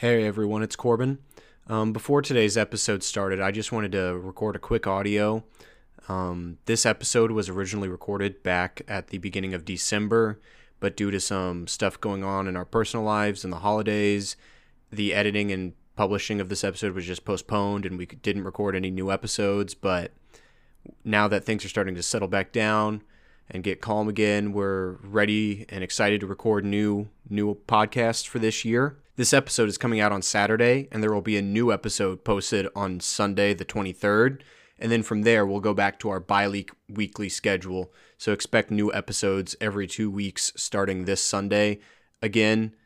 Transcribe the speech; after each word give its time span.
Hey 0.00 0.26
everyone, 0.26 0.62
it's 0.62 0.76
Corbin. 0.76 1.20
Um, 1.68 1.94
before 1.94 2.20
today's 2.20 2.58
episode 2.58 3.02
started, 3.02 3.40
I 3.40 3.50
just 3.50 3.72
wanted 3.72 3.92
to 3.92 4.18
record 4.18 4.54
a 4.54 4.58
quick 4.58 4.86
audio. 4.86 5.42
Um, 6.06 6.58
this 6.66 6.84
episode 6.84 7.30
was 7.30 7.48
originally 7.48 7.88
recorded 7.88 8.42
back 8.42 8.82
at 8.88 9.06
the 9.06 9.16
beginning 9.16 9.54
of 9.54 9.64
December, 9.64 10.38
but 10.80 10.98
due 10.98 11.10
to 11.10 11.18
some 11.18 11.66
stuff 11.66 11.98
going 11.98 12.22
on 12.22 12.46
in 12.46 12.58
our 12.58 12.66
personal 12.66 13.06
lives 13.06 13.42
and 13.42 13.50
the 13.50 13.60
holidays, 13.60 14.36
the 14.92 15.14
editing 15.14 15.50
and 15.50 15.72
publishing 15.96 16.42
of 16.42 16.50
this 16.50 16.62
episode 16.62 16.94
was 16.94 17.06
just 17.06 17.24
postponed 17.24 17.86
and 17.86 17.96
we 17.96 18.04
didn't 18.04 18.44
record 18.44 18.76
any 18.76 18.90
new 18.90 19.10
episodes. 19.10 19.72
But 19.72 20.12
now 21.04 21.26
that 21.26 21.44
things 21.44 21.64
are 21.64 21.70
starting 21.70 21.94
to 21.94 22.02
settle 22.02 22.28
back 22.28 22.52
down 22.52 23.02
and 23.50 23.64
get 23.64 23.80
calm 23.80 24.08
again, 24.10 24.52
we're 24.52 24.98
ready 25.02 25.64
and 25.70 25.82
excited 25.82 26.20
to 26.20 26.26
record 26.26 26.66
new 26.66 27.08
new 27.30 27.54
podcasts 27.66 28.26
for 28.26 28.38
this 28.38 28.62
year. 28.62 28.98
This 29.16 29.32
episode 29.32 29.70
is 29.70 29.78
coming 29.78 29.98
out 29.98 30.12
on 30.12 30.20
Saturday, 30.20 30.88
and 30.92 31.02
there 31.02 31.10
will 31.10 31.22
be 31.22 31.38
a 31.38 31.42
new 31.42 31.72
episode 31.72 32.22
posted 32.22 32.68
on 32.76 33.00
Sunday, 33.00 33.54
the 33.54 33.64
23rd. 33.64 34.42
And 34.78 34.92
then 34.92 35.02
from 35.02 35.22
there, 35.22 35.46
we'll 35.46 35.60
go 35.60 35.72
back 35.72 35.98
to 36.00 36.10
our 36.10 36.20
bi 36.20 36.66
weekly 36.86 37.30
schedule. 37.30 37.94
So 38.18 38.34
expect 38.34 38.70
new 38.70 38.92
episodes 38.92 39.56
every 39.58 39.86
two 39.86 40.10
weeks 40.10 40.52
starting 40.54 41.06
this 41.06 41.22
Sunday. 41.22 41.78
Again, 42.20 42.76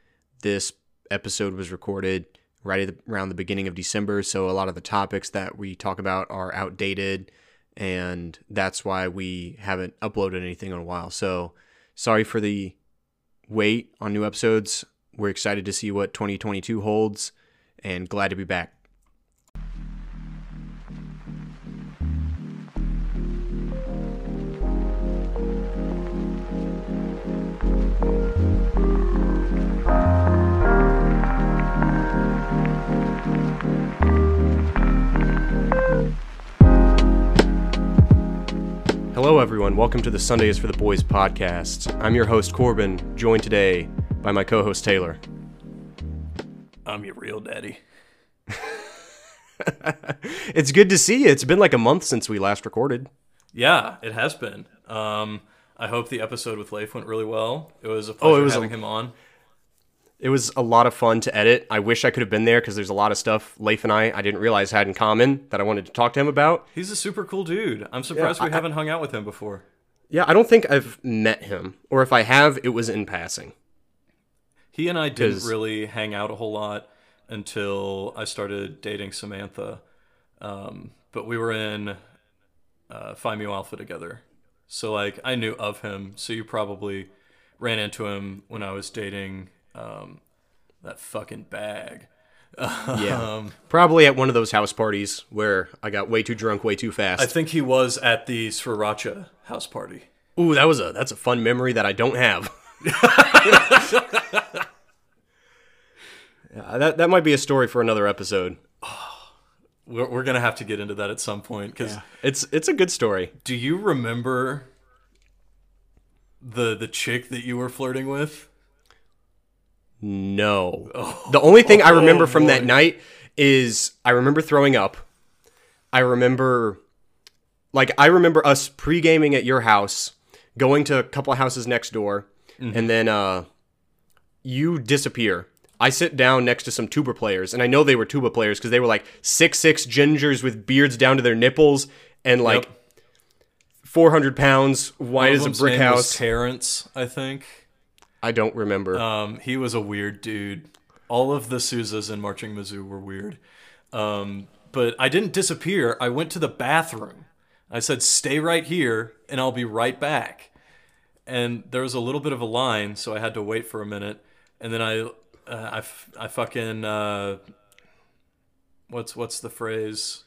this 0.43 0.73
episode 1.11 1.55
was 1.55 1.73
recorded 1.73 2.27
right 2.63 2.97
around 3.09 3.31
the 3.31 3.35
beginning 3.35 3.67
of 3.67 3.75
December. 3.75 4.23
So 4.23 4.49
a 4.49 4.53
lot 4.53 4.69
of 4.69 4.77
the 4.77 4.81
topics 4.81 5.31
that 5.31 5.59
we 5.59 5.75
talk 5.75 5.99
about 5.99 6.29
are 6.31 6.55
outdated. 6.55 7.33
And 7.77 8.39
that's 8.49 8.85
why 8.85 9.09
we 9.09 9.57
haven't 9.59 9.99
uploaded 9.99 10.41
anything 10.41 10.71
in 10.71 10.79
a 10.79 10.85
while. 10.85 11.11
So 11.11 11.55
sorry 11.97 12.23
for 12.23 12.41
the 12.41 12.77
wait 13.49 13.97
on 14.01 14.13
new 14.13 14.25
episodes. 14.25 14.85
We're 15.17 15.29
excited 15.29 15.65
to 15.67 15.73
see 15.73 15.91
what 15.91 16.15
2022 16.15 16.81
holds 16.83 17.33
and 17.83 18.09
glad 18.09 18.29
to 18.29 18.37
be 18.37 18.45
back. 18.45 18.75
Hello, 39.15 39.39
everyone. 39.39 39.77
Welcome 39.77 40.03
to 40.03 40.11
the 40.11 40.19
Sundays 40.19 40.57
for 40.57 40.67
the 40.67 40.73
Boys 40.73 41.03
podcast. 41.03 41.95
I'm 42.03 42.15
your 42.15 42.25
host, 42.25 42.55
Corbin, 42.55 43.17
joined 43.17 43.43
today 43.43 43.89
by 44.23 44.33
my 44.33 44.45
co 44.45 44.63
host, 44.63 44.85
Taylor. 44.85 45.19
I'm 46.87 47.05
your 47.05 47.15
real 47.15 47.41
daddy. 47.41 47.79
it's 50.55 50.73
good 50.73 50.91
to 50.91 50.99
see 50.99 51.25
you. 51.25 51.29
It's 51.29 51.45
been 51.45 51.59
like 51.59 51.73
a 51.73 51.79
month 51.79 52.05
since 52.05 52.29
we 52.29 52.39
last 52.39 52.65
recorded. 52.65 53.09
Yeah, 53.53 53.97
it 54.03 54.13
has 54.13 54.35
been. 54.35 54.67
Um, 54.87 55.43
I 55.77 55.89
hope 55.89 56.09
the 56.09 56.21
episode 56.21 56.59
with 56.59 56.73
Leif 56.73 56.95
went 56.95 57.07
really 57.07 57.25
well. 57.25 57.73
It 57.83 57.89
was 57.89 58.09
a 58.09 58.15
pleasure 58.15 58.41
oh, 58.41 58.43
was 58.43 58.55
having 58.55 58.71
a, 58.71 58.75
him 58.75 58.85
on. 58.85 59.13
It 60.19 60.29
was 60.29 60.53
a 60.55 60.63
lot 60.63 60.87
of 60.87 60.93
fun 60.93 61.21
to 61.23 61.35
edit. 61.35 61.67
I 61.71 61.79
wish 61.79 62.05
I 62.05 62.11
could 62.11 62.21
have 62.21 62.29
been 62.29 62.45
there 62.45 62.61
because 62.61 62.75
there's 62.75 62.91
a 62.91 62.95
lot 62.95 63.11
of 63.11 63.19
stuff 63.19 63.55
Leif 63.59 63.85
and 63.85 63.93
I 63.93 64.13
I 64.15 64.21
didn't 64.21 64.41
realize 64.41 64.71
had 64.71 64.87
in 64.87 64.95
common 64.95 65.47
that 65.49 65.61
I 65.61 65.63
wanted 65.63 65.87
to 65.87 65.93
talk 65.93 66.13
to 66.15 66.21
him 66.21 66.29
about. 66.29 66.69
He's 66.75 66.91
a 66.91 66.97
super 66.97 67.25
cool 67.25 67.45
dude. 67.45 67.89
I'm 67.93 68.03
surprised 68.03 68.39
yeah, 68.41 68.47
we 68.47 68.51
I, 68.51 68.55
haven't 68.55 68.73
hung 68.73 68.89
out 68.91 69.01
with 69.01 69.15
him 69.15 69.25
before. 69.25 69.65
Yeah, 70.11 70.25
I 70.27 70.35
don't 70.35 70.49
think 70.49 70.69
I've 70.69 70.99
met 71.05 71.45
him, 71.45 71.77
or 71.89 72.03
if 72.03 72.13
I 72.13 72.23
have, 72.23 72.59
it 72.65 72.71
was 72.71 72.89
in 72.89 73.07
passing. 73.07 73.53
He 74.81 74.89
and 74.89 74.99
I 74.99 75.11
didn't 75.11 75.45
really 75.45 75.85
hang 75.85 76.15
out 76.15 76.31
a 76.31 76.37
whole 76.37 76.53
lot 76.53 76.89
until 77.29 78.15
I 78.17 78.25
started 78.25 78.81
dating 78.81 79.13
Samantha. 79.13 79.83
Um, 80.41 80.93
but 81.13 81.27
we 81.27 81.37
were 81.37 81.53
in 81.53 81.97
uh, 82.89 83.15
Phi 83.15 83.37
Mu 83.37 83.53
Alpha 83.53 83.77
together. 83.77 84.23
So, 84.69 84.91
like, 84.91 85.21
I 85.23 85.35
knew 85.35 85.53
of 85.59 85.83
him. 85.83 86.15
So, 86.17 86.33
you 86.33 86.45
probably 86.45 87.11
ran 87.59 87.79
into 87.79 88.07
him 88.07 88.45
when 88.49 88.63
I 88.63 88.71
was 88.71 88.89
dating 88.89 89.51
um, 89.75 90.23
that 90.83 90.99
fucking 90.99 91.49
bag. 91.51 92.07
yeah. 92.59 93.21
Um, 93.21 93.53
probably 93.69 94.07
at 94.07 94.17
one 94.17 94.29
of 94.29 94.35
those 94.35 94.51
house 94.51 94.73
parties 94.73 95.27
where 95.29 95.69
I 95.83 95.91
got 95.91 96.09
way 96.09 96.23
too 96.23 96.35
drunk 96.35 96.65
way 96.65 96.75
too 96.75 96.91
fast. 96.91 97.21
I 97.21 97.27
think 97.27 97.49
he 97.49 97.61
was 97.61 97.99
at 97.99 98.25
the 98.25 98.49
Sriracha 98.49 99.27
house 99.43 99.67
party. 99.67 100.05
Ooh, 100.39 100.55
that 100.55 100.65
was 100.65 100.81
a 100.81 100.93
that's 100.93 101.13
a 101.13 101.17
fun 101.17 101.43
memory 101.43 101.75
that 101.75 101.85
I 101.85 101.93
don't 101.93 102.17
have. 102.17 102.51
yeah, 106.55 106.79
that 106.79 106.99
that 106.99 107.11
might 107.11 107.25
be 107.25 107.33
a 107.33 107.39
story 107.39 107.67
for 107.67 107.81
another 107.81 108.07
episode. 108.07 108.57
we're, 109.87 110.09
we're 110.09 110.25
gonna 110.25 110.41
have 110.41 110.55
to 110.57 110.65
get 110.65 110.81
into 110.81 110.95
that 110.95 111.11
at 111.11 111.21
some 111.21 111.43
point 111.43 111.73
because 111.73 111.95
yeah. 111.95 112.03
it's 112.23 112.47
it's 112.53 112.69
a 112.69 112.73
good 112.73 112.91
story. 112.91 113.33
Do 113.45 113.55
you 113.55 113.77
remember 113.77 114.65
the 116.41 116.75
the 116.77 116.89
chick 116.89 117.29
that 117.29 117.45
you 117.45 117.57
were 117.57 117.69
flirting 117.69 118.09
with? 118.09 118.49
No. 120.03 120.91
Oh, 120.95 121.29
the 121.31 121.41
only 121.41 121.63
thing 121.63 121.83
oh, 121.83 121.87
I 121.87 121.91
remember 121.91 122.27
from 122.27 122.47
that 122.47 122.65
night 122.65 123.01
is 123.37 123.93
I 124.05 124.11
remember 124.11 124.41
throwing 124.41 124.77
up. 124.77 124.97
I 125.93 126.01
remember 126.01 126.81
like 127.73 127.91
I 127.99 128.07
remember 128.07 128.45
us 128.47 128.69
pre-gaming 128.69 129.35
at 129.35 129.45
your 129.45 129.63
house, 129.63 130.13
going 130.57 130.85
to 130.85 130.99
a 130.99 131.03
couple 131.03 131.33
of 131.33 131.39
houses 131.39 131.67
next 131.67 131.93
door, 131.93 132.27
mm-hmm. 132.59 132.77
and 132.77 132.89
then 132.89 133.09
uh, 133.09 133.45
you 134.43 134.79
disappear. 134.79 135.47
I 135.81 135.91
sit 135.91 136.17
down 136.17 136.45
next 136.45 136.65
to 136.65 136.71
some 136.71 136.87
tuba 136.87 137.15
players, 137.15 137.55
and 137.55 137.63
I 137.63 137.67
know 137.67 137.83
they 137.83 137.97
were 137.97 138.05
tuba 138.05 138.31
players 138.31 138.59
because 138.59 138.71
they 138.71 138.81
were 138.81 138.87
like 138.87 139.05
six 139.23 139.59
six 139.59 139.87
gingers 139.87 140.43
with 140.43 140.67
beards 140.67 140.97
down 140.97 141.17
to 141.17 141.23
their 141.23 141.35
nipples 141.35 141.89
and 142.25 142.43
like 142.43 142.65
yep. 142.65 143.05
four 143.85 144.11
hundred 144.11 144.37
pounds, 144.37 144.91
white 144.99 145.33
as 145.33 145.47
a 145.47 145.51
brick 145.51 145.79
house. 145.79 146.17
Terrence, 146.17 146.89
I 146.95 147.07
think. 147.07 147.69
I 148.23 148.33
don't 148.33 148.55
remember. 148.55 148.99
Um, 148.99 149.41
he 149.41 149.57
was 149.57 149.73
a 149.73 149.81
weird 149.81 150.21
dude. 150.21 150.69
All 151.09 151.33
of 151.33 151.49
the 151.49 151.57
Sousas 151.57 152.13
in 152.13 152.21
Marching 152.21 152.55
Mizzou 152.55 152.87
were 152.87 153.01
weird. 153.01 153.39
Um, 153.93 154.49
but 154.71 154.95
I 154.99 155.09
didn't 155.09 155.33
disappear. 155.33 155.97
I 156.01 156.11
went 156.11 156.31
to 156.33 156.39
the 156.39 156.49
bathroom. 156.49 157.25
I 157.71 157.81
said, 157.81 158.03
"Stay 158.03 158.39
right 158.39 158.65
here, 158.65 159.15
and 159.29 159.41
I'll 159.41 159.53
be 159.53 159.65
right 159.65 159.99
back." 159.99 160.51
and 161.31 161.63
there 161.71 161.83
was 161.83 161.95
a 161.95 162.01
little 162.01 162.21
bit 162.21 162.33
of 162.33 162.41
a 162.41 162.45
line, 162.45 162.97
so 162.97 163.15
I 163.15 163.21
had 163.21 163.35
to 163.35 163.43
wait 163.43 163.67
for 163.67 163.81
a 163.81 163.87
minute, 163.87 164.23
and 164.61 164.73
then 164.73 164.83
I, 164.83 165.09
uh, 165.51 165.83
I, 165.83 166.25
I 166.25 166.29
fucking, 166.29 166.85
uh, 166.85 167.39
what's 168.89 169.17
what's 169.17 169.41
the 169.41 169.51
phrase? 169.51 170.25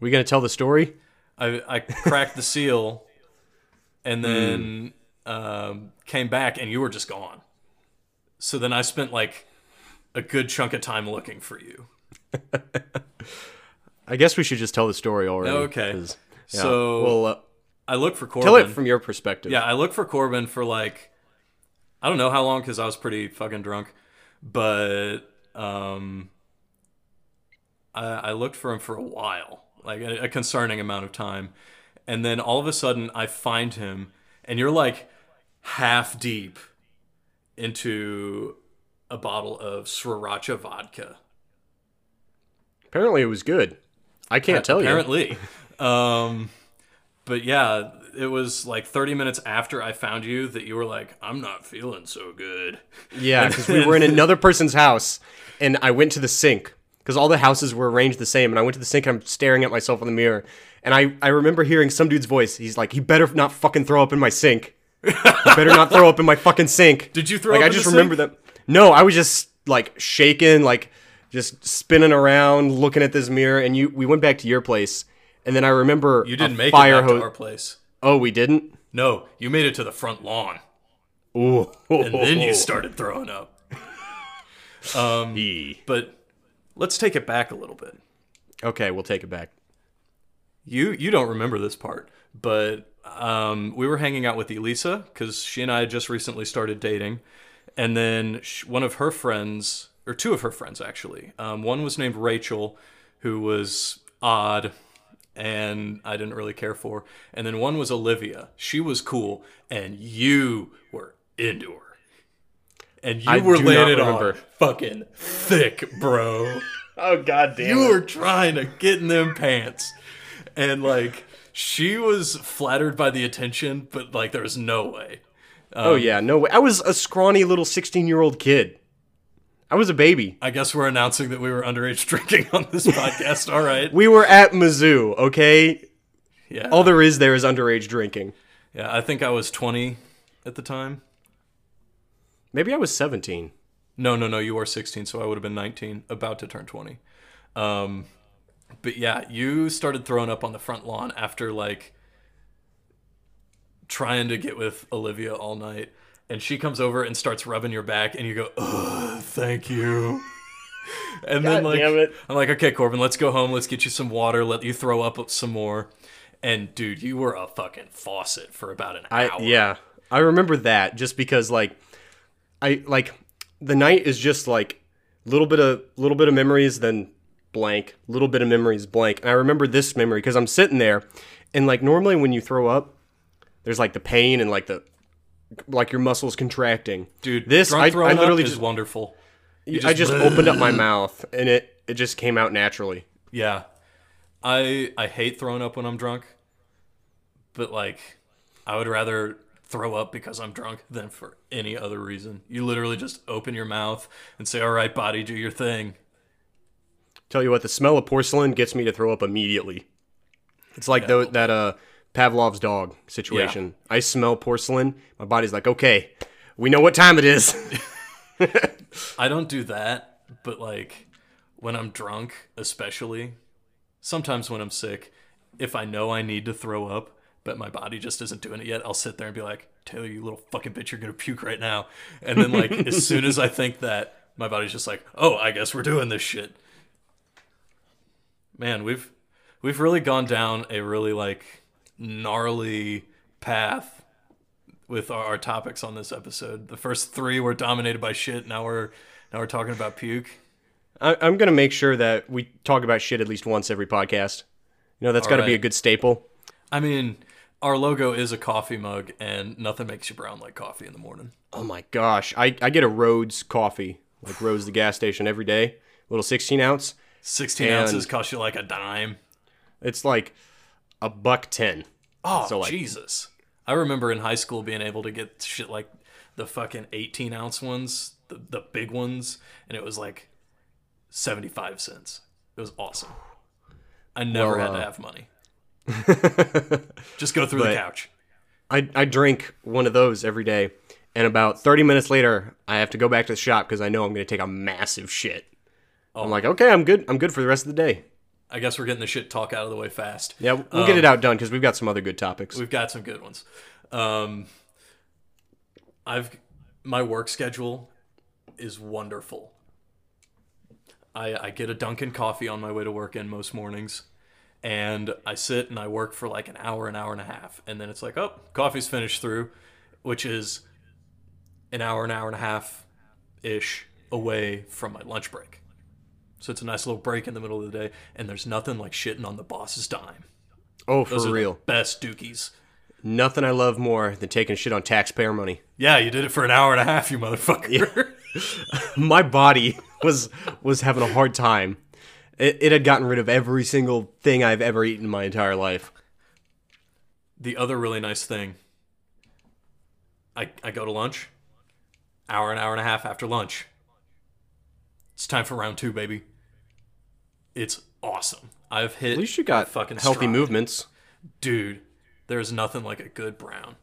We 0.00 0.10
gonna 0.10 0.24
tell 0.24 0.40
the 0.40 0.48
story? 0.48 0.94
I 1.38 1.62
I 1.68 1.80
cracked 1.80 2.36
the 2.36 2.42
seal, 2.42 3.04
and 4.04 4.24
then 4.24 4.92
mm. 5.26 5.30
um, 5.30 5.92
came 6.06 6.28
back, 6.28 6.60
and 6.60 6.70
you 6.70 6.80
were 6.80 6.88
just 6.88 7.08
gone. 7.08 7.40
So 8.38 8.58
then 8.58 8.72
I 8.72 8.82
spent 8.82 9.12
like 9.12 9.46
a 10.14 10.22
good 10.22 10.48
chunk 10.48 10.72
of 10.72 10.80
time 10.80 11.08
looking 11.08 11.40
for 11.40 11.60
you. 11.60 11.86
I 14.06 14.16
guess 14.16 14.36
we 14.36 14.44
should 14.44 14.58
just 14.58 14.74
tell 14.74 14.86
the 14.86 14.94
story 14.94 15.28
already. 15.28 15.56
Okay. 15.56 15.96
Yeah, 15.96 16.06
so 16.48 17.04
well, 17.04 17.26
uh, 17.26 17.36
I 17.88 17.94
look 17.94 18.16
for 18.16 18.26
Corbin. 18.26 18.46
Tell 18.46 18.56
it 18.56 18.68
from 18.68 18.86
your 18.86 18.98
perspective. 18.98 19.52
Yeah, 19.52 19.62
I 19.62 19.72
look 19.72 19.92
for 19.92 20.04
Corbin 20.04 20.46
for 20.46 20.64
like 20.64 21.10
I 22.02 22.08
don't 22.08 22.18
know 22.18 22.30
how 22.30 22.42
long 22.42 22.60
because 22.60 22.78
I 22.78 22.84
was 22.84 22.96
pretty 22.96 23.28
fucking 23.28 23.62
drunk, 23.62 23.94
but 24.42 25.18
um, 25.54 26.30
I, 27.94 28.04
I 28.04 28.32
looked 28.32 28.56
for 28.56 28.72
him 28.72 28.78
for 28.78 28.96
a 28.96 29.02
while, 29.02 29.64
like 29.84 30.00
a, 30.00 30.24
a 30.24 30.28
concerning 30.28 30.80
amount 30.80 31.04
of 31.04 31.12
time, 31.12 31.50
and 32.06 32.24
then 32.24 32.40
all 32.40 32.58
of 32.58 32.66
a 32.66 32.72
sudden 32.72 33.10
I 33.14 33.26
find 33.26 33.74
him, 33.74 34.12
and 34.44 34.58
you're 34.58 34.70
like 34.70 35.08
half 35.62 36.18
deep 36.18 36.58
into 37.56 38.56
a 39.10 39.16
bottle 39.16 39.58
of 39.58 39.84
Sriracha 39.84 40.58
vodka. 40.58 41.18
Apparently, 42.86 43.22
it 43.22 43.26
was 43.26 43.42
good. 43.42 43.76
I 44.30 44.40
can't 44.40 44.58
uh, 44.58 44.62
tell 44.62 44.80
apparently. 44.80 45.18
you. 45.20 45.24
Apparently. 45.24 45.48
Um, 45.78 46.50
but 47.24 47.42
yeah, 47.42 47.90
it 48.16 48.26
was 48.26 48.66
like 48.66 48.86
30 48.86 49.14
minutes 49.14 49.40
after 49.44 49.82
I 49.82 49.92
found 49.92 50.24
you 50.24 50.48
that 50.48 50.64
you 50.64 50.76
were 50.76 50.84
like, 50.84 51.14
I'm 51.22 51.40
not 51.40 51.64
feeling 51.64 52.06
so 52.06 52.32
good. 52.32 52.78
Yeah, 53.18 53.48
because 53.48 53.68
we 53.68 53.84
were 53.84 53.96
in 53.96 54.02
another 54.10 54.36
person's 54.36 54.74
house 54.74 55.20
and 55.60 55.78
I 55.82 55.90
went 55.90 56.12
to 56.12 56.20
the 56.20 56.28
sink 56.28 56.74
because 56.98 57.16
all 57.16 57.28
the 57.28 57.38
houses 57.38 57.74
were 57.74 57.90
arranged 57.90 58.18
the 58.18 58.26
same. 58.26 58.52
And 58.52 58.58
I 58.58 58.62
went 58.62 58.74
to 58.74 58.80
the 58.80 58.86
sink 58.86 59.06
and 59.06 59.16
I'm 59.16 59.22
staring 59.26 59.64
at 59.64 59.70
myself 59.70 60.00
in 60.00 60.06
the 60.06 60.12
mirror. 60.12 60.44
And 60.82 60.94
I, 60.94 61.14
I 61.22 61.28
remember 61.28 61.64
hearing 61.64 61.90
some 61.90 62.08
dude's 62.08 62.26
voice. 62.26 62.56
He's 62.56 62.76
like, 62.76 62.92
he 62.92 63.00
better 63.00 63.26
not 63.34 63.52
fucking 63.52 63.84
throw 63.84 64.02
up 64.02 64.12
in 64.12 64.18
my 64.18 64.28
sink. 64.28 64.74
better 65.02 65.66
not 65.66 65.90
throw 65.90 66.08
up 66.08 66.20
in 66.20 66.26
my 66.26 66.36
fucking 66.36 66.68
sink. 66.68 67.10
Did 67.14 67.30
you 67.30 67.38
throw 67.38 67.56
like, 67.56 67.64
I 67.64 67.68
just 67.68 67.86
remember 67.86 68.16
that. 68.16 68.38
No, 68.66 68.92
I 68.92 69.02
was 69.02 69.14
just 69.14 69.48
like 69.66 69.98
shaking, 69.98 70.62
like 70.62 70.90
just 71.30 71.64
spinning 71.64 72.12
around, 72.12 72.72
looking 72.72 73.02
at 73.02 73.12
this 73.12 73.28
mirror. 73.28 73.60
And 73.60 73.76
you, 73.76 73.88
we 73.88 74.06
went 74.06 74.22
back 74.22 74.38
to 74.38 74.48
your 74.48 74.60
place 74.60 75.04
and 75.44 75.56
then 75.56 75.64
I 75.64 75.68
remember 75.68 76.24
you 76.26 76.36
didn't 76.36 76.56
make 76.56 76.70
fire 76.70 76.98
it 76.98 77.02
back 77.02 77.10
to 77.10 77.22
our 77.22 77.30
place. 77.30 77.76
Oh, 78.02 78.16
we 78.16 78.30
didn't. 78.30 78.74
No, 78.92 79.26
you 79.38 79.48
made 79.48 79.64
it 79.66 79.74
to 79.76 79.84
the 79.84 79.92
front 79.92 80.22
lawn. 80.24 80.58
Ooh. 81.36 81.70
and 81.88 82.12
then 82.12 82.40
you 82.40 82.52
started 82.54 82.94
throwing 82.96 83.30
up. 83.30 83.48
Um, 84.96 85.36
E. 85.38 85.80
but 85.86 86.16
let's 86.74 86.98
take 86.98 87.14
it 87.14 87.26
back 87.26 87.50
a 87.50 87.54
little 87.54 87.76
bit. 87.76 87.98
Okay, 88.64 88.90
we'll 88.90 89.04
take 89.04 89.22
it 89.22 89.28
back. 89.30 89.50
You 90.64 90.90
you 90.92 91.10
don't 91.10 91.28
remember 91.28 91.58
this 91.58 91.76
part, 91.76 92.08
but 92.40 92.90
um, 93.04 93.74
we 93.76 93.86
were 93.86 93.98
hanging 93.98 94.26
out 94.26 94.36
with 94.36 94.50
Elisa 94.50 95.04
because 95.12 95.42
she 95.42 95.62
and 95.62 95.70
I 95.70 95.80
had 95.80 95.90
just 95.90 96.08
recently 96.08 96.44
started 96.44 96.80
dating, 96.80 97.20
and 97.76 97.96
then 97.96 98.40
sh- 98.42 98.64
one 98.64 98.82
of 98.82 98.94
her 98.94 99.10
friends, 99.10 99.88
or 100.06 100.14
two 100.14 100.32
of 100.34 100.40
her 100.42 100.50
friends 100.50 100.80
actually, 100.80 101.32
um, 101.38 101.62
one 101.62 101.82
was 101.82 101.96
named 101.98 102.16
Rachel, 102.16 102.76
who 103.20 103.40
was 103.40 104.00
odd, 104.20 104.72
and 105.34 106.00
I 106.04 106.16
didn't 106.16 106.34
really 106.34 106.52
care 106.52 106.74
for, 106.74 107.04
and 107.32 107.46
then 107.46 107.58
one 107.58 107.78
was 107.78 107.90
Olivia. 107.90 108.48
She 108.56 108.80
was 108.80 109.00
cool, 109.00 109.44
and 109.70 109.98
you 109.98 110.72
were 110.90 111.14
into 111.38 111.72
her. 111.72 111.78
And 113.02 113.22
you 113.22 113.30
I 113.30 113.38
were 113.38 113.58
laying 113.58 113.88
it 113.88 114.00
on 114.00 114.34
fucking 114.58 115.04
thick, 115.14 115.90
bro. 116.00 116.60
Oh 116.94 117.22
god 117.22 117.54
damn 117.56 117.68
You 117.68 117.88
were 117.88 118.02
trying 118.02 118.54
to 118.56 118.66
get 118.66 119.00
in 119.00 119.08
them 119.08 119.34
pants. 119.34 119.92
And 120.54 120.82
like 120.82 121.24
she 121.52 121.96
was 121.96 122.36
flattered 122.36 122.96
by 122.96 123.10
the 123.10 123.24
attention, 123.24 123.88
but 123.90 124.14
like 124.14 124.32
there 124.32 124.42
was 124.42 124.58
no 124.58 124.88
way. 124.88 125.20
oh 125.72 125.94
um, 125.94 126.00
yeah, 126.00 126.20
no 126.20 126.38
way. 126.38 126.50
I 126.50 126.58
was 126.58 126.80
a 126.80 126.94
scrawny 126.94 127.44
little 127.44 127.64
16-year-old 127.64 128.38
kid. 128.38 128.78
I 129.72 129.74
was 129.74 129.88
a 129.88 129.94
baby. 129.94 130.36
I 130.42 130.50
guess 130.50 130.74
we're 130.74 130.86
announcing 130.86 131.30
that 131.30 131.40
we 131.40 131.50
were 131.50 131.62
underage 131.62 132.04
drinking 132.06 132.46
on 132.52 132.66
this 132.70 132.86
podcast. 132.86 133.50
All 133.50 133.62
right. 133.62 133.90
We 133.90 134.06
were 134.06 134.26
at 134.26 134.52
Mizzou, 134.52 135.16
okay? 135.16 135.88
Yeah. 136.50 136.68
All 136.68 136.84
there 136.84 137.00
is 137.00 137.18
there 137.18 137.34
is 137.34 137.42
underage 137.42 137.88
drinking. 137.88 138.34
Yeah, 138.74 138.94
I 138.94 139.00
think 139.00 139.22
I 139.22 139.30
was 139.30 139.50
20 139.50 139.96
at 140.44 140.56
the 140.56 140.62
time. 140.62 141.00
Maybe 142.52 142.74
I 142.74 142.76
was 142.76 142.94
17. 142.94 143.50
No, 143.96 144.14
no, 144.14 144.28
no, 144.28 144.40
you 144.40 144.54
were 144.54 144.66
16, 144.66 145.06
so 145.06 145.22
I 145.22 145.24
would 145.24 145.38
have 145.38 145.42
been 145.42 145.54
19, 145.54 146.04
about 146.10 146.38
to 146.40 146.46
turn 146.46 146.66
20. 146.66 146.98
Um 147.56 148.04
but 148.82 148.98
yeah, 148.98 149.24
you 149.30 149.70
started 149.70 150.04
throwing 150.04 150.28
up 150.28 150.44
on 150.44 150.52
the 150.52 150.58
front 150.58 150.86
lawn 150.86 151.14
after 151.16 151.50
like 151.50 151.94
trying 153.88 154.28
to 154.28 154.36
get 154.36 154.58
with 154.58 154.86
Olivia 154.92 155.34
all 155.34 155.56
night. 155.56 155.92
And 156.32 156.40
she 156.42 156.56
comes 156.56 156.80
over 156.80 157.04
and 157.04 157.14
starts 157.14 157.46
rubbing 157.46 157.72
your 157.72 157.82
back, 157.82 158.14
and 158.14 158.26
you 158.26 158.34
go, 158.34 158.48
"Ugh, 158.56 159.22
thank 159.22 159.68
you." 159.68 160.22
And 161.28 161.44
then 161.44 161.62
like 161.62 161.78
damn 161.78 161.96
it. 161.98 162.12
I'm 162.26 162.34
like, 162.34 162.48
"Okay, 162.48 162.72
Corbin, 162.72 162.98
let's 162.98 163.18
go 163.18 163.30
home. 163.30 163.52
Let's 163.52 163.66
get 163.66 163.84
you 163.84 163.90
some 163.90 164.08
water. 164.08 164.42
Let 164.42 164.62
you 164.62 164.72
throw 164.72 165.02
up 165.02 165.30
some 165.30 165.50
more." 165.50 165.90
And 166.42 166.74
dude, 166.74 167.02
you 167.02 167.18
were 167.18 167.34
a 167.34 167.46
fucking 167.46 167.88
faucet 167.90 168.54
for 168.54 168.72
about 168.72 168.96
an 168.96 169.04
I 169.10 169.28
hour. 169.28 169.42
yeah, 169.42 169.76
I 170.10 170.20
remember 170.20 170.56
that 170.56 170.96
just 170.96 171.18
because 171.18 171.50
like 171.50 171.76
I 172.62 172.82
like 172.86 173.12
the 173.60 173.76
night 173.76 174.06
is 174.06 174.18
just 174.18 174.48
like 174.48 174.80
little 175.26 175.46
bit 175.46 175.60
of 175.60 175.82
little 175.96 176.16
bit 176.16 176.28
of 176.28 176.34
memories 176.34 176.80
then 176.80 177.10
blank, 177.52 177.94
little 178.08 178.28
bit 178.28 178.40
of 178.40 178.48
memories 178.48 178.86
blank. 178.86 179.20
And 179.20 179.28
I 179.28 179.34
remember 179.34 179.66
this 179.66 179.94
memory 179.96 180.18
because 180.18 180.34
I'm 180.34 180.46
sitting 180.46 180.78
there 180.78 181.02
and 181.52 181.66
like 181.66 181.82
normally 181.82 182.16
when 182.16 182.32
you 182.32 182.40
throw 182.40 182.68
up 182.68 182.94
there's 183.64 183.78
like 183.78 183.92
the 183.92 184.00
pain 184.00 184.40
and 184.40 184.50
like 184.50 184.66
the 184.66 184.82
like 185.68 185.92
your 185.92 186.00
muscles 186.00 186.36
contracting. 186.36 187.06
dude. 187.20 187.48
This 187.48 187.72
I, 187.72 187.86
I 187.86 188.12
literally 188.12 188.42
just 188.42 188.54
is 188.54 188.58
wonderful. 188.60 189.16
I 189.84 189.92
just 189.92 190.12
opened 190.12 190.48
up 190.48 190.58
my 190.58 190.70
mouth 190.70 191.24
and 191.32 191.48
it 191.48 191.82
it 191.86 191.94
just 191.94 192.16
came 192.16 192.36
out 192.38 192.52
naturally. 192.52 193.04
Yeah. 193.30 193.64
I 194.42 194.92
I 194.98 195.06
hate 195.06 195.38
throwing 195.38 195.62
up 195.62 195.76
when 195.76 195.86
I'm 195.86 195.96
drunk. 195.96 196.24
But 197.54 197.70
like 197.72 198.18
I 198.66 198.76
would 198.76 198.88
rather 198.88 199.38
throw 199.64 199.94
up 199.94 200.12
because 200.12 200.38
I'm 200.40 200.52
drunk 200.52 200.84
than 200.90 201.08
for 201.08 201.36
any 201.50 201.76
other 201.76 201.98
reason. 201.98 202.42
You 202.48 202.64
literally 202.64 202.96
just 202.96 203.20
open 203.28 203.54
your 203.54 203.64
mouth 203.64 204.08
and 204.38 204.46
say, 204.46 204.60
"All 204.60 204.70
right, 204.70 204.94
body, 204.94 205.22
do 205.22 205.34
your 205.34 205.50
thing." 205.50 205.94
Tell 207.30 207.42
you 207.42 207.50
what, 207.50 207.62
the 207.62 207.68
smell 207.68 207.96
of 207.96 208.04
porcelain 208.06 208.52
gets 208.52 208.74
me 208.74 208.84
to 208.84 208.92
throw 208.92 209.12
up 209.12 209.22
immediately. 209.22 209.86
It's 210.76 210.88
like 210.88 211.06
tho- 211.06 211.24
that 211.24 211.50
uh 211.50 211.74
Pavlov's 212.12 212.60
dog 212.60 212.94
situation. 213.06 213.74
I 213.88 214.00
smell 214.00 214.36
porcelain, 214.36 214.94
my 215.18 215.24
body's 215.24 215.52
like, 215.52 215.66
okay, 215.66 216.10
we 216.56 216.70
know 216.70 216.80
what 216.80 216.94
time 216.94 217.18
it 217.18 217.24
is. 217.24 217.56
I 219.18 219.28
don't 219.28 219.48
do 219.48 219.64
that, 219.64 220.20
but 220.42 220.60
like 220.60 221.06
when 221.56 221.76
I'm 221.76 221.90
drunk, 221.90 222.50
especially, 222.56 223.34
sometimes 224.00 224.50
when 224.50 224.60
I'm 224.60 224.70
sick, 224.70 225.12
if 225.58 225.74
I 225.74 225.84
know 225.84 226.10
I 226.10 226.22
need 226.22 226.44
to 226.46 226.54
throw 226.54 226.86
up, 226.86 227.16
but 227.44 227.58
my 227.58 227.68
body 227.68 227.98
just 227.98 228.20
isn't 228.22 228.42
doing 228.42 228.60
it 228.60 228.66
yet, 228.66 228.82
I'll 228.84 228.94
sit 228.94 229.16
there 229.16 229.28
and 229.28 229.34
be 229.34 229.42
like, 229.42 229.68
Taylor, 229.84 230.06
you 230.06 230.22
little 230.22 230.40
fucking 230.50 230.74
bitch, 230.74 230.90
you're 230.90 231.00
gonna 231.00 231.12
puke 231.12 231.42
right 231.42 231.60
now. 231.60 231.86
And 232.20 232.38
then 232.38 232.52
like 232.52 232.72
as 232.72 233.06
soon 233.06 233.24
as 233.24 233.38
I 233.38 233.48
think 233.48 233.80
that, 233.80 234.18
my 234.36 234.48
body's 234.48 234.72
just 234.72 234.86
like, 234.86 235.04
Oh, 235.14 235.36
I 235.36 235.50
guess 235.50 235.74
we're 235.74 235.82
doing 235.82 236.08
this 236.08 236.22
shit. 236.22 236.56
Man, 238.58 238.84
we've 238.84 239.10
we've 239.62 239.80
really 239.80 240.00
gone 240.00 240.26
down 240.26 240.66
a 240.68 240.80
really 240.80 241.12
like 241.12 241.61
gnarly 242.02 243.04
path 243.40 244.04
with 244.88 245.10
our, 245.10 245.24
our 245.24 245.38
topics 245.38 245.82
on 245.82 245.94
this 245.94 246.12
episode. 246.12 246.68
The 246.68 246.76
first 246.76 247.12
three 247.14 247.40
were 247.40 247.54
dominated 247.54 248.00
by 248.00 248.12
shit. 248.12 248.46
Now 248.46 248.64
we're 248.64 248.90
now 249.32 249.38
we're 249.38 249.46
talking 249.46 249.72
about 249.72 249.96
puke. 249.96 250.28
I- 251.00 251.16
I'm 251.20 251.38
gonna 251.38 251.52
make 251.52 251.72
sure 251.72 251.96
that 251.96 252.28
we 252.28 252.50
talk 252.64 252.84
about 252.84 253.00
shit 253.00 253.20
at 253.20 253.28
least 253.28 253.46
once 253.46 253.70
every 253.70 253.86
podcast. 253.86 254.42
You 255.00 255.06
know, 255.08 255.12
that's 255.12 255.26
got 255.26 255.38
to 255.38 255.44
be 255.44 255.54
a 255.54 255.58
good 255.58 255.74
staple. 255.74 256.28
I 256.70 256.78
mean, 256.78 257.16
our 257.60 257.76
logo 257.76 258.12
is 258.12 258.30
a 258.30 258.38
coffee 258.38 258.76
mug, 258.76 259.10
and 259.18 259.58
nothing 259.58 259.88
makes 259.88 260.08
you 260.08 260.14
brown 260.14 260.38
like 260.38 260.54
coffee 260.54 260.86
in 260.86 260.92
the 260.92 260.98
morning. 261.00 261.32
Oh 261.52 261.64
my 261.64 261.82
gosh, 261.90 262.32
I, 262.36 262.54
I 262.62 262.70
get 262.70 262.84
a 262.84 262.88
Rhodes 262.88 263.42
coffee, 263.42 263.98
like 264.22 264.40
Rhodes 264.40 264.64
the 264.64 264.70
gas 264.70 264.94
station 264.94 265.26
every 265.26 265.44
day, 265.44 265.76
little 266.08 266.22
16 266.22 266.60
ounce. 266.60 266.94
Sixteen 267.20 267.70
ounces 267.72 268.04
cost 268.06 268.30
you 268.32 268.38
like 268.38 268.54
a 268.56 268.62
dime. 268.62 269.16
It's 269.80 270.04
like 270.04 270.34
a 271.00 271.08
buck 271.08 271.48
ten. 271.50 271.84
Oh 272.24 272.46
So, 272.48 272.58
like- 272.60 272.70
Jesus! 272.70 273.28
I 273.66 273.72
remember 273.74 274.10
in 274.10 274.18
high 274.18 274.34
school 274.34 274.62
being 274.62 274.82
able 274.82 275.02
to 275.04 275.10
get 275.12 275.40
shit 275.42 275.70
like 275.70 275.88
the 276.36 276.46
fucking 276.46 276.86
eighteen 276.92 277.32
ounce 277.32 277.62
ones, 277.62 278.14
the 278.28 278.40
the 278.50 278.64
big 278.72 278.90
ones, 278.90 279.38
and 279.68 279.76
it 279.76 279.84
was 279.84 279.98
like 279.98 280.28
seventy 281.10 281.48
five 281.48 281.80
cents. 281.80 282.22
It 282.56 282.60
was 282.60 282.72
awesome. 282.76 283.10
I 284.14 284.24
never 284.24 284.56
Well, 284.56 284.60
had 284.60 284.78
to 284.78 284.78
uh, 284.78 284.84
have 284.84 284.98
money. 284.98 285.28
Just 287.18 287.34
go 287.34 287.46
through 287.46 287.62
the 287.64 287.74
couch. 287.74 288.10
I, 288.70 288.88
I 288.94 289.04
drink 289.04 289.54
one 289.62 289.86
of 289.86 289.92
those 289.92 290.24
every 290.24 290.44
day, 290.44 290.70
and 291.14 291.26
about 291.26 291.62
30 291.62 291.82
minutes 291.82 292.10
later, 292.10 292.54
I 292.68 292.76
have 292.78 292.90
to 292.90 292.98
go 292.98 293.08
back 293.08 293.26
to 293.26 293.32
the 293.32 293.36
shop 293.36 293.68
because 293.68 293.80
I 293.80 293.88
know 293.88 294.04
I'm 294.04 294.12
going 294.14 294.26
to 294.26 294.30
take 294.36 294.40
a 294.40 294.46
massive 294.46 295.10
shit. 295.10 295.46
I'm 296.14 296.30
like, 296.30 296.44
okay, 296.44 296.70
I'm 296.70 296.84
good. 296.84 297.04
I'm 297.08 297.16
good 297.18 297.32
for 297.32 297.40
the 297.40 297.46
rest 297.46 297.66
of 297.66 297.74
the 297.74 297.82
day. 297.82 298.04
I 298.52 298.58
guess 298.58 298.78
we're 298.78 298.84
getting 298.84 299.00
the 299.00 299.06
shit 299.06 299.30
talk 299.30 299.54
out 299.54 299.64
of 299.64 299.70
the 299.70 299.76
way 299.76 299.88
fast. 299.88 300.34
Yeah, 300.38 300.62
we'll 300.70 300.86
get 300.86 300.98
it 300.98 301.06
out 301.06 301.22
done 301.22 301.36
because 301.36 301.50
we've 301.50 301.62
got 301.62 301.74
some 301.74 301.88
other 301.88 302.02
good 302.02 302.18
topics. 302.18 302.58
We've 302.58 302.68
got 302.68 302.90
some 302.90 303.00
good 303.00 303.22
ones. 303.22 303.44
Um, 303.90 304.44
I've 306.06 306.36
my 306.84 307.02
work 307.02 307.28
schedule 307.28 307.90
is 308.58 308.78
wonderful. 308.78 309.52
I 311.14 311.34
I 311.34 311.50
get 311.50 311.70
a 311.70 311.74
Dunkin' 311.74 312.12
coffee 312.12 312.46
on 312.46 312.60
my 312.60 312.70
way 312.70 312.84
to 312.84 312.92
work 312.92 313.16
in 313.16 313.26
most 313.26 313.54
mornings, 313.54 314.02
and 314.62 315.14
I 315.24 315.34
sit 315.34 315.70
and 315.70 315.78
I 315.78 315.88
work 315.88 316.12
for 316.12 316.28
like 316.28 316.48
an 316.48 316.58
hour, 316.58 316.88
an 316.88 316.94
hour 316.94 317.12
and 317.12 317.22
a 317.22 317.24
half, 317.24 317.62
and 317.66 317.80
then 317.80 317.88
it's 317.88 318.02
like, 318.02 318.18
oh, 318.18 318.38
coffee's 318.52 318.86
finished 318.86 319.22
through, 319.22 319.50
which 320.02 320.26
is 320.26 320.60
an 321.72 321.80
hour, 321.80 322.04
an 322.04 322.10
hour 322.10 322.26
and 322.26 322.36
a 322.36 322.40
half 322.40 322.86
ish 323.42 323.86
away 324.10 324.66
from 324.68 324.92
my 324.92 325.00
lunch 325.00 325.30
break. 325.30 325.61
So 326.42 326.50
it's 326.50 326.60
a 326.60 326.64
nice 326.64 326.86
little 326.86 327.00
break 327.00 327.28
in 327.28 327.34
the 327.34 327.40
middle 327.40 327.62
of 327.64 327.70
the 327.70 327.78
day, 327.78 327.90
and 328.16 328.28
there's 328.28 328.46
nothing 328.46 328.76
like 328.76 328.90
shitting 328.90 329.24
on 329.24 329.36
the 329.36 329.44
boss's 329.44 329.86
dime. 329.86 330.24
oh, 330.88 331.04
for 331.04 331.10
Those 331.10 331.24
are 331.26 331.28
the 331.28 331.34
real. 331.34 331.58
best 331.66 332.02
dookies. 332.02 332.50
Nothing 333.00 333.44
I 333.44 333.52
love 333.52 333.78
more 333.78 334.16
than 334.16 334.28
taking 334.28 334.56
shit 334.56 334.72
on 334.72 334.82
taxpayer 334.82 335.32
money. 335.32 335.60
Yeah, 335.76 335.98
you 335.98 336.10
did 336.10 336.24
it 336.24 336.30
for 336.32 336.44
an 336.44 336.50
hour 336.50 336.72
and 336.72 336.80
a 336.80 336.84
half, 336.84 337.12
you 337.12 337.18
motherfucker. 337.20 338.10
My 338.96 339.22
body 339.22 339.78
was 340.02 340.30
was 340.62 340.80
having 340.80 341.04
a 341.04 341.12
hard 341.12 341.32
time. 341.32 341.76
It, 342.38 342.58
it 342.60 342.72
had 342.72 342.82
gotten 342.82 343.06
rid 343.06 343.20
of 343.20 343.28
every 343.28 343.62
single 343.62 344.12
thing 344.22 344.42
I've 344.42 344.60
ever 344.60 344.84
eaten 344.84 345.04
in 345.04 345.10
my 345.12 345.22
entire 345.24 345.54
life. 345.54 345.92
the 347.38 347.56
other 347.56 347.78
really 347.78 348.00
nice 348.00 348.24
thing, 348.24 348.56
I, 350.34 350.50
I 350.64 350.72
go 350.72 350.84
to 350.84 350.90
lunch, 350.90 351.28
hour, 352.28 352.50
an 352.50 352.58
hour 352.58 352.72
and 352.72 352.80
a 352.80 352.84
half 352.84 353.04
after 353.06 353.28
lunch. 353.28 353.66
It's 355.14 355.26
time 355.28 355.44
for 355.44 355.54
round 355.56 355.78
two, 355.78 355.92
baby. 355.92 356.22
It's 357.54 357.82
awesome. 358.02 358.50
I've 358.70 358.94
hit 358.96 359.12
At 359.12 359.18
least 359.18 359.36
you 359.38 359.44
got 359.44 359.68
fucking 359.68 359.98
healthy 359.98 360.20
stride. 360.20 360.30
movements. 360.30 360.86
dude. 361.40 361.80
There's 362.28 362.52
nothing 362.52 362.82
like 362.84 363.00
a 363.00 363.08
good 363.08 363.36
brown. 363.36 363.76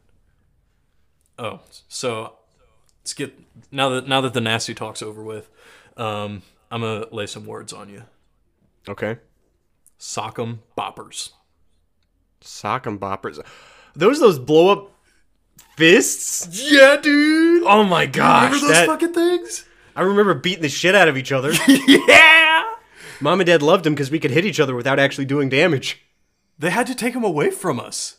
Oh, 1.38 1.60
so 1.88 2.34
let's 3.02 3.14
get 3.14 3.38
now 3.70 3.88
that 3.90 4.08
now 4.08 4.20
that 4.22 4.34
the 4.34 4.40
nasty 4.40 4.74
talk's 4.74 5.02
over 5.02 5.22
with, 5.22 5.48
um, 5.96 6.42
I'm 6.70 6.80
gonna 6.80 7.06
lay 7.12 7.26
some 7.26 7.46
words 7.46 7.72
on 7.72 7.88
you. 7.88 8.02
Okay. 8.88 9.18
Sock'em 9.98 10.58
boppers. 10.76 11.30
Sock'em 12.40 12.98
boppers. 12.98 13.38
Those 13.94 14.18
those 14.20 14.38
blow 14.38 14.68
up 14.72 14.92
fists? 15.76 16.48
Yeah, 16.72 16.96
dude. 16.96 17.62
Oh 17.66 17.84
my 17.84 18.06
gosh. 18.06 18.44
Remember 18.52 18.66
those 18.66 18.76
that- 18.76 18.86
fucking 18.86 19.12
things? 19.14 19.64
I 19.94 20.02
remember 20.02 20.34
beating 20.34 20.62
the 20.62 20.68
shit 20.68 20.94
out 20.94 21.08
of 21.08 21.16
each 21.16 21.30
other. 21.32 21.52
yeah. 21.68 22.49
Mom 23.20 23.40
and 23.40 23.46
Dad 23.46 23.62
loved 23.62 23.86
him 23.86 23.94
because 23.94 24.10
we 24.10 24.18
could 24.18 24.30
hit 24.30 24.46
each 24.46 24.60
other 24.60 24.74
without 24.74 24.98
actually 24.98 25.26
doing 25.26 25.48
damage. 25.48 26.04
They 26.58 26.70
had 26.70 26.86
to 26.86 26.94
take 26.94 27.14
him 27.14 27.24
away 27.24 27.50
from 27.50 27.78
us. 27.78 28.16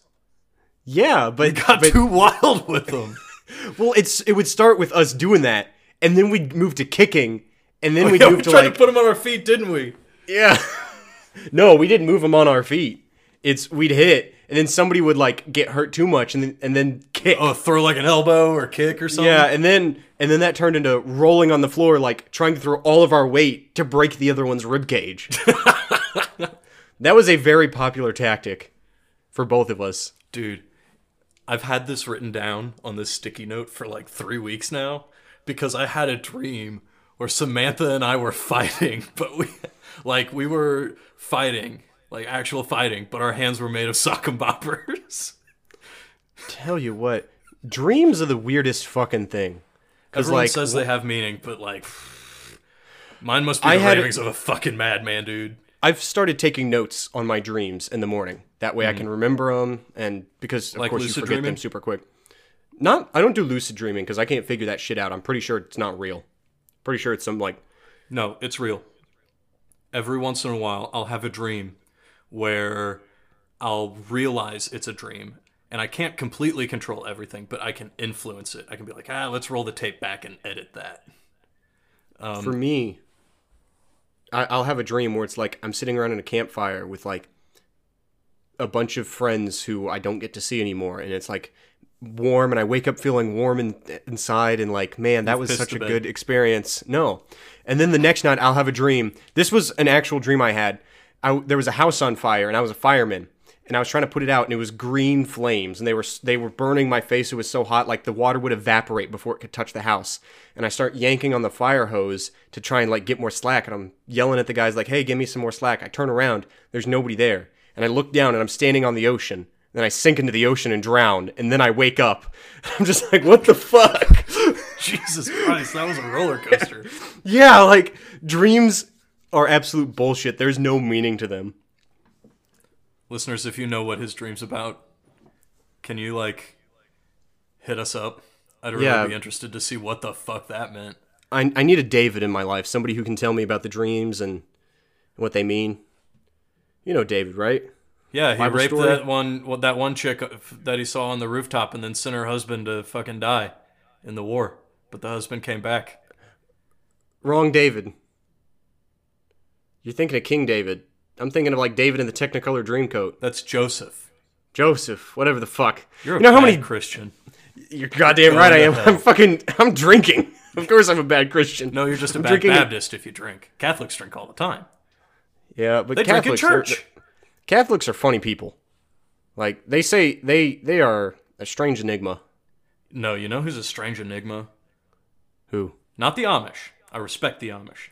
Yeah, 0.84 1.30
but, 1.30 1.56
Got 1.56 1.82
but 1.82 1.92
too 1.92 2.06
wild 2.06 2.68
with 2.68 2.88
them. 2.88 3.16
well, 3.78 3.94
it's 3.94 4.22
it 4.22 4.34
would 4.34 4.48
start 4.48 4.80
with 4.80 4.92
us 4.92 5.14
doing 5.14 5.42
that, 5.44 5.68
and 6.02 6.18
then 6.18 6.30
we'd 6.30 6.56
move 6.56 6.76
to 6.76 6.86
kicking, 6.86 7.44
and 7.82 7.96
then 7.96 8.08
oh, 8.08 8.12
we'd 8.12 8.22
yeah, 8.22 8.30
move 8.30 8.38
we 8.38 8.44
to 8.44 8.50
tried 8.50 8.66
like 8.66 8.74
to 8.74 8.78
put 8.78 8.90
him 8.90 8.98
on 8.98 9.06
our 9.06 9.16
feet, 9.16 9.46
didn't 9.46 9.72
we? 9.72 9.96
yeah. 10.28 10.58
no, 11.52 11.76
we 11.76 11.88
didn't 11.88 12.08
move 12.08 12.24
him 12.24 12.36
on 12.36 12.48
our 12.48 12.64
feet. 12.64 13.06
It's 13.44 13.72
we'd 13.72 13.92
hit, 13.92 14.36
and 14.52 14.58
then 14.58 14.68
somebody 14.68 15.00
would 15.00 15.16
like 15.16 15.52
get 15.52 15.70
hurt 15.70 15.94
too 15.94 16.06
much, 16.06 16.36
and 16.36 16.44
then 16.44 16.58
and 16.62 16.76
then 16.76 17.04
kick. 17.14 17.38
Oh, 17.40 17.54
throw 17.54 17.82
like 17.82 17.96
an 17.96 18.04
elbow 18.06 18.52
or 18.52 18.68
kick 18.68 19.02
or 19.02 19.08
something. 19.08 19.26
Yeah, 19.26 19.46
and 19.46 19.64
then 19.64 20.04
and 20.20 20.30
then 20.30 20.42
that 20.42 20.56
turned 20.56 20.76
into 20.76 21.00
rolling 21.00 21.54
on 21.54 21.62
the 21.62 21.70
floor, 21.70 21.98
like 22.00 22.30
trying 22.32 22.56
to 22.56 22.60
throw 22.60 22.80
all 22.82 23.02
of 23.02 23.14
our 23.14 23.26
weight 23.26 23.74
to 23.76 23.86
break 23.86 24.18
the 24.18 24.30
other 24.30 24.46
one's 24.46 24.66
rib 24.66 24.90
cage. 24.90 25.30
that 27.00 27.16
was 27.16 27.30
a 27.30 27.38
very 27.38 27.70
popular 27.70 28.12
tactic 28.12 28.74
for 29.30 29.46
both 29.46 29.70
of 29.70 29.80
us. 29.80 30.12
dude. 30.34 30.64
I've 31.48 31.64
had 31.64 31.88
this 31.88 32.08
written 32.08 32.32
down 32.32 32.76
on 32.84 32.98
this 32.98 33.10
sticky 33.10 33.46
note 33.46 33.70
for 33.70 33.86
like 33.86 34.08
three 34.08 34.38
weeks 34.38 34.72
now 34.72 35.06
because 35.46 35.74
I 35.76 35.86
had 35.86 36.08
a 36.08 36.16
dream 36.16 36.82
where 37.18 37.28
Samantha 37.28 37.94
and 37.94 38.06
I 38.06 38.16
were 38.16 38.32
fighting, 38.52 39.06
but 39.16 39.38
we 39.38 39.48
like 40.04 40.32
we 40.34 40.46
were 40.46 40.96
fighting, 41.16 41.84
like 42.12 42.28
actual 42.28 42.64
fighting, 42.64 43.08
but 43.10 43.22
our 43.22 43.34
hands 43.34 43.60
were 43.60 43.70
made 43.70 43.90
of 43.90 43.96
sock 43.98 44.28
and 44.28 44.40
boppers. 44.40 45.34
Tell 46.48 46.78
you 46.78 46.94
what, 46.94 47.30
dreams 47.66 48.22
are 48.22 48.28
the 48.28 48.38
weirdest 48.38 48.86
fucking 48.86 49.28
thing. 49.28 49.62
Because 50.12 50.28
Everyone 50.28 50.44
like, 50.44 50.52
says 50.52 50.74
they 50.74 50.86
have 50.86 51.06
meaning, 51.06 51.40
but 51.42 51.60
like 51.60 51.86
mine 53.22 53.46
must 53.46 53.64
be 53.64 53.70
I 53.70 53.78
the 53.78 53.86
ravings 53.86 54.18
of 54.18 54.28
a 54.28 54.34
fucking 54.34 54.76
madman, 54.76 55.24
dude. 55.24 55.56
I've 55.82 56.02
started 56.02 56.38
taking 56.38 56.70
notes 56.70 57.10
on 57.14 57.26
my 57.26 57.40
dreams 57.40 57.88
in 57.88 58.02
the 58.02 58.08
morning. 58.08 58.44
That 58.60 58.76
way 58.76 58.88
I 58.88 58.94
can 58.94 59.08
mm. 59.08 59.12
remember 59.12 59.60
them, 59.60 59.86
and 59.96 60.26
because 60.40 60.76
of 60.76 60.82
Like 60.82 60.92
course 60.92 61.04
you 61.04 61.10
forget 61.10 61.42
them 61.42 61.58
super 61.58 61.80
quick. 61.80 62.02
Not, 62.80 63.10
I 63.14 63.22
don't 63.22 63.34
do 63.34 63.44
lucid 63.44 63.76
dreaming 63.76 64.04
because 64.04 64.20
I 64.20 64.26
can't 64.26 64.46
figure 64.46 64.66
that 64.66 64.80
shit 64.80 64.98
out. 64.98 65.12
I'm 65.12 65.22
pretty 65.22 65.40
sure 65.40 65.58
it's 65.58 65.78
not 65.78 66.00
real. 66.00 66.24
Pretty 66.84 66.98
sure 66.98 67.14
it's 67.14 67.24
some 67.24 67.40
like 67.40 67.64
No, 68.10 68.38
it's 68.42 68.60
real. 68.60 68.84
Every 69.94 70.18
once 70.18 70.44
in 70.46 70.52
a 70.52 70.58
while, 70.58 70.90
I'll 70.94 71.06
have 71.06 71.24
a 71.24 71.30
dream 71.30 71.76
where 72.32 73.02
I'll 73.60 73.98
realize 74.10 74.68
it's 74.70 74.88
a 74.88 74.94
dream. 74.94 75.38
And 75.70 75.80
I 75.80 75.88
can't 75.88 76.18
completely 76.18 76.68
control 76.68 77.06
everything, 77.06 77.46
but 77.48 77.62
I 77.62 77.72
can 77.72 77.92
influence 77.98 78.56
it. 78.56 78.66
I 78.70 78.76
can 78.76 78.86
be 78.86 78.92
like, 78.92 79.08
ah, 79.10 79.28
let's 79.28 79.50
roll 79.50 79.64
the 79.64 79.72
tape 79.72 80.02
back 80.02 80.26
and 80.26 80.38
edit 80.44 80.74
that. 80.74 81.04
Um, 82.20 82.44
for 82.44 82.52
me, 82.52 83.00
I, 84.34 84.46
I'll 84.46 84.66
have 84.66 84.80
a 84.80 84.84
dream 84.84 85.16
where 85.16 85.24
it's 85.24 85.38
like 85.38 85.60
I'm 85.64 85.74
sitting 85.74 85.98
around 85.98 86.12
in 86.12 86.20
a 86.20 86.24
campfire 86.24 86.86
with 86.86 87.06
like 87.06 87.30
a 88.60 88.68
bunch 88.68 88.98
of 88.98 89.08
friends 89.08 89.64
who 89.64 89.90
I 89.90 90.00
don't 90.00 90.20
get 90.20 90.34
to 90.34 90.42
see 90.42 90.62
anymore, 90.62 91.00
and 91.00 91.12
it's 91.12 91.30
like 91.30 91.54
warm, 92.02 92.52
and 92.52 92.60
I 92.60 92.64
wake 92.64 92.88
up 92.88 93.00
feeling 93.00 93.36
warm 93.36 93.60
in, 93.60 93.76
inside, 94.08 94.60
and 94.60 94.72
like, 94.72 95.00
man, 95.00 95.26
that 95.26 95.40
was 95.40 95.56
such 95.56 95.74
a 95.74 95.80
bed. 95.80 95.88
good 95.88 96.06
experience. 96.06 96.84
No, 96.88 97.24
and 97.66 97.80
then 97.80 97.92
the 97.92 98.00
next 98.00 98.24
night 98.24 98.40
I'll 98.40 98.54
have 98.54 98.68
a 98.68 98.72
dream. 98.74 99.14
This 99.34 99.52
was 99.52 99.72
an 99.72 99.88
actual 99.88 100.20
dream 100.20 100.42
I 100.42 100.52
had. 100.52 100.80
I, 101.24 101.40
there 101.40 101.58
was 101.58 101.68
a 101.68 101.72
house 101.72 102.02
on 102.02 102.16
fire, 102.16 102.48
and 102.48 102.58
I 102.58 102.62
was 102.62 102.72
a 102.72 102.76
fireman. 102.76 103.28
And 103.68 103.78
I 103.78 103.80
was 103.80 103.88
trying 103.88 104.02
to 104.02 104.10
put 104.10 104.24
it 104.24 104.30
out, 104.30 104.46
and 104.46 104.54
it 104.54 104.58
was 104.58 104.72
green 104.72 105.24
flames, 105.24 105.80
and 105.80 105.88
they 105.88 105.94
were 105.94 106.04
they 106.24 106.36
were 106.36 106.50
burning 106.50 106.90
my 106.90 107.00
face. 107.00 107.32
It 107.32 107.38
was 107.38 107.50
so 107.50 107.64
hot, 107.64 107.88
like 107.88 108.04
the 108.04 108.12
water 108.12 108.38
would 108.38 108.52
evaporate 108.52 109.12
before 109.12 109.36
it 109.36 109.40
could 109.40 109.54
touch 109.54 109.72
the 109.72 109.84
house. 109.84 110.20
And 110.58 110.66
I 110.66 110.70
start 110.70 110.96
yanking 110.96 111.34
on 111.34 111.42
the 111.42 111.50
fire 111.50 111.86
hose 111.86 112.32
to 112.52 112.60
try 112.60 112.82
and 112.82 112.92
like 112.92 113.06
get 113.06 113.20
more 113.20 113.32
slack. 113.32 113.68
And 113.68 113.74
I'm 113.74 113.92
yelling 114.08 114.40
at 114.40 114.48
the 114.48 114.54
guys 114.54 114.76
like, 114.76 114.88
"Hey, 114.88 115.06
give 115.06 115.18
me 115.18 115.26
some 115.26 115.42
more 115.42 115.54
slack." 115.54 115.82
I 115.84 115.88
turn 115.88 116.10
around, 116.10 116.48
there's 116.72 116.88
nobody 116.88 117.16
there, 117.16 117.50
and 117.76 117.86
I 117.86 117.88
look 117.88 118.12
down, 118.12 118.34
and 118.34 118.42
I'm 118.42 118.50
standing 118.50 118.84
on 118.84 118.96
the 118.96 119.08
ocean. 119.08 119.48
Then 119.74 119.86
I 119.86 119.90
sink 119.90 120.20
into 120.20 120.34
the 120.34 120.46
ocean 120.46 120.74
and 120.74 120.84
drown, 120.84 121.32
and 121.38 121.50
then 121.50 121.62
I 121.62 121.72
wake 121.72 122.00
up. 122.00 122.34
I'm 122.80 122.86
just 122.86 123.14
like, 123.14 123.24
"What 123.24 123.46
the 123.46 123.56
fuck?" 123.56 124.26
Jesus 124.80 125.30
Christ, 125.30 125.76
that 125.76 125.88
was 125.88 125.98
a 125.98 126.02
roller 126.02 126.40
coaster. 126.40 126.88
yeah, 127.24 127.62
like 127.62 127.96
dreams 128.26 128.91
are 129.34 129.48
absolute 129.48 129.96
bullshit. 129.96 130.38
There's 130.38 130.60
no 130.60 130.80
meaning 130.80 131.18
to 131.18 131.28
them. 131.28 131.54
Listeners, 133.10 133.46
if 133.46 133.58
you 133.58 133.68
know 133.68 133.84
what 133.84 134.00
his 134.00 134.14
dream's 134.14 134.42
about, 134.42 134.86
can 135.82 135.98
you 135.98 136.16
like 136.16 136.58
hit 137.60 137.78
us 137.80 137.96
up? 137.96 138.22
I'd 138.64 138.74
really 138.74 138.86
Yeah. 138.86 139.08
be 139.08 139.14
interested 139.14 139.52
to 139.54 139.60
see 139.60 139.78
what 139.78 140.02
the 140.02 140.14
fuck 140.14 140.48
that 140.48 140.74
meant. 140.74 140.98
I, 141.32 141.52
I 141.56 141.64
need 141.64 141.80
a 141.80 141.84
David 141.84 142.24
in 142.24 142.32
my 142.32 142.44
life, 142.44 142.66
somebody 142.66 142.94
who 142.94 143.04
can 143.04 143.16
tell 143.16 143.34
me 143.34 143.44
about 143.44 143.64
the 143.64 143.70
dreams 143.70 144.22
and 144.22 144.44
what 145.16 145.34
they 145.34 145.44
mean. 145.44 145.80
You 146.84 146.94
know 146.94 147.04
David, 147.04 147.36
right? 147.36 147.64
Yeah, 148.12 148.34
he 148.34 148.40
Bible 148.40 148.58
raped 148.58 148.74
story? 148.74 148.88
that 148.90 149.06
one 149.06 149.46
well, 149.46 149.58
that 149.60 149.78
one 149.78 149.96
chick 149.96 150.22
uh, 150.22 150.30
that 150.64 150.80
he 150.80 150.84
saw 150.86 151.10
on 151.10 151.20
the 151.20 151.30
rooftop 151.30 151.74
and 151.74 151.82
then 151.84 151.96
sent 151.96 152.16
her 152.16 152.26
husband 152.26 152.66
to 152.66 152.84
fucking 152.84 153.22
die 153.22 153.52
in 154.04 154.16
the 154.16 154.24
war. 154.24 154.58
But 154.90 155.02
the 155.02 155.08
husband 155.10 155.44
came 155.44 155.62
back. 155.62 156.02
Wrong 157.24 157.52
David. 157.52 157.94
You're 159.84 159.94
thinking 159.94 160.18
of 160.18 160.24
King 160.24 160.46
David. 160.46 160.84
I'm 161.18 161.32
thinking 161.32 161.54
of 161.54 161.60
like 161.60 161.76
David 161.76 162.00
in 162.00 162.08
the 162.08 162.14
Technicolor 162.14 162.64
Dreamcoat. 162.66 163.20
That's 163.20 163.42
Joseph. 163.42 164.12
Joseph, 164.54 165.16
whatever 165.16 165.40
the 165.40 165.46
fuck. 165.46 165.86
You're 166.04 166.18
a 166.18 166.20
you 166.20 166.24
know 166.24 166.32
how 166.32 166.42
bad 166.42 166.46
many 166.52 166.58
Christian. 166.62 167.12
You're 167.70 167.90
goddamn 167.90 168.36
right 168.36 168.52
I 168.52 168.60
am. 168.60 168.74
I'm 168.86 168.98
fucking 168.98 169.44
I'm 169.60 169.74
drinking. 169.74 170.32
Of 170.58 170.68
course 170.68 170.90
I'm 170.90 171.00
a 171.00 171.04
bad 171.04 171.32
Christian. 171.32 171.70
No, 171.72 171.86
you're 171.86 171.96
just 171.96 172.14
a 172.14 172.18
I'm 172.18 172.24
bad 172.24 172.42
Baptist 172.42 172.94
if 172.94 173.06
you 173.06 173.14
drink. 173.14 173.52
Catholics 173.58 173.96
drink 173.96 174.18
all 174.18 174.28
the 174.28 174.34
time. 174.34 174.66
Yeah, 175.56 175.82
but 175.82 175.96
They 175.96 176.04
Catholics 176.04 176.42
drink 176.42 176.68
in 176.68 176.74
church. 176.76 176.86
Catholics 177.48 177.88
are 177.88 177.94
funny 177.94 178.20
people. 178.20 178.58
Like 179.38 179.66
they 179.66 179.82
say 179.82 180.16
they 180.22 180.56
they 180.56 180.82
are 180.82 181.16
a 181.40 181.46
strange 181.46 181.80
enigma. 181.80 182.20
No, 182.92 183.16
you 183.16 183.30
know 183.30 183.42
who's 183.42 183.56
a 183.56 183.64
strange 183.64 184.02
enigma? 184.02 184.48
Who? 185.52 185.72
Not 185.98 186.18
the 186.18 186.24
Amish. 186.24 186.72
I 186.92 186.98
respect 186.98 187.40
the 187.40 187.48
Amish. 187.48 187.92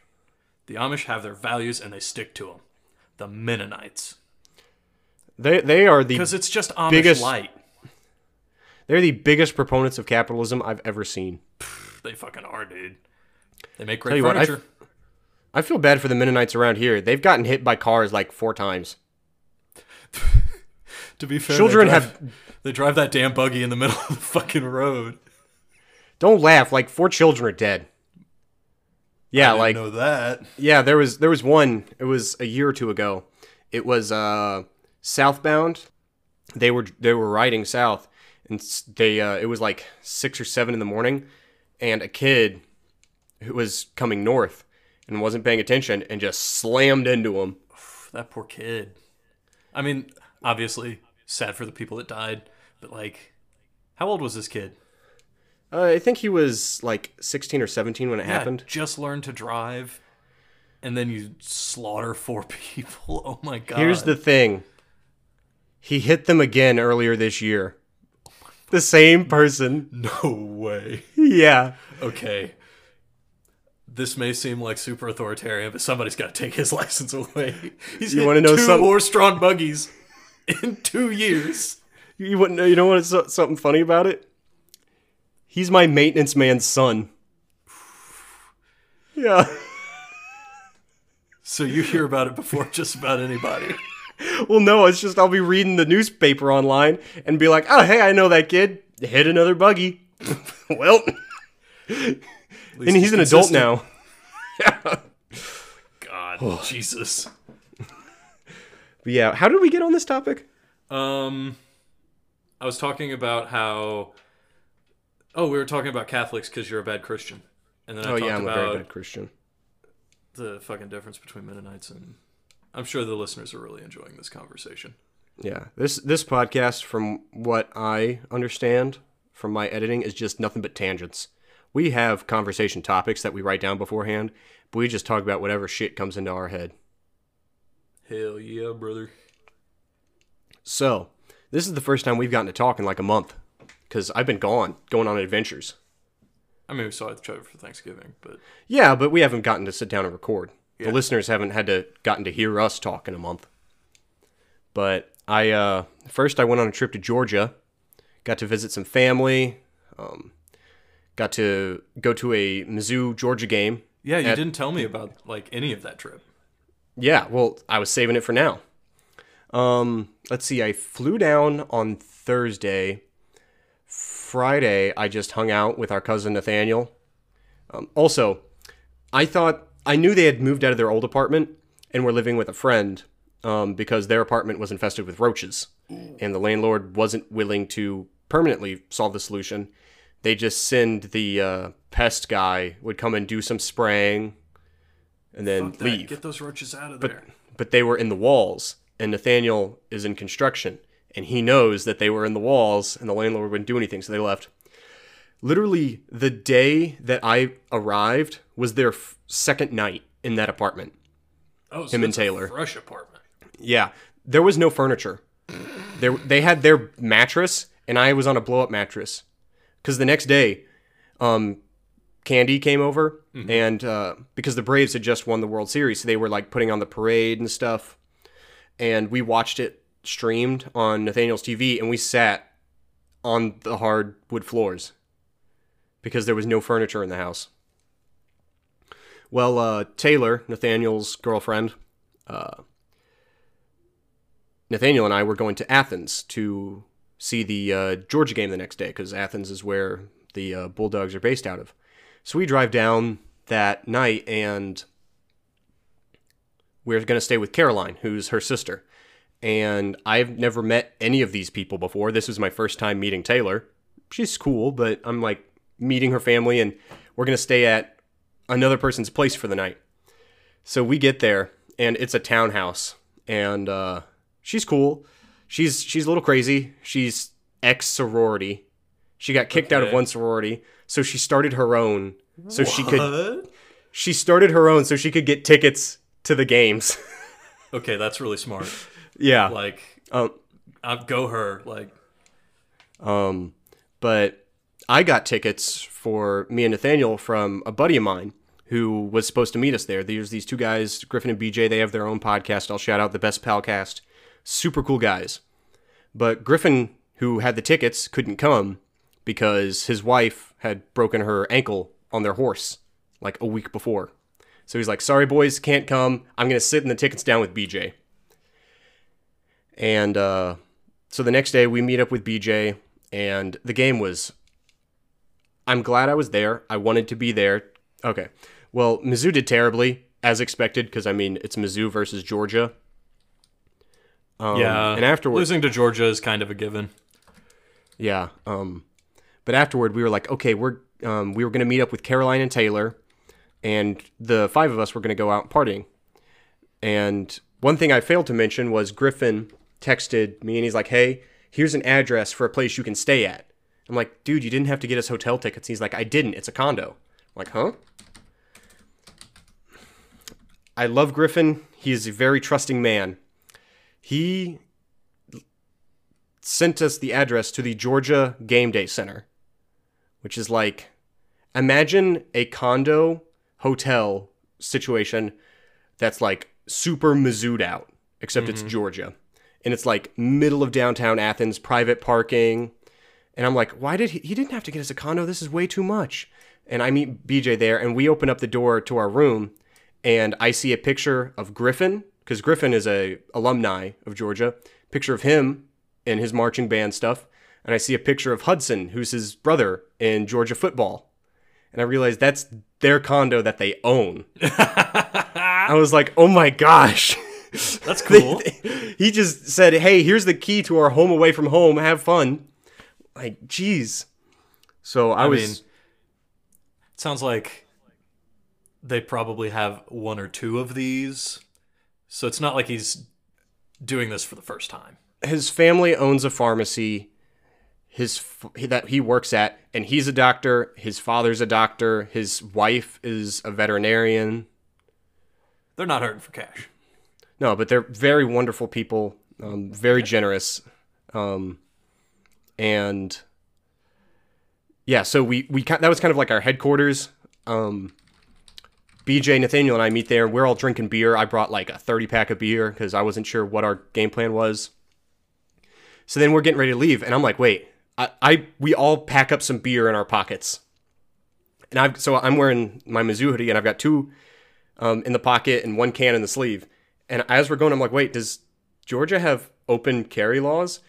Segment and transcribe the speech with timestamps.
[0.70, 2.58] The Amish have their values and they stick to them.
[3.18, 4.18] The Mennonites.
[5.38, 7.50] They they are the Because it's just Amish Biggest- light.
[8.86, 11.40] they're the biggest proponents of capitalism I've ever seen.
[12.04, 12.98] They fucking are, dude.
[13.80, 14.64] They make Tell great you what, I- furniture.
[15.56, 17.02] I feel bad for the Mennonites around here.
[17.02, 18.98] They've gotten hit by cars like four times.
[21.18, 23.98] to be fair, Children they drive, have they drive that damn buggy in the middle
[24.02, 25.18] of the fucking road.
[26.20, 26.72] don't laugh.
[26.72, 27.88] Like four children are dead.
[29.31, 30.41] Yeah, like know that.
[30.57, 31.86] yeah, there was there was one.
[32.00, 33.25] It was a year or two ago.
[33.71, 34.63] It was uh
[35.01, 35.86] southbound.
[36.55, 38.07] They were they were riding south,
[38.50, 38.59] and
[38.95, 41.25] they uh, it was like six or seven in the morning,
[41.79, 42.62] and a kid
[43.43, 44.63] who was coming north
[45.07, 47.57] and wasn't paying attention and just slammed into him.
[48.12, 48.95] That poor kid.
[49.71, 50.09] I mean,
[50.41, 52.50] obviously, sad for the people that died,
[52.81, 53.33] but like,
[53.95, 54.75] how old was this kid?
[55.72, 58.64] Uh, I think he was like sixteen or seventeen when it Yeah, happened.
[58.66, 60.00] just learned to drive,
[60.82, 63.22] and then you slaughter four people.
[63.26, 63.80] Oh my god.
[63.80, 64.64] Here's the thing.
[65.80, 67.78] He hit them again earlier this year.
[68.72, 69.90] The same person.
[70.24, 71.04] no way.
[71.16, 71.74] Yeah.
[72.02, 72.54] Okay.
[73.88, 77.74] This may seem like super authoritarian, but somebody's got to take his license away.
[77.98, 78.86] He's You hit wanna know two something?
[78.86, 79.90] horse-drawn buggies
[80.64, 81.78] in two years.
[82.18, 82.66] You wouldn't know.
[82.66, 84.28] You know what's so- something funny about it?
[85.51, 87.10] He's my maintenance man's son.
[89.15, 89.46] Yeah.
[91.44, 93.75] So you hear about it before just about anybody.
[94.48, 98.00] Well, no, it's just I'll be reading the newspaper online and be like, "Oh, hey,
[98.00, 100.08] I know that kid hit another buggy."
[100.70, 101.01] well,
[101.89, 102.22] and
[102.77, 103.82] he's an adult consistent.
[104.62, 105.01] now.
[106.39, 107.27] God, Jesus.
[109.03, 110.48] But yeah, how did we get on this topic?
[110.89, 111.58] Um,
[112.62, 114.13] I was talking about how.
[115.36, 117.43] Oh, we were talking about Catholics because you're a bad Christian,
[117.88, 119.29] and then I Oh talked yeah, I'm a about very bad Christian.
[120.36, 122.15] the fucking difference between Mennonites and.
[122.74, 124.93] I'm sure the listeners are really enjoying this conversation.
[125.41, 129.00] Yeah, this this podcast, from what I understand
[129.33, 131.29] from my editing, is just nothing but tangents.
[131.74, 134.31] We have conversation topics that we write down beforehand,
[134.71, 136.74] but we just talk about whatever shit comes into our head.
[138.07, 139.12] Hell yeah, brother.
[140.63, 141.09] So,
[141.51, 143.33] this is the first time we've gotten to talk in like a month,
[143.89, 145.74] because I've been gone, going on adventures.
[146.69, 149.72] I mean, we saw each other for Thanksgiving, but Yeah, but we haven't gotten to
[149.72, 150.51] sit down and record.
[150.77, 153.48] The listeners haven't had to gotten to hear us talk in a month.
[154.74, 157.53] But I uh, first I went on a trip to Georgia,
[158.24, 159.60] got to visit some family,
[159.98, 160.31] um,
[161.17, 163.81] got to go to a Mizzou Georgia game.
[164.03, 166.22] yeah, you At- didn't tell me about like any of that trip.
[166.96, 168.60] Yeah, well, I was saving it for now.
[169.51, 170.63] Um, let's see.
[170.63, 173.03] I flew down on Thursday.
[174.29, 176.91] Friday, I just hung out with our cousin Nathaniel.
[177.71, 178.41] Um, also,
[179.12, 181.50] I thought I knew they had moved out of their old apartment
[181.89, 183.01] and were living with a friend
[183.43, 188.83] um, because their apartment was infested with roaches, and the landlord wasn't willing to permanently
[188.91, 189.69] solve the solution.
[190.21, 194.36] They just send the uh, pest guy would come and do some spraying,
[195.33, 197.24] and then leave Get those roaches out of there.
[197.57, 200.77] but they were in the walls and Nathaniel is in construction
[201.16, 204.01] and he knows that they were in the walls and the landlord wouldn't do anything
[204.01, 204.48] so they left
[205.42, 210.94] literally the day that I arrived was their f- second night in that apartment
[211.72, 212.48] Oh, so him and Taylor.
[212.48, 213.24] fresh apartment.
[213.60, 213.89] yeah
[214.25, 215.22] there was no furniture
[216.00, 219.24] there they had their mattress and I was on a blow up mattress
[219.84, 220.66] cuz the next day
[221.20, 221.58] um
[222.25, 226.06] Candy came over and uh, because the Braves had just won the World Series, so
[226.08, 227.98] they were like putting on the parade and stuff.
[228.78, 232.51] And we watched it streamed on Nathaniel's TV, and we sat
[233.24, 234.94] on the hardwood floors
[236.01, 237.50] because there was no furniture in the house.
[239.31, 241.74] Well, uh, Taylor, Nathaniel's girlfriend,
[242.27, 242.64] uh,
[244.70, 246.83] Nathaniel and I were going to Athens to
[247.18, 250.01] see the uh, Georgia game the next day because Athens is where
[250.33, 251.74] the uh, Bulldogs are based out of.
[252.24, 254.83] So we drive down that night and
[256.85, 258.83] we're going to stay with Caroline, who's her sister.
[259.42, 262.12] And I've never met any of these people before.
[262.12, 263.66] This was my first time meeting Taylor.
[264.12, 265.44] She's cool, but I'm like
[265.80, 266.74] meeting her family and
[267.16, 267.96] we're going to stay at
[268.50, 269.78] another person's place for the night.
[270.64, 272.96] So we get there and it's a townhouse
[273.28, 274.02] and uh,
[274.42, 275.06] she's cool.
[275.48, 276.74] She's she's a little crazy.
[276.84, 277.32] She's
[277.64, 278.66] ex sorority.
[279.18, 282.16] She got kicked out of one sorority, so she started her own.
[282.50, 283.50] So she could
[283.92, 286.98] she started her own so she could get tickets to the games.
[287.72, 288.66] Okay, that's really smart.
[289.20, 289.48] Yeah.
[289.50, 290.32] Like, Um,
[290.84, 291.62] uh, go her.
[291.66, 291.90] Like,
[293.00, 293.53] um,
[294.00, 294.48] but
[294.88, 298.34] I got tickets for me and Nathaniel from a buddy of mine
[298.66, 300.03] who was supposed to meet us there.
[300.03, 301.68] There's these two guys, Griffin and BJ.
[301.70, 302.70] They have their own podcast.
[302.70, 304.01] I'll shout out the Best Palcast.
[304.44, 305.40] Super cool guys.
[306.14, 308.79] But Griffin, who had the tickets, couldn't come
[309.25, 312.79] because his wife had broken her ankle on their horse
[313.22, 314.12] like a week before.
[314.66, 316.24] So he's like, "Sorry, boys, can't come.
[316.38, 317.94] I'm gonna sit in the tickets down with BJ."
[319.79, 320.55] And uh,
[321.07, 322.75] so the next day we meet up with BJ,
[323.11, 324.33] and the game was.
[325.65, 326.63] I'm glad I was there.
[326.70, 327.63] I wanted to be there.
[328.03, 328.29] Okay.
[328.72, 332.74] Well, Mizzou did terribly, as expected, because I mean it's Mizzou versus Georgia.
[334.39, 334.96] Um, yeah.
[334.96, 336.89] and afterwards, losing to Georgia is kind of a given.
[337.98, 338.29] yeah.
[338.46, 338.83] Um,
[339.46, 342.03] but afterward, we were like, okay, we're um, we were going to meet up with
[342.03, 342.98] Caroline and Taylor,
[343.63, 345.85] and the five of us were going to go out partying.
[346.81, 351.24] And one thing I failed to mention was Griffin texted me, and he's like, "Hey,
[351.50, 353.48] here's an address for a place you can stay at."
[353.87, 356.35] I'm like, "Dude, you didn't have to get us hotel tickets." He's like, "I didn't.
[356.35, 356.96] It's a condo."
[357.35, 357.72] I'm like, huh?
[360.75, 361.61] I love Griffin.
[361.75, 363.18] He is a very trusting man.
[364.01, 364.59] He
[366.42, 369.25] sent us the address to the Georgia Game Day Center,
[370.22, 370.89] which is like
[371.53, 373.24] imagine a condo
[373.57, 375.33] hotel situation
[375.98, 378.70] that's like super Mizzou'd out, except it's mm-hmm.
[378.70, 379.13] Georgia.
[379.65, 382.72] And it's like middle of downtown Athens, private parking.
[383.35, 384.19] And I'm like, why did he?
[384.19, 385.25] He didn't have to get us a condo.
[385.25, 386.29] This is way too much.
[386.67, 389.51] And I meet BJ there, and we open up the door to our room,
[390.03, 394.53] and I see a picture of Griffin because Griffin is a alumni of Georgia.
[394.91, 395.65] Picture of him
[396.05, 397.25] and his marching band stuff,
[397.65, 401.11] and I see a picture of Hudson, who's his brother in Georgia football.
[401.74, 402.45] and I realized that's
[402.79, 404.25] their condo that they own.
[404.41, 407.17] I was like, oh my gosh.
[407.85, 408.42] That's cool.
[408.98, 411.77] he just said, hey, here's the key to our home away from home.
[411.77, 412.48] Have fun.
[413.16, 414.05] Like, jeez.
[414.83, 415.40] So I, I was.
[415.62, 415.70] mean,
[416.96, 417.68] sounds like
[418.83, 421.40] they probably have one or two of these.
[422.07, 423.05] So it's not like he's
[423.83, 424.98] doing this for the first time.
[425.24, 427.09] his family owns a pharmacy
[427.88, 428.24] his
[428.55, 433.42] that he works at and he's a doctor his father's a doctor his wife is
[433.44, 434.46] a veterinarian
[435.75, 436.70] They're not hurting for cash.
[437.40, 440.62] No but they're very wonderful people um, very generous
[441.14, 441.60] um,
[442.58, 443.22] and
[444.86, 447.10] yeah so we we that was kind of like our headquarters.
[447.48, 447.94] Um,
[449.06, 450.28] bj nathaniel and i meet there.
[450.28, 451.16] We're all drinking beer.
[451.16, 454.10] I brought like a 30 pack of beer because i wasn't sure what our game
[454.10, 454.72] plan was.
[456.06, 458.98] So then we're getting ready to leave and i'm like wait i, I we all
[458.98, 460.60] pack up some beer in our pockets.
[461.72, 464.12] And i've so i'm wearing my mizzou hoodie and i've got two
[464.82, 466.66] um, in the pocket and one can in the sleeve
[467.09, 468.39] and as we're going i'm like wait does
[468.85, 470.79] georgia have open carry laws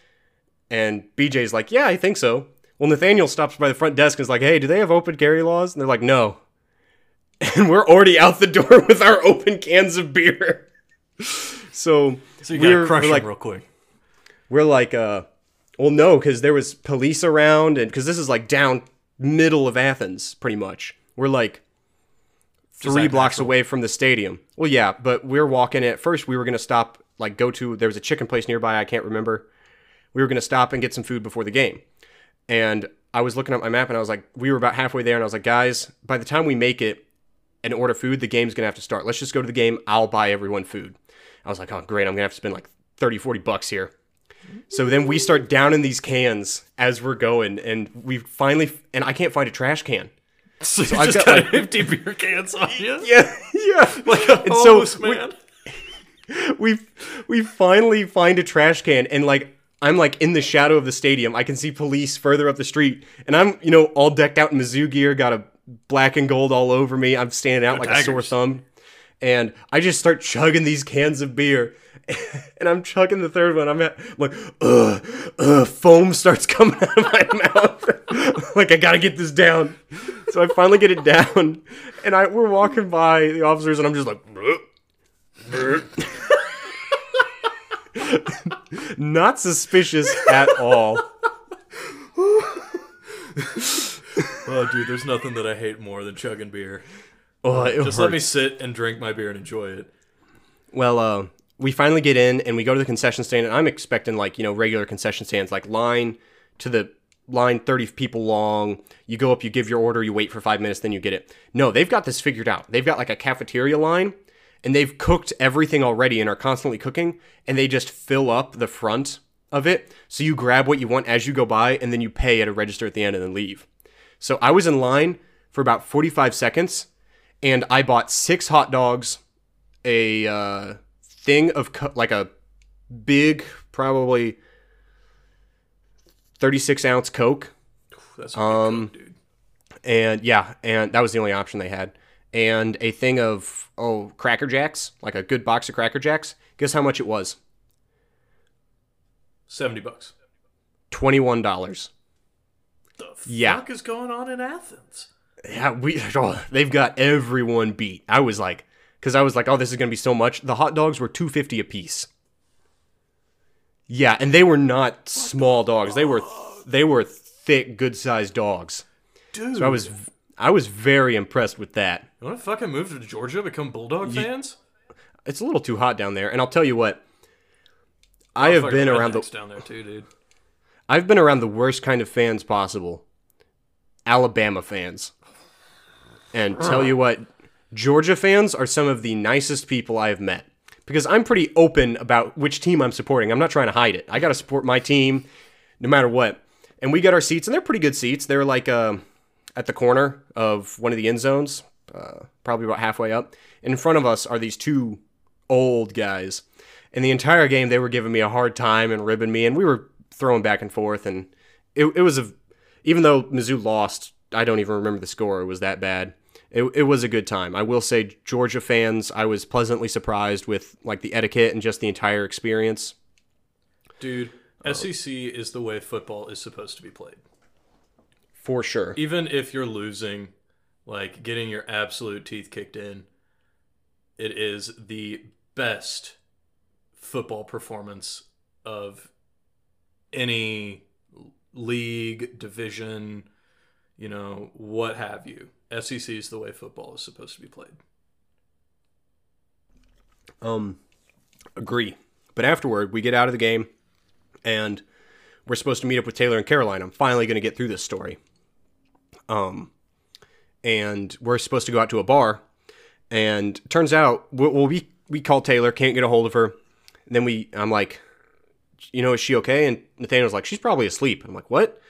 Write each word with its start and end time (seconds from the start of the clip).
and 0.69 1.03
bj's 1.15 1.53
like 1.53 1.71
yeah 1.71 1.85
i 1.87 1.95
think 1.97 2.17
so 2.17 2.47
well 2.79 2.89
nathaniel 2.89 3.27
stops 3.27 3.55
by 3.57 3.67
the 3.67 3.73
front 3.73 3.95
desk 3.95 4.17
and 4.19 4.23
is 4.23 4.29
like 4.29 4.41
hey 4.41 4.59
do 4.59 4.67
they 4.67 4.79
have 4.79 4.91
open 4.91 5.15
carry 5.17 5.41
laws 5.43 5.73
and 5.73 5.81
they're 5.81 5.87
like 5.87 6.01
no 6.01 6.37
and 7.55 7.69
we're 7.69 7.85
already 7.87 8.19
out 8.19 8.39
the 8.39 8.47
door 8.47 8.85
with 8.87 9.01
our 9.01 9.23
open 9.25 9.57
cans 9.57 9.97
of 9.97 10.13
beer. 10.13 10.67
so 11.71 12.17
So 12.43 12.53
you 12.53 12.59
we're, 12.59 12.73
gotta 12.75 12.85
crush 12.85 13.01
we're 13.01 13.07
them 13.07 13.11
like 13.11 13.23
real 13.23 13.35
quick. 13.35 13.67
we're 14.47 14.63
like 14.63 14.93
uh 14.93 15.23
well 15.79 15.89
no 15.89 16.17
because 16.19 16.41
there 16.41 16.53
was 16.53 16.75
police 16.75 17.23
around 17.23 17.79
and 17.79 17.89
because 17.89 18.05
this 18.05 18.19
is 18.19 18.29
like 18.29 18.47
down 18.47 18.83
middle 19.17 19.67
of 19.67 19.75
Athens 19.75 20.35
pretty 20.35 20.55
much. 20.55 20.95
We're 21.15 21.29
like 21.29 21.61
three 22.81 23.07
blocks 23.07 23.35
natural. 23.35 23.47
away 23.47 23.63
from 23.63 23.81
the 23.81 23.87
stadium. 23.87 24.39
Well 24.55 24.69
yeah, 24.69 24.93
but 24.93 25.25
we're 25.25 25.47
walking 25.47 25.83
at 25.83 25.99
first 25.99 26.27
we 26.27 26.37
were 26.37 26.45
gonna 26.45 26.59
stop 26.59 27.03
like 27.17 27.37
go 27.37 27.51
to 27.51 27.75
there 27.75 27.87
was 27.87 27.97
a 27.97 28.01
chicken 28.01 28.27
place 28.27 28.47
nearby 28.47 28.79
I 28.79 28.85
can't 28.85 29.05
remember. 29.05 29.47
We 30.13 30.21
were 30.21 30.27
gonna 30.27 30.41
stop 30.41 30.73
and 30.73 30.81
get 30.81 30.93
some 30.93 31.03
food 31.03 31.23
before 31.23 31.43
the 31.43 31.51
game. 31.51 31.81
And 32.49 32.87
I 33.13 33.21
was 33.21 33.35
looking 33.35 33.53
at 33.53 33.61
my 33.61 33.69
map 33.69 33.89
and 33.89 33.97
I 33.97 33.99
was 33.99 34.09
like, 34.09 34.23
we 34.35 34.51
were 34.51 34.57
about 34.57 34.75
halfway 34.75 35.03
there 35.03 35.15
and 35.15 35.23
I 35.23 35.25
was 35.25 35.33
like, 35.33 35.43
guys, 35.43 35.91
by 36.05 36.17
the 36.17 36.25
time 36.25 36.45
we 36.45 36.55
make 36.55 36.81
it 36.81 37.05
and 37.63 37.73
order 37.73 37.93
food, 37.93 38.19
the 38.19 38.27
game's 38.27 38.53
gonna 38.53 38.65
have 38.67 38.75
to 38.75 38.81
start. 38.81 39.05
Let's 39.05 39.19
just 39.19 39.33
go 39.33 39.41
to 39.41 39.47
the 39.47 39.53
game. 39.53 39.79
I'll 39.87 40.07
buy 40.07 40.31
everyone 40.31 40.63
food. 40.63 40.95
I 41.45 41.49
was 41.49 41.59
like, 41.59 41.71
oh 41.71 41.81
great, 41.81 42.07
I'm 42.07 42.13
gonna 42.13 42.23
have 42.23 42.31
to 42.31 42.37
spend 42.37 42.53
like 42.53 42.69
30, 42.97 43.17
40 43.17 43.39
bucks 43.39 43.69
here. 43.69 43.91
So 44.69 44.85
then 44.85 45.05
we 45.05 45.19
start 45.19 45.49
downing 45.49 45.81
these 45.81 45.99
cans 45.99 46.63
as 46.77 47.01
we're 47.01 47.15
going, 47.15 47.59
and 47.59 47.89
we 47.93 48.17
finally 48.17 48.71
and 48.93 49.03
I 49.03 49.13
can't 49.13 49.33
find 49.33 49.47
a 49.47 49.51
trash 49.51 49.83
can. 49.83 50.09
So, 50.63 50.83
you 50.83 50.97
I've 50.97 51.13
got, 51.13 51.25
got, 51.25 51.43
like- 51.45 51.53
empty 51.53 51.81
beer 51.83 52.13
cans 52.13 52.53
on 52.55 52.69
you. 52.77 52.99
Yeah, 53.05 53.35
yeah. 53.53 53.91
Like 54.05 54.27
a 54.29 54.41
And 54.43 54.53
so 54.55 54.63
homeless 54.73 54.99
we- 54.99 55.09
man. 55.15 55.33
we 56.59 56.77
we 57.27 57.43
finally 57.43 58.05
find 58.05 58.39
a 58.39 58.43
trash 58.43 58.81
can 58.83 59.07
and 59.07 59.25
like 59.25 59.57
I'm 59.81 59.97
like 59.97 60.21
in 60.21 60.33
the 60.33 60.41
shadow 60.41 60.77
of 60.77 60.85
the 60.85 60.91
stadium. 60.91 61.35
I 61.35 61.43
can 61.43 61.55
see 61.55 61.71
police 61.71 62.15
further 62.15 62.47
up 62.47 62.55
the 62.57 62.63
street, 62.63 63.03
and 63.25 63.35
I'm 63.35 63.57
you 63.63 63.71
know 63.71 63.85
all 63.87 64.11
decked 64.11 64.37
out 64.37 64.51
in 64.51 64.59
Mizzou 64.59 64.89
gear, 64.89 65.15
got 65.15 65.33
a 65.33 65.43
black 65.87 66.15
and 66.17 66.29
gold 66.29 66.51
all 66.51 66.69
over 66.71 66.95
me. 66.95 67.17
I'm 67.17 67.31
standing 67.31 67.67
out 67.67 67.79
like 67.79 67.89
a 67.89 68.03
sore 68.03 68.21
thumb, 68.21 68.61
and 69.21 69.53
I 69.71 69.79
just 69.79 69.99
start 69.99 70.21
chugging 70.21 70.63
these 70.63 70.83
cans 70.83 71.21
of 71.21 71.35
beer. 71.35 71.73
And 72.59 72.69
I'm 72.69 72.83
chugging 72.83 73.21
the 73.23 73.29
third 73.29 73.55
one. 73.55 73.67
I'm, 73.67 73.81
at, 73.81 73.97
I'm 73.97 74.15
like, 74.19 74.33
ugh, 74.61 75.03
ugh, 75.39 75.67
foam 75.67 76.13
starts 76.13 76.45
coming 76.57 76.75
out 76.75 76.95
of 76.95 77.03
my 77.11 77.27
mouth. 77.55 78.55
like 78.55 78.71
I 78.71 78.77
gotta 78.77 78.99
get 78.99 79.17
this 79.17 79.31
down. 79.31 79.75
So 80.29 80.43
I 80.43 80.47
finally 80.47 80.77
get 80.77 80.91
it 80.91 81.03
down, 81.03 81.63
and 82.05 82.15
I 82.15 82.27
we're 82.27 82.47
walking 82.49 82.91
by 82.91 83.21
the 83.29 83.41
officers, 83.41 83.79
and 83.79 83.87
I'm 83.87 83.95
just 83.95 84.05
like, 84.05 84.21
"Bruh, 84.31 84.57
bruh." 85.49 85.83
not 88.99 89.39
suspicious 89.39 90.07
at 90.29 90.47
all. 90.59 90.99
Oh, 94.53 94.67
dude, 94.71 94.87
there's 94.87 95.05
nothing 95.05 95.33
that 95.35 95.47
I 95.47 95.55
hate 95.55 95.79
more 95.79 96.03
than 96.03 96.15
chugging 96.15 96.49
beer. 96.49 96.83
Oh, 97.43 97.63
it 97.63 97.83
Just 97.83 97.99
let 97.99 98.11
me 98.11 98.19
sit 98.19 98.61
and 98.61 98.75
drink 98.75 98.99
my 98.99 99.13
beer 99.13 99.29
and 99.29 99.37
enjoy 99.37 99.69
it. 99.69 99.93
Well, 100.73 100.99
uh, 100.99 101.25
we 101.61 101.71
finally 101.71 102.01
get 102.01 102.17
in 102.17 102.41
and 102.41 102.55
we 102.55 102.63
go 102.63 102.73
to 102.73 102.79
the 102.79 102.85
concession 102.85 103.23
stand, 103.23 103.45
and 103.45 103.55
I'm 103.55 103.67
expecting 103.67 104.17
like 104.17 104.37
you 104.37 104.43
know 104.43 104.51
regular 104.51 104.85
concession 104.85 105.25
stands, 105.25 105.51
like 105.51 105.67
line 105.67 106.17
to 106.57 106.69
the 106.69 106.91
line 107.27 107.59
30 107.59 107.87
people 107.87 108.25
long. 108.25 108.81
You 109.05 109.17
go 109.17 109.31
up, 109.31 109.43
you 109.43 109.49
give 109.49 109.69
your 109.69 109.79
order, 109.79 110.03
you 110.03 110.11
wait 110.11 110.31
for 110.31 110.41
five 110.41 110.59
minutes, 110.59 110.79
then 110.79 110.91
you 110.91 110.99
get 110.99 111.13
it. 111.13 111.33
No, 111.53 111.71
they've 111.71 111.87
got 111.87 112.05
this 112.05 112.19
figured 112.19 112.47
out. 112.47 112.69
They've 112.71 112.85
got 112.85 112.97
like 112.97 113.09
a 113.09 113.15
cafeteria 113.15 113.77
line, 113.77 114.13
and 114.63 114.75
they've 114.75 114.97
cooked 114.97 115.31
everything 115.39 115.83
already 115.83 116.19
and 116.19 116.29
are 116.29 116.35
constantly 116.35 116.79
cooking, 116.79 117.19
and 117.47 117.57
they 117.57 117.67
just 117.67 117.91
fill 117.91 118.29
up 118.29 118.57
the 118.57 118.67
front 118.67 119.19
of 119.51 119.67
it. 119.67 119.93
So 120.07 120.23
you 120.23 120.35
grab 120.35 120.67
what 120.67 120.79
you 120.79 120.87
want 120.87 121.07
as 121.07 121.27
you 121.27 121.33
go 121.33 121.45
by, 121.45 121.77
and 121.77 121.93
then 121.93 122.01
you 122.01 122.09
pay 122.09 122.41
at 122.41 122.47
a 122.47 122.53
register 122.53 122.87
at 122.87 122.95
the 122.95 123.03
end 123.03 123.15
and 123.15 123.23
then 123.23 123.33
leave. 123.33 123.67
So 124.17 124.39
I 124.41 124.51
was 124.51 124.65
in 124.67 124.79
line 124.79 125.19
for 125.51 125.61
about 125.61 125.85
45 125.85 126.33
seconds, 126.33 126.87
and 127.43 127.65
I 127.69 127.83
bought 127.83 128.11
six 128.11 128.47
hot 128.47 128.71
dogs, 128.71 129.19
a 129.85 130.27
uh, 130.27 130.73
thing 131.21 131.51
of 131.51 131.71
co- 131.71 131.91
like 131.95 132.11
a 132.11 132.29
big, 133.05 133.43
probably 133.71 134.37
36 136.39 136.83
ounce 136.85 137.09
Coke. 137.09 137.53
That's 138.17 138.35
a 138.35 138.39
Um, 138.39 138.89
cook, 138.89 138.93
dude. 138.99 139.13
And 139.83 140.23
yeah, 140.23 140.55
and 140.63 140.91
that 140.93 141.01
was 141.01 141.11
the 141.11 141.19
only 141.19 141.31
option 141.31 141.59
they 141.59 141.69
had. 141.69 141.93
And 142.33 142.77
a 142.81 142.91
thing 142.91 143.19
of, 143.19 143.69
oh, 143.77 144.11
Cracker 144.17 144.47
Jacks, 144.47 144.91
like 145.01 145.15
a 145.15 145.23
good 145.23 145.43
box 145.43 145.67
of 145.69 145.75
Cracker 145.75 145.99
Jacks. 145.99 146.35
Guess 146.57 146.73
how 146.73 146.81
much 146.81 146.99
it 146.99 147.07
was? 147.07 147.37
Seventy 149.47 149.81
bucks. 149.81 150.13
$21. 150.91 151.89
The 152.97 153.05
fuck 153.15 153.23
Yeah. 153.25 153.63
is 153.69 153.81
going 153.81 154.11
on 154.11 154.29
in 154.29 154.39
Athens? 154.41 155.07
Yeah, 155.45 155.71
we 155.71 156.01
oh, 156.15 156.43
they've 156.51 156.69
got 156.69 156.99
everyone 156.99 157.71
beat. 157.71 158.03
I 158.07 158.19
was 158.19 158.39
like, 158.39 158.65
because 159.01 159.15
I 159.15 159.23
was 159.23 159.35
like, 159.35 159.47
oh, 159.47 159.57
this 159.57 159.71
is 159.71 159.77
gonna 159.77 159.89
be 159.89 159.97
so 159.97 160.13
much. 160.13 160.41
The 160.41 160.55
hot 160.55 160.75
dogs 160.75 160.99
were 160.99 161.07
two 161.07 161.27
fifty 161.27 161.59
a 161.59 161.63
piece. 161.63 162.07
Yeah, 163.87 164.15
and 164.19 164.31
they 164.31 164.43
were 164.43 164.57
not 164.57 165.09
small 165.09 165.63
dogs. 165.63 165.95
They 165.95 166.05
were 166.05 166.21
they 166.65 166.83
were 166.83 167.03
thick, 167.03 167.75
good 167.75 167.97
sized 167.97 168.35
dogs. 168.35 168.85
Dude, 169.33 169.57
So 169.57 169.65
I 169.65 169.69
was 169.69 169.89
I 170.37 170.51
was 170.51 170.67
very 170.67 171.15
impressed 171.15 171.57
with 171.57 171.73
that. 171.73 172.07
You 172.21 172.27
want 172.27 172.39
to 172.39 172.43
fucking 172.45 172.69
move 172.69 172.89
to 172.89 172.99
Georgia, 172.99 173.41
become 173.41 173.71
Bulldog 173.71 174.13
fans? 174.13 174.57
It's 175.25 175.39
a 175.39 175.45
little 175.45 175.59
too 175.61 175.77
hot 175.77 175.97
down 175.97 176.13
there, 176.13 176.31
and 176.31 176.39
I'll 176.39 176.47
tell 176.47 176.63
you 176.63 176.75
what. 176.75 177.03
I 178.35 178.49
have 178.51 178.69
been 178.69 178.87
around 178.87 179.11
the 179.13 179.21
down 179.21 179.49
there 179.49 179.59
too, 179.59 179.83
dude. 179.83 180.05
I've 180.87 181.07
been 181.07 181.17
around 181.17 181.41
the 181.41 181.47
worst 181.47 181.81
kind 181.81 182.01
of 182.01 182.07
fans 182.07 182.43
possible. 182.43 183.03
Alabama 184.05 184.61
fans. 184.61 185.11
And 186.33 186.59
tell 186.61 186.83
you 186.83 186.95
what, 186.95 187.19
Georgia 187.73 188.15
fans 188.15 188.53
are 188.53 188.65
some 188.65 188.87
of 188.87 189.01
the 189.01 189.15
nicest 189.15 189.67
people 189.67 189.97
I 189.97 190.09
have 190.09 190.19
met. 190.19 190.45
Because 190.85 191.05
I'm 191.05 191.23
pretty 191.23 191.53
open 191.55 191.95
about 191.97 192.37
which 192.37 192.59
team 192.59 192.81
I'm 192.81 192.91
supporting. 192.91 193.31
I'm 193.31 193.39
not 193.39 193.51
trying 193.51 193.67
to 193.67 193.71
hide 193.71 193.95
it. 193.95 194.05
I 194.09 194.19
got 194.19 194.29
to 194.29 194.33
support 194.33 194.65
my 194.65 194.79
team 194.79 195.25
no 195.79 195.87
matter 195.87 196.09
what. 196.09 196.43
And 196.79 196.91
we 196.91 196.99
got 196.99 197.13
our 197.13 197.21
seats, 197.21 197.47
and 197.47 197.53
they're 197.53 197.61
pretty 197.61 197.79
good 197.79 197.95
seats. 197.95 198.25
They're 198.25 198.43
like 198.43 198.67
uh, 198.67 198.97
at 199.55 199.67
the 199.67 199.73
corner 199.73 200.23
of 200.35 200.79
one 200.79 200.91
of 200.91 200.97
the 200.97 201.07
end 201.07 201.19
zones, 201.19 201.63
uh, 201.93 202.25
probably 202.43 202.65
about 202.65 202.79
halfway 202.79 203.11
up. 203.11 203.35
And 203.63 203.71
in 203.71 203.77
front 203.77 203.99
of 203.99 204.05
us 204.05 204.25
are 204.25 204.39
these 204.39 204.57
two 204.57 204.99
old 205.49 205.93
guys. 205.93 206.41
And 206.93 207.05
the 207.05 207.11
entire 207.11 207.47
game, 207.47 207.69
they 207.69 207.79
were 207.79 207.87
giving 207.87 208.11
me 208.11 208.19
a 208.19 208.29
hard 208.29 208.55
time 208.55 208.91
and 208.91 209.05
ribbing 209.05 209.31
me, 209.31 209.45
and 209.45 209.55
we 209.55 209.63
were 209.63 209.89
throwing 210.09 210.41
back 210.41 210.61
and 210.61 210.71
forth. 210.71 211.05
And 211.05 211.27
it, 211.75 211.85
it 211.95 212.01
was 212.01 212.17
a, 212.17 212.33
even 212.83 213.03
though 213.03 213.23
Mizzou 213.23 213.63
lost, 213.63 214.13
I 214.33 214.43
don't 214.43 214.59
even 214.59 214.75
remember 214.75 214.99
the 214.99 215.07
score. 215.07 215.41
It 215.41 215.45
was 215.45 215.59
that 215.61 215.79
bad. 215.79 216.15
It, 216.51 216.63
it 216.75 216.83
was 216.83 217.03
a 217.03 217.07
good 217.07 217.25
time. 217.25 217.55
I 217.55 217.61
will 217.61 217.81
say, 217.81 218.17
Georgia 218.25 218.59
fans, 218.59 219.11
I 219.11 219.25
was 219.25 219.45
pleasantly 219.45 219.87
surprised 219.87 220.47
with 220.47 220.75
like 220.83 221.01
the 221.01 221.13
etiquette 221.13 221.53
and 221.53 221.61
just 221.61 221.79
the 221.79 221.87
entire 221.87 222.25
experience. 222.25 222.95
Dude, 223.99 224.31
uh, 224.65 224.73
SEC 224.73 225.11
is 225.11 225.51
the 225.51 225.61
way 225.61 225.79
football 225.79 226.27
is 226.27 226.41
supposed 226.41 226.75
to 226.77 226.83
be 226.83 226.89
played. 226.89 227.15
For 228.33 228.63
sure. 228.63 228.93
Even 228.97 229.27
if 229.27 229.53
you're 229.53 229.65
losing, 229.65 230.29
like 230.85 231.23
getting 231.23 231.49
your 231.49 231.63
absolute 231.69 232.25
teeth 232.25 232.49
kicked 232.51 232.75
in. 232.75 233.05
It 234.17 234.37
is 234.37 234.73
the 234.77 235.25
best 235.55 236.17
football 236.93 237.43
performance 237.43 238.23
of 238.65 239.09
any 240.13 240.83
league, 241.53 242.37
division, 242.37 243.23
you 243.97 244.09
know, 244.09 244.51
what 244.53 244.97
have 244.97 245.25
you. 245.25 245.49
SEC 245.79 246.09
is 246.09 246.29
the 246.29 246.39
way 246.39 246.51
football 246.51 246.95
is 246.95 247.01
supposed 247.01 247.35
to 247.35 247.41
be 247.41 247.47
played. 247.47 247.71
Um, 250.41 250.79
agree. 251.55 251.95
But 252.35 252.45
afterward, 252.45 252.91
we 252.91 253.01
get 253.01 253.13
out 253.13 253.27
of 253.27 253.31
the 253.31 253.37
game, 253.37 253.67
and 254.43 254.81
we're 255.47 255.55
supposed 255.55 255.81
to 255.81 255.87
meet 255.87 255.97
up 255.97 256.05
with 256.05 256.15
Taylor 256.15 256.37
and 256.37 256.45
Caroline. 256.45 256.81
I'm 256.81 256.91
finally 256.91 257.25
going 257.25 257.35
to 257.35 257.41
get 257.41 257.55
through 257.55 257.67
this 257.67 257.83
story. 257.83 258.17
Um, 259.29 259.71
and 260.63 261.15
we're 261.21 261.37
supposed 261.37 261.65
to 261.65 261.71
go 261.71 261.79
out 261.79 261.89
to 261.91 261.99
a 261.99 262.03
bar, 262.03 262.41
and 263.09 263.59
turns 263.69 263.93
out, 263.93 264.27
well, 264.33 264.67
we 264.67 264.89
we 265.09 265.19
call 265.19 265.41
Taylor, 265.41 265.71
can't 265.71 265.93
get 265.93 266.03
a 266.03 266.07
hold 266.07 266.25
of 266.25 266.33
her. 266.33 266.53
And 267.05 267.15
then 267.15 267.25
we, 267.25 267.49
I'm 267.53 267.69
like, 267.69 267.99
you 268.93 269.01
know, 269.01 269.13
is 269.13 269.19
she 269.19 269.35
okay? 269.35 269.67
And 269.67 269.83
Nathaniel's 269.97 270.33
like, 270.33 270.45
she's 270.45 270.59
probably 270.59 270.87
asleep. 270.87 271.25
I'm 271.27 271.35
like, 271.35 271.49
what? 271.49 271.81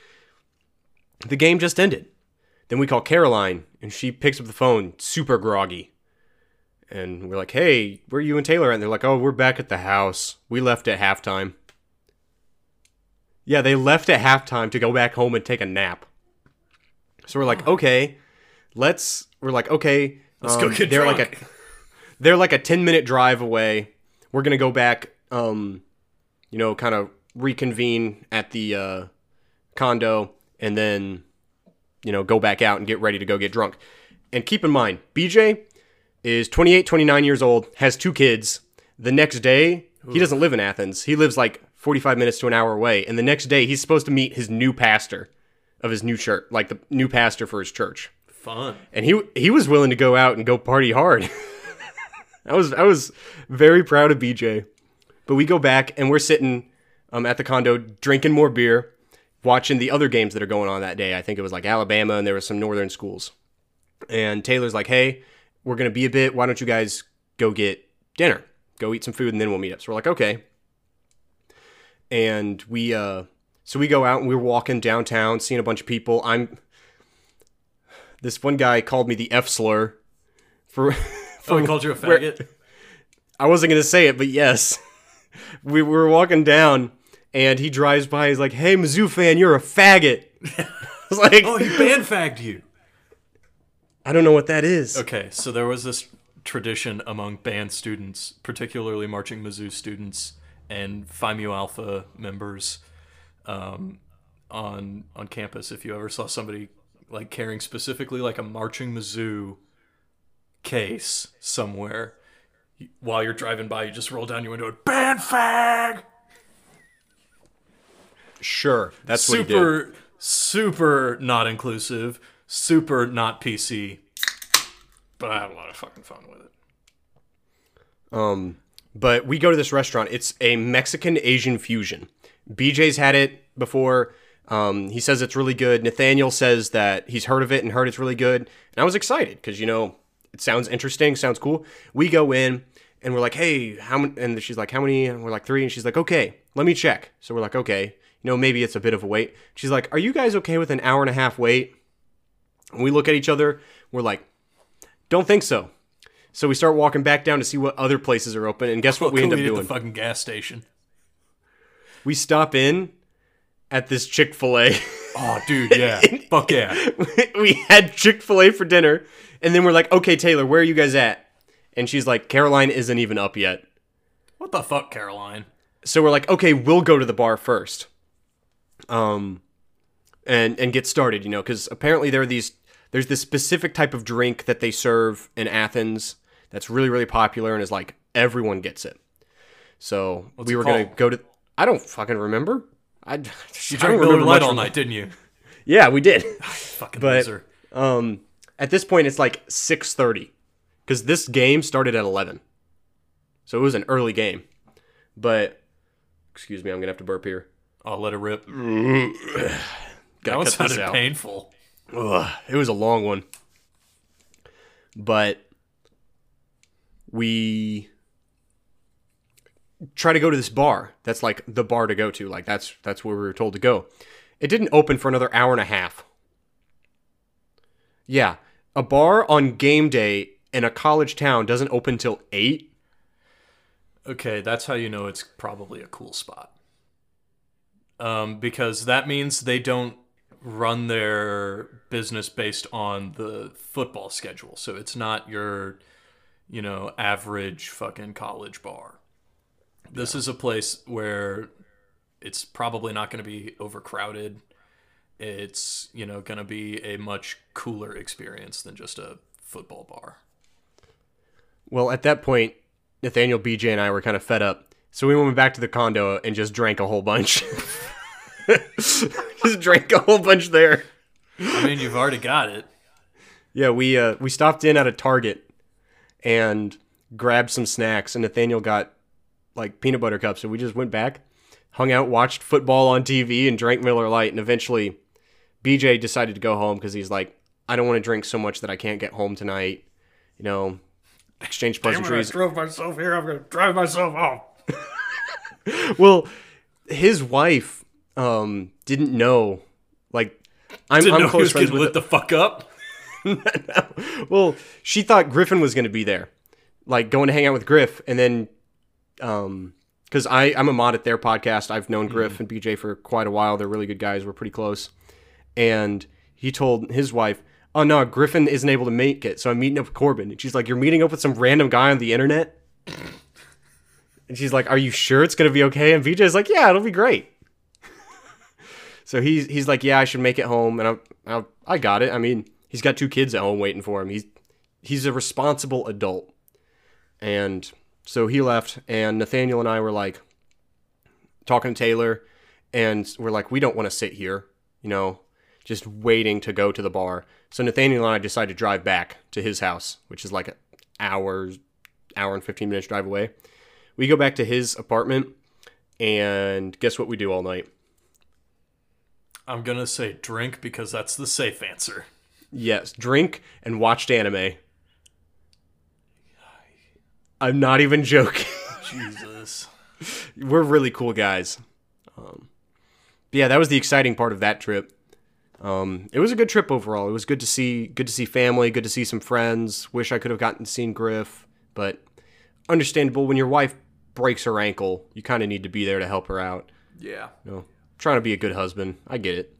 The 1.27 1.35
game 1.35 1.59
just 1.59 1.79
ended. 1.79 2.07
Then 2.71 2.79
we 2.79 2.87
call 2.87 3.01
Caroline, 3.01 3.65
and 3.81 3.91
she 3.91 4.13
picks 4.13 4.39
up 4.39 4.47
the 4.47 4.53
phone, 4.53 4.93
super 4.97 5.37
groggy. 5.37 5.91
And 6.89 7.29
we're 7.29 7.35
like, 7.35 7.51
hey, 7.51 8.01
where 8.07 8.19
are 8.19 8.21
you 8.21 8.37
and 8.37 8.45
Taylor 8.45 8.71
at? 8.71 8.75
And 8.75 8.81
they're 8.81 8.87
like, 8.87 9.03
oh, 9.03 9.17
we're 9.17 9.33
back 9.33 9.59
at 9.59 9.67
the 9.67 9.79
house. 9.79 10.37
We 10.47 10.61
left 10.61 10.87
at 10.87 10.97
halftime. 10.97 11.55
Yeah, 13.43 13.61
they 13.61 13.75
left 13.75 14.07
at 14.07 14.21
halftime 14.21 14.71
to 14.71 14.79
go 14.79 14.93
back 14.93 15.15
home 15.15 15.35
and 15.35 15.43
take 15.43 15.59
a 15.59 15.65
nap. 15.65 16.05
So 17.25 17.41
we're 17.41 17.45
like, 17.45 17.67
okay, 17.67 18.17
let's. 18.73 19.27
We're 19.41 19.51
like, 19.51 19.69
okay, 19.69 20.21
Let's 20.39 20.55
go 20.55 20.67
um, 20.67 20.73
get 20.73 20.89
they're 20.89 21.03
drunk. 21.03 21.19
like 21.19 21.41
a 21.41 21.45
they're 22.21 22.37
like 22.37 22.53
a 22.53 22.57
10 22.57 22.85
minute 22.85 23.05
drive 23.05 23.41
away. 23.41 23.95
We're 24.31 24.43
going 24.43 24.51
to 24.51 24.57
go 24.57 24.71
back, 24.71 25.09
um, 25.29 25.81
you 26.51 26.57
know, 26.57 26.73
kind 26.75 26.95
of 26.95 27.09
reconvene 27.35 28.25
at 28.31 28.51
the 28.51 28.75
uh, 28.75 29.05
condo 29.75 30.31
and 30.57 30.77
then, 30.77 31.25
you 32.03 32.11
know, 32.11 32.23
go 32.23 32.39
back 32.39 32.61
out 32.61 32.77
and 32.77 32.87
get 32.87 32.99
ready 32.99 33.19
to 33.19 33.25
go 33.25 33.37
get 33.37 33.51
drunk. 33.51 33.77
And 34.33 34.45
keep 34.45 34.63
in 34.63 34.71
mind, 34.71 34.99
BJ 35.13 35.61
is 36.23 36.47
28, 36.47 36.85
29 36.85 37.23
years 37.23 37.41
old, 37.41 37.67
has 37.77 37.97
two 37.97 38.13
kids. 38.13 38.61
The 38.97 39.11
next 39.11 39.39
day, 39.39 39.87
he 40.11 40.19
doesn't 40.19 40.39
live 40.39 40.53
in 40.53 40.59
Athens. 40.59 41.03
He 41.03 41.15
lives 41.15 41.37
like 41.37 41.61
45 41.75 42.17
minutes 42.17 42.39
to 42.39 42.47
an 42.47 42.53
hour 42.53 42.73
away. 42.73 43.05
And 43.05 43.17
the 43.17 43.23
next 43.23 43.45
day, 43.45 43.65
he's 43.65 43.81
supposed 43.81 44.05
to 44.05 44.11
meet 44.11 44.35
his 44.35 44.49
new 44.49 44.73
pastor 44.73 45.29
of 45.81 45.91
his 45.91 46.03
new 46.03 46.17
church, 46.17 46.45
like 46.51 46.69
the 46.69 46.79
new 46.89 47.07
pastor 47.07 47.47
for 47.47 47.59
his 47.59 47.71
church 47.71 48.11
Fun. 48.27 48.75
and 48.93 49.05
he 49.05 49.19
he 49.35 49.49
was 49.49 49.67
willing 49.67 49.89
to 49.89 49.95
go 49.95 50.15
out 50.15 50.37
and 50.37 50.45
go 50.45 50.57
party 50.57 50.91
hard. 50.91 51.29
I 52.45 52.53
was 52.53 52.73
I 52.73 52.83
was 52.83 53.11
very 53.49 53.83
proud 53.83 54.11
of 54.11 54.19
BJ. 54.19 54.65
But 55.27 55.35
we 55.35 55.45
go 55.45 55.59
back 55.59 55.97
and 55.97 56.09
we're 56.09 56.19
sitting 56.19 56.69
um, 57.13 57.25
at 57.25 57.37
the 57.37 57.43
condo 57.43 57.77
drinking 57.77 58.31
more 58.31 58.49
beer, 58.49 58.93
watching 59.43 59.77
the 59.79 59.91
other 59.91 60.07
games 60.07 60.33
that 60.33 60.43
are 60.43 60.47
going 60.47 60.69
on 60.69 60.81
that 60.81 60.97
day. 60.97 61.17
I 61.17 61.21
think 61.21 61.39
it 61.39 61.41
was 61.41 61.51
like 61.51 61.65
Alabama 61.65 62.15
and 62.15 62.25
there 62.27 62.33
were 62.33 62.41
some 62.41 62.59
northern 62.59 62.89
schools. 62.89 63.31
And 64.09 64.43
Taylor's 64.43 64.73
like, 64.73 64.87
"Hey, 64.87 65.23
we're 65.63 65.75
gonna 65.75 65.89
be 65.89 66.05
a 66.05 66.09
bit. 66.09 66.33
Why 66.35 66.45
don't 66.45 66.59
you 66.59 66.67
guys 66.67 67.03
go 67.37 67.51
get 67.51 67.87
dinner? 68.17 68.43
Go 68.79 68.93
eat 68.93 69.03
some 69.03 69.13
food 69.13 69.33
and 69.33 69.39
then 69.41 69.49
we'll 69.49 69.59
meet 69.59 69.73
up." 69.73 69.81
So 69.81 69.91
we're 69.91 69.95
like, 69.95 70.07
"Okay." 70.07 70.43
And 72.09 72.61
we 72.63 72.93
uh, 72.93 73.23
so 73.63 73.79
we 73.79 73.87
go 73.87 74.03
out 74.05 74.19
and 74.19 74.27
we're 74.27 74.37
walking 74.37 74.79
downtown, 74.79 75.39
seeing 75.39 75.59
a 75.59 75.63
bunch 75.63 75.79
of 75.81 75.87
people. 75.87 76.21
I'm 76.23 76.57
this 78.21 78.43
one 78.43 78.57
guy 78.57 78.81
called 78.81 79.07
me 79.07 79.15
the 79.15 79.31
F 79.31 79.47
slur 79.47 79.95
for. 80.67 80.95
Oh, 81.47 81.57
he 81.57 81.65
called 81.65 81.83
you 81.83 81.91
a 81.91 81.95
where- 81.95 82.19
faggot? 82.19 82.47
I 83.39 83.47
wasn't 83.47 83.71
gonna 83.71 83.81
say 83.81 84.05
it, 84.07 84.15
but 84.15 84.27
yes, 84.27 84.77
we 85.63 85.81
were 85.81 86.07
walking 86.07 86.43
down, 86.43 86.91
and 87.33 87.59
he 87.59 87.69
drives 87.69 88.07
by. 88.07 88.29
He's 88.29 88.39
like, 88.39 88.53
"Hey, 88.53 88.75
Mizzou 88.75 89.09
fan, 89.09 89.37
you're 89.37 89.55
a 89.55 89.59
faggot." 89.61 90.25
I 90.57 90.67
was 91.09 91.19
like, 91.19 91.43
Oh, 91.45 91.57
he 91.57 91.69
band 91.77 92.03
fagged 92.03 92.39
you. 92.41 92.61
"I 94.05 94.13
don't 94.13 94.23
know 94.23 94.31
what 94.31 94.47
that 94.47 94.63
is." 94.63 94.97
Okay, 94.97 95.27
so 95.31 95.51
there 95.51 95.67
was 95.67 95.83
this 95.83 96.07
tradition 96.43 97.01
among 97.05 97.35
band 97.37 97.71
students, 97.71 98.33
particularly 98.43 99.07
marching 99.07 99.43
Mizzou 99.43 99.71
students 99.71 100.33
and 100.69 101.07
Phi 101.09 101.33
Mu 101.33 101.51
Alpha 101.51 102.05
members 102.17 102.79
um, 103.45 103.99
on 104.49 105.03
on 105.15 105.27
campus. 105.27 105.71
If 105.71 105.85
you 105.85 105.93
ever 105.95 106.09
saw 106.09 106.27
somebody 106.27 106.69
like 107.09 107.29
carrying 107.29 107.59
specifically 107.59 108.21
like 108.21 108.37
a 108.37 108.43
marching 108.43 108.93
Mizzou 108.93 109.57
case 110.63 111.27
somewhere, 111.39 112.13
you- 112.77 112.89
while 112.99 113.21
you're 113.23 113.33
driving 113.33 113.67
by, 113.67 113.83
you 113.83 113.91
just 113.91 114.11
roll 114.11 114.25
down 114.25 114.43
your 114.43 114.51
window 114.51 114.67
and 114.69 114.83
band 114.85 115.19
fag. 115.19 116.03
Sure, 118.41 118.93
that's 119.05 119.27
what 119.29 119.39
he 119.39 119.43
did. 119.43 119.53
Super, 119.53 119.93
super 120.17 121.17
not 121.21 121.47
inclusive. 121.47 122.19
Super 122.47 123.07
not 123.07 123.39
PC. 123.41 123.99
But 125.17 125.31
I 125.31 125.39
had 125.41 125.51
a 125.51 125.53
lot 125.53 125.69
of 125.69 125.75
fucking 125.75 126.03
fun 126.03 126.25
with 126.29 126.41
it. 126.41 126.51
Um, 128.11 128.57
but 128.93 129.25
we 129.25 129.39
go 129.39 129.51
to 129.51 129.57
this 129.57 129.71
restaurant. 129.71 130.09
It's 130.11 130.33
a 130.41 130.55
Mexican 130.55 131.17
Asian 131.21 131.57
fusion. 131.57 132.09
BJ's 132.51 132.97
had 132.97 133.15
it 133.15 133.43
before. 133.57 134.13
Um, 134.47 134.89
he 134.89 134.99
says 134.99 135.21
it's 135.21 135.35
really 135.35 135.53
good. 135.53 135.83
Nathaniel 135.83 136.31
says 136.31 136.71
that 136.71 137.09
he's 137.09 137.25
heard 137.25 137.43
of 137.43 137.51
it 137.51 137.63
and 137.63 137.71
heard 137.71 137.87
it's 137.87 137.99
really 137.99 138.15
good. 138.15 138.41
And 138.41 138.81
I 138.81 138.83
was 138.83 138.95
excited 138.95 139.37
because 139.37 139.59
you 139.59 139.65
know 139.65 139.95
it 140.33 140.41
sounds 140.41 140.67
interesting, 140.67 141.15
sounds 141.15 141.39
cool. 141.39 141.65
We 141.93 142.09
go 142.09 142.33
in 142.33 142.63
and 143.01 143.13
we're 143.13 143.21
like, 143.21 143.33
hey, 143.33 143.77
how 143.77 143.97
many? 143.97 144.19
And 144.21 144.41
she's 144.43 144.57
like, 144.57 144.71
how 144.71 144.81
many? 144.81 145.05
And 145.05 145.23
we're 145.23 145.31
like 145.31 145.45
three. 145.45 145.63
And 145.63 145.71
she's 145.71 145.85
like, 145.85 145.97
okay, 145.97 146.37
let 146.55 146.65
me 146.65 146.73
check. 146.73 147.11
So 147.21 147.33
we're 147.33 147.41
like, 147.41 147.55
okay, 147.55 147.95
you 148.21 148.29
know 148.29 148.37
maybe 148.37 148.63
it's 148.63 148.75
a 148.75 148.79
bit 148.79 148.93
of 148.93 149.03
a 149.03 149.07
wait. 149.07 149.35
She's 149.55 149.71
like, 149.71 149.89
are 149.91 149.97
you 149.99 150.13
guys 150.13 150.35
okay 150.35 150.57
with 150.57 150.71
an 150.71 150.79
hour 150.81 151.01
and 151.01 151.09
a 151.09 151.13
half 151.13 151.37
wait? 151.39 151.75
And 152.71 152.83
we 152.83 152.91
look 152.91 153.07
at 153.07 153.15
each 153.15 153.29
other. 153.29 153.59
We're 153.91 154.01
like, 154.01 154.23
don't 155.09 155.27
think 155.27 155.43
so. 155.43 155.69
So 156.33 156.47
we 156.47 156.55
start 156.55 156.75
walking 156.75 157.03
back 157.03 157.25
down 157.25 157.39
to 157.39 157.45
see 157.45 157.57
what 157.57 157.77
other 157.77 157.99
places 157.99 158.35
are 158.35 158.47
open, 158.47 158.69
and 158.69 158.81
guess 158.81 159.01
what 159.01 159.11
we 159.11 159.21
end 159.23 159.33
up 159.33 159.39
doing? 159.39 159.55
the 159.61 159.67
fucking 159.67 159.91
gas 159.91 160.19
station. 160.19 160.63
we 162.05 162.13
stop 162.13 162.55
in 162.55 162.91
at 163.69 163.87
this 163.87 164.07
Chick 164.07 164.33
Fil 164.33 164.57
A. 164.57 164.77
Oh, 165.17 165.39
dude, 165.47 165.71
yeah. 165.75 165.99
Fuck 166.29 166.51
yeah. 166.51 166.89
we 167.35 167.53
had 167.67 167.93
Chick 167.93 168.21
Fil 168.21 168.41
A 168.41 168.51
for 168.51 168.63
dinner, 168.63 169.03
and 169.41 169.53
then 169.53 169.65
we're 169.65 169.73
like, 169.73 169.91
"Okay, 169.91 170.15
Taylor, 170.15 170.45
where 170.45 170.61
are 170.61 170.63
you 170.63 170.73
guys 170.73 170.95
at?" 170.95 171.27
And 171.73 171.89
she's 171.89 172.07
like, 172.07 172.29
"Caroline 172.29 172.69
isn't 172.69 172.97
even 172.97 173.17
up 173.17 173.35
yet." 173.35 173.65
What 174.37 174.53
the 174.53 174.63
fuck, 174.63 174.89
Caroline? 174.89 175.45
So 175.83 176.01
we're 176.01 176.11
like, 176.11 176.29
"Okay, 176.29 176.53
we'll 176.53 176.81
go 176.81 176.97
to 176.97 177.05
the 177.05 177.13
bar 177.13 177.35
first, 177.35 177.87
um, 178.91 179.41
and 180.27 180.59
and 180.59 180.71
get 180.73 180.85
started." 180.85 181.23
You 181.23 181.29
know, 181.31 181.41
because 181.41 181.67
apparently 181.71 182.09
there 182.09 182.21
are 182.21 182.25
these 182.27 182.53
there's 182.91 183.07
this 183.07 183.21
specific 183.21 183.73
type 183.73 183.93
of 183.93 184.03
drink 184.05 184.45
that 184.45 184.59
they 184.59 184.69
serve 184.71 185.29
in 185.35 185.47
Athens 185.47 186.17
that's 186.51 186.69
really 186.69 186.89
really 186.89 187.05
popular 187.05 187.53
and 187.53 187.63
is 187.63 187.71
like 187.71 187.95
everyone 188.13 188.61
gets 188.61 188.85
it. 188.85 188.99
So 189.79 190.31
we 190.37 190.53
it 190.53 190.57
were 190.57 190.63
gonna 190.63 190.85
go 190.85 191.09
to. 191.09 191.19
I 191.57 191.65
don't 191.65 191.81
fucking 191.81 192.17
remember. 192.17 192.65
I, 193.03 193.15
You 193.69 193.77
drank 193.77 193.99
Miller 193.99 194.21
Lite 194.21 194.43
all 194.43 194.53
night, 194.53 194.73
didn't 194.73 194.93
you? 194.93 195.09
Yeah, 195.63 195.89
we 195.89 196.01
did. 196.01 196.23
Fucking 196.41 196.99
But- 196.99 197.17
loser. 197.17 197.45
Um, 197.71 198.21
at 198.57 198.71
this 198.71 198.83
point, 198.83 199.05
it's 199.05 199.19
like 199.19 199.43
six 199.47 199.93
thirty, 199.93 200.31
because 200.83 201.03
this 201.03 201.27
game 201.27 201.61
started 201.61 201.93
at 201.93 202.03
eleven, 202.03 202.39
so 203.45 203.59
it 203.59 203.61
was 203.61 203.75
an 203.75 203.85
early 203.87 204.11
game. 204.11 204.43
But 205.15 205.61
excuse 206.33 206.63
me, 206.63 206.71
I'm 206.71 206.77
gonna 206.77 206.87
have 206.87 206.97
to 206.97 207.03
burp 207.03 207.25
here. 207.25 207.47
I'll 207.85 207.99
let 207.99 208.13
it 208.13 208.17
rip. 208.17 208.47
That 210.23 210.37
one 210.37 210.45
sounded 210.45 210.79
out. 210.79 210.93
painful. 210.93 211.51
Ugh, 211.95 212.29
it 212.47 212.55
was 212.55 212.67
a 212.67 212.73
long 212.73 213.03
one, 213.03 213.23
but 214.95 215.49
we 217.11 217.89
try 219.95 220.13
to 220.13 220.19
go 220.19 220.29
to 220.29 220.37
this 220.37 220.47
bar. 220.49 220.91
That's 221.03 221.23
like 221.23 221.41
the 221.47 221.63
bar 221.63 221.87
to 221.87 221.95
go 221.95 222.11
to. 222.11 222.29
Like 222.29 222.45
that's 222.45 222.75
that's 222.83 223.03
where 223.03 223.15
we 223.15 223.21
were 223.23 223.33
told 223.33 223.53
to 223.53 223.59
go. 223.59 223.87
It 224.39 224.47
didn't 224.47 224.69
open 224.71 224.99
for 224.99 225.09
another 225.09 225.33
hour 225.33 225.53
and 225.53 225.61
a 225.61 225.65
half. 225.65 226.05
Yeah, 228.05 228.35
a 228.75 228.83
bar 228.83 229.29
on 229.29 229.55
game 229.55 229.89
day 229.89 230.33
in 230.53 230.63
a 230.63 230.69
college 230.69 231.15
town 231.15 231.45
doesn't 231.47 231.69
open 231.69 231.97
till 231.97 232.21
eight. 232.31 232.73
Okay, 234.05 234.41
that's 234.41 234.65
how 234.65 234.75
you 234.75 234.87
know 234.89 235.07
it's 235.07 235.23
probably 235.23 235.81
a 235.81 235.87
cool 235.87 236.13
spot. 236.13 236.51
Um, 238.01 238.39
because 238.39 238.85
that 238.85 239.07
means 239.07 239.41
they 239.41 239.59
don't 239.59 239.95
run 240.41 240.87
their 240.87 241.65
business 241.91 242.29
based 242.29 242.65
on 242.73 243.13
the 243.15 243.51
football 243.55 244.09
schedule. 244.09 244.55
So 244.55 244.75
it's 244.75 244.95
not 244.95 245.29
your, 245.29 245.77
you 246.49 246.63
know, 246.63 246.91
average 246.97 247.69
fucking 247.69 248.15
college 248.15 248.63
bar. 248.63 248.99
This 249.91 250.15
is 250.15 250.27
a 250.27 250.33
place 250.33 250.81
where 250.87 251.49
it's 252.21 252.43
probably 252.43 252.91
not 252.91 253.11
going 253.11 253.23
to 253.23 253.29
be 253.29 253.55
overcrowded. 253.59 254.41
it's 255.19 255.89
you 255.93 256.05
know 256.05 256.21
going 256.21 256.39
to 256.39 256.43
be 256.43 256.83
a 256.83 256.97
much 256.97 257.37
cooler 257.53 257.95
experience 257.95 258.63
than 258.63 258.75
just 258.75 258.97
a 258.97 259.19
football 259.37 259.85
bar. 259.87 260.17
Well, 261.69 261.91
at 261.91 262.01
that 262.03 262.23
point, 262.23 262.53
Nathaniel, 263.03 263.37
BJ, 263.39 263.71
and 263.71 263.79
I 263.79 263.91
were 263.91 264.01
kind 264.01 264.15
of 264.15 264.23
fed 264.23 264.41
up, 264.41 264.73
so 264.89 265.07
we 265.07 265.15
went 265.15 265.35
back 265.35 265.53
to 265.55 265.61
the 265.61 265.67
condo 265.67 266.19
and 266.23 266.35
just 266.35 266.53
drank 266.53 266.79
a 266.79 266.87
whole 266.87 267.01
bunch. 267.03 267.43
just 268.47 269.59
drank 269.59 269.91
a 269.91 269.99
whole 269.99 270.19
bunch 270.19 270.49
there. 270.49 270.83
I 271.39 271.65
mean, 271.65 271.79
you've 271.79 271.95
already 271.95 272.17
got 272.17 272.49
it. 272.49 272.65
Yeah, 273.53 273.69
we 273.69 273.97
uh, 273.97 274.15
we 274.19 274.29
stopped 274.29 274.63
in 274.63 274.77
at 274.77 274.87
a 274.87 274.91
Target 274.91 275.49
and 276.23 276.77
grabbed 277.15 277.49
some 277.49 277.65
snacks, 277.65 278.15
and 278.15 278.21
Nathaniel 278.21 278.61
got 278.61 278.93
like 279.55 279.81
peanut 279.81 280.01
butter 280.01 280.19
cups, 280.19 280.43
and 280.43 280.51
we 280.51 280.57
just 280.57 280.75
went 280.75 280.91
back, 280.91 281.21
hung 281.71 281.91
out, 281.91 282.07
watched 282.07 282.41
football 282.43 282.87
on 282.87 283.03
TV, 283.03 283.47
and 283.47 283.57
drank 283.57 283.83
Miller 283.83 284.07
Lite, 284.07 284.31
and 284.31 284.39
eventually, 284.39 284.97
BJ 285.63 285.99
decided 285.99 286.35
to 286.35 286.41
go 286.41 286.57
home 286.57 286.77
because 286.77 286.93
he's 286.93 287.11
like, 287.11 287.37
I 287.67 287.75
don't 287.75 287.87
want 287.87 287.97
to 287.97 288.01
drink 288.01 288.25
so 288.25 288.37
much 288.37 288.61
that 288.61 288.69
I 288.69 288.75
can't 288.75 288.99
get 288.99 289.13
home 289.13 289.35
tonight. 289.35 289.85
You 290.37 290.43
know, 290.43 290.79
exchange 291.41 291.81
pleasantries. 291.81 292.29
I 292.29 292.33
drove 292.33 292.55
myself 292.55 292.97
here. 292.97 293.13
I'm 293.13 293.25
gonna 293.25 293.39
drive 293.39 293.75
myself 293.75 294.13
home. 294.15 295.95
well, 295.97 296.27
his 296.87 297.21
wife 297.21 297.83
um, 298.17 298.71
didn't 298.85 299.11
know. 299.11 299.61
Like, 300.13 300.37
I'm, 300.89 301.01
Didn't 301.03 301.15
I'm 301.15 301.19
know 301.21 301.27
he 301.27 301.31
close 301.31 301.41
was 301.41 301.51
friends 301.51 301.69
getting 301.69 301.79
with. 301.79 301.87
lit 301.87 301.93
the 301.93 302.01
fuck 302.01 302.31
up. 302.33 302.69
well, 304.29 304.55
she 304.83 305.01
thought 305.03 305.29
Griffin 305.29 305.59
was 305.61 305.73
going 305.73 305.83
to 305.83 305.89
be 305.89 306.03
there, 306.03 306.29
like 306.85 307.09
going 307.09 307.27
to 307.27 307.33
hang 307.33 307.45
out 307.45 307.53
with 307.53 307.65
Griff, 307.65 308.01
and 308.07 308.17
then, 308.17 308.47
um, 309.21 309.73
because 310.05 310.25
I 310.27 310.53
I'm 310.57 310.67
a 310.67 310.73
mod 310.73 310.95
at 310.95 311.03
their 311.03 311.17
podcast. 311.17 311.71
I've 311.71 311.89
known 311.89 312.07
Griff 312.07 312.39
and 312.39 312.49
BJ 312.49 312.77
for 312.77 312.95
quite 312.95 313.27
a 313.27 313.31
while. 313.31 313.57
They're 313.57 313.67
really 313.67 313.85
good 313.85 313.99
guys. 313.99 314.25
We're 314.25 314.33
pretty 314.33 314.51
close, 314.51 314.89
and 315.55 316.05
he 316.35 316.51
told 316.51 316.89
his 316.91 317.13
wife, 317.13 317.43
"Oh 317.75 317.83
no, 317.83 318.03
Griffin 318.05 318.47
isn't 318.47 318.67
able 318.67 318.85
to 318.85 318.91
make 318.91 319.23
it, 319.23 319.39
so 319.39 319.51
I'm 319.51 319.59
meeting 319.59 319.77
up 319.77 319.85
with 319.85 319.93
Corbin." 319.93 320.31
And 320.31 320.41
she's 320.41 320.55
like, 320.55 320.67
"You're 320.67 320.77
meeting 320.77 321.03
up 321.03 321.11
with 321.11 321.21
some 321.21 321.33
random 321.35 321.69
guy 321.69 321.91
on 321.91 321.99
the 321.99 322.13
internet?" 322.13 322.59
And 324.27 324.37
she's 324.37 324.51
like, 324.53 324.69
"Are 324.69 324.77
you 324.77 324.91
sure 324.91 325.23
it's 325.23 325.35
going 325.35 325.49
to 325.49 325.53
be 325.53 325.63
okay?" 325.65 325.93
And 325.93 326.03
BJ's 326.03 326.33
like, 326.33 326.49
"Yeah, 326.49 326.69
it'll 326.69 326.81
be 326.81 326.91
great." 326.91 327.29
So 329.11 329.21
he's 329.21 329.47
he's 329.47 329.67
like, 329.67 329.83
"Yeah, 329.83 329.99
I 329.99 330.05
should 330.05 330.21
make 330.21 330.39
it 330.39 330.45
home," 330.45 330.79
and 330.79 330.97
I 331.27 331.43
I, 331.67 331.77
got 331.77 332.01
it. 332.01 332.13
I 332.13 332.17
mean, 332.17 332.47
he's 332.69 332.81
got 332.81 332.95
two 332.95 333.09
kids 333.09 333.35
at 333.35 333.41
home 333.41 333.59
waiting 333.59 333.81
for 333.81 334.01
him. 334.01 334.07
He's 334.07 334.23
he's 334.81 335.05
a 335.05 335.11
responsible 335.11 335.85
adult, 335.87 336.31
and 337.19 337.69
so 338.05 338.27
he 338.27 338.39
left. 338.39 338.79
And 338.87 339.17
Nathaniel 339.17 339.59
and 339.59 339.67
I 339.67 339.81
were 339.81 339.91
like 339.91 340.21
talking 341.45 341.73
to 341.73 341.77
Taylor, 341.77 342.21
and 342.71 343.05
we're 343.19 343.31
like, 343.31 343.51
we 343.51 343.59
don't 343.59 343.75
want 343.75 343.85
to 343.85 343.91
sit 343.91 344.13
here, 344.13 344.45
you 344.81 344.89
know, 344.89 345.19
just 345.65 345.85
waiting 345.85 346.39
to 346.39 346.53
go 346.53 346.71
to 346.71 346.81
the 346.81 346.89
bar. 346.89 347.25
So 347.49 347.65
Nathaniel 347.65 348.05
and 348.05 348.15
I 348.15 348.17
decided 348.17 348.53
to 348.53 348.57
drive 348.57 348.85
back 348.85 349.17
to 349.31 349.41
his 349.41 349.59
house, 349.59 349.97
which 350.07 350.23
is 350.23 350.31
like 350.31 350.47
an 350.47 350.55
hour, 351.01 351.49
hour 352.15 352.33
and 352.33 352.41
fifteen 352.45 352.69
minutes 352.69 352.87
drive 352.87 353.05
away. 353.05 353.31
We 353.97 354.07
go 354.07 354.15
back 354.15 354.35
to 354.35 354.45
his 354.45 354.73
apartment, 354.79 355.35
and 355.99 356.79
guess 356.79 356.97
what 356.97 357.09
we 357.09 357.17
do 357.17 357.29
all 357.33 357.43
night? 357.43 357.67
I'm 359.51 359.63
gonna 359.63 359.85
say 359.85 360.13
drink 360.13 360.61
because 360.61 360.93
that's 360.93 361.17
the 361.17 361.27
safe 361.27 361.61
answer. 361.61 362.05
Yes, 362.53 362.93
drink 362.93 363.43
and 363.61 363.81
watched 363.81 364.09
anime. 364.09 364.53
I'm 367.41 367.59
not 367.59 367.81
even 367.81 368.05
joking. 368.05 368.47
Jesus. 368.89 369.67
We're 370.37 370.61
really 370.61 370.89
cool 370.89 371.11
guys. 371.11 371.57
Um, 372.17 372.47
yeah, 373.33 373.49
that 373.49 373.59
was 373.59 373.67
the 373.67 373.75
exciting 373.75 374.15
part 374.15 374.31
of 374.31 374.39
that 374.39 374.61
trip. 374.61 374.97
Um, 375.59 376.07
it 376.13 376.19
was 376.19 376.31
a 376.31 376.35
good 376.37 376.47
trip 376.47 376.71
overall. 376.71 377.09
It 377.09 377.11
was 377.11 377.25
good 377.25 377.41
to 377.41 377.45
see, 377.45 377.87
good 377.87 378.07
to 378.07 378.13
see 378.13 378.25
family, 378.25 378.71
good 378.71 378.85
to 378.85 378.89
see 378.89 379.03
some 379.03 379.19
friends. 379.19 379.93
Wish 379.93 380.13
I 380.13 380.17
could 380.17 380.31
have 380.31 380.39
gotten 380.39 380.63
to 380.63 380.71
see 380.71 380.87
Griff, 380.93 381.45
but 381.73 382.01
understandable. 382.69 383.27
When 383.27 383.37
your 383.37 383.47
wife 383.47 383.75
breaks 384.15 384.45
her 384.45 384.61
ankle, 384.61 385.05
you 385.13 385.21
kind 385.21 385.43
of 385.43 385.49
need 385.49 385.63
to 385.63 385.69
be 385.69 385.83
there 385.83 385.99
to 385.99 386.07
help 386.07 386.27
her 386.27 386.39
out. 386.39 386.71
Yeah. 386.99 387.29
You 387.43 387.51
know, 387.51 387.65
trying 388.01 388.17
to 388.17 388.21
be 388.21 388.33
a 388.33 388.37
good 388.37 388.53
husband. 388.53 388.97
I 389.07 389.17
get 389.19 389.37
it. 389.37 389.55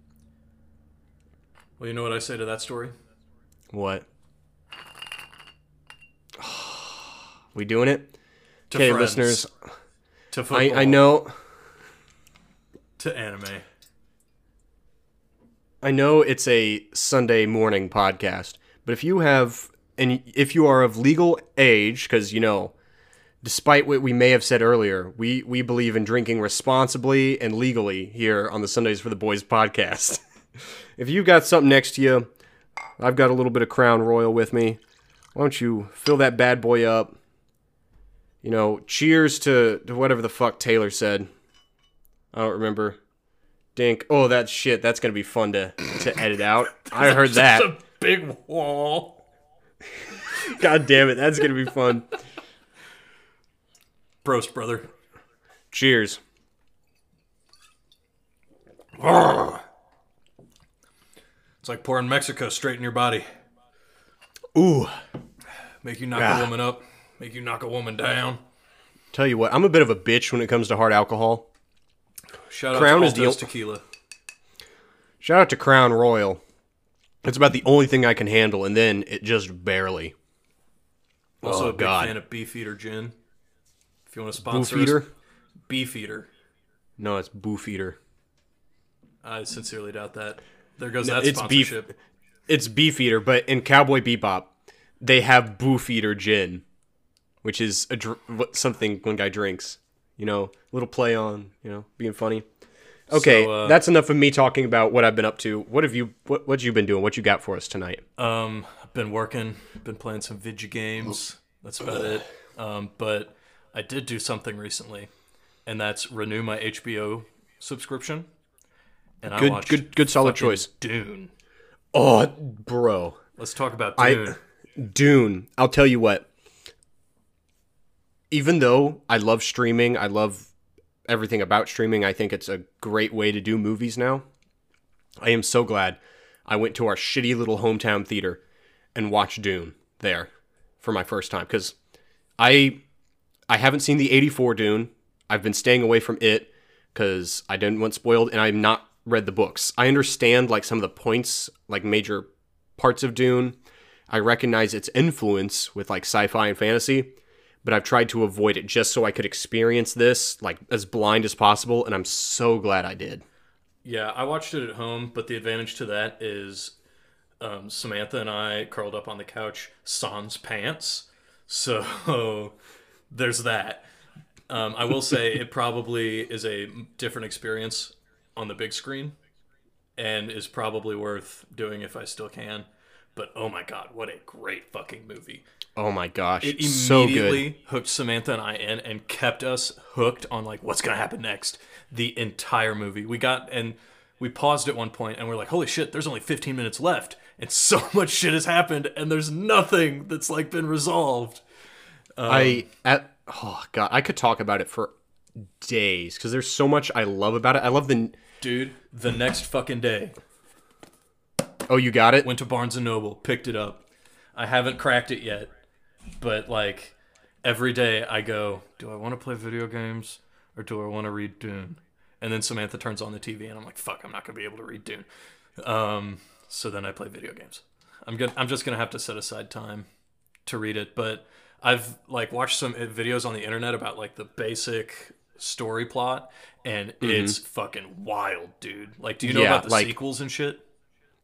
Well, 1.80 1.88
you 1.88 1.94
know 1.94 2.04
what 2.04 2.12
I 2.12 2.20
say 2.20 2.36
to 2.38 2.46
that 2.46 2.60
story? 2.62 2.90
What? 3.70 4.04
we 7.54 7.64
doing 7.64 7.88
it? 7.88 8.18
To 8.72 8.78
Okay, 8.78 8.90
friends, 8.90 9.02
listeners. 9.18 9.46
To 10.32 10.44
football. 10.44 10.78
I, 10.78 10.82
I 10.82 10.86
know 10.86 11.32
To 13.00 13.18
anime. 13.18 13.62
I 15.84 15.92
know 15.92 16.22
it's 16.22 16.48
a 16.48 16.86
Sunday 16.94 17.46
morning 17.46 17.90
podcast, 17.90 18.58
but 18.86 18.94
if 18.94 19.04
you 19.04 19.20
have 19.20 19.72
and 19.98 20.22
if 20.26 20.56
you 20.56 20.66
are 20.66 20.84
of 20.84 20.98
legal 20.98 21.40
age, 21.58 22.04
because 22.04 22.34
you 22.34 22.40
know, 22.40 22.74
despite 23.44 23.88
what 23.88 24.02
we 24.02 24.14
may 24.14 24.30
have 24.32 24.44
said 24.44 24.62
earlier, 24.62 25.14
we 25.18 25.44
we 25.44 25.62
believe 25.62 25.96
in 25.96 26.04
drinking 26.04 26.42
responsibly 26.42 27.40
and 27.42 27.56
legally 27.56 28.06
here 28.08 28.50
on 28.50 28.62
the 28.62 28.68
Sundays 28.68 29.02
for 29.02 29.10
the 29.10 29.16
Boys 29.16 29.44
podcast. 29.44 30.20
if 30.98 31.10
you've 31.10 31.26
got 31.26 31.46
something 31.46 31.70
next 31.70 31.96
to 31.96 32.02
you, 32.02 32.28
I've 33.00 33.16
got 33.16 33.30
a 33.30 33.34
little 33.34 33.52
bit 33.52 33.62
of 33.62 33.70
Crown 33.70 34.02
Royal 34.02 34.34
with 34.34 34.54
me. 34.54 34.80
Why 35.34 35.44
don't 35.44 35.62
you 35.62 35.90
fill 35.94 36.18
that 36.18 36.38
bad 36.38 36.62
boy 36.62 36.84
up? 36.84 37.16
You 38.42 38.52
know, 38.52 38.80
cheers 38.88 39.40
to, 39.40 39.82
to 39.86 39.96
whatever 39.96 40.22
the 40.22 40.30
fuck 40.30 40.60
Taylor 40.60 40.90
said. 40.90 41.28
I 42.34 42.42
don't 42.42 42.54
remember. 42.54 42.98
Dink. 43.76 44.06
Oh, 44.10 44.28
that 44.28 44.50
shit. 44.50 44.82
That's 44.82 45.00
gonna 45.00 45.14
be 45.14 45.24
fun 45.24 45.54
to 45.54 45.74
to 46.02 46.18
edit 46.20 46.42
out. 46.42 46.68
I 46.92 47.12
heard 47.12 47.32
that. 47.32 47.62
Big 48.00 48.36
wall. 48.48 49.26
God 50.60 50.86
damn 50.88 51.10
it. 51.10 51.16
That's 51.16 51.40
gonna 51.40 51.54
be 51.54 51.66
fun. 51.66 52.04
Prost, 54.24 54.54
brother. 54.54 54.90
Cheers. 55.72 56.20
It's 61.60 61.70
like 61.70 61.84
pouring 61.84 62.10
Mexico 62.10 62.50
straight 62.50 62.76
in 62.78 62.82
your 62.84 62.92
body. 62.92 63.24
Ooh. 64.58 64.88
Make 65.84 66.00
you 66.00 66.08
knock 66.08 66.22
Ah. 66.22 66.38
a 66.40 66.42
woman 66.42 66.60
up. 66.60 66.84
Make 67.20 67.34
you 67.34 67.42
knock 67.42 67.64
a 67.64 67.68
woman 67.68 67.96
down. 67.98 68.40
Tell 69.12 69.28
you 69.28 69.38
what, 69.38 69.54
I'm 69.54 69.64
a 69.64 69.70
bit 69.70 69.82
of 69.82 69.90
a 69.90 69.96
bitch 69.96 70.32
when 70.32 70.42
it 70.42 70.48
comes 70.48 70.68
to 70.70 70.78
hard 70.78 70.94
alcohol. 70.94 71.48
Shout 72.50 72.78
Crown 72.78 73.02
out 73.04 73.08
is 73.08 73.14
to 73.14 73.20
the 73.22 73.26
Altos 73.26 73.44
o- 73.44 73.46
Tequila. 73.46 73.82
Shout 75.20 75.42
out 75.42 75.50
to 75.50 75.56
Crown 75.56 75.94
Royal. 75.94 76.42
It's 77.24 77.38
about 77.38 77.54
the 77.54 77.62
only 77.66 77.86
thing 77.88 78.06
I 78.06 78.14
can 78.14 78.28
handle, 78.28 78.66
and 78.66 78.76
then 78.76 79.04
it 79.08 79.24
just 79.24 79.64
barely. 79.64 80.16
Also 81.44 81.66
Oh, 81.66 81.70
a 81.70 81.74
big 81.74 81.80
God. 81.80 82.08
fan 82.08 82.18
of 82.18 82.30
Beefeater 82.30 82.76
Gin. 82.76 83.14
If 84.12 84.18
you 84.18 84.24
want 84.24 84.34
to 84.34 84.42
sponsor 84.42 84.76
Beefeater? 84.76 84.98
us, 85.04 85.08
Beefeater. 85.70 86.28
No, 86.98 87.16
it's 87.16 87.30
Boof 87.30 87.70
Eater. 87.70 88.02
I 89.24 89.44
sincerely 89.46 89.94
doubt 89.94 90.16
that. 90.16 90.40
There 90.78 90.90
goes 90.90 91.08
No, 91.08 91.22
that 91.22 91.26
it's 91.26 91.42
beef. 91.44 91.74
It's 92.46 92.68
Beef 92.68 93.00
Eater, 93.00 93.22
but 93.22 93.48
in 93.48 93.62
Cowboy 93.62 94.02
Bebop, 94.02 94.48
they 95.00 95.22
have 95.22 95.58
Boof 95.58 95.90
Eater 95.90 96.14
gin, 96.14 96.64
which 97.42 97.62
is 97.62 97.88
a 97.90 97.96
dr- 97.96 98.20
something 98.52 99.00
one 99.04 99.16
guy 99.16 99.30
drinks. 99.30 99.78
You 100.18 100.26
know, 100.26 100.52
little 100.74 100.90
play 100.90 101.16
on, 101.16 101.52
you 101.64 101.72
know, 101.72 101.86
being 101.98 102.12
funny. 102.12 102.44
Okay, 103.14 103.46
So, 103.46 103.52
uh, 103.52 103.68
that's 103.68 103.88
enough 103.88 104.10
of 104.10 104.18
me 104.18 104.30
talking 104.30 104.66
about 104.66 104.92
what 104.92 105.06
I've 105.06 105.16
been 105.16 105.24
up 105.26 105.38
to. 105.40 105.62
What 105.62 105.86
have 105.86 105.96
you? 105.96 106.14
What 106.28 106.50
what 106.50 106.62
you 106.62 106.74
been 106.74 106.86
doing? 106.86 107.02
What 107.02 107.16
you 107.16 107.24
got 107.24 107.42
for 107.42 107.56
us 107.56 107.70
tonight? 107.70 108.02
Um, 108.18 108.66
I've 108.84 108.94
been 108.94 109.12
working, 109.12 109.56
been 109.86 109.96
playing 109.96 110.20
some 110.20 110.38
video 110.38 110.70
games. 110.70 111.38
That's 111.64 111.80
about 111.80 112.04
it. 112.04 112.26
Um, 112.58 112.90
but 112.98 113.38
I 113.74 113.82
did 113.82 114.06
do 114.06 114.20
something 114.20 114.58
recently, 114.58 115.08
and 115.66 115.80
that's 115.80 116.12
renew 116.12 116.44
my 116.44 116.58
HBO 116.60 117.26
subscription. 117.60 118.26
And 119.24 119.34
I 119.34 119.40
Good, 119.40 119.52
watched 119.52 119.70
good, 119.70 119.96
good, 119.96 120.10
solid 120.10 120.36
choice. 120.36 120.66
Dune. 120.80 121.30
Oh, 121.94 122.28
bro, 122.28 123.16
Let's 123.38 123.54
talk 123.54 123.74
about 123.74 123.96
I- 123.98 124.14
Dune. 124.14 124.36
Dune. 124.94 125.48
I'll 125.58 125.70
tell 125.70 125.86
you 125.88 126.00
what. 126.00 126.30
Even 128.30 128.60
though 128.60 129.02
I 129.10 129.18
love 129.18 129.44
streaming, 129.44 129.98
I 129.98 130.08
love 130.08 130.48
everything 131.10 131.42
about 131.42 131.68
streaming. 131.68 132.06
I 132.06 132.14
think 132.14 132.32
it's 132.32 132.48
a 132.48 132.62
great 132.80 133.14
way 133.14 133.32
to 133.32 133.42
do 133.42 133.58
movies 133.58 133.98
now. 133.98 134.24
I 135.20 135.30
am 135.32 135.44
so 135.44 135.64
glad 135.64 135.98
I 136.46 136.56
went 136.56 136.76
to 136.76 136.88
our 136.88 136.96
shitty 136.96 137.36
little 137.36 137.60
hometown 137.60 138.08
theater 138.08 138.42
and 138.96 139.12
watched 139.12 139.42
Dune 139.42 139.76
there 140.00 140.30
for 140.80 140.92
my 140.94 141.04
first 141.04 141.30
time 141.32 141.42
because 141.46 141.76
I 142.40 142.82
I 143.52 143.58
haven't 143.58 143.82
seen 143.82 143.98
the 143.98 144.14
84 144.14 144.54
Dune. 144.54 144.90
I've 145.30 145.44
been 145.44 145.52
staying 145.52 145.84
away 145.84 146.00
from 146.00 146.18
it 146.22 146.54
because 146.94 147.44
I 147.50 147.58
didn't 147.58 147.82
want 147.82 147.94
spoiled 147.94 148.30
and 148.32 148.40
I've 148.40 148.56
not 148.56 148.88
read 149.06 149.26
the 149.26 149.34
books. 149.34 149.74
I 149.78 149.90
understand 149.90 150.50
like 150.50 150.64
some 150.64 150.78
of 150.78 150.82
the 150.82 150.88
points, 150.88 151.50
like 151.68 151.84
major 151.84 152.28
parts 152.78 153.04
of 153.04 153.14
Dune. 153.14 153.58
I 154.08 154.20
recognize 154.20 154.74
its 154.74 154.90
influence 154.96 155.76
with 155.76 155.90
like 155.90 156.04
sci-fi 156.06 156.48
and 156.48 156.58
fantasy, 156.58 157.12
but 157.66 157.74
I've 157.74 157.84
tried 157.84 158.08
to 158.10 158.24
avoid 158.24 158.56
it 158.56 158.68
just 158.68 158.94
so 158.94 159.04
I 159.04 159.12
could 159.12 159.26
experience 159.26 159.94
this 159.94 160.42
like 160.42 160.60
as 160.70 160.86
blind 160.86 161.26
as 161.26 161.36
possible 161.36 161.86
and 161.86 161.94
I'm 161.94 162.06
so 162.06 162.58
glad 162.58 162.86
I 162.86 162.94
did. 162.94 163.22
Yeah, 163.84 164.12
I 164.12 164.24
watched 164.24 164.54
it 164.54 164.70
at 164.70 164.78
home, 164.78 165.12
but 165.14 165.28
the 165.28 165.36
advantage 165.36 165.76
to 165.76 165.86
that 165.88 166.22
is 166.22 166.72
um, 167.42 167.70
Samantha 167.70 168.22
and 168.22 168.30
I 168.30 168.64
curled 168.64 168.96
up 168.96 169.10
on 169.10 169.18
the 169.18 169.26
couch 169.26 169.72
sans 169.84 170.38
pants. 170.38 171.08
So 171.54 172.54
there's 173.12 173.44
that. 173.44 173.84
Um, 174.50 174.76
I 174.78 174.86
will 174.86 175.02
say 175.02 175.34
it 175.34 175.52
probably 175.52 176.22
is 176.22 176.46
a 176.46 176.68
different 176.98 177.26
experience 177.26 177.94
on 178.36 178.48
the 178.48 178.54
big 178.54 178.74
screen 178.74 179.14
and 179.98 180.30
is 180.30 180.48
probably 180.48 180.96
worth 180.96 181.46
doing 181.56 181.82
if 181.82 181.96
I 181.96 182.06
still 182.06 182.30
can. 182.30 182.66
But 183.16 183.32
oh 183.36 183.50
my 183.50 183.64
god, 183.64 183.90
what 183.94 184.10
a 184.10 184.18
great 184.26 184.72
fucking 184.72 185.08
movie. 185.08 185.44
Oh 185.78 185.92
my 185.92 186.08
gosh, 186.10 186.44
It 186.44 186.62
so 186.64 187.04
immediately 187.04 187.50
good. 187.52 187.60
hooked 187.68 187.88
Samantha 187.88 188.34
and 188.34 188.42
I 188.42 188.56
in 188.56 188.80
and 188.82 189.08
kept 189.08 189.44
us 189.44 189.72
hooked 189.94 190.26
on 190.30 190.44
like 190.44 190.62
what's 190.64 190.82
gonna 190.82 190.98
happen 190.98 191.22
next 191.22 191.58
the 191.92 192.18
entire 192.20 192.76
movie. 192.76 193.06
We 193.06 193.18
got 193.18 193.50
and 193.52 193.76
we 194.20 194.30
paused 194.30 194.68
at 194.68 194.76
one 194.76 194.90
point 194.92 195.18
and 195.18 195.28
we're 195.28 195.36
like, 195.36 195.48
holy 195.48 195.68
shit, 195.68 195.92
there's 195.92 196.08
only 196.08 196.20
15 196.20 196.56
minutes 196.56 196.80
left, 196.80 197.16
and 197.40 197.50
so 197.50 197.82
much 197.94 198.10
shit 198.10 198.34
has 198.34 198.46
happened, 198.46 198.92
and 198.98 199.12
there's 199.12 199.32
nothing 199.32 200.08
that's 200.08 200.30
like 200.30 200.52
been 200.52 200.68
resolved. 200.68 201.42
I 202.18 202.66
at 202.84 203.16
oh 203.44 203.64
god, 203.72 203.90
I 203.92 204.02
could 204.02 204.18
talk 204.18 204.40
about 204.40 204.62
it 204.62 204.70
for 204.70 204.92
days 205.62 206.16
because 206.16 206.32
there's 206.32 206.50
so 206.50 206.68
much 206.68 206.92
I 206.96 207.04
love 207.04 207.36
about 207.36 207.56
it. 207.56 207.64
I 207.64 207.70
love 207.70 207.88
the 207.88 208.12
Dude, 208.42 208.72
the 208.92 209.12
next 209.12 209.42
fucking 209.42 209.82
day, 209.82 210.14
oh 211.70 211.78
you 211.78 211.92
got 211.92 212.14
it. 212.14 212.26
went 212.26 212.40
to 212.40 212.46
Barnes 212.46 212.76
and 212.76 212.86
Noble, 212.86 213.16
picked 213.16 213.48
it 213.48 213.56
up. 213.56 213.86
I 214.36 214.46
haven't 214.48 214.80
cracked 214.80 215.12
it 215.12 215.22
yet, 215.22 215.50
but 216.20 216.50
like 216.50 216.96
every 217.44 217.74
day 217.74 218.04
I 218.04 218.22
go, 218.22 218.62
do 218.80 218.92
I 218.92 218.96
want 218.96 219.14
to 219.14 219.18
play 219.18 219.36
video 219.36 219.68
games 219.68 220.20
or 220.58 220.64
do 220.64 220.82
I 220.82 220.88
want 220.88 221.06
to 221.06 221.12
read 221.12 221.40
Dune? 221.40 221.80
And 222.22 222.32
then 222.32 222.42
Samantha 222.42 222.78
turns 222.78 223.02
on 223.02 223.14
the 223.14 223.20
TV 223.20 223.50
and 223.50 223.58
I'm 223.58 223.66
like, 223.66 223.78
fuck, 223.78 224.02
I'm 224.04 224.12
not 224.12 224.26
gonna 224.26 224.38
be 224.38 224.46
able 224.46 224.58
to 224.58 224.64
read 224.64 224.84
Dune. 224.84 225.06
Um, 225.64 226.18
so 226.48 226.70
then 226.70 226.86
I 226.86 226.92
play 226.92 227.08
video 227.08 227.34
games. 227.34 227.62
I'm 228.08 228.18
gonna, 228.18 228.34
I'm 228.36 228.48
just 228.48 228.66
gonna 228.66 228.78
have 228.78 228.90
to 228.92 229.00
set 229.00 229.18
aside 229.18 229.50
time 229.50 229.86
to 230.48 230.58
read 230.58 230.78
it, 230.78 230.96
but 230.96 231.26
I've 231.64 231.98
like 232.08 232.32
watched 232.32 232.58
some 232.58 232.74
videos 232.74 233.26
on 233.26 233.34
the 233.34 233.44
internet 233.44 233.74
about 233.76 233.98
like 233.98 234.16
the 234.16 234.26
basic 234.26 235.12
story 235.38 235.86
plot 235.86 236.32
and 236.66 236.94
it's 237.02 237.38
fucking 237.38 238.04
wild, 238.06 238.50
dude. 238.60 238.92
Like, 239.00 239.20
do 239.20 239.28
you 239.28 239.34
know 239.34 239.40
Mm-hmm. 239.42 239.46
Yeah, 239.46 239.56
about 239.58 239.64
the 239.66 239.70
like- 239.72 239.88
sequels 239.88 240.22
and 240.22 240.32
shit? 240.32 240.66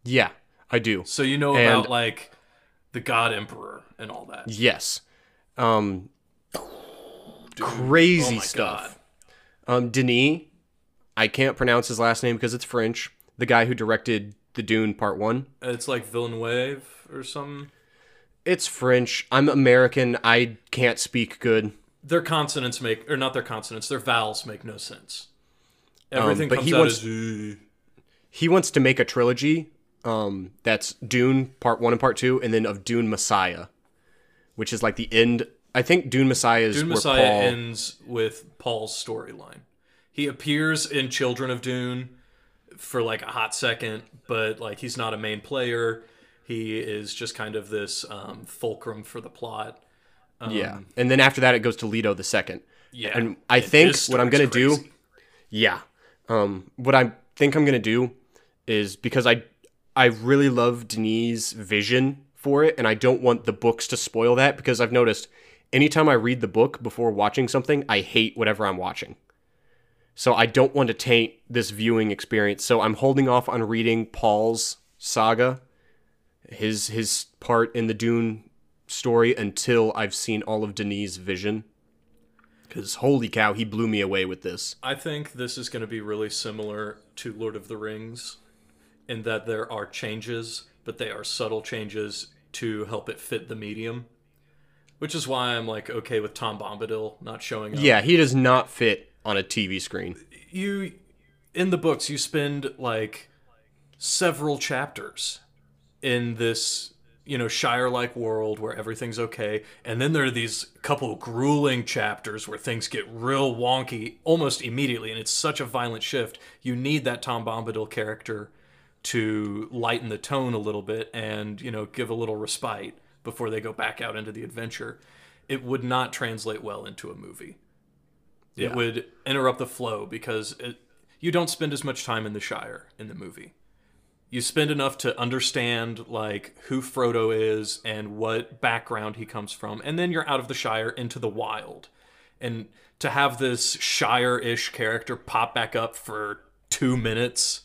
Yeah, 0.03 0.29
I 0.71 0.79
do. 0.79 1.03
So 1.05 1.23
you 1.23 1.37
know 1.37 1.55
And- 1.55 1.67
about 1.79 1.89
like 1.89 2.31
the 2.93 2.99
God 2.99 3.33
Emperor 3.33 3.83
and 3.99 4.09
all 4.11 4.25
that. 4.25 4.49
Yes. 4.49 5.01
Um 5.57 6.09
Dude, 6.53 7.65
crazy 7.65 8.37
oh 8.37 8.41
stuff. 8.41 8.99
Um 9.67 9.89
Denis, 9.89 10.41
I 11.15 11.27
can't 11.27 11.57
pronounce 11.57 11.87
his 11.87 11.99
last 11.99 12.21
name 12.23 12.35
because 12.35 12.53
it's 12.53 12.63
French. 12.63 13.11
The 13.37 13.45
guy 13.45 13.65
who 13.65 13.73
directed 13.73 14.35
the 14.53 14.63
Dune 14.63 14.93
Part 14.93 15.17
1. 15.17 15.45
It's 15.63 15.87
like 15.87 16.05
Villeneuve 16.05 17.07
or 17.11 17.23
something. 17.23 17.71
It's 18.47 18.65
French. 18.65 19.27
I'm 19.29 19.49
American. 19.49 20.17
I 20.23 20.55
can't 20.71 20.97
speak 20.99 21.39
good. 21.41 21.73
Their 22.01 22.21
consonants 22.21 22.79
make 22.79 23.09
or 23.11 23.17
not 23.17 23.33
their 23.33 23.43
consonants, 23.43 23.89
their 23.89 23.99
vowels 23.99 24.45
make 24.45 24.63
no 24.63 24.77
sense. 24.77 25.27
Everything 26.13 26.43
Um, 26.43 26.49
but 26.49 26.55
comes 26.55 26.67
he 26.67 26.73
out 26.73 26.79
wants- 26.79 27.03
as. 27.03 27.55
He 28.29 28.47
wants 28.47 28.71
to 28.71 28.79
make 28.79 28.99
a 28.99 29.05
trilogy 29.05 29.71
um 30.05 30.51
that's 30.63 30.93
Dune 31.05 31.55
Part 31.59 31.81
1 31.81 31.91
and 31.91 31.99
Part 31.99 32.15
2 32.15 32.41
and 32.41 32.53
then 32.53 32.65
of 32.65 32.85
Dune 32.85 33.09
Messiah, 33.09 33.65
which 34.55 34.71
is 34.71 34.81
like 34.81 34.95
the 34.95 35.11
end 35.11 35.45
I 35.75 35.81
think 35.81 36.09
Dune 36.09 36.29
Messiah 36.29 36.61
is 36.61 36.77
Dune 36.77 36.87
Messiah 36.87 37.21
Paul 37.23 37.41
ends 37.41 37.97
with 38.05 38.57
Paul's 38.59 38.93
storyline. 38.93 39.59
He 40.09 40.25
appears 40.25 40.85
in 40.89 41.09
Children 41.09 41.51
of 41.51 41.61
Dune 41.61 42.15
for 42.77 43.03
like 43.03 43.21
a 43.23 43.27
hot 43.27 43.53
second, 43.53 44.03
but 44.25 44.61
like 44.61 44.79
he's 44.79 44.95
not 44.95 45.13
a 45.13 45.17
main 45.17 45.41
player. 45.41 46.03
He 46.47 46.79
is 46.79 47.13
just 47.13 47.35
kind 47.35 47.55
of 47.57 47.69
this 47.69 48.05
um, 48.09 48.45
fulcrum 48.45 49.03
for 49.03 49.19
the 49.19 49.29
plot. 49.29 49.83
Yeah. 50.49 50.79
And 50.95 51.11
then 51.11 51.19
after 51.19 51.41
that 51.41 51.55
it 51.55 51.59
goes 51.59 51.75
to 51.77 51.85
Leto 51.85 52.13
the 52.13 52.23
second. 52.23 52.61
Yeah, 52.91 53.11
And 53.13 53.35
I 53.49 53.59
think 53.59 53.95
what 54.07 54.21
I'm 54.21 54.29
going 54.29 54.49
to 54.49 54.51
story's 54.51 54.79
do. 54.79 54.89
Yeah. 55.49 55.79
Um, 56.29 56.71
what 56.75 56.95
I 56.95 57.11
think 57.35 57.55
I'm 57.55 57.65
gonna 57.65 57.79
do 57.79 58.11
is 58.65 58.95
because 58.95 59.25
I 59.25 59.43
I 59.95 60.05
really 60.05 60.49
love 60.49 60.87
Denis' 60.87 61.53
vision 61.53 62.25
for 62.35 62.63
it, 62.63 62.75
and 62.77 62.87
I 62.87 62.93
don't 62.93 63.21
want 63.21 63.45
the 63.45 63.53
books 63.53 63.87
to 63.87 63.97
spoil 63.97 64.35
that 64.35 64.57
because 64.57 64.79
I've 64.79 64.91
noticed 64.91 65.27
anytime 65.73 66.07
I 66.07 66.13
read 66.13 66.41
the 66.41 66.47
book 66.47 66.83
before 66.83 67.11
watching 67.11 67.47
something, 67.47 67.83
I 67.89 68.01
hate 68.01 68.37
whatever 68.37 68.65
I'm 68.65 68.77
watching. 68.77 69.15
So 70.15 70.33
I 70.33 70.45
don't 70.45 70.73
want 70.73 70.87
to 70.87 70.93
taint 70.93 71.33
this 71.49 71.69
viewing 71.69 72.11
experience. 72.11 72.63
So 72.63 72.81
I'm 72.81 72.95
holding 72.95 73.29
off 73.29 73.47
on 73.47 73.63
reading 73.63 74.07
Paul's 74.07 74.77
saga, 74.97 75.61
his 76.47 76.87
his 76.87 77.27
part 77.39 77.75
in 77.75 77.87
the 77.87 77.93
Dune 77.93 78.49
story 78.87 79.35
until 79.35 79.91
I've 79.95 80.15
seen 80.15 80.41
all 80.43 80.63
of 80.63 80.75
Denis' 80.75 81.17
vision. 81.17 81.63
Because 82.67 82.95
holy 82.95 83.29
cow, 83.29 83.53
he 83.53 83.63
blew 83.63 83.87
me 83.87 84.01
away 84.01 84.25
with 84.25 84.41
this. 84.41 84.75
I 84.83 84.95
think 84.95 85.33
this 85.33 85.57
is 85.57 85.69
going 85.69 85.81
to 85.81 85.87
be 85.87 86.01
really 86.01 86.29
similar 86.29 86.99
to 87.17 87.33
Lord 87.33 87.55
of 87.55 87.67
the 87.67 87.77
Rings 87.77 88.37
in 89.07 89.23
that 89.23 89.45
there 89.45 89.71
are 89.71 89.85
changes, 89.85 90.63
but 90.83 90.97
they 90.97 91.09
are 91.09 91.23
subtle 91.23 91.61
changes 91.61 92.27
to 92.53 92.85
help 92.85 93.07
it 93.07 93.19
fit 93.19 93.47
the 93.47 93.55
medium. 93.55 94.05
Which 94.99 95.15
is 95.15 95.27
why 95.27 95.55
I'm 95.55 95.67
like 95.67 95.89
okay 95.89 96.19
with 96.19 96.33
Tom 96.33 96.57
Bombadil 96.57 97.21
not 97.21 97.41
showing 97.41 97.75
up. 97.75 97.79
Yeah, 97.79 98.01
he 98.01 98.17
does 98.17 98.33
not 98.33 98.69
fit 98.69 99.11
on 99.23 99.37
a 99.37 99.43
TV 99.43 99.79
screen. 99.79 100.15
You 100.49 100.93
in 101.53 101.69
the 101.69 101.77
books 101.77 102.09
you 102.09 102.17
spend 102.17 102.73
like 102.77 103.29
several 103.97 104.57
chapters 104.57 105.39
in 106.01 106.35
this 106.35 106.93
you 107.25 107.37
know 107.37 107.47
shire 107.47 107.89
like 107.89 108.15
world 108.15 108.59
where 108.59 108.73
everything's 108.75 109.19
okay 109.19 109.63
and 109.83 109.99
then 109.99 110.13
there 110.13 110.23
are 110.23 110.31
these 110.31 110.67
couple 110.81 111.15
grueling 111.15 111.83
chapters 111.83 112.47
where 112.47 112.57
things 112.57 112.87
get 112.87 113.05
real 113.11 113.53
wonky 113.55 114.15
almost 114.23 114.61
immediately 114.61 115.11
and 115.11 115.19
it's 115.19 115.31
such 115.31 115.59
a 115.59 115.65
violent 115.65 116.03
shift 116.03 116.39
you 116.61 116.75
need 116.75 117.03
that 117.03 117.21
tom 117.21 117.43
bombadil 117.43 117.89
character 117.89 118.49
to 119.03 119.67
lighten 119.71 120.09
the 120.09 120.17
tone 120.17 120.53
a 120.53 120.57
little 120.57 120.81
bit 120.81 121.09
and 121.13 121.59
you 121.61 121.71
know 121.71 121.85
give 121.85 122.09
a 122.09 122.13
little 122.13 122.35
respite 122.37 122.93
before 123.23 123.49
they 123.49 123.59
go 123.59 123.73
back 123.73 123.99
out 123.99 124.15
into 124.15 124.31
the 124.31 124.43
adventure 124.43 124.99
it 125.49 125.63
would 125.63 125.83
not 125.83 126.13
translate 126.13 126.63
well 126.63 126.85
into 126.85 127.09
a 127.11 127.15
movie 127.15 127.57
Yeah. 128.55 128.69
it 128.69 128.75
would 128.75 129.05
interrupt 129.25 129.59
the 129.59 129.67
flow 129.67 130.05
because 130.05 130.55
it, 130.59 130.77
you 131.19 131.31
don't 131.31 131.49
spend 131.49 131.73
as 131.73 131.83
much 131.83 132.05
time 132.05 132.25
in 132.25 132.33
the 132.33 132.39
Shire 132.39 132.87
in 132.99 133.07
the 133.07 133.15
movie. 133.15 133.53
You 134.29 134.41
spend 134.41 134.71
enough 134.71 134.97
to 134.99 135.17
understand 135.19 136.07
like 136.07 136.55
who 136.67 136.81
Frodo 136.81 137.33
is 137.33 137.79
and 137.85 138.17
what 138.17 138.59
background 138.59 139.15
he 139.15 139.25
comes 139.25 139.51
from, 139.51 139.81
and 139.85 139.97
then 139.97 140.11
you're 140.11 140.27
out 140.27 140.39
of 140.39 140.47
the 140.47 140.53
Shire 140.53 140.89
into 140.89 141.19
the 141.19 141.29
wild. 141.29 141.89
And 142.41 142.67
to 142.99 143.09
have 143.09 143.37
this 143.37 143.73
Shire-ish 143.73 144.69
character 144.69 145.15
pop 145.15 145.55
back 145.55 145.75
up 145.75 145.95
for 145.95 146.41
two 146.69 146.97
minutes 146.97 147.61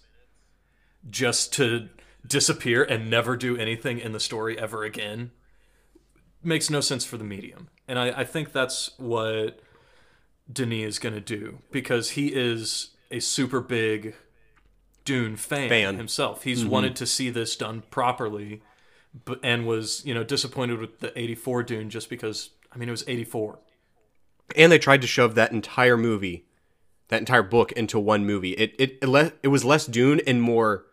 just 1.11 1.53
to 1.55 1.89
disappear 2.27 2.85
and 2.85 3.11
never 3.11 3.37
do 3.37 3.57
anything 3.57 3.99
in 3.99 4.13
the 4.13 4.21
story 4.21 4.59
ever 4.59 4.85
again 4.85 5.33
makes 6.43 6.71
no 6.71 6.81
sense 6.81 7.05
for 7.05 7.17
the 7.17 7.25
medium. 7.25 7.69
And 7.89 7.99
I, 7.99 8.21
I 8.21 8.25
think 8.25 8.53
that's 8.53 8.91
what 8.99 9.61
Denis 10.51 10.95
is 10.95 10.99
going 10.99 11.15
to 11.15 11.21
do 11.21 11.59
because 11.71 12.11
he 12.11 12.29
is 12.29 12.91
a 13.11 13.21
super 13.21 13.61
big 13.61 14.15
Dune 15.05 15.37
fan, 15.37 15.69
Fan. 15.69 15.97
himself. 15.97 16.45
He's 16.45 16.61
mm-hmm. 16.61 16.71
wanted 16.71 16.97
to 16.97 17.07
see 17.07 17.31
this 17.31 17.57
done 17.57 17.83
properly, 17.91 18.63
but 19.25 19.41
and 19.43 19.67
was 19.67 20.05
you 20.05 20.15
know 20.15 20.25
disappointed 20.25 20.79
with 20.79 21.01
the 21.01 21.17
'84 21.19 21.63
Dune 21.65 21.91
just 21.91 22.09
because 22.09 22.51
I 22.73 22.79
mean 22.79 22.89
it 22.89 22.93
was 22.93 23.05
'84. 23.07 23.59
And 24.57 24.71
they 24.71 24.79
tried 24.79 25.01
to 25.01 25.07
shove 25.07 25.35
that 25.35 25.53
entire 25.53 25.97
movie, 25.97 26.45
that 27.09 27.21
entire 27.21 27.43
book 27.43 27.73
into 27.73 27.99
one 27.99 28.25
movie. 28.25 28.53
It 28.53 28.75
it 28.79 28.99
it, 29.03 29.09
le- 29.09 29.33
it 29.43 29.49
was 29.49 29.65
less 29.65 29.87
Dune 29.87 30.21
and 30.27 30.43
more 30.43 30.87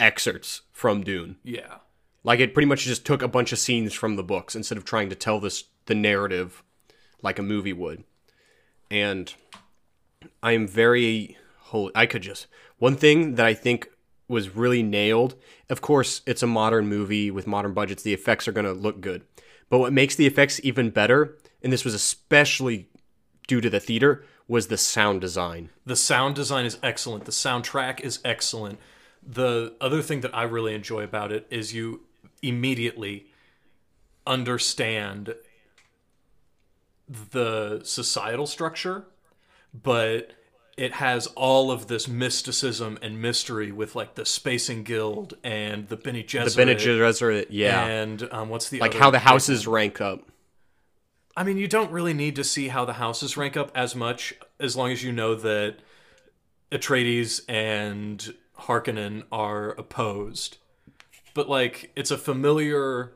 excerpts 0.00 0.62
from 0.72 1.02
Dune. 1.02 1.36
Yeah, 1.42 1.76
Like 2.22 2.40
it 2.40 2.54
pretty 2.54 2.66
much 2.66 2.84
just 2.84 3.06
took 3.06 3.22
a 3.22 3.28
bunch 3.28 3.52
of 3.52 3.58
scenes 3.58 3.92
from 3.92 4.16
the 4.16 4.24
books 4.24 4.56
instead 4.56 4.78
of 4.78 4.84
trying 4.84 5.08
to 5.10 5.14
tell 5.14 5.40
this 5.40 5.64
the 5.86 5.94
narrative 5.94 6.62
like 7.22 7.38
a 7.38 7.42
movie 7.42 7.72
would. 7.72 8.04
And 8.90 9.32
I 10.42 10.52
am 10.52 10.66
very 10.66 11.36
holy. 11.58 11.92
I 11.94 12.06
could 12.06 12.22
just 12.22 12.46
one 12.84 12.96
thing 12.96 13.36
that 13.36 13.46
I 13.46 13.54
think 13.54 13.88
was 14.28 14.54
really 14.54 14.82
nailed. 14.82 15.36
Of 15.70 15.80
course, 15.80 16.20
it's 16.26 16.42
a 16.42 16.46
modern 16.46 16.86
movie 16.86 17.30
with 17.30 17.46
modern 17.46 17.72
budgets. 17.72 18.02
The 18.02 18.12
effects 18.12 18.46
are 18.46 18.52
going 18.52 18.66
to 18.66 18.74
look 18.74 19.00
good. 19.00 19.22
But 19.70 19.78
what 19.78 19.94
makes 19.94 20.16
the 20.16 20.26
effects 20.26 20.60
even 20.62 20.90
better, 20.90 21.38
and 21.62 21.72
this 21.72 21.82
was 21.82 21.94
especially 21.94 22.90
due 23.48 23.62
to 23.62 23.70
the 23.70 23.80
theater, 23.80 24.26
was 24.46 24.66
the 24.66 24.76
sound 24.76 25.22
design. 25.22 25.70
the 25.86 25.96
sound 25.96 26.34
design 26.34 26.66
is 26.66 26.76
excellent. 26.82 27.24
The 27.24 27.32
soundtrack 27.32 28.00
is 28.00 28.18
excellent. 28.22 28.78
The 29.26 29.72
other 29.80 30.02
thing 30.02 30.20
that 30.20 30.36
I 30.36 30.42
really 30.42 30.74
enjoy 30.74 31.04
about 31.04 31.32
it 31.32 31.46
is 31.48 31.72
you 31.72 32.02
immediately 32.42 33.28
understand 34.26 35.36
the 37.08 37.80
societal 37.82 38.46
structure, 38.46 39.06
but 39.72 40.32
it 40.76 40.94
has 40.94 41.26
all 41.28 41.70
of 41.70 41.86
this 41.86 42.08
mysticism 42.08 42.98
and 43.00 43.20
mystery 43.20 43.70
with 43.70 43.94
like 43.94 44.14
the 44.14 44.24
Spacing 44.24 44.82
Guild 44.82 45.34
and 45.44 45.88
the 45.88 45.96
Bene 45.96 46.22
Gesserit. 46.22 46.56
The 46.56 46.64
Bene 46.64 46.74
Gesserit, 46.74 47.46
yeah. 47.50 47.84
And 47.84 48.28
um, 48.32 48.48
what's 48.48 48.68
the 48.70 48.80
like 48.80 48.92
other 48.92 48.98
how 48.98 49.10
the 49.10 49.20
houses 49.20 49.66
rank 49.66 50.00
up. 50.00 50.22
I 51.36 51.44
mean, 51.44 51.58
you 51.58 51.68
don't 51.68 51.90
really 51.90 52.14
need 52.14 52.36
to 52.36 52.44
see 52.44 52.68
how 52.68 52.84
the 52.84 52.94
houses 52.94 53.36
rank 53.36 53.56
up 53.56 53.70
as 53.74 53.94
much 53.96 54.34
as 54.60 54.76
long 54.76 54.90
as 54.90 55.02
you 55.02 55.12
know 55.12 55.34
that 55.34 55.78
Atreides 56.70 57.40
and 57.48 58.34
Harkonnen 58.60 59.24
are 59.32 59.70
opposed. 59.70 60.58
But 61.34 61.48
like, 61.48 61.92
it's 61.96 62.12
a 62.12 62.18
familiar 62.18 63.12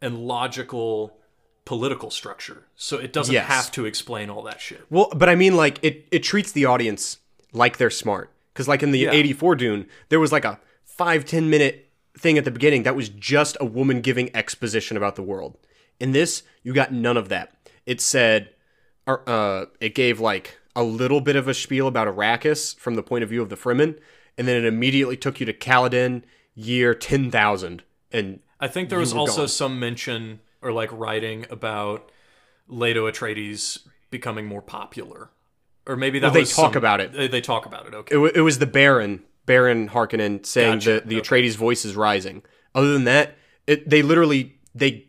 and 0.00 0.18
logical 0.26 1.18
political 1.64 2.10
structure, 2.10 2.64
so 2.76 2.98
it 2.98 3.12
doesn't 3.12 3.32
Yes. 3.34 3.46
have 3.46 3.70
to 3.72 3.86
explain 3.86 4.28
all 4.30 4.42
that 4.42 4.60
shit. 4.60 4.82
Well, 4.90 5.10
but 5.16 5.28
I 5.28 5.34
mean, 5.34 5.56
like 5.56 5.78
it 5.82 6.06
it 6.10 6.22
treats 6.22 6.52
the 6.52 6.64
audience 6.66 7.18
like 7.52 7.78
they're 7.78 7.90
smart. 7.90 8.30
Because 8.52 8.68
like 8.68 8.82
in 8.82 8.90
the 8.92 9.00
Yeah. 9.00 9.10
'84 9.12 9.56
Dune, 9.56 9.86
there 10.10 10.20
was 10.20 10.30
like 10.30 10.44
a 10.44 10.60
five 10.84 11.24
ten 11.24 11.48
minute 11.50 11.88
thing 12.16 12.38
at 12.38 12.44
the 12.44 12.50
beginning 12.50 12.82
that 12.84 12.94
was 12.94 13.08
just 13.08 13.56
a 13.60 13.64
woman 13.64 14.00
giving 14.00 14.30
exposition 14.36 14.96
about 14.96 15.16
the 15.16 15.22
world. 15.22 15.56
In 15.98 16.12
this, 16.12 16.42
you 16.62 16.72
got 16.72 16.92
none 16.92 17.16
of 17.16 17.28
that. 17.30 17.52
It 17.86 18.00
said, 18.00 18.50
uh, 19.06 19.66
it 19.80 19.94
gave 19.94 20.20
like 20.20 20.58
a 20.76 20.82
little 20.84 21.20
bit 21.20 21.36
of 21.36 21.48
a 21.48 21.54
spiel 21.54 21.86
about 21.86 22.06
Arrakis 22.08 22.76
from 22.78 22.94
the 22.94 23.02
point 23.02 23.24
of 23.24 23.30
view 23.30 23.42
of 23.42 23.48
the 23.48 23.56
Fremen, 23.56 23.98
and 24.38 24.46
then 24.48 24.56
it 24.56 24.64
immediately 24.66 25.16
took 25.16 25.40
you 25.40 25.46
to 25.46 25.52
Caladan, 25.52 26.22
year 26.54 26.94
ten 26.94 27.30
thousand, 27.30 27.82
and 28.12 28.40
I 28.60 28.68
think 28.68 28.88
there 28.88 28.98
was 28.98 29.12
also 29.12 29.42
gone. 29.42 29.48
some 29.48 29.80
mention 29.80 30.40
or 30.64 30.72
like 30.72 30.90
writing 30.92 31.46
about 31.50 32.10
Leto 32.66 33.08
Atreides 33.10 33.86
becoming 34.10 34.46
more 34.46 34.62
popular, 34.62 35.30
or 35.86 35.96
maybe 35.96 36.18
that 36.20 36.32
they 36.32 36.40
was 36.40 36.54
talk 36.54 36.72
some- 36.72 36.78
about 36.78 37.00
it. 37.00 37.12
They, 37.12 37.28
they 37.28 37.40
talk 37.40 37.66
about 37.66 37.86
it. 37.86 37.94
Okay. 37.94 38.16
it, 38.16 38.36
it 38.36 38.40
was 38.40 38.58
the 38.58 38.66
Baron, 38.66 39.22
Baron 39.46 39.90
Harkonnen, 39.90 40.44
saying 40.46 40.78
Gotcha. 40.78 40.90
that 40.94 41.06
the 41.08 41.20
Atreides 41.20 41.56
voice 41.56 41.84
is 41.84 41.94
rising. 41.94 42.42
Other 42.74 42.92
than 42.92 43.04
that, 43.04 43.36
it, 43.66 43.88
they 43.88 44.02
literally 44.02 44.58
they 44.74 45.08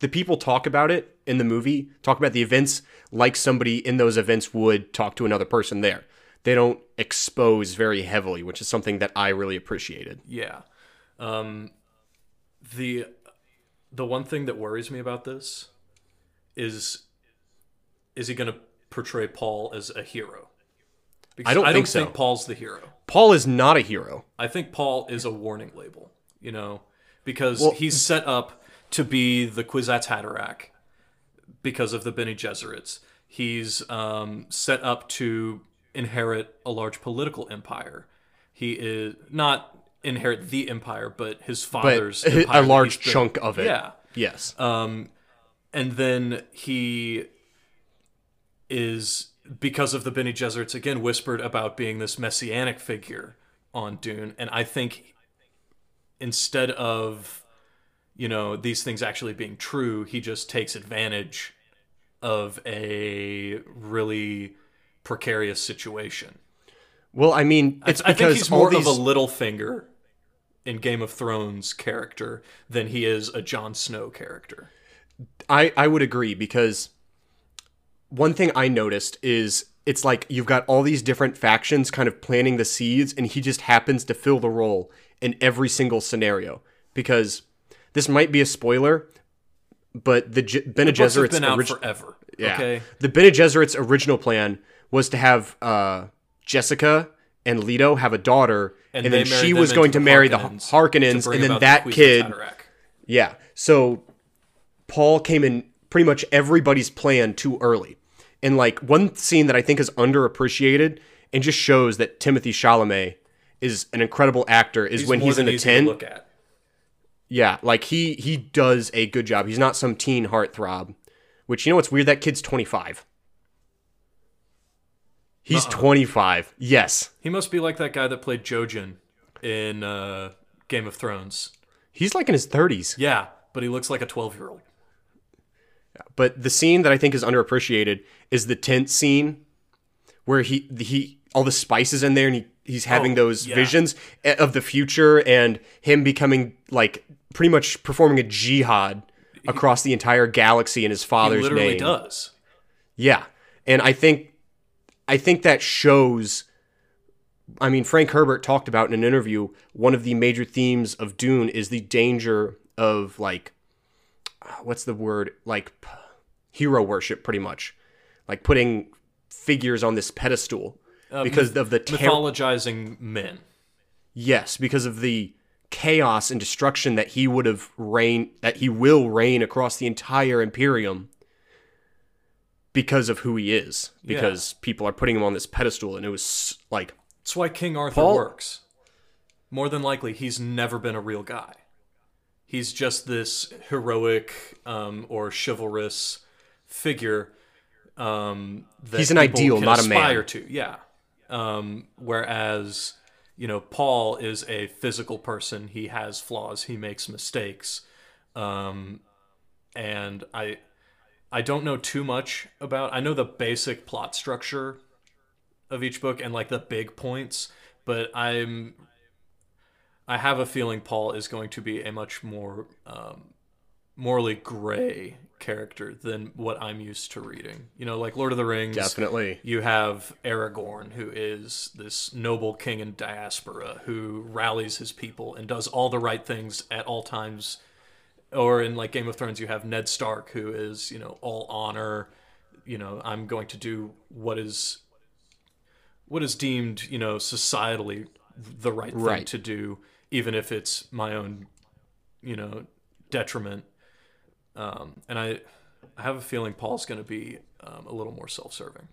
the 0.00 0.08
people 0.08 0.36
talk 0.36 0.66
about 0.66 0.90
it 0.90 1.16
in 1.26 1.38
the 1.38 1.44
movie, 1.44 1.90
talk 2.02 2.18
about 2.18 2.32
the 2.32 2.42
events 2.42 2.82
like 3.12 3.36
somebody 3.36 3.86
in 3.86 3.96
those 3.98 4.16
events 4.16 4.52
would 4.54 4.92
talk 4.92 5.16
to 5.16 5.26
another 5.26 5.44
person 5.44 5.80
there. 5.80 6.04
They 6.44 6.54
don't 6.54 6.78
expose 6.98 7.74
very 7.74 8.02
heavily, 8.02 8.42
which 8.42 8.60
is 8.60 8.68
something 8.68 8.98
that 9.00 9.10
I 9.16 9.28
really 9.30 9.56
appreciated. 9.56 10.20
Yeah. 10.26 10.60
Um, 11.18 11.70
the 12.76 13.06
the 13.96 14.06
one 14.06 14.24
thing 14.24 14.46
that 14.46 14.56
worries 14.58 14.90
me 14.90 14.98
about 14.98 15.24
this 15.24 15.68
is 16.54 17.02
is 18.14 18.28
he 18.28 18.34
going 18.34 18.52
to 18.52 18.58
portray 18.90 19.26
Paul 19.26 19.72
as 19.74 19.90
a 19.90 20.02
hero? 20.02 20.48
Because 21.34 21.50
I 21.50 21.54
don't 21.54 21.64
I 21.66 21.72
think 21.72 21.86
don't 21.86 21.90
so. 21.92 22.00
think 22.04 22.14
Paul's 22.14 22.46
the 22.46 22.54
hero. 22.54 22.80
Paul 23.06 23.32
is 23.32 23.46
not 23.46 23.76
a 23.76 23.80
hero. 23.80 24.24
I 24.38 24.48
think 24.48 24.72
Paul 24.72 25.06
is 25.10 25.24
a 25.24 25.30
warning 25.30 25.72
label, 25.74 26.10
you 26.40 26.50
know, 26.52 26.82
because 27.24 27.60
Well- 27.60 27.72
he's 27.72 28.00
set 28.00 28.26
up 28.26 28.62
to 28.92 29.04
be 29.04 29.44
the 29.46 29.64
Kwisatz 29.64 30.06
Haderach 30.06 30.66
because 31.62 31.92
of 31.92 32.04
the 32.04 32.12
Bene 32.12 32.34
Gesserits. 32.34 33.00
He's 33.26 33.88
um, 33.90 34.46
set 34.48 34.82
up 34.82 35.08
to 35.10 35.60
inherit 35.94 36.54
a 36.64 36.70
large 36.70 37.00
political 37.02 37.46
empire. 37.50 38.06
He 38.52 38.72
is 38.72 39.14
not 39.30 39.75
inherit 40.06 40.50
the 40.50 40.70
empire, 40.70 41.12
but 41.14 41.42
his 41.42 41.64
father's 41.64 42.24
a 42.24 42.40
empire 42.40 42.62
that 42.62 42.68
large 42.68 43.00
chunk 43.00 43.36
of 43.42 43.58
it. 43.58 43.66
Yeah, 43.66 43.92
Yes. 44.16 44.58
Um, 44.58 45.10
and 45.72 45.92
then 45.92 46.42
he 46.52 47.26
is 48.68 49.28
because 49.60 49.94
of 49.94 50.02
the 50.02 50.10
Bene 50.10 50.32
Gesserits 50.32 50.74
again 50.74 51.02
whispered 51.02 51.40
about 51.40 51.76
being 51.76 51.98
this 51.98 52.18
messianic 52.18 52.80
figure 52.80 53.36
on 53.72 53.96
Dune, 53.96 54.34
and 54.38 54.50
I 54.50 54.64
think 54.64 55.14
instead 56.18 56.70
of 56.72 57.44
you 58.16 58.28
know 58.28 58.56
these 58.56 58.82
things 58.82 59.02
actually 59.02 59.34
being 59.34 59.56
true, 59.56 60.04
he 60.04 60.20
just 60.20 60.48
takes 60.48 60.74
advantage 60.74 61.52
of 62.22 62.58
a 62.64 63.60
really 63.66 64.54
precarious 65.04 65.60
situation. 65.60 66.38
well, 67.12 67.32
I 67.32 67.44
mean, 67.44 67.82
it's 67.86 68.00
I 68.00 68.06
think 68.06 68.18
because 68.18 68.36
he's 68.36 68.50
more 68.50 68.70
these 68.70 68.86
of 68.86 68.98
a 68.98 69.00
Littlefinger 69.00 69.84
in 70.66 70.78
Game 70.78 71.02
of 71.02 71.10
Thrones 71.10 71.72
character 71.72 72.42
than 72.68 72.88
he 72.88 73.04
is 73.04 73.28
a 73.30 73.42
Jon 73.42 73.74
Snow 73.74 74.10
character. 74.10 74.70
I, 75.48 75.72
I 75.76 75.86
would 75.86 76.02
agree 76.02 76.34
because 76.34 76.90
one 78.08 78.34
thing 78.34 78.50
I 78.54 78.68
noticed 78.68 79.18
is 79.22 79.66
it's 79.84 80.04
like 80.04 80.26
you've 80.28 80.46
got 80.46 80.64
all 80.66 80.82
these 80.82 81.02
different 81.02 81.36
factions 81.38 81.90
kind 81.90 82.08
of 82.08 82.20
planting 82.20 82.56
the 82.56 82.64
seeds, 82.64 83.14
and 83.16 83.26
he 83.26 83.40
just 83.40 83.62
happens 83.62 84.04
to 84.04 84.14
fill 84.14 84.40
the 84.40 84.50
role 84.50 84.90
in 85.20 85.34
every 85.40 85.68
single 85.68 86.00
scenario. 86.00 86.60
Because 86.94 87.42
this 87.92 88.08
might 88.08 88.32
be 88.32 88.40
a 88.40 88.46
spoiler, 88.46 89.06
but 89.94 90.32
the 90.32 90.42
J- 90.42 90.60
Bene 90.60 90.92
Gesserit's 90.92 91.36
been 91.38 91.44
out 91.44 91.66
forever. 91.68 92.16
yeah, 92.38 92.54
Okay. 92.54 92.82
the 93.00 93.08
Bene 93.08 93.30
Gesserit's 93.30 93.76
original 93.76 94.18
plan 94.18 94.58
was 94.90 95.08
to 95.10 95.16
have 95.16 95.56
uh, 95.62 96.06
Jessica 96.44 97.08
and 97.46 97.64
Leto 97.64 97.94
have 97.94 98.12
a 98.12 98.18
daughter, 98.18 98.74
and, 98.92 99.06
they 99.06 99.08
then 99.08 99.24
she 99.24 99.54
was 99.54 99.72
going 99.72 99.92
to 99.92 100.00
marry 100.00 100.28
the 100.28 100.36
Harkonnens 100.36 100.70
Harkonnens, 100.70 101.22
to 101.22 101.28
bring 101.30 101.42
and 101.42 101.50
then 101.50 101.60
that 101.60 101.84
the 101.84 101.92
kid 101.92 102.34
yeah. 103.06 103.34
So 103.54 104.02
Paul 104.88 105.20
came 105.20 105.44
in 105.44 105.64
pretty 105.88 106.04
much 106.04 106.24
everybody's 106.30 106.90
plan 106.90 107.34
too 107.34 107.56
early. 107.60 107.96
And 108.42 108.56
like 108.56 108.80
one 108.80 109.14
scene 109.16 109.46
that 109.46 109.56
I 109.56 109.62
think 109.62 109.80
is 109.80 109.90
underappreciated 109.90 110.98
and 111.32 111.42
just 111.42 111.58
shows 111.58 111.96
that 111.96 112.20
Timothée 112.20 112.50
Chalamet 112.50 113.16
is 113.60 113.86
an 113.92 114.02
incredible 114.02 114.44
actor 114.46 114.86
is 114.86 115.06
when 115.06 115.20
he's 115.20 115.38
in 115.38 115.46
the 115.46 115.58
tent. 115.58 115.86
Look 115.86 116.02
at. 116.02 116.26
Yeah, 117.28 117.58
like 117.62 117.84
he 117.84 118.14
he 118.14 118.36
does 118.36 118.90
a 118.94 119.06
good 119.06 119.26
job. 119.26 119.46
He's 119.46 119.58
not 119.58 119.74
some 119.74 119.96
teen 119.96 120.28
heartthrob. 120.28 120.94
Which 121.46 121.64
you 121.64 121.70
know 121.70 121.76
what's 121.76 121.90
weird? 121.90 122.06
That 122.06 122.20
kid's 122.20 122.42
25. 122.42 123.06
He's 125.46 125.64
25. 125.66 126.54
Yes. 126.58 127.10
He 127.20 127.28
must 127.30 127.50
be 127.52 127.60
like 127.60 127.76
that 127.76 127.92
guy 127.92 128.08
that 128.08 128.20
played 128.20 128.42
Jojen 128.42 128.94
in 129.42 129.84
uh, 129.84 130.30
Game 130.66 130.86
of 130.88 130.96
Thrones. 130.96 131.52
He's 131.92 132.14
like 132.16 132.28
in 132.28 132.32
his 132.32 132.48
30s. 132.48 132.96
Yeah, 132.98 133.28
but 133.52 133.62
he 133.62 133.68
looks 133.68 133.88
like 133.88 134.02
a 134.02 134.06
twelve-year-old. 134.06 134.60
But 136.14 136.42
the 136.42 136.50
scene 136.50 136.82
that 136.82 136.92
I 136.92 136.98
think 136.98 137.14
is 137.14 137.22
underappreciated 137.22 138.02
is 138.30 138.46
the 138.48 138.56
tent 138.56 138.90
scene 138.90 139.44
where 140.24 140.42
he 140.42 140.68
he 140.78 141.20
all 141.34 141.44
the 141.44 141.52
spices 141.52 142.02
in 142.02 142.14
there 142.14 142.26
and 142.26 142.36
he, 142.36 142.46
he's 142.64 142.84
having 142.86 143.12
Oh, 143.12 143.16
those 143.16 143.46
yeah. 143.46 143.54
visions 143.54 143.94
of 144.24 144.52
the 144.52 144.60
future 144.60 145.26
and 145.26 145.58
him 145.80 146.02
becoming 146.04 146.56
like 146.70 147.04
pretty 147.34 147.50
much 147.50 147.82
performing 147.82 148.18
a 148.18 148.22
jihad 148.24 149.02
across 149.48 149.82
the 149.82 149.92
entire 149.92 150.26
galaxy 150.26 150.84
in 150.84 150.90
his 150.90 151.04
father's 151.04 151.44
name. 151.44 151.52
He 151.52 151.54
literally 151.54 151.68
name. 151.74 151.78
does. 151.78 152.30
Yeah. 152.96 153.24
And 153.66 153.80
I 153.80 153.92
think 153.92 154.32
I 155.08 155.16
think 155.18 155.42
that 155.42 155.62
shows 155.62 156.44
I 157.60 157.68
mean 157.68 157.84
Frank 157.84 158.10
Herbert 158.10 158.42
talked 158.42 158.68
about 158.68 158.88
in 158.88 158.94
an 158.94 159.04
interview 159.04 159.48
one 159.72 159.94
of 159.94 160.02
the 160.02 160.14
major 160.14 160.44
themes 160.44 160.94
of 160.94 161.16
Dune 161.16 161.48
is 161.48 161.68
the 161.68 161.80
danger 161.80 162.58
of 162.76 163.18
like 163.18 163.52
uh, 164.42 164.56
what's 164.62 164.84
the 164.84 164.94
word 164.94 165.30
like 165.44 165.80
p- 165.80 165.88
hero 166.50 166.82
worship 166.82 167.22
pretty 167.22 167.38
much. 167.38 167.74
Like 168.28 168.42
putting 168.42 168.88
figures 169.28 169.84
on 169.84 169.94
this 169.94 170.10
pedestal 170.10 170.78
because 171.22 171.56
of 171.56 171.70
the 171.70 171.78
ter- 171.78 171.96
Mythologizing 171.96 173.00
men. 173.00 173.38
yes, 174.12 174.56
because 174.56 174.86
of 174.86 175.00
the 175.00 175.32
chaos 175.70 176.30
and 176.30 176.40
destruction 176.40 176.94
that 176.96 177.08
he 177.08 177.28
would 177.28 177.46
have 177.46 177.70
reign 177.76 178.30
that 178.40 178.56
he 178.56 178.68
will 178.68 179.10
reign 179.10 179.42
across 179.42 179.76
the 179.76 179.86
entire 179.86 180.42
imperium 180.42 181.08
because 182.76 183.08
of 183.08 183.20
who 183.20 183.34
he 183.36 183.56
is 183.56 183.90
because 184.04 184.52
people 184.60 184.86
are 184.86 184.92
putting 184.92 185.16
him 185.16 185.22
on 185.22 185.32
this 185.32 185.46
pedestal 185.46 185.96
and 185.96 186.04
it 186.04 186.10
was 186.10 186.58
like 186.70 186.94
That's 187.22 187.34
why 187.34 187.48
King 187.48 187.76
Arthur 187.76 187.94
Paul- 187.94 188.14
works. 188.14 188.60
More 189.50 189.68
than 189.68 189.80
likely, 189.80 190.12
he's 190.12 190.38
never 190.38 190.78
been 190.78 190.94
a 190.94 191.00
real 191.00 191.22
guy. 191.22 191.54
He's 192.44 192.72
just 192.72 193.06
this 193.06 193.52
heroic 193.70 194.58
um, 194.66 195.06
or 195.08 195.30
chivalrous 195.30 196.18
figure. 196.66 197.32
Um, 197.96 198.66
that 198.90 198.98
He's 198.98 199.10
an 199.10 199.18
ideal, 199.18 199.60
not 199.60 199.78
a 199.78 199.88
man. 199.88 199.98
aspire 199.98 200.22
to. 200.24 200.46
Yeah. 200.48 200.76
Um, 201.30 201.86
whereas, 201.96 202.92
you 203.36 203.48
know, 203.48 203.60
Paul 203.60 204.16
is 204.16 204.44
a 204.48 204.66
physical 204.66 205.18
person. 205.18 205.68
He 205.68 205.86
has 205.88 206.20
flaws. 206.20 206.64
He 206.64 206.76
makes 206.76 207.08
mistakes. 207.08 207.80
Um, 208.34 209.00
and 209.74 210.24
I, 210.34 210.58
I 211.32 211.42
don't 211.42 211.64
know 211.64 211.76
too 211.76 212.04
much 212.04 212.48
about. 212.60 212.92
I 212.94 213.00
know 213.00 213.14
the 213.14 213.24
basic 213.24 213.86
plot 213.86 214.14
structure 214.14 214.78
of 215.70 215.82
each 215.82 216.00
book 216.00 216.20
and 216.20 216.32
like 216.32 216.48
the 216.48 216.58
big 216.58 216.96
points, 216.96 217.50
but 217.84 218.10
I'm 218.14 218.74
I 220.08 220.18
have 220.18 220.38
a 220.38 220.46
feeling 220.46 220.80
Paul 220.80 221.12
is 221.12 221.28
going 221.28 221.50
to 221.50 221.60
be 221.60 221.82
a 221.82 221.90
much 221.90 222.22
more 222.22 222.68
um, 222.86 223.34
morally 223.96 224.34
gray 224.34 225.16
character 225.38 225.94
than 225.94 226.32
what 226.36 226.62
I'm 226.62 226.80
used 226.80 227.12
to 227.12 227.20
reading. 227.20 227.68
You 227.76 227.86
know, 227.86 227.98
like 227.98 228.16
Lord 228.16 228.32
of 228.32 228.38
the 228.38 228.44
Rings. 228.44 228.76
Definitely. 228.76 229.40
You 229.42 229.62
have 229.62 230.14
Aragorn, 230.24 230.92
who 230.92 231.10
is 231.10 231.70
this 231.74 232.14
noble 232.14 232.54
king 232.54 232.80
in 232.80 232.94
diaspora 232.96 233.82
who 233.84 234.24
rallies 234.28 234.78
his 234.78 234.92
people 234.92 235.34
and 235.34 235.46
does 235.48 235.66
all 235.66 235.88
the 235.88 235.98
right 235.98 236.24
things 236.24 236.64
at 236.70 236.86
all 236.86 237.02
times. 237.02 237.58
Or 238.32 238.60
in 238.60 238.74
like 238.74 238.92
Game 238.92 239.08
of 239.08 239.16
Thrones, 239.16 239.38
you 239.40 239.46
have 239.46 239.64
Ned 239.64 239.88
Stark, 239.88 240.30
who 240.30 240.52
is 240.52 240.90
you 240.90 240.98
know 240.98 241.18
all 241.20 241.46
honor. 241.48 242.08
You 242.64 242.78
know, 242.78 243.00
I'm 243.04 243.26
going 243.26 243.46
to 243.48 243.56
do 243.56 243.92
what 244.08 244.38
is 244.38 244.78
what 246.06 246.22
is 246.22 246.34
deemed 246.34 246.84
you 246.90 246.98
know 246.98 247.16
societally 247.16 248.06
the 248.36 248.72
right 248.72 248.92
thing 248.92 249.02
Right. 249.02 249.26
to 249.28 249.38
do, 249.38 249.78
even 250.10 250.34
if 250.34 250.50
it's 250.52 250.90
my 250.92 251.14
own 251.14 251.46
you 252.22 252.36
know 252.36 252.66
detriment. 253.10 253.64
Um, 254.56 255.00
and 255.08 255.18
I, 255.18 255.40
I 255.96 256.02
have 256.02 256.16
a 256.16 256.20
feeling 256.20 256.54
Paul's 256.54 256.86
going 256.86 256.98
to 257.00 257.06
be 257.06 257.38
um, 257.60 257.86
a 257.86 257.94
little 257.94 258.12
more 258.12 258.26
self-serving. 258.26 258.88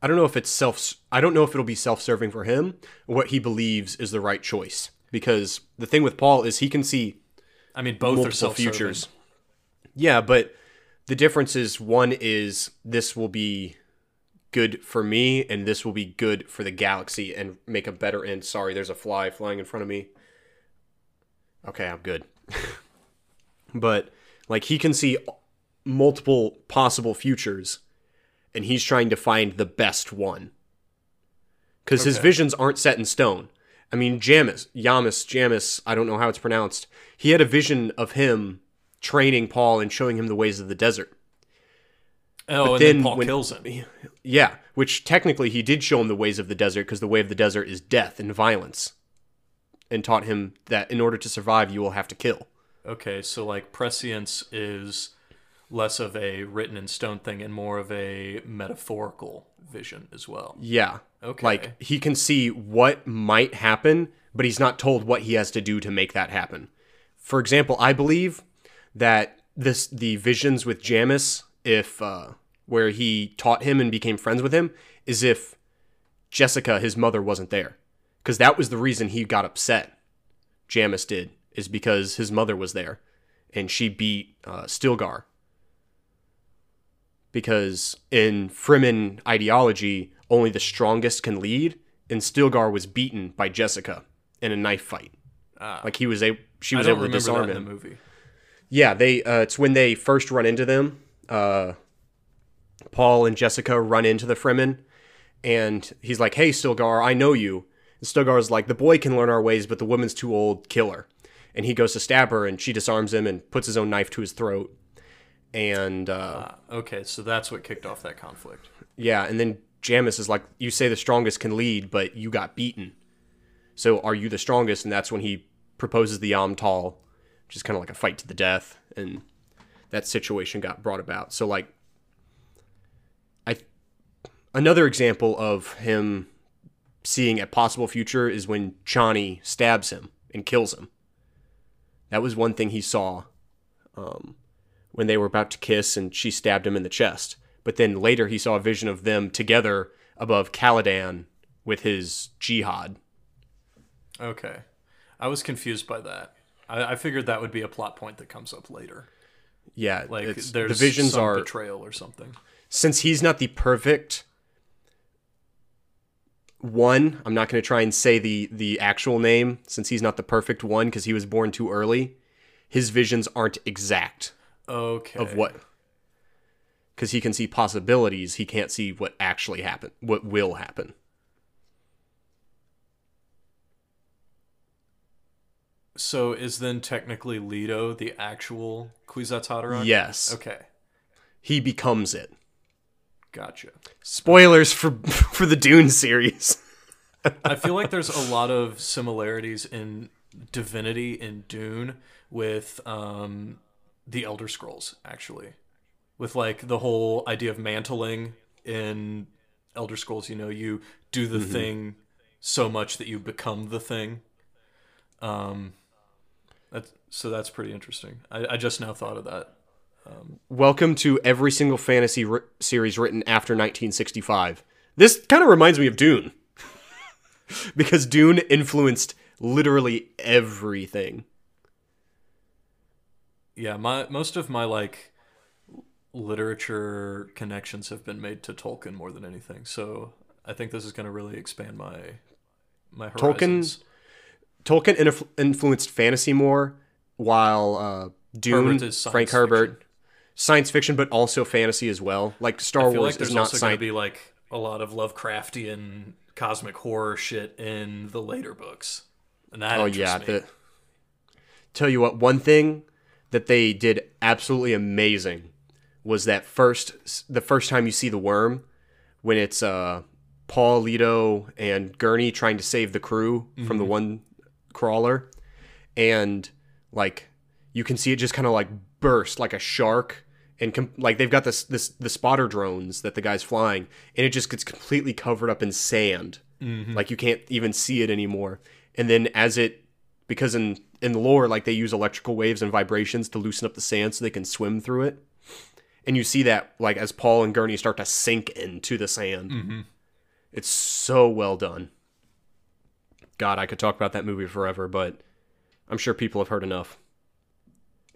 I 0.00 0.06
don't 0.06 0.16
know 0.16 0.24
if 0.24 0.36
it's 0.36 0.50
self. 0.50 0.94
I 1.10 1.20
don't 1.20 1.34
know 1.34 1.42
if 1.44 1.50
it'll 1.50 1.64
be 1.64 1.74
self-serving 1.74 2.30
for 2.30 2.44
him. 2.44 2.74
What 3.06 3.28
he 3.28 3.38
believes 3.38 3.96
is 3.96 4.10
the 4.10 4.20
right 4.20 4.42
choice. 4.42 4.90
Because 5.10 5.60
the 5.78 5.86
thing 5.86 6.02
with 6.02 6.16
Paul 6.16 6.42
is 6.44 6.58
he 6.58 6.68
can 6.68 6.82
see 6.82 7.20
I 7.74 7.82
mean, 7.82 7.98
both 7.98 8.14
are 8.14 8.16
multiple 8.16 8.32
self-serving. 8.32 8.72
futures. 8.72 9.08
Yeah, 9.94 10.20
but 10.20 10.54
the 11.06 11.14
difference 11.14 11.56
is 11.56 11.80
one 11.80 12.12
is 12.12 12.70
this 12.84 13.16
will 13.16 13.28
be 13.28 13.76
good 14.50 14.84
for 14.84 15.02
me, 15.02 15.44
and 15.46 15.66
this 15.66 15.84
will 15.84 15.92
be 15.92 16.04
good 16.04 16.48
for 16.48 16.62
the 16.62 16.70
galaxy 16.70 17.34
and 17.34 17.56
make 17.66 17.86
a 17.86 17.92
better 17.92 18.24
end. 18.24 18.44
Sorry, 18.44 18.74
there's 18.74 18.90
a 18.90 18.94
fly 18.94 19.30
flying 19.30 19.58
in 19.58 19.64
front 19.64 19.82
of 19.82 19.88
me. 19.88 20.08
Okay, 21.66 21.86
I'm 21.86 21.98
good. 21.98 22.24
but 23.74 24.10
like 24.48 24.64
he 24.64 24.78
can 24.78 24.92
see 24.92 25.18
multiple 25.84 26.58
possible 26.68 27.14
futures, 27.14 27.80
and 28.54 28.64
he's 28.64 28.84
trying 28.84 29.10
to 29.10 29.16
find 29.16 29.56
the 29.56 29.66
best 29.66 30.12
one. 30.12 30.50
Because 31.84 32.04
his 32.04 32.18
visions 32.18 32.54
aren't 32.54 32.78
set 32.78 32.96
in 32.96 33.04
stone. 33.04 33.48
I 33.92 33.96
mean, 33.96 34.20
Jamis, 34.20 34.68
Yamis, 34.74 35.26
Jamis, 35.26 35.80
I 35.86 35.94
don't 35.94 36.06
know 36.06 36.18
how 36.18 36.28
it's 36.28 36.38
pronounced. 36.38 36.86
He 37.16 37.30
had 37.30 37.40
a 37.40 37.44
vision 37.46 37.92
of 37.98 38.12
him 38.12 38.60
training 39.00 39.48
Paul 39.48 39.80
and 39.80 39.92
showing 39.92 40.16
him 40.16 40.28
the 40.28 40.34
ways 40.34 40.60
of 40.60 40.68
the 40.68 40.74
desert. 40.74 41.12
Oh, 42.48 42.74
and 42.74 42.82
then 42.82 42.96
then 42.96 43.02
Paul 43.02 43.16
when- 43.18 43.26
kills 43.26 43.52
him. 43.52 43.84
Yeah, 44.22 44.56
which 44.74 45.04
technically 45.04 45.50
he 45.50 45.62
did 45.62 45.84
show 45.84 46.00
him 46.00 46.08
the 46.08 46.16
ways 46.16 46.38
of 46.38 46.48
the 46.48 46.54
desert 46.54 46.84
because 46.86 47.00
the 47.00 47.08
way 47.08 47.20
of 47.20 47.28
the 47.28 47.34
desert 47.34 47.68
is 47.68 47.80
death 47.80 48.18
and 48.18 48.34
violence. 48.34 48.92
And 49.90 50.02
taught 50.02 50.24
him 50.24 50.54
that 50.66 50.90
in 50.90 51.02
order 51.02 51.18
to 51.18 51.28
survive, 51.28 51.70
you 51.70 51.82
will 51.82 51.90
have 51.90 52.08
to 52.08 52.14
kill. 52.14 52.46
Okay, 52.86 53.20
so 53.20 53.44
like 53.44 53.72
prescience 53.72 54.44
is 54.50 55.10
less 55.72 55.98
of 55.98 56.14
a 56.14 56.44
written 56.44 56.76
in 56.76 56.86
stone 56.86 57.18
thing 57.18 57.42
and 57.42 57.52
more 57.52 57.78
of 57.78 57.90
a 57.90 58.40
metaphorical 58.44 59.46
vision 59.70 60.08
as 60.12 60.28
well. 60.28 60.56
Yeah. 60.60 60.98
Okay. 61.22 61.44
Like 61.44 61.82
he 61.82 61.98
can 61.98 62.14
see 62.14 62.50
what 62.50 63.06
might 63.06 63.54
happen, 63.54 64.08
but 64.34 64.44
he's 64.44 64.60
not 64.60 64.78
told 64.78 65.04
what 65.04 65.22
he 65.22 65.34
has 65.34 65.50
to 65.52 65.60
do 65.60 65.80
to 65.80 65.90
make 65.90 66.12
that 66.12 66.30
happen. 66.30 66.68
For 67.16 67.40
example, 67.40 67.76
I 67.80 67.92
believe 67.92 68.42
that 68.94 69.40
this 69.56 69.86
the 69.86 70.16
visions 70.16 70.66
with 70.66 70.82
Jamis, 70.82 71.44
if 71.64 72.02
uh, 72.02 72.32
where 72.66 72.90
he 72.90 73.34
taught 73.36 73.62
him 73.62 73.80
and 73.80 73.90
became 73.90 74.16
friends 74.16 74.42
with 74.42 74.52
him, 74.52 74.72
is 75.06 75.22
if 75.22 75.56
Jessica, 76.30 76.80
his 76.80 76.96
mother, 76.96 77.22
wasn't 77.22 77.50
there, 77.50 77.76
because 78.22 78.38
that 78.38 78.58
was 78.58 78.70
the 78.70 78.76
reason 78.76 79.08
he 79.08 79.24
got 79.24 79.44
upset. 79.44 79.98
Jamis 80.68 81.06
did 81.06 81.30
is 81.52 81.68
because 81.68 82.16
his 82.16 82.32
mother 82.32 82.56
was 82.56 82.72
there, 82.72 83.00
and 83.52 83.70
she 83.70 83.88
beat 83.88 84.36
uh, 84.44 84.64
Stilgar. 84.64 85.24
Because 87.32 87.96
in 88.10 88.50
Fremen 88.50 89.20
ideology, 89.26 90.12
only 90.28 90.50
the 90.50 90.60
strongest 90.60 91.22
can 91.22 91.40
lead, 91.40 91.78
and 92.10 92.20
Stilgar 92.20 92.70
was 92.70 92.86
beaten 92.86 93.32
by 93.36 93.48
Jessica 93.48 94.04
in 94.40 94.52
a 94.52 94.56
knife 94.56 94.82
fight. 94.82 95.12
Ah. 95.60 95.80
Like 95.82 95.96
he 95.96 96.06
was 96.06 96.22
a 96.22 96.38
she 96.60 96.76
was 96.76 96.88
able 96.88 97.02
to 97.02 97.08
disarm 97.08 97.48
him. 97.48 97.64
the 97.64 97.70
movie. 97.70 97.96
Yeah, 98.68 98.94
they 98.94 99.22
uh, 99.22 99.40
it's 99.40 99.58
when 99.58 99.72
they 99.72 99.94
first 99.94 100.30
run 100.30 100.46
into 100.46 100.64
them. 100.64 101.00
Uh, 101.28 101.74
Paul 102.90 103.26
and 103.26 103.36
Jessica 103.36 103.80
run 103.80 104.04
into 104.04 104.26
the 104.26 104.34
Fremen, 104.34 104.78
and 105.44 105.90
he's 106.02 106.20
like, 106.20 106.34
"Hey, 106.34 106.50
Stilgar, 106.50 107.02
I 107.02 107.14
know 107.14 107.32
you." 107.32 107.66
And 108.00 108.08
Stilgar's 108.08 108.50
like, 108.50 108.66
"The 108.66 108.74
boy 108.74 108.98
can 108.98 109.16
learn 109.16 109.30
our 109.30 109.42
ways, 109.42 109.66
but 109.66 109.78
the 109.78 109.84
woman's 109.84 110.14
too 110.14 110.34
old. 110.34 110.68
Kill 110.68 110.90
her." 110.90 111.06
And 111.54 111.66
he 111.66 111.74
goes 111.74 111.92
to 111.92 112.00
stab 112.00 112.30
her, 112.30 112.46
and 112.46 112.60
she 112.60 112.72
disarms 112.72 113.14
him 113.14 113.26
and 113.26 113.48
puts 113.50 113.66
his 113.66 113.76
own 113.76 113.90
knife 113.90 114.10
to 114.10 114.20
his 114.20 114.32
throat. 114.32 114.74
And 115.54 116.08
uh, 116.08 116.48
Ah, 116.48 116.54
okay, 116.70 117.04
so 117.04 117.22
that's 117.22 117.50
what 117.52 117.62
kicked 117.62 117.84
off 117.84 118.02
that 118.02 118.16
conflict. 118.16 118.68
yeah, 118.96 119.24
and 119.26 119.38
then 119.38 119.58
Jamis 119.82 120.18
is 120.18 120.28
like, 120.28 120.42
"You 120.58 120.70
say 120.70 120.88
the 120.88 120.96
strongest 120.96 121.40
can 121.40 121.56
lead, 121.56 121.90
but 121.90 122.16
you 122.16 122.30
got 122.30 122.56
beaten. 122.56 122.92
So 123.74 124.00
are 124.00 124.14
you 124.14 124.28
the 124.28 124.38
strongest?" 124.38 124.84
And 124.84 124.92
that's 124.92 125.12
when 125.12 125.20
he 125.20 125.46
proposes 125.76 126.20
the 126.20 126.32
Yamtal, 126.32 126.94
which 127.46 127.56
is 127.56 127.62
kind 127.62 127.76
of 127.76 127.80
like 127.82 127.90
a 127.90 127.94
fight 127.94 128.16
to 128.18 128.26
the 128.26 128.34
death, 128.34 128.78
and 128.96 129.22
that 129.90 130.06
situation 130.06 130.60
got 130.62 130.82
brought 130.82 131.00
about. 131.00 131.32
So 131.34 131.46
like, 131.46 131.68
I 133.46 133.56
another 134.54 134.86
example 134.86 135.36
of 135.38 135.74
him 135.74 136.28
seeing 137.04 137.40
a 137.40 137.46
possible 137.46 137.88
future 137.88 138.28
is 138.28 138.46
when 138.46 138.74
Chani 138.86 139.44
stabs 139.44 139.90
him 139.90 140.10
and 140.32 140.46
kills 140.46 140.72
him. 140.72 140.88
That 142.10 142.22
was 142.22 142.36
one 142.36 142.54
thing 142.54 142.70
he 142.70 142.80
saw 142.80 143.24
um, 143.96 144.36
when 144.92 145.06
they 145.06 145.16
were 145.16 145.26
about 145.26 145.50
to 145.50 145.58
kiss, 145.58 145.96
and 145.96 146.14
she 146.14 146.30
stabbed 146.30 146.66
him 146.66 146.76
in 146.76 146.82
the 146.82 146.88
chest. 146.88 147.36
But 147.64 147.76
then 147.76 148.00
later 148.00 148.28
he 148.28 148.38
saw 148.38 148.54
a 148.56 148.60
vision 148.60 148.88
of 148.88 149.04
them 149.04 149.30
together 149.30 149.90
above 150.16 150.52
Caladan 150.52 151.24
with 151.64 151.80
his 151.80 152.28
jihad. 152.38 152.96
Okay. 154.20 154.60
I 155.18 155.28
was 155.28 155.42
confused 155.42 155.86
by 155.86 156.00
that. 156.00 156.34
I, 156.68 156.92
I 156.92 156.96
figured 156.96 157.26
that 157.26 157.40
would 157.40 157.52
be 157.52 157.62
a 157.62 157.68
plot 157.68 157.96
point 157.96 158.18
that 158.18 158.28
comes 158.28 158.52
up 158.52 158.68
later. 158.70 159.08
Yeah, 159.74 160.04
Like 160.08 160.26
there's 160.34 160.52
the 160.52 160.74
visions 160.74 161.16
are 161.16 161.36
betrayal 161.36 161.78
or 161.80 161.92
something. 161.92 162.34
since 162.68 163.00
he's 163.00 163.22
not 163.22 163.38
the 163.38 163.46
perfect 163.46 164.24
one. 166.58 167.20
I'm 167.24 167.34
not 167.34 167.48
going 167.48 167.62
to 167.62 167.66
try 167.66 167.80
and 167.80 167.94
say 167.94 168.18
the 168.18 168.48
the 168.52 168.78
actual 168.80 169.18
name 169.18 169.58
since 169.66 169.88
he's 169.88 170.02
not 170.02 170.16
the 170.16 170.22
perfect 170.22 170.62
one 170.62 170.86
because 170.88 171.04
he 171.04 171.12
was 171.12 171.26
born 171.26 171.50
too 171.52 171.70
early. 171.70 172.16
His 172.68 172.90
visions 172.90 173.28
aren't 173.34 173.58
exact 173.66 174.32
Okay. 174.72 175.18
of 175.20 175.34
what 175.34 175.54
because 176.96 177.10
he 177.10 177.20
can 177.20 177.32
see 177.32 177.46
possibilities. 177.46 178.34
He 178.36 178.44
can't 178.46 178.70
see 178.70 178.92
what 178.92 179.14
actually 179.20 179.62
happen, 179.62 179.90
what 180.00 180.24
will 180.24 180.54
happen. 180.54 180.94
So 185.96 186.32
is 186.32 186.58
then 186.58 186.80
technically 186.80 187.38
Leto 187.38 187.92
the 187.92 188.14
actual 188.18 188.90
Kwisatz 189.06 189.48
Haderach? 189.48 189.84
Yes, 189.84 190.32
Okay. 190.34 190.58
he 191.40 191.60
becomes 191.60 192.14
it. 192.14 192.32
Gotcha. 193.32 193.68
Spoilers 194.02 194.72
for 194.72 194.92
for 195.06 195.46
the 195.46 195.56
Dune 195.56 195.90
series. 195.90 196.58
I 197.44 197.54
feel 197.56 197.74
like 197.74 197.90
there's 197.90 198.08
a 198.08 198.32
lot 198.32 198.50
of 198.50 198.80
similarities 198.80 199.64
in 199.64 200.08
divinity 200.50 201.12
in 201.14 201.44
Dune 201.48 201.96
with 202.30 202.80
um, 202.86 203.58
the 204.06 204.24
Elder 204.24 204.48
Scrolls, 204.48 204.96
actually, 205.04 205.54
with 206.18 206.34
like 206.34 206.66
the 206.66 206.78
whole 206.78 207.24
idea 207.26 207.50
of 207.50 207.58
mantling 207.58 208.34
in 208.64 209.26
Elder 209.76 209.96
Scrolls. 209.96 210.28
You 210.28 210.36
know, 210.36 210.48
you 210.48 210.80
do 211.10 211.26
the 211.26 211.40
thing 211.40 211.96
so 212.40 212.68
much 212.68 212.98
that 212.98 213.06
you 213.06 213.18
become 213.18 213.68
the 213.68 213.80
thing. 213.80 214.22
Um, 215.20 215.74
that's 216.70 216.92
so 217.10 217.30
that's 217.30 217.50
pretty 217.50 217.72
interesting. 217.72 218.20
I, 218.30 218.46
I 218.50 218.56
just 218.56 218.80
now 218.80 218.92
thought 218.94 219.16
of 219.16 219.24
that. 219.24 219.54
Welcome 220.48 220.94
to 220.96 221.20
every 221.24 221.50
single 221.50 221.78
fantasy 221.78 222.24
ri- 222.24 222.40
series 222.60 222.98
written 222.98 223.22
after 223.26 223.54
1965. 223.54 224.62
This 224.96 225.24
kind 225.26 225.42
of 225.42 225.48
reminds 225.48 225.78
me 225.78 225.86
of 225.86 225.96
Dune. 225.96 226.32
because 227.76 228.06
Dune 228.06 228.38
influenced 228.38 229.14
literally 229.40 230.08
everything. 230.18 231.24
Yeah, 233.56 233.76
my 233.76 234.06
most 234.08 234.36
of 234.36 234.48
my 234.48 234.64
like 234.64 235.12
literature 236.14 237.30
connections 237.34 237.88
have 237.88 238.04
been 238.04 238.20
made 238.20 238.42
to 238.44 238.52
Tolkien 238.52 238.94
more 238.94 239.10
than 239.12 239.24
anything. 239.24 239.64
So 239.64 240.12
I 240.44 240.52
think 240.52 240.70
this 240.70 240.84
is 240.84 240.92
going 240.92 241.06
to 241.06 241.10
really 241.12 241.36
expand 241.36 241.76
my 241.76 241.96
my 242.90 243.08
Tolkien- 243.10 243.40
horizons. 243.40 243.84
Tolkien 244.64 244.96
influ- 244.96 245.26
influenced 245.38 245.90
fantasy 245.90 246.32
more, 246.32 246.74
while 247.16 247.76
uh, 247.76 248.38
Dune, 248.38 248.78
Herbert 248.78 248.94
Frank 248.94 249.30
Herbert, 249.30 249.84
science 250.36 250.70
fiction, 250.70 250.94
but 250.94 251.08
also 251.08 251.44
fantasy 251.44 251.88
as 251.88 252.00
well. 252.00 252.34
Like 252.38 252.60
Star 252.60 252.84
Wars 252.84 252.96
like 252.96 253.16
there's 253.16 253.30
is 253.30 253.34
not 253.34 253.40
also 253.42 253.58
going 253.58 253.58
to 253.58 253.58
science. 253.58 253.80
be 253.80 253.90
like 253.90 254.34
a 254.50 254.58
lot 254.58 254.80
of 254.80 254.90
Lovecraftian 254.90 256.12
cosmic 256.36 256.76
horror 256.78 257.16
shit 257.16 257.58
in 257.58 258.08
the 258.10 258.22
later 258.22 258.54
books, 258.54 259.02
and 259.50 259.62
that 259.62 259.80
Oh 259.80 259.86
yeah, 259.86 260.18
the 260.18 260.44
tell 261.74 261.88
you 261.88 262.00
what, 262.00 262.18
one 262.18 262.38
thing 262.38 262.84
that 263.32 263.46
they 263.46 263.72
did 263.72 264.00
absolutely 264.22 264.72
amazing 264.72 265.50
was 266.04 266.24
that 266.24 266.44
first 266.44 266.92
the 267.32 267.40
first 267.40 267.68
time 267.68 267.86
you 267.86 267.92
see 267.92 268.08
the 268.08 268.18
worm 268.18 268.64
when 269.22 269.36
it's 269.36 269.62
uh 269.62 270.02
Paul 270.48 270.82
Leto 270.82 271.48
and 271.56 271.96
Gurney 271.96 272.30
trying 272.30 272.56
to 272.58 272.62
save 272.62 272.92
the 272.92 273.00
crew 273.00 273.48
from 273.66 273.78
the 273.78 273.84
one 273.84 274.20
crawler. 274.74 275.30
And 275.96 276.48
like 276.92 277.28
you 277.72 277.84
can 277.84 277.96
see 277.96 278.12
it 278.12 278.16
just 278.16 278.34
kind 278.34 278.46
of 278.46 278.52
like 278.52 278.68
burst 279.00 279.38
like 279.40 279.52
a 279.54 279.58
shark 279.58 280.26
and 280.60 280.74
com- 280.74 280.92
like 280.98 281.16
they've 281.16 281.30
got 281.30 281.44
this 281.44 281.64
this 281.64 281.88
the 281.88 282.08
spotter 282.10 282.48
drones 282.48 283.00
that 283.02 283.14
the 283.14 283.20
guy's 283.22 283.42
flying 283.42 283.86
and 284.16 284.26
it 284.26 284.30
just 284.30 284.50
gets 284.50 284.62
completely 284.64 285.14
covered 285.14 285.48
up 285.50 285.62
in 285.62 285.72
sand. 285.72 286.40
Like 286.94 287.10
you 287.10 287.16
can't 287.16 287.40
even 287.48 287.72
see 287.72 288.02
it 288.02 288.10
anymore. 288.10 288.60
And 288.94 289.08
then 289.08 289.28
as 289.34 289.56
it 289.56 289.84
because 290.28 290.54
in 290.54 290.78
in 291.02 291.12
the 291.12 291.18
lore 291.18 291.48
like 291.48 291.64
they 291.64 291.72
use 291.72 291.92
electrical 291.92 292.36
waves 292.36 292.62
and 292.62 292.70
vibrations 292.72 293.28
to 293.28 293.38
loosen 293.38 293.66
up 293.66 293.74
the 293.74 293.80
sand 293.80 294.14
so 294.14 294.24
they 294.24 294.30
can 294.30 294.44
swim 294.44 294.80
through 294.80 295.02
it 295.02 295.22
and 296.06 296.16
you 296.16 296.24
see 296.24 296.42
that 296.42 296.72
like 296.78 296.96
as 296.96 297.12
paul 297.12 297.42
and 297.44 297.54
gurney 297.54 297.76
start 297.76 297.96
to 297.96 298.04
sink 298.04 298.48
into 298.50 298.96
the 298.96 299.08
sand 299.08 299.84
it's 300.52 300.68
so 300.68 301.28
well 301.28 301.56
done 301.56 301.90
god 303.38 303.58
i 303.58 303.66
could 303.66 303.78
talk 303.78 303.96
about 303.96 304.12
that 304.12 304.24
movie 304.24 304.46
forever 304.46 304.86
but 304.88 305.20
i'm 305.88 305.98
sure 305.98 306.14
people 306.14 306.40
have 306.40 306.48
heard 306.48 306.62
enough 306.64 306.98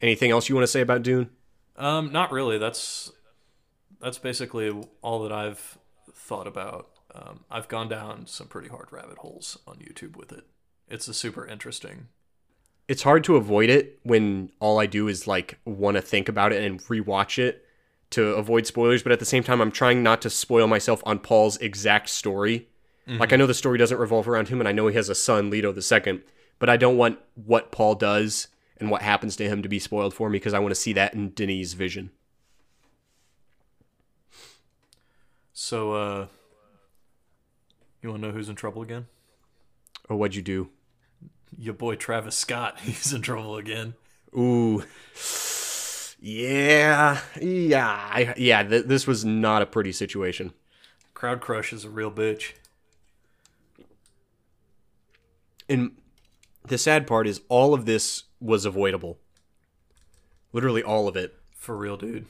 anything 0.01 0.30
else 0.30 0.49
you 0.49 0.55
want 0.55 0.62
to 0.62 0.68
say 0.68 0.80
about 0.80 1.03
dune 1.03 1.30
Um, 1.76 2.11
not 2.12 2.32
really. 2.32 2.57
That's 2.59 3.12
that's 4.01 4.16
basically 4.18 4.72
all 5.03 5.22
that 5.24 5.32
I've 5.32 5.76
thought 6.14 6.47
about. 6.47 6.89
Um, 7.14 7.45
I've 7.51 7.68
gone 7.68 7.89
down 7.91 8.26
some 8.26 8.47
pretty 8.47 8.68
hard 8.68 8.89
rabbit 8.91 9.18
holes 9.18 9.59
on 9.66 9.76
YouTube 9.76 10.16
with 10.16 10.32
it. 10.32 10.45
It's 10.89 11.07
a 11.09 11.12
super 11.12 11.47
interesting. 11.47 12.09
It's 12.89 13.03
hard 13.03 13.24
to 13.24 13.37
avoid 13.37 13.68
it 13.68 13.99
when 14.03 14.51
all 14.61 14.78
I 14.78 14.87
do 14.87 15.09
is 15.09 15.26
like 15.26 15.59
want 15.64 15.97
to 15.97 16.03
think 16.03 16.28
about 16.28 16.53
it 16.53 16.62
and 16.62 16.80
rewatch 16.82 17.39
it 17.39 17.64
to 18.11 18.34
avoid 18.34 18.66
spoilers, 18.66 19.03
but 19.03 19.12
at 19.12 19.18
the 19.18 19.24
same 19.24 19.43
time 19.43 19.61
I'm 19.61 19.72
trying 19.72 20.03
not 20.03 20.22
to 20.22 20.30
spoil 20.30 20.66
myself 20.66 21.03
on 21.05 21.18
Paul's 21.18 21.57
exact 21.59 22.09
story. 22.09 22.68
Like 23.18 23.32
I 23.32 23.37
know 23.37 23.47
the 23.47 23.55
story 23.55 23.78
doesn't 23.78 23.99
revolve 23.99 24.28
around 24.28 24.49
him 24.49 24.61
and 24.61 24.68
I 24.68 24.72
know 24.72 24.89
he 24.89 24.97
has 24.97 25.09
a 25.09 25.14
son, 25.14 25.49
Leto 25.51 25.72
the 25.72 25.82
second, 25.82 26.22
but 26.59 26.68
I 26.68 26.76
don't 26.76 26.97
want 26.97 27.18
what 27.34 27.70
Paul 27.70 27.95
does 27.95 28.49
and 28.78 28.91
what 28.91 29.03
happens 29.03 29.37
to 29.37 29.49
him 29.49 29.62
to 29.62 29.68
be 29.68 29.78
spoiled 29.78 30.14
for 30.14 30.28
me 30.28 30.39
because 30.39 30.55
I 30.55 30.59
want 30.59 30.72
to 30.72 30.80
see 30.80 30.93
that 30.95 31.14
in 31.14 31.30
Denis' 31.30 31.72
vision. 31.72 32.11
So, 35.53 35.93
uh, 35.93 36.26
you 38.03 38.11
want 38.11 38.22
to 38.22 38.28
know 38.28 38.34
who's 38.34 38.49
in 38.49 38.57
trouble 38.57 38.82
again? 38.82 39.07
Oh, 40.11 40.16
what'd 40.16 40.34
you 40.34 40.43
do? 40.43 40.68
Your 41.59 41.74
boy 41.74 41.96
Travis 41.96 42.36
Scott. 42.36 42.78
He's 42.82 43.12
in 43.12 43.22
trouble 43.22 43.57
again. 43.57 43.94
Ooh. 44.36 44.84
Yeah. 46.20 47.20
Yeah. 47.40 47.86
I, 47.88 48.34
yeah, 48.36 48.62
th- 48.62 48.86
this 48.86 49.07
was 49.07 49.24
not 49.24 49.62
a 49.62 49.66
pretty 49.66 49.92
situation. 49.92 50.52
Crowd 51.14 51.40
Crush 51.40 51.72
is 51.72 51.84
a 51.84 51.90
real 51.90 52.11
bitch. 52.11 52.52
And 55.68 55.92
the 56.66 56.78
sad 56.78 57.07
part 57.07 57.26
is 57.26 57.40
all 57.48 57.74
of 57.74 57.86
this 57.86 58.24
was 58.40 58.64
avoidable. 58.64 59.18
Literally 60.52 60.82
all 60.82 61.09
of 61.09 61.16
it. 61.16 61.34
For 61.54 61.76
real, 61.76 61.96
dude. 61.96 62.26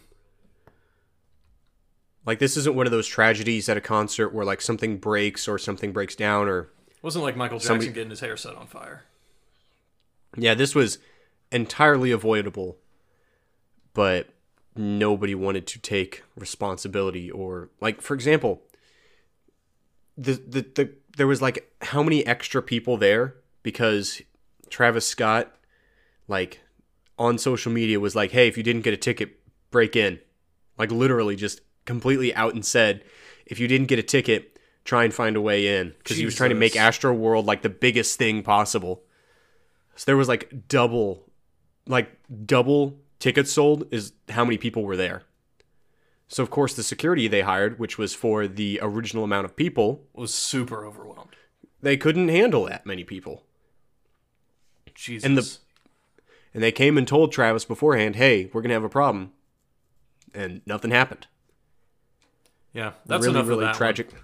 Like 2.24 2.39
this 2.39 2.57
isn't 2.57 2.74
one 2.74 2.87
of 2.87 2.93
those 2.93 3.07
tragedies 3.07 3.68
at 3.68 3.77
a 3.77 3.81
concert 3.81 4.33
where 4.35 4.45
like 4.45 4.61
something 4.61 4.99
breaks 4.99 5.47
or 5.47 5.59
something 5.59 5.93
breaks 5.93 6.16
down 6.16 6.49
or 6.49 6.61
it 6.61 7.03
Wasn't 7.03 7.22
like 7.24 7.37
Michael 7.37 7.59
Jackson 7.59 7.68
Somebody- 7.81 7.93
getting 7.93 8.11
his 8.11 8.20
hair 8.20 8.37
set 8.37 8.55
on 8.57 8.66
fire. 8.66 9.05
Yeah, 10.37 10.55
this 10.55 10.74
was 10.74 10.99
entirely 11.51 12.11
avoidable. 12.11 12.78
But 13.95 14.28
nobody 14.76 15.34
wanted 15.34 15.66
to 15.66 15.78
take 15.78 16.22
responsibility 16.37 17.30
or 17.30 17.70
like 17.80 18.03
for 18.03 18.14
example, 18.14 18.62
the 20.16 20.32
the, 20.32 20.66
the 20.74 20.91
there 21.16 21.26
was 21.26 21.41
like 21.41 21.70
how 21.82 22.03
many 22.03 22.26
extra 22.26 22.62
people 22.62 22.97
there 22.97 23.37
because 23.62 24.20
Travis 24.68 25.07
Scott 25.07 25.55
like 26.28 26.61
on 27.18 27.39
social 27.39 27.72
media 27.72 27.99
was 27.99 28.14
like, 28.14 28.32
"Hey, 28.32 28.49
if 28.49 28.57
you 28.57 28.62
didn't 28.62 28.82
get 28.82 28.93
a 28.93 28.99
ticket, 28.99 29.41
break 29.70 29.97
in." 29.97 30.20
Like 30.78 30.91
literally 30.91 31.37
just 31.37 31.62
completely 31.87 32.34
out 32.34 32.53
and 32.53 32.64
said, 32.64 33.03
"If 33.47 33.59
you 33.59 33.68
didn't 33.68 33.87
get 33.87 33.99
a 33.99 34.03
ticket, 34.03 34.59
try 34.84 35.05
and 35.05 35.14
find 35.14 35.37
a 35.37 35.41
way 35.41 35.78
in." 35.78 35.95
Cuz 36.05 36.18
he 36.18 36.26
was 36.26 36.34
trying 36.34 36.51
to 36.51 36.57
make. 36.57 36.74
Astroworld 36.74 37.47
like 37.47 37.62
the 37.62 37.70
biggest 37.70 38.18
thing 38.18 38.43
possible. 38.43 39.05
So 39.97 40.05
there 40.07 40.16
was 40.16 40.28
like 40.28 40.68
double 40.68 41.24
like 41.86 42.11
double 42.47 42.99
tickets 43.18 43.51
sold 43.53 43.86
is 43.90 44.12
how 44.28 44.44
many 44.44 44.59
people 44.59 44.84
were 44.84 44.97
there. 44.97 45.22
So 46.28 46.42
of 46.42 46.51
course 46.51 46.74
the 46.74 46.82
security 46.82 47.28
they 47.28 47.42
hired, 47.42 47.78
which 47.78 47.97
was 47.99 48.14
for 48.14 48.47
the 48.49 48.78
original 48.82 49.24
amount 49.24 49.44
of 49.47 49.57
people, 49.57 50.05
Was 50.14 50.34
super 50.34 50.84
overwhelmed. 50.84 51.36
they 51.82 51.97
couldn't 51.97 52.28
handle 52.28 52.64
that 52.66 52.84
many 52.86 53.05
people. 53.05 53.44
Jesus. 54.94 55.24
And 55.26 55.36
the- 55.38 55.59
And 56.55 56.62
they 56.62 56.72
came 56.72 56.97
and 56.97 57.07
told 57.07 57.32
Travis 57.32 57.66
beforehand, 57.66 58.16
"Hey, 58.16 58.47
we're 58.53 58.62
going 58.62 58.70
to 58.70 58.74
have 58.74 58.84
a 58.84 58.88
problem." 58.88 59.32
And 60.34 60.62
nothing 60.66 60.90
happened. 60.90 61.26
yeah, 62.72 62.92
that's 63.07 63.24
really 63.26 63.38
enough 63.38 63.49
really 63.49 63.64
that 63.66 63.74
tragic. 63.74 64.11
One. 64.12 64.20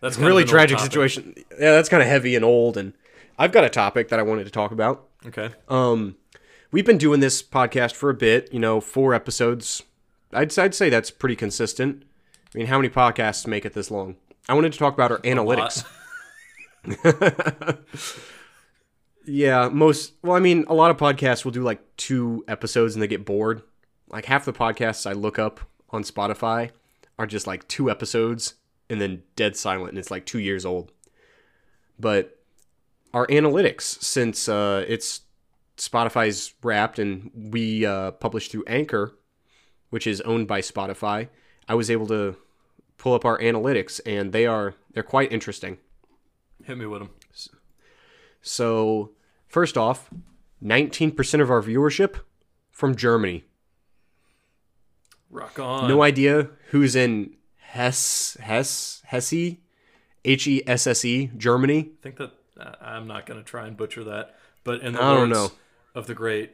That's 0.00 0.16
kind 0.16 0.26
Really 0.28 0.44
tragic 0.44 0.78
situation. 0.80 1.34
Yeah, 1.52 1.72
that's 1.72 1.88
kind 1.88 2.02
of 2.02 2.08
heavy 2.08 2.34
and 2.36 2.44
old 2.44 2.76
and 2.76 2.92
I've 3.38 3.52
got 3.52 3.64
a 3.64 3.68
topic 3.70 4.08
that 4.08 4.18
I 4.18 4.22
wanted 4.22 4.44
to 4.44 4.50
talk 4.50 4.70
about. 4.72 5.08
Okay. 5.26 5.50
Um, 5.68 6.16
we've 6.70 6.86
been 6.86 6.98
doing 6.98 7.20
this 7.20 7.42
podcast 7.42 7.94
for 7.94 8.10
a 8.10 8.14
bit, 8.14 8.52
you 8.52 8.58
know, 8.58 8.80
four 8.80 9.14
episodes. 9.14 9.82
I'd, 10.32 10.56
I'd 10.58 10.74
say 10.74 10.88
that's 10.88 11.10
pretty 11.10 11.36
consistent. 11.36 12.04
I 12.54 12.58
mean, 12.58 12.66
how 12.66 12.78
many 12.78 12.88
podcasts 12.88 13.46
make 13.46 13.64
it 13.64 13.74
this 13.74 13.90
long? 13.90 14.16
I 14.48 14.54
wanted 14.54 14.72
to 14.72 14.78
talk 14.78 14.94
about 14.94 15.10
our 15.10 15.18
analytics. 15.18 15.84
Yeah, 19.24 19.68
most. 19.68 20.14
Well, 20.22 20.36
I 20.36 20.40
mean, 20.40 20.64
a 20.68 20.74
lot 20.74 20.90
of 20.90 20.96
podcasts 20.96 21.44
will 21.44 21.52
do 21.52 21.62
like 21.62 21.80
two 21.96 22.44
episodes 22.48 22.94
and 22.94 23.02
they 23.02 23.06
get 23.06 23.24
bored. 23.24 23.62
Like 24.08 24.26
half 24.26 24.44
the 24.44 24.52
podcasts 24.52 25.08
I 25.08 25.12
look 25.12 25.38
up 25.38 25.60
on 25.90 26.02
Spotify 26.02 26.70
are 27.18 27.26
just 27.26 27.46
like 27.46 27.66
two 27.68 27.90
episodes 27.90 28.54
and 28.90 29.00
then 29.00 29.22
dead 29.36 29.56
silent, 29.56 29.90
and 29.90 29.98
it's 29.98 30.10
like 30.10 30.26
two 30.26 30.38
years 30.38 30.66
old. 30.66 30.92
But 31.98 32.41
our 33.14 33.26
analytics, 33.26 33.82
since 34.02 34.48
uh, 34.48 34.84
it's 34.88 35.22
Spotify's 35.76 36.54
wrapped 36.62 36.98
and 36.98 37.30
we 37.34 37.84
uh, 37.84 38.12
publish 38.12 38.48
through 38.48 38.64
Anchor, 38.66 39.14
which 39.90 40.06
is 40.06 40.20
owned 40.22 40.48
by 40.48 40.60
Spotify, 40.60 41.28
I 41.68 41.74
was 41.74 41.90
able 41.90 42.06
to 42.08 42.36
pull 42.98 43.14
up 43.14 43.24
our 43.24 43.38
analytics, 43.38 44.00
and 44.06 44.32
they 44.32 44.46
are 44.46 44.74
they're 44.92 45.02
quite 45.02 45.32
interesting. 45.32 45.78
Hit 46.64 46.78
me 46.78 46.86
with 46.86 47.00
them. 47.00 47.10
So, 48.40 49.12
first 49.46 49.78
off, 49.78 50.10
19% 50.62 51.40
of 51.40 51.50
our 51.50 51.62
viewership 51.62 52.20
from 52.70 52.96
Germany. 52.96 53.44
Rock 55.30 55.58
on. 55.58 55.88
No 55.88 56.02
idea 56.02 56.50
who's 56.70 56.94
in 56.94 57.36
Hesse, 57.58 58.36
Hesse, 58.40 59.02
Hesse, 59.06 59.56
H 60.24 60.46
E 60.46 60.62
S 60.66 60.86
S 60.86 61.04
E, 61.04 61.30
Germany. 61.36 61.92
I 61.98 62.02
think 62.02 62.16
that 62.16 62.32
I'm 62.80 63.06
not 63.06 63.26
going 63.26 63.38
to 63.38 63.44
try 63.44 63.66
and 63.66 63.76
butcher 63.76 64.04
that, 64.04 64.36
but 64.64 64.80
in 64.80 64.94
the 64.94 65.02
I 65.02 65.14
words 65.14 65.52
of 65.94 66.06
the 66.06 66.14
great 66.14 66.52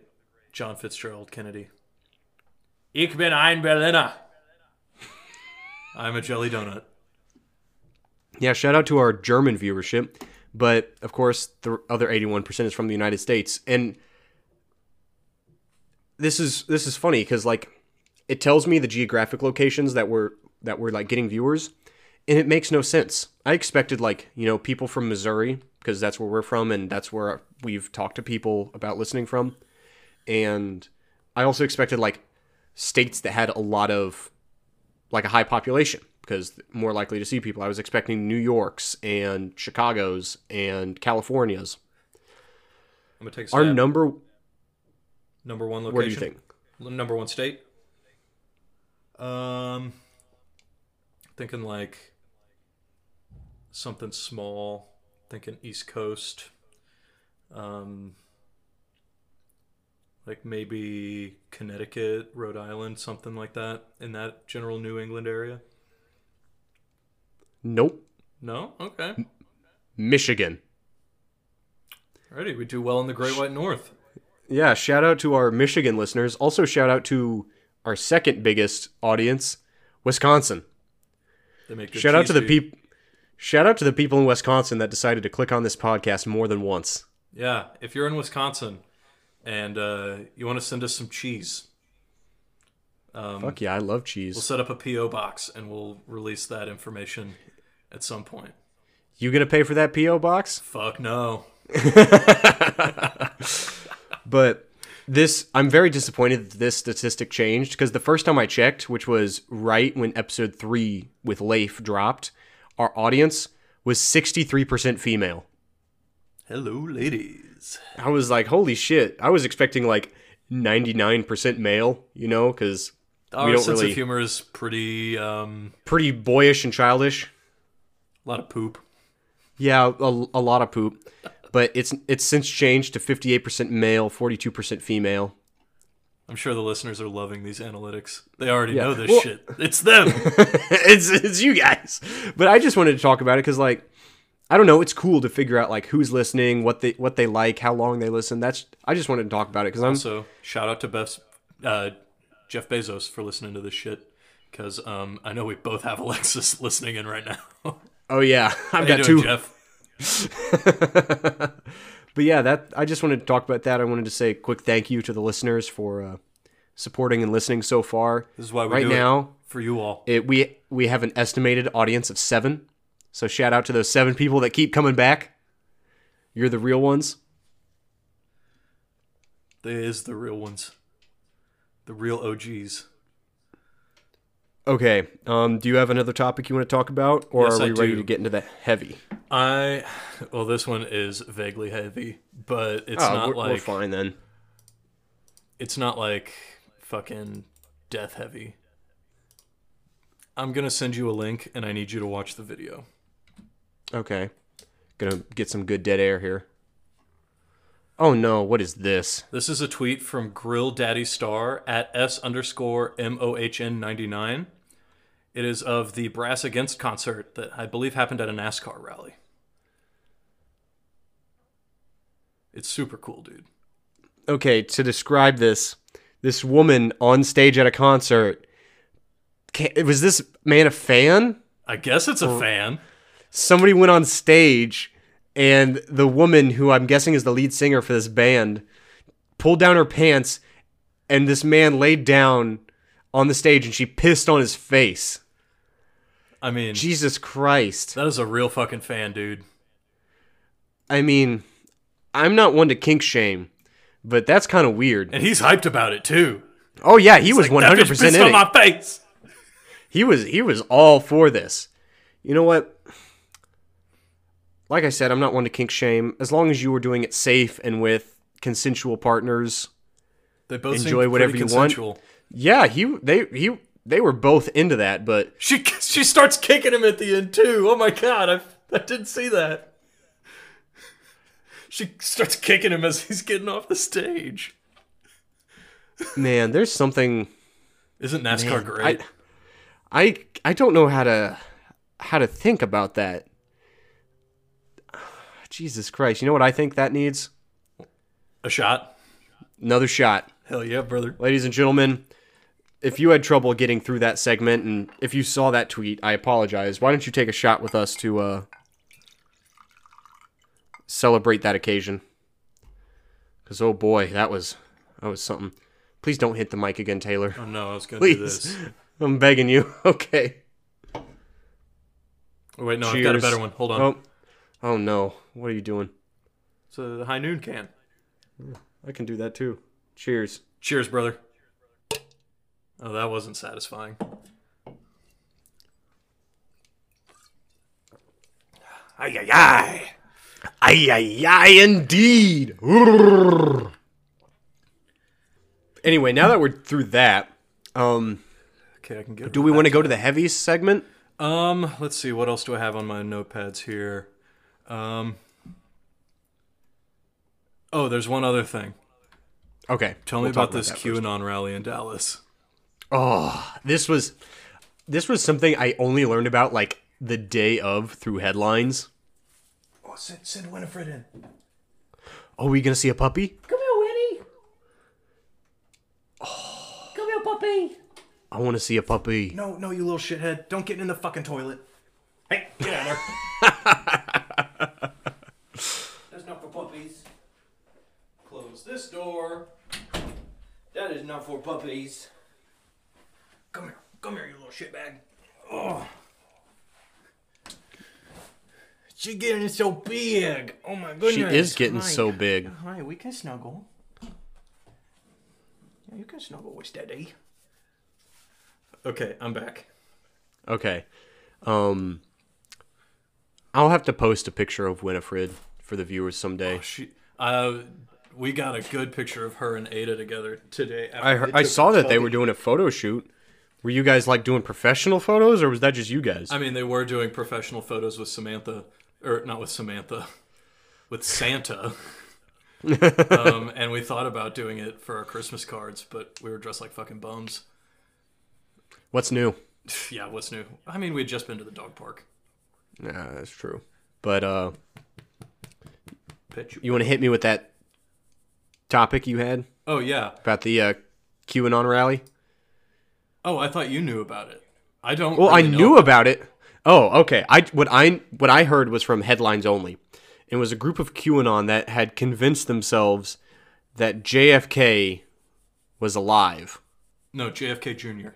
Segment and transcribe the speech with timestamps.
[0.52, 1.68] John Fitzgerald Kennedy,
[2.94, 4.14] "Ich bin ein Berliner."
[5.94, 6.82] I'm a jelly donut.
[8.38, 10.22] Yeah, shout out to our German viewership.
[10.54, 13.61] But of course, the other 81% is from the United States.
[13.66, 13.96] And
[16.18, 17.68] this is this is funny cuz like
[18.28, 20.30] it tells me the geographic locations that we're
[20.62, 21.70] that we're like getting viewers
[22.29, 23.29] and it makes no sense.
[23.47, 27.11] I expected like, you know, people from Missouri because that's where we're from and that's
[27.11, 29.57] where we've talked to people about listening from.
[30.26, 30.87] And
[31.35, 32.20] I also expected like
[32.74, 34.31] states that had a lot of
[35.11, 37.62] like a high population because more likely to see people.
[37.62, 41.79] I was expecting New York's and Chicago's and California's.
[43.20, 44.12] I'm gonna take a Our number,
[45.47, 45.97] number one location.
[45.97, 46.37] what do you think?
[46.79, 47.62] Number one state.
[49.18, 49.95] Um,
[51.37, 52.12] thinking like
[53.79, 54.95] something small.
[55.29, 56.51] Thinking East Coast.
[57.55, 58.14] Um,
[60.26, 65.61] like maybe Connecticut, Rhode Island, something like that, in that general New England area.
[67.62, 68.05] Nope.
[68.41, 69.14] No, okay.
[69.97, 70.59] Michigan.
[72.33, 73.93] Alrighty, we do well in the Great White North.
[74.49, 76.37] Yeah, shout out to our Michigan listeners.
[76.37, 77.47] Also, shout out to
[77.85, 79.59] our second biggest audience,
[80.05, 80.62] Wisconsin.
[81.68, 82.79] They make good Shout out to the people.
[83.41, 86.49] Shout out to the people in Wisconsin that decided to click on this podcast more
[86.49, 87.05] than once.
[87.32, 88.80] Yeah, if you're in Wisconsin
[89.45, 91.68] and uh, you want to send us some cheese,
[93.14, 94.34] um, Fuck yeah, I love cheese.
[94.34, 97.36] we'll set up a PO box and we'll release that information
[97.93, 98.53] at some point.
[99.18, 100.59] You gonna pay for that PO box?
[100.59, 101.45] Fuck no.
[104.26, 104.68] But
[105.07, 109.09] this, I'm very disappointed that this statistic changed because the first time I checked, which
[109.09, 112.30] was right when episode three with Leif dropped,
[112.79, 113.49] our audience
[113.85, 115.45] was 63% female.
[116.47, 117.79] Hello, ladies.
[117.97, 119.16] I was like, holy shit.
[119.20, 120.14] I was expecting like
[120.51, 122.93] 99% male, you know, because
[123.33, 127.26] Our sense really- of humor is pretty um, pretty boyish and childish.
[128.24, 128.79] a lot of poop.
[129.59, 130.05] Yeah, a,
[130.35, 131.11] a lot of poop.
[131.51, 135.35] But it's it's since changed to 58% male, 42% female.
[136.29, 138.22] I'm sure the listeners are loving these analytics.
[138.39, 138.85] They already Yeah.
[138.85, 139.45] know this Well- shit.
[139.59, 140.09] It's them.
[140.14, 142.01] it's it's you guys.
[142.37, 143.89] But I just wanted to talk about it because like
[144.51, 147.26] I don't know, it's cool to figure out like who's listening, what they what they
[147.26, 148.41] like, how long they listen.
[148.41, 151.18] That's I just wanted to talk about it because I'm also, shout out to Beth,
[151.64, 151.91] uh,
[152.49, 154.05] Jeff Bezos for listening to this shit.
[154.51, 157.76] Because um, I know we both have Alexas listening in right now.
[158.09, 159.22] oh yeah, I've got you two.
[159.22, 159.53] Jeff?
[162.18, 163.80] but yeah, that I just wanted to talk about that.
[163.80, 166.16] I wanted to say a quick thank you to the listeners for uh,
[166.74, 168.26] supporting and listening so far.
[168.36, 170.02] This is why we right do it now, for you all.
[170.04, 172.62] it, we we have an estimated audience of seven.
[173.12, 175.36] So shout out to those seven people that keep coming back.
[176.34, 177.18] You're the real ones.
[179.62, 180.72] They is the real ones.
[181.86, 182.88] The real OGs.
[184.68, 185.08] Okay.
[185.26, 187.72] Um, do you have another topic you want to talk about, or Yes, are we
[187.72, 188.98] ready to get into the heavy?
[189.30, 189.82] I
[190.30, 194.14] well, this one is vaguely heavy, but it's oh, not we're, like we're fine then.
[195.58, 196.34] it's not like
[196.80, 197.44] fucking
[197.88, 198.56] death heavy.
[200.36, 202.84] I'm gonna send you a link, and I need you to watch the video.
[203.92, 204.28] Okay.
[204.98, 206.46] Gonna get some good dead air here.
[207.98, 208.42] Oh no!
[208.42, 209.24] What is this?
[209.30, 213.80] This is a tweet from Grill Daddy Star at s underscore m o h n
[213.80, 214.46] ninety nine.
[215.39, 219.14] It is of the Brass Against concert that I believe happened at a NASCAR rally.
[222.53, 223.45] It's super cool, dude.
[224.28, 225.76] okay, to describe this,
[226.22, 228.49] this woman on stage at a concert.
[229.84, 231.36] Was this man a fan?
[231.68, 232.80] I guess it's a fan.
[233.30, 234.93] Somebody went on stage,
[235.36, 238.62] and the woman, who I'm guessing is the lead singer for this band,
[239.39, 240.41] pulled down her pants,
[241.09, 242.59] and this man laid down
[243.14, 245.20] on the stage, and she pissed on his face.
[246.41, 247.95] I mean, Jesus Christ!
[247.95, 249.45] that is a real fucking fan, dude.
[250.89, 251.43] I mean,
[252.14, 253.51] I'm not one to kink shame,
[254.05, 255.11] but that's kind of weird.
[255.12, 256.43] And he's hyped about it too.
[256.82, 258.32] Oh yeah, he was Like, 100 bitch percent pissed in on it.
[258.32, 259.01] my face.
[259.89, 261.68] He was he was all for this.
[262.22, 262.78] You know what?
[264.68, 266.14] Like I said, I'm not one to kink shame.
[266.20, 269.68] As long as you were doing it safe and with consensual partners.
[270.49, 271.99] They both Enjoy whatever you want.
[272.30, 273.59] Yeah, he they he
[273.89, 277.66] they were both into that, but She she starts kicking him at the end too.
[277.70, 278.41] Oh my god, I
[278.74, 279.72] I didn't see that.
[281.70, 284.55] She starts kicking him as he's getting off the stage.
[286.16, 287.28] man, there's something
[287.99, 289.01] Isn't NASCAR great?
[289.91, 291.39] I I I don't know how to
[291.99, 293.26] how to think about that.
[295.51, 296.20] Jesus Christ.
[296.20, 297.30] You know what I think that needs?
[298.45, 298.99] A shot?
[299.61, 300.30] Another shot.
[300.45, 301.16] Hell yeah, brother.
[301.18, 302.05] Ladies and gentlemen,
[302.81, 306.12] if you had trouble getting through that segment and if you saw that tweet, I
[306.12, 306.81] apologize.
[306.81, 308.43] Why don't you take a shot with us to uh,
[310.87, 312.01] celebrate that occasion?
[313.43, 314.57] Because oh boy, that was
[315.01, 315.53] that was something.
[316.03, 317.35] Please don't hit the mic again, Taylor.
[317.39, 318.57] Oh no, I was gonna do this.
[319.01, 319.72] I'm begging you.
[319.85, 320.37] Okay.
[322.61, 323.51] Oh, wait, no, I've got a better one.
[323.51, 323.81] Hold on.
[323.81, 323.97] Oh,
[324.64, 325.14] oh no!
[325.33, 325.91] What are you doing?
[326.68, 327.68] It's a high noon can.
[328.85, 329.61] I can do that too.
[329.95, 330.41] Cheers.
[330.61, 331.18] Cheers, brother.
[332.83, 333.97] Oh, that wasn't satisfying.
[338.99, 339.91] Ay ay ay.
[340.62, 342.57] Ay ay ay indeed.
[345.85, 347.31] Anyway, now that we're through that,
[347.74, 348.22] um,
[348.79, 349.33] Okay, I can get.
[349.33, 350.85] do we want to go to the heavy segment?
[351.18, 352.12] Um, let's see.
[352.12, 354.09] What else do I have on my notepads here?
[354.66, 355.16] Um.
[357.72, 358.74] Oh, there's one other thing.
[359.68, 359.97] Okay.
[360.07, 361.03] Tell me we'll about this that first.
[361.03, 362.22] QAnon rally in Dallas.
[362.91, 364.14] Oh, this was
[364.86, 368.89] this was something I only learned about like the day of through headlines.
[369.84, 371.05] Oh, send, send Winifred in.
[372.39, 373.36] Oh, we gonna see a puppy?
[373.47, 374.20] Come here, Winnie.
[376.95, 377.76] Come here, puppy.
[378.32, 379.32] I want to see a puppy.
[379.34, 380.49] No, no, you little shithead.
[380.49, 381.59] Don't get in the fucking toilet.
[382.30, 382.99] Hey, get out of
[383.41, 384.93] there.
[386.11, 387.03] That's not for puppies.
[388.26, 389.49] Close this door.
[390.74, 392.09] That is not for puppies.
[393.53, 393.76] Come here.
[394.01, 394.94] Come here, you little shitbag.
[395.51, 395.86] Oh.
[398.94, 400.57] She getting so big.
[400.66, 401.14] Oh my goodness.
[401.14, 401.86] She is getting Hi.
[401.86, 402.51] so big.
[402.64, 403.64] Hi, we can snuggle.
[404.03, 407.14] Yeah, you can snuggle with Daddy.
[408.84, 409.66] Okay, I'm back.
[410.49, 410.84] Okay.
[411.42, 412.01] Um
[413.55, 415.32] I'll have to post a picture of Winifred
[415.62, 416.61] for the viewers someday.
[416.61, 417.59] She, uh,
[418.16, 420.90] we got a good picture of her and Ada together today.
[420.92, 423.09] after I heard, I saw that they were doing a photo shoot.
[423.62, 426.28] Were you guys like doing professional photos or was that just you guys?
[426.30, 428.64] I mean, they were doing professional photos with Samantha,
[429.04, 430.06] or not with Samantha,
[430.90, 431.72] with Santa.
[433.11, 436.61] um, and we thought about doing it for our Christmas cards, but we were dressed
[436.61, 437.42] like fucking bums.
[438.90, 439.34] What's new?
[439.90, 440.44] yeah, what's new?
[440.66, 442.04] I mean, we had just been to the dog park.
[442.82, 443.61] Yeah, that's true.
[444.02, 444.52] But uh
[446.36, 446.61] you.
[446.62, 447.50] you want to hit me with that
[448.68, 450.12] topic you had Oh yeah.
[450.20, 450.74] about the uh
[451.26, 452.02] QAnon rally?
[453.24, 454.42] Oh, I thought you knew about it.
[454.82, 455.18] I don't.
[455.18, 456.22] Well, really I knew about it.
[456.64, 457.24] Oh, okay.
[457.28, 459.78] I what I what I heard was from headlines only.
[460.28, 463.18] It was a group of QAnon that had convinced themselves
[463.76, 465.02] that JFK
[465.80, 466.60] was alive.
[467.12, 468.10] No, JFK Jr.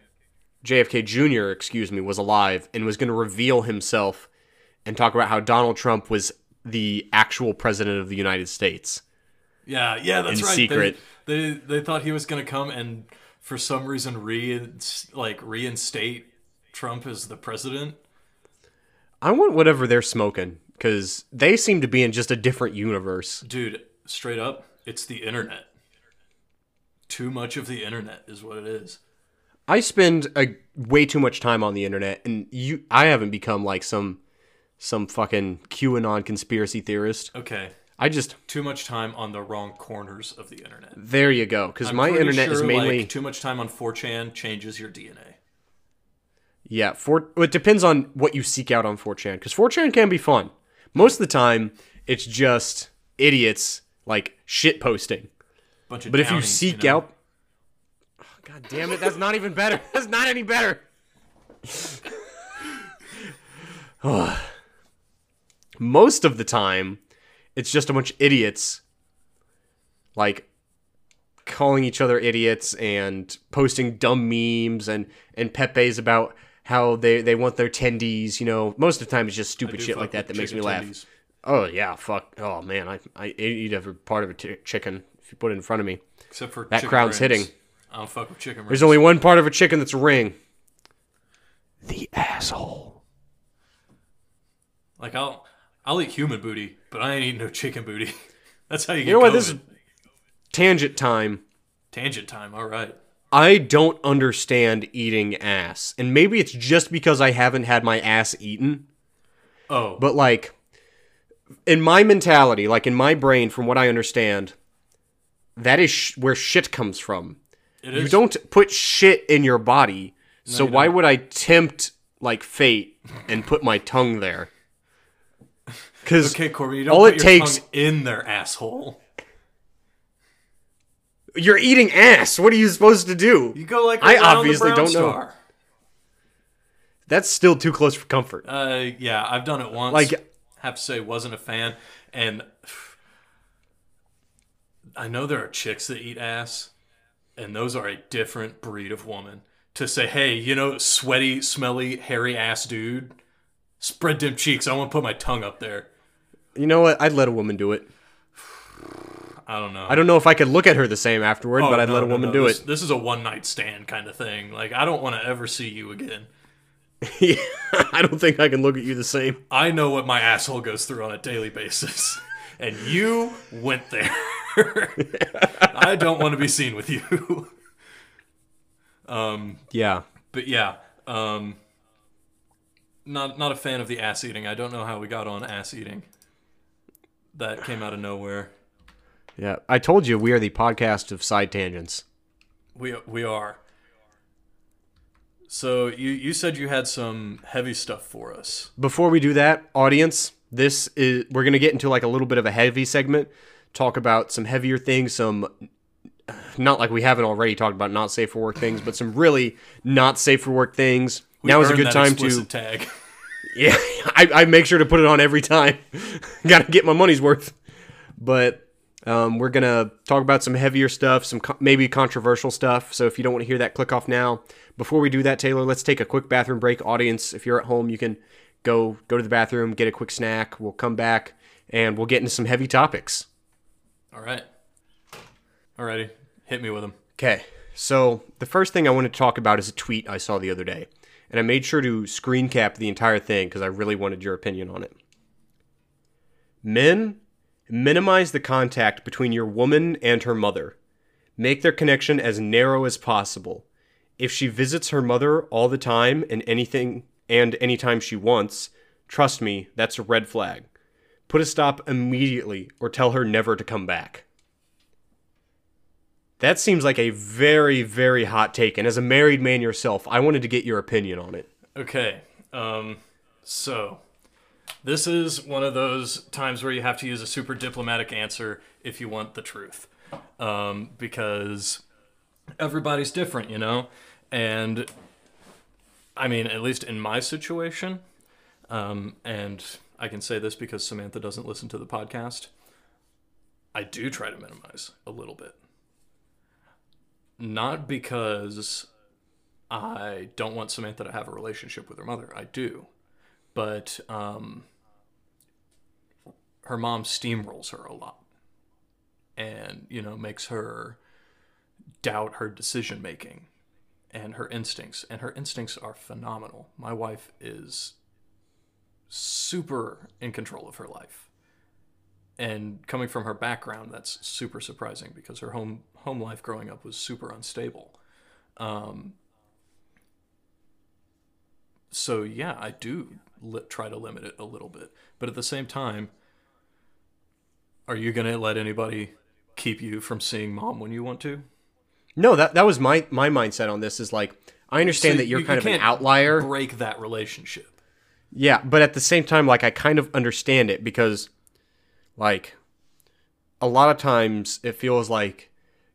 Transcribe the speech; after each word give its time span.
JFK 0.65 1.05
Jr., 1.05 1.51
excuse 1.51 1.91
me, 1.91 2.01
was 2.01 2.19
alive 2.19 2.69
and 2.75 2.85
was 2.85 2.97
going 2.97 3.09
to 3.09 3.15
reveal 3.15 3.63
himself 3.63 4.29
and 4.85 4.97
talk 4.97 5.15
about 5.15 5.29
how 5.29 5.41
Donald 5.41 5.77
Trump 5.77 6.11
was 6.11 6.31
the 6.65 7.09
actual 7.13 7.55
president 7.55 8.01
of 8.01 8.09
the 8.09 8.17
United 8.17 8.49
States. 8.49 9.03
Yeah, 9.65 9.97
yeah, 9.97 10.23
that's 10.23 10.41
In 10.41 10.47
right. 10.47 10.55
secret. 10.55 10.99
They, 11.27 11.51
they 11.51 11.59
they 11.59 11.81
thought 11.81 12.03
he 12.03 12.13
was 12.13 12.27
gonna 12.27 12.45
come 12.45 12.71
and 12.71 13.05
for 13.43 13.59
some 13.59 13.85
reason 13.85 14.23
re 14.23 14.71
like 15.13 15.41
reinstate 15.43 16.33
Trump 16.73 17.07
as 17.07 17.29
the 17.29 17.37
president. 17.37 17.97
I 19.21 19.33
want 19.33 19.53
whatever 19.53 19.87
they're 19.87 20.01
smoking 20.01 20.59
because 20.73 21.25
they 21.31 21.57
seem 21.57 21.81
to 21.83 21.89
be 21.89 22.03
in 22.03 22.13
just 22.13 22.31
a 22.31 22.37
different 22.37 22.75
universe. 22.75 23.41
Dude, 23.41 23.83
straight 24.07 24.39
up, 24.39 24.67
it's 24.87 25.05
the 25.05 25.25
internet. 25.25 25.65
Too 27.09 27.31
much 27.31 27.57
of 27.57 27.67
the 27.67 27.85
internet 27.85 28.23
is 28.27 28.43
what 28.43 28.57
it 28.57 28.67
is. 28.67 29.01
I 29.69 29.81
spend 29.81 30.29
a 30.37 30.57
way 30.75 31.05
too 31.05 31.21
much 31.21 31.41
time 31.41 31.63
on 31.63 31.75
the 31.75 31.85
internet, 31.85 32.23
and 32.25 32.47
you, 32.51 32.85
I 32.91 33.07
haven't 33.07 33.31
become 33.31 33.65
like 33.65 33.83
some 33.83 34.21
some 34.79 35.07
fucking 35.07 35.61
QAnon 35.69 36.25
conspiracy 36.25 36.81
theorist. 36.81 37.31
Okay, 37.37 37.71
I 37.99 38.09
just 38.09 38.35
too 38.49 38.63
much 38.63 38.85
time 38.87 39.15
on 39.17 39.33
the 39.33 39.41
wrong 39.43 39.73
corners 39.73 40.33
of 40.33 40.49
the 40.51 40.57
internet. 40.57 40.93
there 40.97 41.31
you 41.31 41.47
go 41.47 41.69
because 41.69 41.93
my 41.93 42.09
internet 42.09 42.51
is 42.51 42.59
sure, 42.59 42.67
mainly 42.67 43.01
like, 43.01 43.09
too 43.09 43.21
much 43.23 43.41
time 43.41 43.61
on 43.61 43.69
4chan 43.69 44.35
changes 44.35 44.81
your 44.81 44.91
DNA. 44.91 45.35
yeah. 46.67 46.95
For 46.95 47.29
it 47.37 47.53
depends 47.53 47.85
on 47.85 48.11
what 48.15 48.35
you 48.35 48.43
seek 48.43 48.71
out 48.71 48.85
on 48.87 48.97
4chan 48.99 49.35
because 49.35 49.55
4chan 49.55 49.93
can 49.93 50.09
be 50.09 50.19
fun. 50.19 50.51
Most 50.95 51.15
of 51.15 51.19
the 51.21 51.27
time, 51.27 51.73
it's 52.07 52.25
just 52.27 52.91
idiots 53.19 53.83
like 54.05 54.37
shit 54.45 54.81
posting. 54.81 55.29
Bunch 55.89 56.07
of 56.07 56.13
But 56.13 56.21
if 56.21 56.31
you 56.31 56.41
seek 56.43 56.83
know? 56.83 56.97
out, 56.99 57.13
Oh, 58.21 58.25
God 58.43 58.67
damn 58.69 58.91
it, 58.93 59.01
that's 59.01 59.17
not 59.17 59.35
even 59.35 59.53
better. 59.55 59.81
That's 59.93 60.09
not 60.09 60.27
any 60.27 60.43
better. 60.43 60.81
Most 65.79 66.25
of 66.25 66.37
the 66.37 66.45
time, 66.45 66.99
it's 67.57 67.71
just 67.71 67.91
a 67.91 67.93
bunch 67.93 68.11
of 68.13 68.17
idiots, 68.21 68.81
like 70.17 70.49
calling 71.45 71.85
each 71.85 72.01
other 72.01 72.19
idiots 72.19 72.73
and 72.75 73.37
posting 73.51 73.97
dumb 73.97 74.29
memes 74.29 74.89
and 74.89 75.07
and 75.35 75.53
Pepe's 75.53 75.99
about 75.99 76.35
how 76.65 76.97
they 76.97 77.21
they 77.23 77.35
want 77.35 77.57
their 77.57 77.69
tendies. 77.69 78.41
You 78.41 78.47
know, 78.47 78.75
most 78.77 79.01
of 79.01 79.09
the 79.09 79.11
time 79.11 79.27
it's 79.27 79.37
just 79.37 79.51
stupid 79.51 79.83
shit 79.83 79.97
like 79.99 80.13
that 80.13 80.29
that 80.29 80.37
makes 80.37 80.53
me 80.53 80.59
chicken 80.61 80.67
laugh. 80.67 80.85
tendies. 80.85 81.07
Oh 81.45 81.65
yeah, 81.65 81.97
fuck. 81.97 82.35
Oh 82.39 82.63
man, 82.63 82.89
I 82.89 83.01
I 83.17 83.27
eat 83.29 83.73
every 83.73 83.95
part 83.95 84.25
of 84.25 84.31
a 84.31 84.35
t- 84.35 84.57
chicken 84.65 85.03
if 85.21 85.33
you 85.33 85.37
put 85.39 85.51
it 85.53 85.57
in 85.57 85.63
front 85.63 85.81
of 85.81 85.87
me. 85.87 85.99
Except 86.29 86.53
for 86.53 86.67
That 86.71 86.77
chicken 86.79 86.89
crowd's 86.89 87.21
rings. 87.21 87.39
hitting. 87.41 87.55
I 87.91 87.97
don't 87.99 88.09
fuck 88.09 88.29
with 88.31 88.39
chicken 88.39 88.63
rings. 88.63 88.69
There's 88.69 88.83
only 88.83 88.99
one 88.99 89.19
part 89.19 89.39
of 89.39 89.47
a 89.47 89.51
chicken 89.51 89.79
that's 89.81 89.93
a 89.93 89.99
ring. 89.99 90.35
The 91.85 92.09
asshole. 92.13 93.03
like 94.99 95.15
I'll 95.17 95.45
I'll 95.85 96.01
eat 96.01 96.11
human 96.11 96.41
booty, 96.41 96.77
but 96.91 97.03
I 97.03 97.15
ain't 97.15 97.25
eating 97.25 97.39
no 97.41 97.49
chicken 97.49 97.85
booty. 97.85 98.13
That's 98.69 98.87
how 98.87 98.95
you 98.95 99.01
get 99.05 99.09
You 99.09 99.13
know 99.15 99.21
what? 99.21 99.33
This 99.33 99.49
is 99.51 99.57
tangent 100.53 100.97
time. 100.97 101.41
tangent 101.91 102.29
time. 102.29 102.55
All 102.55 102.67
right. 102.67 102.95
I 103.31 103.59
don't 103.59 103.99
understand 104.05 104.89
eating 104.93 105.37
ass. 105.37 105.95
And 105.99 106.13
maybe 106.13 106.39
it's 106.39 106.53
just 106.53 106.93
because 106.93 107.21
I 107.21 107.31
haven't 107.31 107.65
had 107.65 107.83
my 107.83 107.99
ass 108.01 108.37
eaten. 108.41 108.87
Oh, 109.71 109.97
But 109.99 110.15
like 110.15 110.55
in 111.67 111.81
my 111.81 112.03
mentality, 112.05 112.69
like 112.69 112.87
in 112.87 112.95
my 112.95 113.15
brain 113.15 113.49
from 113.51 113.67
what 113.67 113.79
I 113.79 113.89
understand, 113.89 114.53
that 115.57 115.81
is 115.81 115.91
sh- 115.91 116.17
where 116.19 116.35
shit 116.35 116.71
comes 116.71 116.99
from. 116.99 117.37
it 117.83 117.95
You 117.95 118.01
is. 118.03 118.11
don't 118.11 118.37
put 118.51 118.71
shit 118.71 119.25
in 119.29 119.45
your 119.45 119.59
body. 119.59 120.15
So 120.45 120.65
you 120.67 120.71
why 120.73 120.87
don't. 120.87 120.95
would 120.97 121.05
I 121.07 121.17
tempt 121.17 121.93
like 122.21 122.43
fate 122.43 122.99
and 123.29 123.47
put 123.47 123.63
my 123.63 123.79
tongue 123.79 124.21
there? 124.21 124.51
Cuz 126.05 126.35
Okay, 126.35 126.49
Corbin, 126.49 126.79
you 126.79 126.85
don't 126.85 126.95
all 126.95 127.05
put 127.05 127.15
it 127.15 127.17
your 127.17 127.25
takes- 127.25 127.59
tongue 127.59 127.69
in 127.73 128.05
their 128.05 128.27
asshole. 128.27 129.01
you're 131.35 131.59
eating 131.59 131.91
ass. 131.93 132.39
What 132.39 132.53
are 132.53 132.57
you 132.57 132.69
supposed 132.69 133.07
to 133.07 133.15
do? 133.15 133.53
You 133.57 133.65
go 133.65 133.87
like 133.87 134.03
I 134.03 134.19
obviously 134.19 134.73
don't 134.73 134.93
know. 134.93 135.29
That's 137.09 137.29
still 137.29 137.57
too 137.57 137.73
close 137.73 137.95
for 137.95 138.07
comfort. 138.07 138.45
Uh, 138.49 138.91
yeah, 138.99 139.25
I've 139.29 139.45
done 139.45 139.61
it 139.61 139.71
once. 139.73 139.93
Like- 139.95 140.29
have 140.61 140.77
to 140.77 140.81
say, 140.81 141.01
wasn't 141.01 141.35
a 141.35 141.39
fan, 141.39 141.75
and 142.13 142.43
I 144.97 145.09
know 145.09 145.27
there 145.27 145.43
are 145.45 145.49
chicks 145.49 145.89
that 145.89 145.99
eat 145.99 146.19
ass, 146.19 146.71
and 147.37 147.55
those 147.57 147.75
are 147.75 147.89
a 147.89 147.97
different 147.97 148.61
breed 148.61 148.93
of 148.93 149.05
woman. 149.07 149.43
To 149.75 149.89
say, 149.89 150.07
hey, 150.07 150.35
you 150.35 150.55
know, 150.55 150.79
sweaty, 150.79 151.41
smelly, 151.43 151.97
hairy 151.97 152.37
ass 152.37 152.65
dude, 152.65 153.13
spread 153.79 154.21
them 154.21 154.37
cheeks. 154.37 154.67
I 154.69 154.75
want 154.75 154.91
to 154.91 154.95
put 154.95 155.03
my 155.03 155.15
tongue 155.15 155.43
up 155.43 155.59
there. 155.61 155.89
You 156.55 156.67
know 156.67 156.81
what? 156.83 157.01
I'd 157.01 157.13
let 157.13 157.29
a 157.29 157.33
woman 157.33 157.57
do 157.57 157.73
it. 157.73 157.89
I 159.47 159.59
don't 159.59 159.73
know. 159.75 159.87
I 159.89 159.95
don't 159.95 160.07
know 160.07 160.17
if 160.17 160.27
I 160.27 160.35
could 160.35 160.49
look 160.49 160.67
at 160.67 160.77
her 160.77 160.87
the 160.87 160.97
same 160.97 161.23
afterward, 161.23 161.63
Oh, 161.63 161.71
but 161.71 161.81
I'd 161.81 161.89
no, 161.89 161.95
let 161.95 162.03
a 162.05 162.07
no, 162.07 162.13
woman 162.15 162.29
no. 162.29 162.33
do 162.33 162.47
this, 162.47 162.61
it. 162.61 162.67
This 162.67 162.83
is 162.83 162.91
a 162.91 162.97
one 162.97 163.23
night 163.23 163.45
stand 163.45 163.87
kind 163.87 164.07
of 164.07 164.17
thing. 164.17 164.51
Like, 164.53 164.73
I 164.73 164.85
don't 164.85 165.03
want 165.03 165.17
to 165.17 165.25
ever 165.27 165.47
see 165.47 165.69
you 165.69 165.91
again. 165.91 166.27
Yeah, 167.21 167.35
I 167.93 168.03
don't 168.03 168.19
think 168.21 168.39
I 168.39 168.49
can 168.49 168.63
look 168.63 168.77
at 168.77 168.85
you 168.85 168.95
the 168.95 169.03
same. 169.05 169.37
I 169.51 169.73
know 169.73 169.91
what 169.91 170.07
my 170.07 170.21
asshole 170.21 170.61
goes 170.61 170.85
through 170.87 171.05
on 171.05 171.13
a 171.13 171.19
daily 171.19 171.51
basis. 171.51 172.21
And 172.61 172.77
you 172.87 173.33
went 173.51 173.91
there. 173.91 174.09
I 175.75 175.97
don't 175.99 176.21
want 176.21 176.31
to 176.33 176.37
be 176.39 176.47
seen 176.47 176.77
with 176.77 176.89
you. 176.89 177.49
um, 179.09 179.57
Yeah. 179.73 180.03
but 180.31 180.47
yeah, 180.47 180.77
um, 181.09 181.57
not 183.05 183.37
not 183.39 183.51
a 183.51 183.57
fan 183.57 183.81
of 183.81 183.89
the 183.89 183.99
ass 183.99 184.23
eating. 184.23 184.47
I 184.47 184.55
don't 184.55 184.73
know 184.73 184.85
how 184.85 185.01
we 185.01 185.09
got 185.09 185.27
on 185.27 185.43
ass 185.43 185.75
eating. 185.75 186.05
That 187.35 187.65
came 187.65 187.83
out 187.83 187.95
of 187.95 188.01
nowhere. 188.01 188.51
Yeah, 189.37 189.57
I 189.69 189.79
told 189.79 190.07
you 190.07 190.19
we 190.19 190.33
are 190.33 190.39
the 190.39 190.51
podcast 190.51 191.13
of 191.13 191.23
side 191.23 191.51
tangents. 191.51 192.05
We 192.77 192.95
we 193.07 193.25
are. 193.25 193.59
So 195.49 195.89
you 195.89 196.11
you 196.11 196.33
said 196.33 196.57
you 196.57 196.69
had 196.69 196.87
some 196.87 197.41
heavy 197.45 197.75
stuff 197.75 198.07
for 198.07 198.35
us. 198.35 198.71
Before 198.79 199.11
we 199.11 199.21
do 199.21 199.33
that, 199.35 199.69
audience, 199.75 200.33
this 200.51 200.89
is 200.97 201.25
we're 201.31 201.45
gonna 201.45 201.59
get 201.59 201.73
into 201.73 201.89
like 201.89 202.03
a 202.03 202.09
little 202.09 202.27
bit 202.27 202.39
of 202.39 202.47
a 202.47 202.51
heavy 202.51 202.85
segment, 202.85 203.29
talk 203.73 203.97
about 203.97 204.33
some 204.33 204.45
heavier 204.45 204.79
things, 204.79 205.15
some 205.15 205.49
not 206.59 206.79
like 206.79 206.91
we 206.91 207.03
haven't 207.03 207.25
already 207.25 207.55
talked 207.55 207.75
about 207.75 207.91
not 207.91 208.11
safe 208.11 208.31
for 208.31 208.41
work 208.41 208.59
things, 208.59 208.81
but 208.81 208.95
some 208.97 209.15
really 209.15 209.57
not 209.85 210.19
safe 210.19 210.43
for 210.43 210.51
work 210.51 210.75
things. 210.77 211.23
We 211.43 211.49
now 211.49 211.61
is 211.61 211.71
a 211.71 211.77
good 211.77 211.91
time 211.91 212.15
to 212.17 212.45
tag. 212.45 212.89
Yeah, 213.55 213.75
I, 214.07 214.31
I 214.35 214.45
make 214.45 214.67
sure 214.67 214.79
to 214.79 214.87
put 214.87 215.01
it 215.01 215.07
on 215.07 215.21
every 215.21 215.41
time. 215.41 215.79
Got 216.47 216.67
to 216.67 216.73
get 216.73 216.85
my 216.85 216.93
money's 216.93 217.21
worth. 217.21 217.53
But 218.19 218.69
um, 219.07 219.39
we're 219.39 219.49
gonna 219.49 219.91
talk 220.07 220.23
about 220.23 220.43
some 220.43 220.55
heavier 220.55 220.89
stuff, 220.89 221.25
some 221.25 221.41
co- 221.41 221.57
maybe 221.61 221.89
controversial 221.89 222.51
stuff. 222.51 222.93
So 222.95 223.07
if 223.07 223.19
you 223.19 223.25
don't 223.25 223.33
want 223.33 223.43
to 223.43 223.47
hear 223.47 223.59
that, 223.59 223.75
click 223.75 223.93
off 223.93 224.07
now. 224.07 224.43
Before 224.77 225.01
we 225.01 225.11
do 225.11 225.23
that, 225.25 225.39
Taylor, 225.39 225.63
let's 225.63 225.83
take 225.83 226.01
a 226.01 226.05
quick 226.05 226.29
bathroom 226.29 226.61
break. 226.61 226.85
Audience, 226.87 227.35
if 227.35 227.45
you're 227.45 227.59
at 227.59 227.67
home, 227.67 227.91
you 227.91 227.99
can 227.99 228.17
go 228.63 228.97
go 229.09 229.17
to 229.17 229.23
the 229.23 229.29
bathroom, 229.29 229.73
get 229.73 229.89
a 229.89 229.93
quick 229.93 230.11
snack. 230.11 230.61
We'll 230.61 230.73
come 230.73 230.95
back 230.95 231.35
and 231.69 231.97
we'll 231.97 232.07
get 232.07 232.19
into 232.19 232.31
some 232.31 232.45
heavy 232.45 232.69
topics. 232.69 233.27
All 234.15 234.21
right. 234.21 234.43
Alrighty, 235.79 236.11
hit 236.45 236.63
me 236.63 236.71
with 236.71 236.83
them. 236.83 236.95
Okay, 237.15 237.45
so 237.75 238.23
the 238.39 238.47
first 238.47 238.73
thing 238.73 238.87
I 238.87 238.91
want 238.91 239.11
to 239.13 239.19
talk 239.19 239.39
about 239.39 239.59
is 239.59 239.69
a 239.69 239.73
tweet 239.73 240.09
I 240.09 240.19
saw 240.19 240.39
the 240.39 240.51
other 240.51 240.65
day, 240.65 240.87
and 241.33 241.39
I 241.39 241.43
made 241.43 241.65
sure 241.65 241.81
to 241.81 242.07
screen 242.07 242.51
cap 242.51 242.77
the 242.77 242.89
entire 242.89 243.19
thing 243.19 243.49
because 243.49 243.63
I 243.63 243.67
really 243.67 243.97
wanted 243.97 244.23
your 244.23 244.35
opinion 244.35 244.69
on 244.69 244.85
it. 244.85 244.95
Men, 246.63 247.17
minimize 247.69 248.33
the 248.33 248.41
contact 248.41 249.05
between 249.05 249.33
your 249.33 249.47
woman 249.47 249.97
and 250.03 250.23
her 250.23 250.35
mother. 250.35 250.77
Make 251.37 251.63
their 251.63 251.73
connection 251.73 252.21
as 252.21 252.39
narrow 252.39 252.85
as 252.85 252.99
possible. 252.99 253.65
If 254.19 254.31
she 254.31 254.47
visits 254.47 254.91
her 254.91 255.01
mother 255.01 255.45
all 255.45 255.69
the 255.69 255.79
time 255.79 256.23
and 256.29 256.45
anything 256.47 257.05
and 257.29 257.57
anytime 257.61 257.99
she 257.99 258.15
wants, 258.15 258.69
trust 259.09 259.41
me, 259.41 259.69
that's 259.75 259.99
a 259.99 260.03
red 260.03 260.29
flag. 260.29 260.65
Put 261.29 261.41
a 261.41 261.47
stop 261.47 261.89
immediately 261.89 262.71
or 262.79 262.91
tell 262.91 263.13
her 263.13 263.25
never 263.25 263.57
to 263.57 263.65
come 263.65 263.87
back. 263.87 264.25
That 266.43 266.59
seems 266.59 266.83
like 266.83 266.99
a 266.99 267.11
very, 267.11 267.85
very 267.85 268.25
hot 268.25 268.53
take. 268.53 268.77
And 268.77 268.85
as 268.85 268.97
a 268.97 269.01
married 269.01 269.41
man 269.41 269.63
yourself, 269.63 270.09
I 270.09 270.19
wanted 270.19 270.43
to 270.43 270.49
get 270.49 270.65
your 270.65 270.77
opinion 270.77 271.21
on 271.21 271.37
it. 271.37 271.49
Okay. 271.77 272.23
Um, 272.53 272.97
so 273.45 273.99
this 274.83 275.07
is 275.07 275.41
one 275.41 275.63
of 275.63 275.75
those 275.75 276.25
times 276.25 276.65
where 276.65 276.73
you 276.73 276.83
have 276.83 276.99
to 276.99 277.07
use 277.07 277.23
a 277.23 277.29
super 277.29 277.55
diplomatic 277.55 278.13
answer 278.13 278.61
if 278.83 279.01
you 279.01 279.09
want 279.09 279.35
the 279.35 279.41
truth, 279.41 279.87
um, 280.41 280.91
because 280.99 281.85
everybody's 282.59 283.13
different, 283.13 283.49
you 283.49 283.59
know. 283.59 283.87
And 284.33 284.91
I 286.17 286.27
mean, 286.27 286.49
at 286.49 286.61
least 286.61 286.83
in 286.83 286.99
my 286.99 287.21
situation, 287.21 288.01
um, 288.69 289.15
and 289.25 289.65
I 289.97 290.09
can 290.09 290.21
say 290.21 290.41
this 290.41 290.57
because 290.57 290.85
Samantha 290.85 291.21
doesn't 291.21 291.47
listen 291.47 291.69
to 291.69 291.79
the 291.79 291.87
podcast. 291.87 292.49
I 293.77 293.85
do 293.85 294.11
try 294.11 294.29
to 294.31 294.37
minimize 294.37 294.91
a 295.07 295.13
little 295.13 295.37
bit. 295.37 295.55
Not 297.43 297.89
because 297.89 298.87
I 299.69 300.29
don't 300.37 300.55
want 300.55 300.71
Samantha 300.71 301.03
to 301.03 301.11
have 301.11 301.27
a 301.27 301.33
relationship 301.33 301.89
with 301.89 301.99
her 301.99 302.05
mother. 302.05 302.33
I 302.37 302.45
do. 302.45 302.87
But 303.53 303.99
um, 304.09 304.63
her 306.67 306.77
mom 306.77 307.03
steamrolls 307.03 307.73
her 307.73 307.83
a 307.83 307.95
lot 307.95 308.23
and, 309.37 309.89
you 309.91 310.01
know, 310.01 310.17
makes 310.17 310.47
her 310.47 310.99
doubt 312.01 312.35
her 312.35 312.49
decision 312.49 313.03
making 313.03 313.47
and 314.13 314.35
her 314.35 314.47
instincts. 314.47 315.05
And 315.11 315.21
her 315.21 315.33
instincts 315.33 315.77
are 315.77 315.95
phenomenal. 315.95 316.69
My 316.79 316.93
wife 316.93 317.33
is 317.41 317.95
super 319.09 320.07
in 320.21 320.31
control 320.31 320.69
of 320.69 320.77
her 320.77 320.87
life. 320.87 321.29
And 322.39 322.87
coming 322.87 323.09
from 323.09 323.25
her 323.25 323.35
background, 323.35 323.91
that's 323.93 324.25
super 324.25 324.61
surprising 324.61 325.11
because 325.13 325.41
her 325.41 325.51
home 325.51 325.83
home 326.03 326.21
life 326.21 326.43
growing 326.43 326.71
up 326.71 326.85
was 326.85 326.97
super 326.97 327.31
unstable. 327.31 327.95
Um, 328.59 329.15
so 331.91 332.23
yeah, 332.23 332.57
I 332.59 332.71
do 332.71 333.17
li- 333.43 333.61
try 333.69 333.89
to 333.89 333.97
limit 333.97 334.25
it 334.25 334.35
a 334.39 334.45
little 334.45 334.69
bit, 334.69 334.93
but 335.19 335.29
at 335.29 335.35
the 335.35 335.43
same 335.43 335.67
time, 335.67 336.11
are 337.89 337.97
you 337.97 338.13
gonna 338.13 338.39
let 338.39 338.57
anybody 338.57 339.13
keep 339.57 339.83
you 339.83 340.01
from 340.01 340.21
seeing 340.21 340.55
mom 340.55 340.79
when 340.81 340.93
you 340.93 341.03
want 341.05 341.21
to? 341.21 341.43
No, 342.17 342.37
that 342.37 342.55
that 342.55 342.67
was 342.67 342.79
my 342.79 343.07
my 343.11 343.29
mindset 343.29 343.71
on 343.73 343.81
this 343.81 344.01
is 344.01 344.13
like 344.13 344.35
I 344.69 344.81
understand 344.81 345.15
So 345.15 345.19
that 345.19 345.27
you're 345.27 345.41
you- 345.41 345.47
kind 345.47 345.63
you 345.63 345.71
of 345.71 345.75
an 345.75 345.81
outlier. 345.81 346.41
Break 346.41 346.79
that 346.79 346.99
relationship. 347.01 347.69
Yeah, 348.35 348.63
but 348.65 348.81
at 348.81 348.95
the 348.95 349.01
same 349.01 349.25
time, 349.25 349.47
like 349.47 349.63
I 349.63 349.69
kind 349.71 349.99
of 349.99 350.09
understand 350.15 350.71
it 350.71 350.83
because, 350.83 351.29
like, 352.17 352.55
a 353.61 353.67
lot 353.69 353.91
of 353.91 353.99
times 353.99 354.59
it 354.63 354.77
feels 354.77 355.11
like 355.11 355.51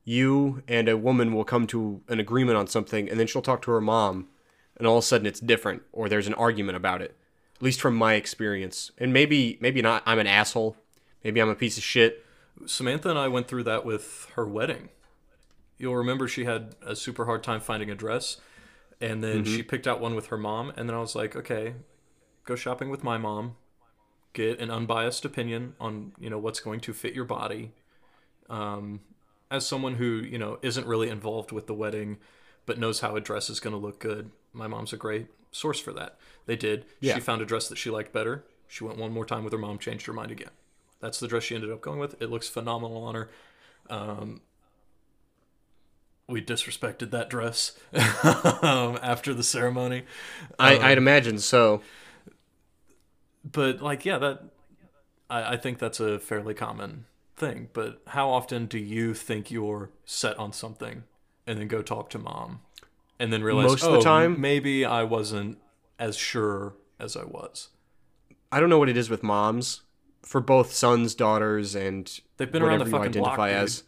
you 0.07 0.63
and 0.69 0.87
a 0.87 0.95
woman 0.95 1.33
will 1.33 1.43
come 1.43 1.67
to 1.67 1.99
an 2.07 2.17
agreement 2.17 2.57
on 2.57 2.65
something, 2.65 3.09
and 3.09 3.19
then 3.19 3.27
she'll 3.27 3.41
talk 3.41 3.61
to 3.61 3.71
her 3.71 3.81
mom, 3.81 4.29
and 4.77 4.87
all 4.87 4.99
of 4.99 5.03
a 5.03 5.05
sudden 5.05 5.27
it's 5.27 5.41
different, 5.41 5.81
or 5.91 6.07
there's 6.07 6.27
an 6.27 6.33
argument 6.35 6.77
about 6.77 7.01
it. 7.01 7.17
At 7.57 7.61
least 7.61 7.81
from 7.81 7.93
my 7.97 8.13
experience, 8.13 8.89
and 8.97 9.11
maybe 9.11 9.57
maybe 9.59 9.81
not. 9.81 10.03
I'm 10.05 10.17
an 10.19 10.25
asshole. 10.25 10.77
Maybe 11.25 11.41
I'm 11.41 11.49
a 11.49 11.55
piece 11.55 11.77
of 11.77 11.83
shit. 11.83 12.23
Samantha 12.65 13.09
and 13.09 13.19
I 13.19 13.27
went 13.27 13.49
through 13.49 13.63
that 13.63 13.83
with 13.83 14.31
her 14.35 14.47
wedding. 14.47 14.89
You'll 15.77 15.97
remember 15.97 16.25
she 16.29 16.45
had 16.45 16.75
a 16.81 16.95
super 16.95 17.25
hard 17.25 17.43
time 17.43 17.59
finding 17.59 17.89
a 17.89 17.95
dress, 17.95 18.37
and 19.01 19.21
then 19.21 19.43
she 19.43 19.61
picked 19.61 19.87
out 19.87 19.99
one 19.99 20.15
with 20.15 20.27
her 20.27 20.37
mom, 20.37 20.71
and 20.77 20.87
then 20.87 20.95
I 20.95 20.99
was 20.99 21.15
like, 21.15 21.35
okay, 21.35 21.73
go 22.45 22.55
shopping 22.55 22.89
with 22.89 23.03
my 23.03 23.17
mom, 23.17 23.57
get 24.31 24.61
an 24.61 24.71
unbiased 24.71 25.25
opinion 25.25 25.73
on 25.81 26.13
you 26.17 26.29
know 26.29 26.39
what's 26.39 26.61
going 26.61 26.79
to 26.79 26.93
fit 26.93 27.13
your 27.13 27.25
body. 27.25 27.73
Um, 28.49 29.01
as 29.49 29.65
someone 29.65 29.95
who 29.95 30.05
you 30.05 30.37
know 30.37 30.59
isn't 30.61 30.87
really 30.87 31.09
involved 31.09 31.51
with 31.51 31.67
the 31.67 31.73
wedding, 31.73 32.17
but 32.65 32.79
knows 32.79 32.99
how 32.99 33.15
a 33.15 33.21
dress 33.21 33.49
is 33.49 33.59
going 33.59 33.73
to 33.73 33.79
look 33.79 33.99
good, 33.99 34.31
my 34.53 34.67
mom's 34.67 34.93
a 34.93 34.97
great 34.97 35.27
source 35.51 35.79
for 35.79 35.93
that. 35.93 36.17
They 36.45 36.55
did. 36.55 36.85
Yeah. 36.99 37.15
She 37.15 37.21
found 37.21 37.41
a 37.41 37.45
dress 37.45 37.67
that 37.69 37.77
she 37.77 37.89
liked 37.89 38.13
better. 38.13 38.43
She 38.67 38.83
went 38.83 38.97
one 38.97 39.11
more 39.11 39.25
time 39.25 39.43
with 39.43 39.53
her 39.53 39.59
mom, 39.59 39.79
changed 39.79 40.05
her 40.07 40.13
mind 40.13 40.31
again. 40.31 40.49
That's 40.99 41.19
the 41.19 41.27
dress 41.27 41.43
she 41.43 41.55
ended 41.55 41.71
up 41.71 41.81
going 41.81 41.99
with. 41.99 42.21
It 42.21 42.29
looks 42.29 42.49
phenomenal 42.49 43.03
on 43.03 43.15
her. 43.15 43.29
Um, 43.89 44.41
we 46.27 46.41
disrespected 46.41 47.11
that 47.11 47.29
dress 47.29 47.77
um, 48.61 48.99
after 49.01 49.33
the 49.33 49.43
ceremony, 49.43 50.03
I, 50.59 50.77
I'd 50.77 50.97
imagine 50.97 51.39
so. 51.39 51.81
but 53.49 53.81
like, 53.81 54.03
yeah, 54.05 54.17
that 54.17 54.43
I, 55.29 55.53
I 55.53 55.57
think 55.57 55.79
that's 55.79 55.99
a 55.99 56.19
fairly 56.19 56.53
common 56.53 57.05
thing. 57.37 57.69
But 57.73 58.01
how 58.07 58.29
often 58.29 58.65
do 58.65 58.77
you 58.77 59.13
think 59.13 59.49
you're 59.51 59.91
set 60.05 60.37
on 60.37 60.51
something 60.51 61.03
and 61.45 61.59
then 61.59 61.67
go 61.67 61.81
talk 61.81 62.09
to 62.11 62.19
mom 62.19 62.59
and 63.19 63.31
then 63.31 63.43
realize 63.43 63.65
Most 63.69 63.83
of 63.83 63.91
the 63.93 63.97
"Oh, 63.99 64.01
time. 64.01 64.39
maybe 64.41 64.83
I 64.83 65.03
wasn't 65.03 65.59
as 65.97 66.17
sure 66.17 66.73
as 66.99 67.15
I 67.15 67.23
was. 67.23 67.69
I 68.51 68.59
don't 68.59 68.69
know 68.69 68.79
what 68.79 68.89
it 68.89 68.97
is 68.97 69.09
with 69.09 69.23
moms 69.23 69.81
for 70.23 70.41
both 70.41 70.73
sons, 70.73 71.15
daughters, 71.15 71.75
and 71.75 72.19
They've 72.37 72.51
been 72.51 72.61
around 72.61 72.79
the 72.79 72.85
fucking 72.85 73.11
block, 73.13 73.39
identify 73.39 73.49
dude. 73.49 73.57
as. 73.63 73.83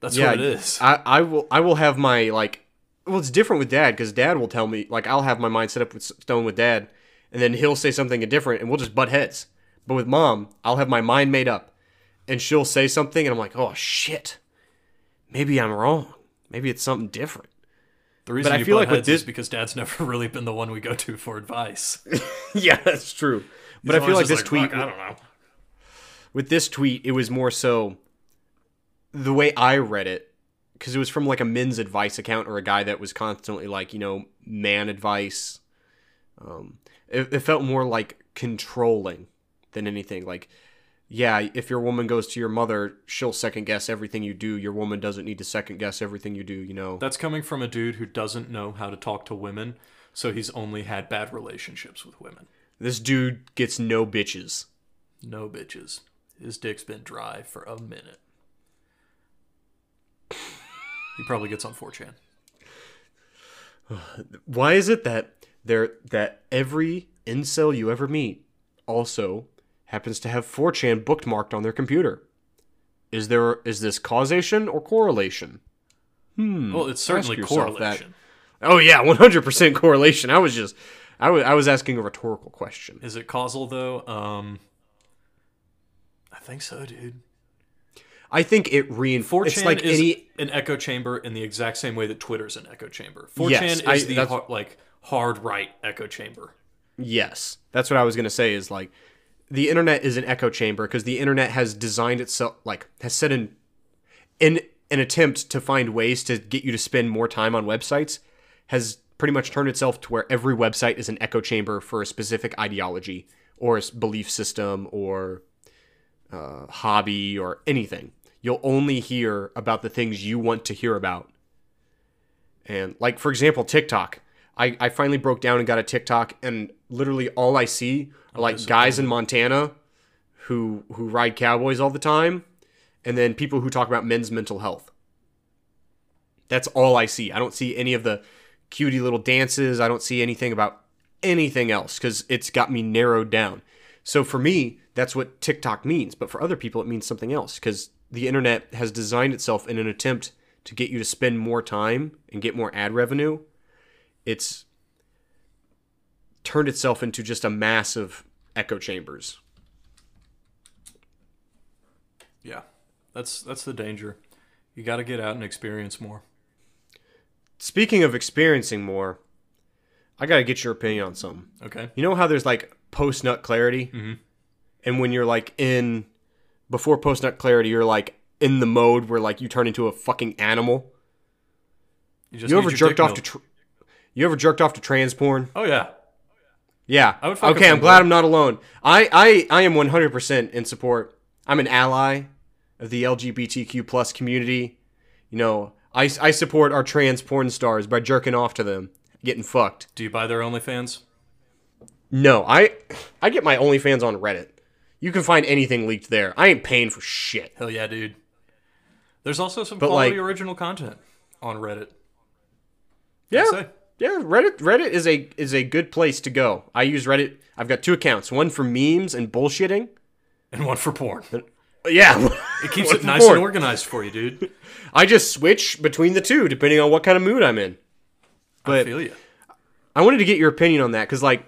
That's 0.00 0.16
yeah, 0.16 0.26
what 0.30 0.40
it 0.40 0.46
is. 0.46 0.78
I, 0.80 1.00
I 1.04 1.20
will 1.22 1.46
I 1.50 1.60
will 1.60 1.74
have 1.76 1.98
my 1.98 2.30
like 2.30 2.64
well 3.06 3.18
it's 3.18 3.30
different 3.30 3.58
with 3.58 3.70
dad 3.70 3.92
because 3.92 4.12
dad 4.12 4.38
will 4.38 4.46
tell 4.48 4.66
me 4.66 4.86
like 4.88 5.06
I'll 5.06 5.22
have 5.22 5.40
my 5.40 5.48
mind 5.48 5.70
set 5.70 5.82
up 5.82 5.92
with 5.94 6.02
stone 6.02 6.44
with 6.44 6.56
dad 6.56 6.88
and 7.32 7.42
then 7.42 7.54
he'll 7.54 7.74
say 7.76 7.90
something 7.90 8.20
different 8.28 8.60
and 8.60 8.70
we'll 8.70 8.78
just 8.78 8.94
butt 8.94 9.08
heads. 9.08 9.46
But 9.86 9.94
with 9.94 10.06
mom, 10.06 10.50
I'll 10.64 10.76
have 10.76 10.88
my 10.88 11.00
mind 11.00 11.32
made 11.32 11.48
up 11.48 11.74
and 12.28 12.40
she'll 12.40 12.64
say 12.64 12.86
something 12.86 13.26
and 13.26 13.32
I'm 13.32 13.38
like, 13.38 13.56
oh 13.56 13.74
shit, 13.74 14.38
maybe 15.30 15.60
I'm 15.60 15.72
wrong. 15.72 16.14
Maybe 16.50 16.70
it's 16.70 16.82
something 16.82 17.08
different. 17.08 17.48
the 18.26 18.34
reason 18.34 18.52
I 18.52 18.58
you 18.58 18.64
feel 18.64 18.76
like 18.76 18.90
with 18.90 19.04
this- 19.06 19.22
because 19.22 19.48
dad's 19.48 19.74
never 19.74 20.04
really 20.12 20.28
been 20.28 20.44
the 20.44 20.54
one 20.54 20.70
we 20.70 20.80
go 20.80 20.94
to 20.94 21.16
for 21.16 21.36
advice. 21.36 22.06
yeah, 22.54 22.76
that's 22.76 23.12
true. 23.12 23.44
But 23.82 23.94
I 23.96 24.00
feel 24.04 24.14
like 24.14 24.26
this 24.26 24.38
just 24.40 24.46
tweet 24.46 24.70
"Fuck, 24.70 24.74
I 24.74 24.86
don't 24.86 24.98
know. 24.98 25.16
with 26.32 26.48
this 26.48 26.68
tweet, 26.68 27.04
it 27.04 27.12
was 27.12 27.30
more 27.30 27.50
so 27.50 27.96
the 29.12 29.32
way 29.32 29.54
I 29.54 29.76
read 29.78 30.06
it, 30.06 30.34
because 30.74 30.94
it 30.94 30.98
was 30.98 31.08
from 31.08 31.26
like 31.26 31.40
a 31.40 31.44
men's 31.44 31.78
advice 31.78 32.18
account 32.18 32.48
or 32.48 32.56
a 32.58 32.62
guy 32.62 32.82
that 32.82 33.00
was 33.00 33.12
constantly 33.12 33.66
like, 33.66 33.92
you 33.92 33.98
know, 33.98 34.24
man 34.44 34.88
advice. 34.88 35.60
Um, 36.40 36.78
it, 37.08 37.32
it 37.32 37.40
felt 37.40 37.62
more 37.62 37.84
like 37.84 38.22
controlling 38.34 39.28
than 39.72 39.86
anything. 39.86 40.24
Like, 40.26 40.48
yeah, 41.08 41.48
if 41.54 41.70
your 41.70 41.80
woman 41.80 42.06
goes 42.06 42.26
to 42.28 42.40
your 42.40 42.50
mother, 42.50 42.94
she'll 43.06 43.32
second 43.32 43.64
guess 43.64 43.88
everything 43.88 44.22
you 44.22 44.34
do. 44.34 44.56
Your 44.58 44.72
woman 44.72 45.00
doesn't 45.00 45.24
need 45.24 45.38
to 45.38 45.44
second 45.44 45.78
guess 45.78 46.02
everything 46.02 46.34
you 46.34 46.44
do, 46.44 46.54
you 46.54 46.74
know. 46.74 46.98
That's 46.98 47.16
coming 47.16 47.42
from 47.42 47.62
a 47.62 47.68
dude 47.68 47.94
who 47.94 48.04
doesn't 48.04 48.50
know 48.50 48.72
how 48.72 48.90
to 48.90 48.96
talk 48.96 49.24
to 49.26 49.34
women, 49.34 49.76
so 50.12 50.32
he's 50.32 50.50
only 50.50 50.82
had 50.82 51.08
bad 51.08 51.32
relationships 51.32 52.04
with 52.04 52.20
women. 52.20 52.46
This 52.78 53.00
dude 53.00 53.54
gets 53.54 53.78
no 53.78 54.04
bitches. 54.04 54.66
No 55.22 55.48
bitches. 55.48 56.00
His 56.40 56.58
dick's 56.58 56.84
been 56.84 57.02
dry 57.02 57.42
for 57.42 57.62
a 57.62 57.80
minute. 57.80 58.20
He 60.30 61.24
probably 61.26 61.48
gets 61.48 61.64
on 61.64 61.74
4chan. 61.74 62.12
Why 64.44 64.74
is 64.74 64.88
it 64.88 65.04
that 65.04 65.34
there 65.64 65.92
that 66.10 66.42
every 66.52 67.08
incel 67.26 67.76
you 67.76 67.90
ever 67.90 68.06
meet 68.06 68.44
also 68.86 69.46
happens 69.88 70.18
to 70.20 70.28
have 70.28 70.46
4chan 70.46 71.04
bookmarked 71.04 71.52
on 71.52 71.62
their 71.62 71.72
computer? 71.72 72.22
Is 73.12 73.28
there 73.28 73.60
is 73.64 73.80
this 73.80 73.98
causation 73.98 74.68
or 74.68 74.80
correlation? 74.80 75.60
Well, 76.36 76.86
it's 76.86 77.00
certainly 77.02 77.36
yourself 77.38 77.78
that. 77.78 77.98
correlation. 77.98 78.14
Oh 78.62 78.78
yeah, 78.78 79.02
100% 79.02 79.74
correlation. 79.74 80.30
I 80.30 80.38
was 80.38 80.54
just 80.54 80.74
I 81.18 81.30
wa- 81.30 81.38
I 81.40 81.54
was 81.54 81.66
asking 81.68 81.98
a 81.98 82.02
rhetorical 82.02 82.50
question. 82.50 83.00
Is 83.02 83.16
it 83.16 83.26
causal 83.26 83.66
though? 83.66 84.06
Um, 84.06 84.58
I 86.32 86.38
think 86.38 86.62
so, 86.62 86.84
dude. 86.84 87.20
I 88.30 88.42
think 88.42 88.72
it 88.72 88.90
reinforces 88.90 89.58
it's 89.58 89.64
like 89.66 89.82
is 89.82 89.98
any 89.98 90.28
an 90.38 90.50
echo 90.50 90.76
chamber 90.76 91.16
in 91.16 91.32
the 91.32 91.42
exact 91.42 91.78
same 91.78 91.94
way 91.96 92.06
that 92.06 92.20
Twitter's 92.20 92.56
an 92.58 92.66
echo 92.70 92.88
chamber. 92.88 93.28
4chan 93.34 93.50
Yes, 93.50 93.80
is 93.80 93.86
I- 93.86 93.98
the 94.00 94.14
that's- 94.14 94.28
har- 94.28 94.44
like 94.48 94.76
hard 95.02 95.38
right 95.38 95.70
echo 95.82 96.06
chamber. 96.06 96.54
Yes, 96.98 97.56
that's 97.72 97.88
what 97.90 97.96
I 97.96 98.02
was 98.04 98.16
gonna 98.16 98.28
say. 98.30 98.52
Is 98.54 98.70
like 98.70 98.90
the 99.50 99.68
internet 99.68 100.04
is 100.04 100.16
an 100.16 100.24
echo 100.24 100.50
chamber 100.50 100.86
because 100.86 101.04
the 101.04 101.18
internet 101.18 101.50
has 101.50 101.74
designed 101.74 102.20
itself 102.20 102.56
like 102.64 102.88
has 103.00 103.14
set 103.14 103.32
in 103.32 103.54
in 104.38 104.60
an 104.90 105.00
attempt 105.00 105.50
to 105.50 105.60
find 105.60 105.90
ways 105.90 106.24
to 106.24 106.38
get 106.38 106.64
you 106.64 106.72
to 106.72 106.78
spend 106.78 107.10
more 107.10 107.28
time 107.28 107.54
on 107.54 107.66
websites 107.66 108.18
has 108.68 108.98
pretty 109.18 109.32
much 109.32 109.50
turned 109.50 109.68
itself 109.68 110.00
to 110.00 110.12
where 110.12 110.30
every 110.30 110.54
website 110.54 110.96
is 110.96 111.08
an 111.08 111.18
echo 111.20 111.40
chamber 111.40 111.80
for 111.80 112.00
a 112.00 112.06
specific 112.06 112.58
ideology 112.58 113.26
or 113.56 113.76
a 113.76 113.82
belief 113.98 114.30
system 114.30 114.88
or 114.92 115.42
uh, 116.32 116.66
hobby 116.68 117.38
or 117.38 117.58
anything. 117.66 118.12
You'll 118.40 118.60
only 118.62 119.00
hear 119.00 119.50
about 119.56 119.82
the 119.82 119.90
things 119.90 120.24
you 120.24 120.38
want 120.38 120.64
to 120.66 120.74
hear 120.74 120.94
about. 120.94 121.30
And 122.66 122.94
like 123.00 123.18
for 123.18 123.30
example, 123.30 123.64
TikTok. 123.64 124.20
I, 124.58 124.76
I 124.80 124.88
finally 124.88 125.18
broke 125.18 125.40
down 125.40 125.58
and 125.58 125.66
got 125.66 125.78
a 125.78 125.82
TikTok 125.82 126.34
and 126.42 126.72
literally 126.90 127.28
all 127.30 127.56
I 127.56 127.64
see 127.64 128.10
are 128.34 128.40
like 128.40 128.66
guys 128.66 128.98
in 128.98 129.06
Montana 129.06 129.72
who 130.46 130.84
who 130.92 131.08
ride 131.08 131.36
cowboys 131.36 131.78
all 131.78 131.90
the 131.90 131.98
time 131.98 132.44
and 133.04 133.16
then 133.16 133.34
people 133.34 133.60
who 133.60 133.70
talk 133.70 133.86
about 133.86 134.04
men's 134.04 134.30
mental 134.30 134.58
health. 134.58 134.90
That's 136.48 136.66
all 136.68 136.96
I 136.96 137.06
see. 137.06 137.30
I 137.30 137.38
don't 137.38 137.54
see 137.54 137.76
any 137.76 137.94
of 137.94 138.02
the 138.02 138.22
cutie 138.70 139.00
little 139.00 139.18
dances. 139.18 139.80
I 139.80 139.88
don't 139.88 140.02
see 140.02 140.22
anything 140.22 140.52
about 140.52 140.82
anything 141.22 141.70
else 141.70 141.98
cuz 141.98 142.24
it's 142.28 142.50
got 142.50 142.72
me 142.72 142.82
narrowed 142.82 143.30
down. 143.30 143.62
So 144.02 144.24
for 144.24 144.38
me, 144.38 144.80
that's 144.94 145.14
what 145.14 145.40
TikTok 145.40 145.84
means, 145.84 146.14
but 146.14 146.30
for 146.30 146.42
other 146.42 146.56
people 146.56 146.80
it 146.80 146.88
means 146.88 147.06
something 147.06 147.32
else 147.32 147.58
cuz 147.60 147.90
the 148.10 148.26
internet 148.26 148.72
has 148.74 148.90
designed 148.90 149.34
itself 149.34 149.68
in 149.68 149.78
an 149.78 149.86
attempt 149.86 150.32
to 150.64 150.74
get 150.74 150.90
you 150.90 150.98
to 150.98 151.04
spend 151.04 151.38
more 151.38 151.62
time 151.62 152.12
and 152.32 152.42
get 152.42 152.56
more 152.56 152.74
ad 152.74 152.92
revenue 152.92 153.38
it's 154.28 154.66
turned 156.44 156.68
itself 156.68 157.02
into 157.02 157.22
just 157.22 157.46
a 157.46 157.50
mass 157.50 157.96
of 157.96 158.24
echo 158.54 158.78
chambers. 158.78 159.38
Yeah, 162.42 162.60
that's 163.14 163.40
that's 163.40 163.64
the 163.64 163.72
danger. 163.72 164.18
You 164.74 164.82
got 164.82 164.96
to 164.96 165.04
get 165.04 165.18
out 165.18 165.34
and 165.34 165.42
experience 165.42 165.98
more. 165.98 166.24
Speaking 167.56 168.04
of 168.04 168.14
experiencing 168.14 168.82
more, 168.82 169.18
I 170.20 170.26
got 170.26 170.36
to 170.36 170.44
get 170.44 170.62
your 170.62 170.74
opinion 170.74 171.06
on 171.06 171.14
something. 171.14 171.46
Okay. 171.64 171.90
You 171.94 172.02
know 172.02 172.14
how 172.14 172.26
there's 172.26 172.44
like 172.44 172.76
post 172.90 173.24
nut 173.24 173.42
clarity? 173.42 173.86
Mm-hmm. 173.86 174.12
And 174.84 175.00
when 175.00 175.10
you're 175.10 175.24
like 175.24 175.54
in, 175.56 176.04
before 176.68 176.98
post 176.98 177.22
nut 177.22 177.38
clarity, 177.38 177.70
you're 177.70 177.84
like 177.84 178.20
in 178.40 178.60
the 178.60 178.66
mode 178.66 179.06
where 179.08 179.20
like 179.20 179.40
you 179.40 179.48
turn 179.48 179.66
into 179.66 179.86
a 179.86 179.92
fucking 179.92 180.38
animal. 180.38 180.92
just 182.32 182.50
You 182.50 182.58
ever 182.58 182.70
jerked 182.70 183.00
off 183.00 183.14
to, 183.14 183.22
tr- 183.22 183.38
you 184.18 184.24
ever 184.24 184.34
jerked 184.36 184.60
off 184.60 184.72
to 184.72 184.80
trans 184.80 185.14
porn? 185.14 185.48
Oh 185.54 185.64
yeah. 185.64 185.90
Yeah. 186.86 187.16
I 187.22 187.28
would 187.28 187.40
okay, 187.42 187.70
I'm 187.70 187.78
glad 187.78 188.00
I'm 188.00 188.08
not 188.08 188.24
alone. 188.24 188.58
I, 188.82 189.08
I, 189.12 189.46
I 189.60 189.62
am 189.62 189.74
100% 189.74 190.50
in 190.50 190.64
support. 190.64 191.16
I'm 191.46 191.60
an 191.60 191.68
ally 191.68 192.22
of 192.80 192.90
the 192.90 193.04
LGBTQ 193.04 193.86
plus 193.86 194.12
community. 194.12 194.78
You 195.30 195.38
know, 195.38 195.72
I, 195.94 196.10
I 196.20 196.32
support 196.32 196.72
our 196.72 196.82
trans 196.82 197.22
porn 197.22 197.50
stars 197.50 197.86
by 197.86 198.00
jerking 198.00 198.34
off 198.34 198.54
to 198.54 198.64
them, 198.64 198.90
getting 199.24 199.44
fucked. 199.44 199.94
Do 199.94 200.02
you 200.02 200.10
buy 200.10 200.26
their 200.26 200.40
OnlyFans? 200.40 201.02
No, 202.10 202.44
I 202.44 202.72
I 203.22 203.30
get 203.30 203.44
my 203.44 203.56
OnlyFans 203.56 204.02
on 204.02 204.16
Reddit. 204.16 204.48
You 204.98 205.12
can 205.12 205.22
find 205.22 205.46
anything 205.46 205.86
leaked 205.86 206.10
there. 206.10 206.34
I 206.36 206.48
ain't 206.48 206.64
paying 206.64 206.90
for 206.90 207.00
shit. 207.00 207.52
Hell 207.56 207.70
yeah, 207.70 207.86
dude. 207.86 208.16
There's 209.22 209.38
also 209.38 209.62
some 209.62 209.78
But, 209.78 209.88
quality 209.88 210.16
like- 210.16 210.26
original 210.26 210.54
content 210.56 210.96
on 211.40 211.58
Reddit. 211.58 211.90
Yeah. 213.30 213.66
Yeah, 213.98 214.20
Reddit 214.22 214.58
Reddit 214.58 214.90
is 214.90 215.06
a 215.06 215.28
is 215.36 215.52
a 215.52 215.64
good 215.64 215.90
place 215.90 216.20
to 216.22 216.30
go. 216.30 216.64
I 216.74 216.82
use 216.84 217.06
Reddit. 217.06 217.36
I've 217.56 217.68
got 217.68 217.82
two 217.82 217.92
accounts, 217.92 218.30
one 218.30 218.50
for 218.50 218.62
memes 218.62 219.14
and 219.14 219.30
bullshitting. 219.32 219.88
And 220.52 220.64
one 220.64 220.76
for 220.76 220.92
porn. 220.92 221.24
Yeah. 221.86 222.28
It 222.64 222.70
keeps 222.72 222.92
it 222.92 223.04
nice 223.04 223.22
porn. 223.22 223.36
and 223.36 223.42
organized 223.42 223.84
for 223.86 224.02
you, 224.04 224.10
dude. 224.10 224.50
I 224.94 225.04
just 225.04 225.32
switch 225.32 225.82
between 225.82 226.14
the 226.14 226.20
two 226.20 226.48
depending 226.48 226.80
on 226.80 226.90
what 226.90 227.02
kind 227.02 227.16
of 227.16 227.22
mood 227.22 227.42
I'm 227.42 227.58
in. 227.58 227.76
I 228.64 228.68
But 228.70 228.86
feel 228.86 229.02
you. 229.02 229.12
I 229.94 230.02
wanted 230.02 230.18
to 230.18 230.24
get 230.24 230.38
your 230.38 230.48
opinion 230.48 230.80
on 230.82 230.92
that 230.92 231.02
because, 231.08 231.22
like, 231.22 231.44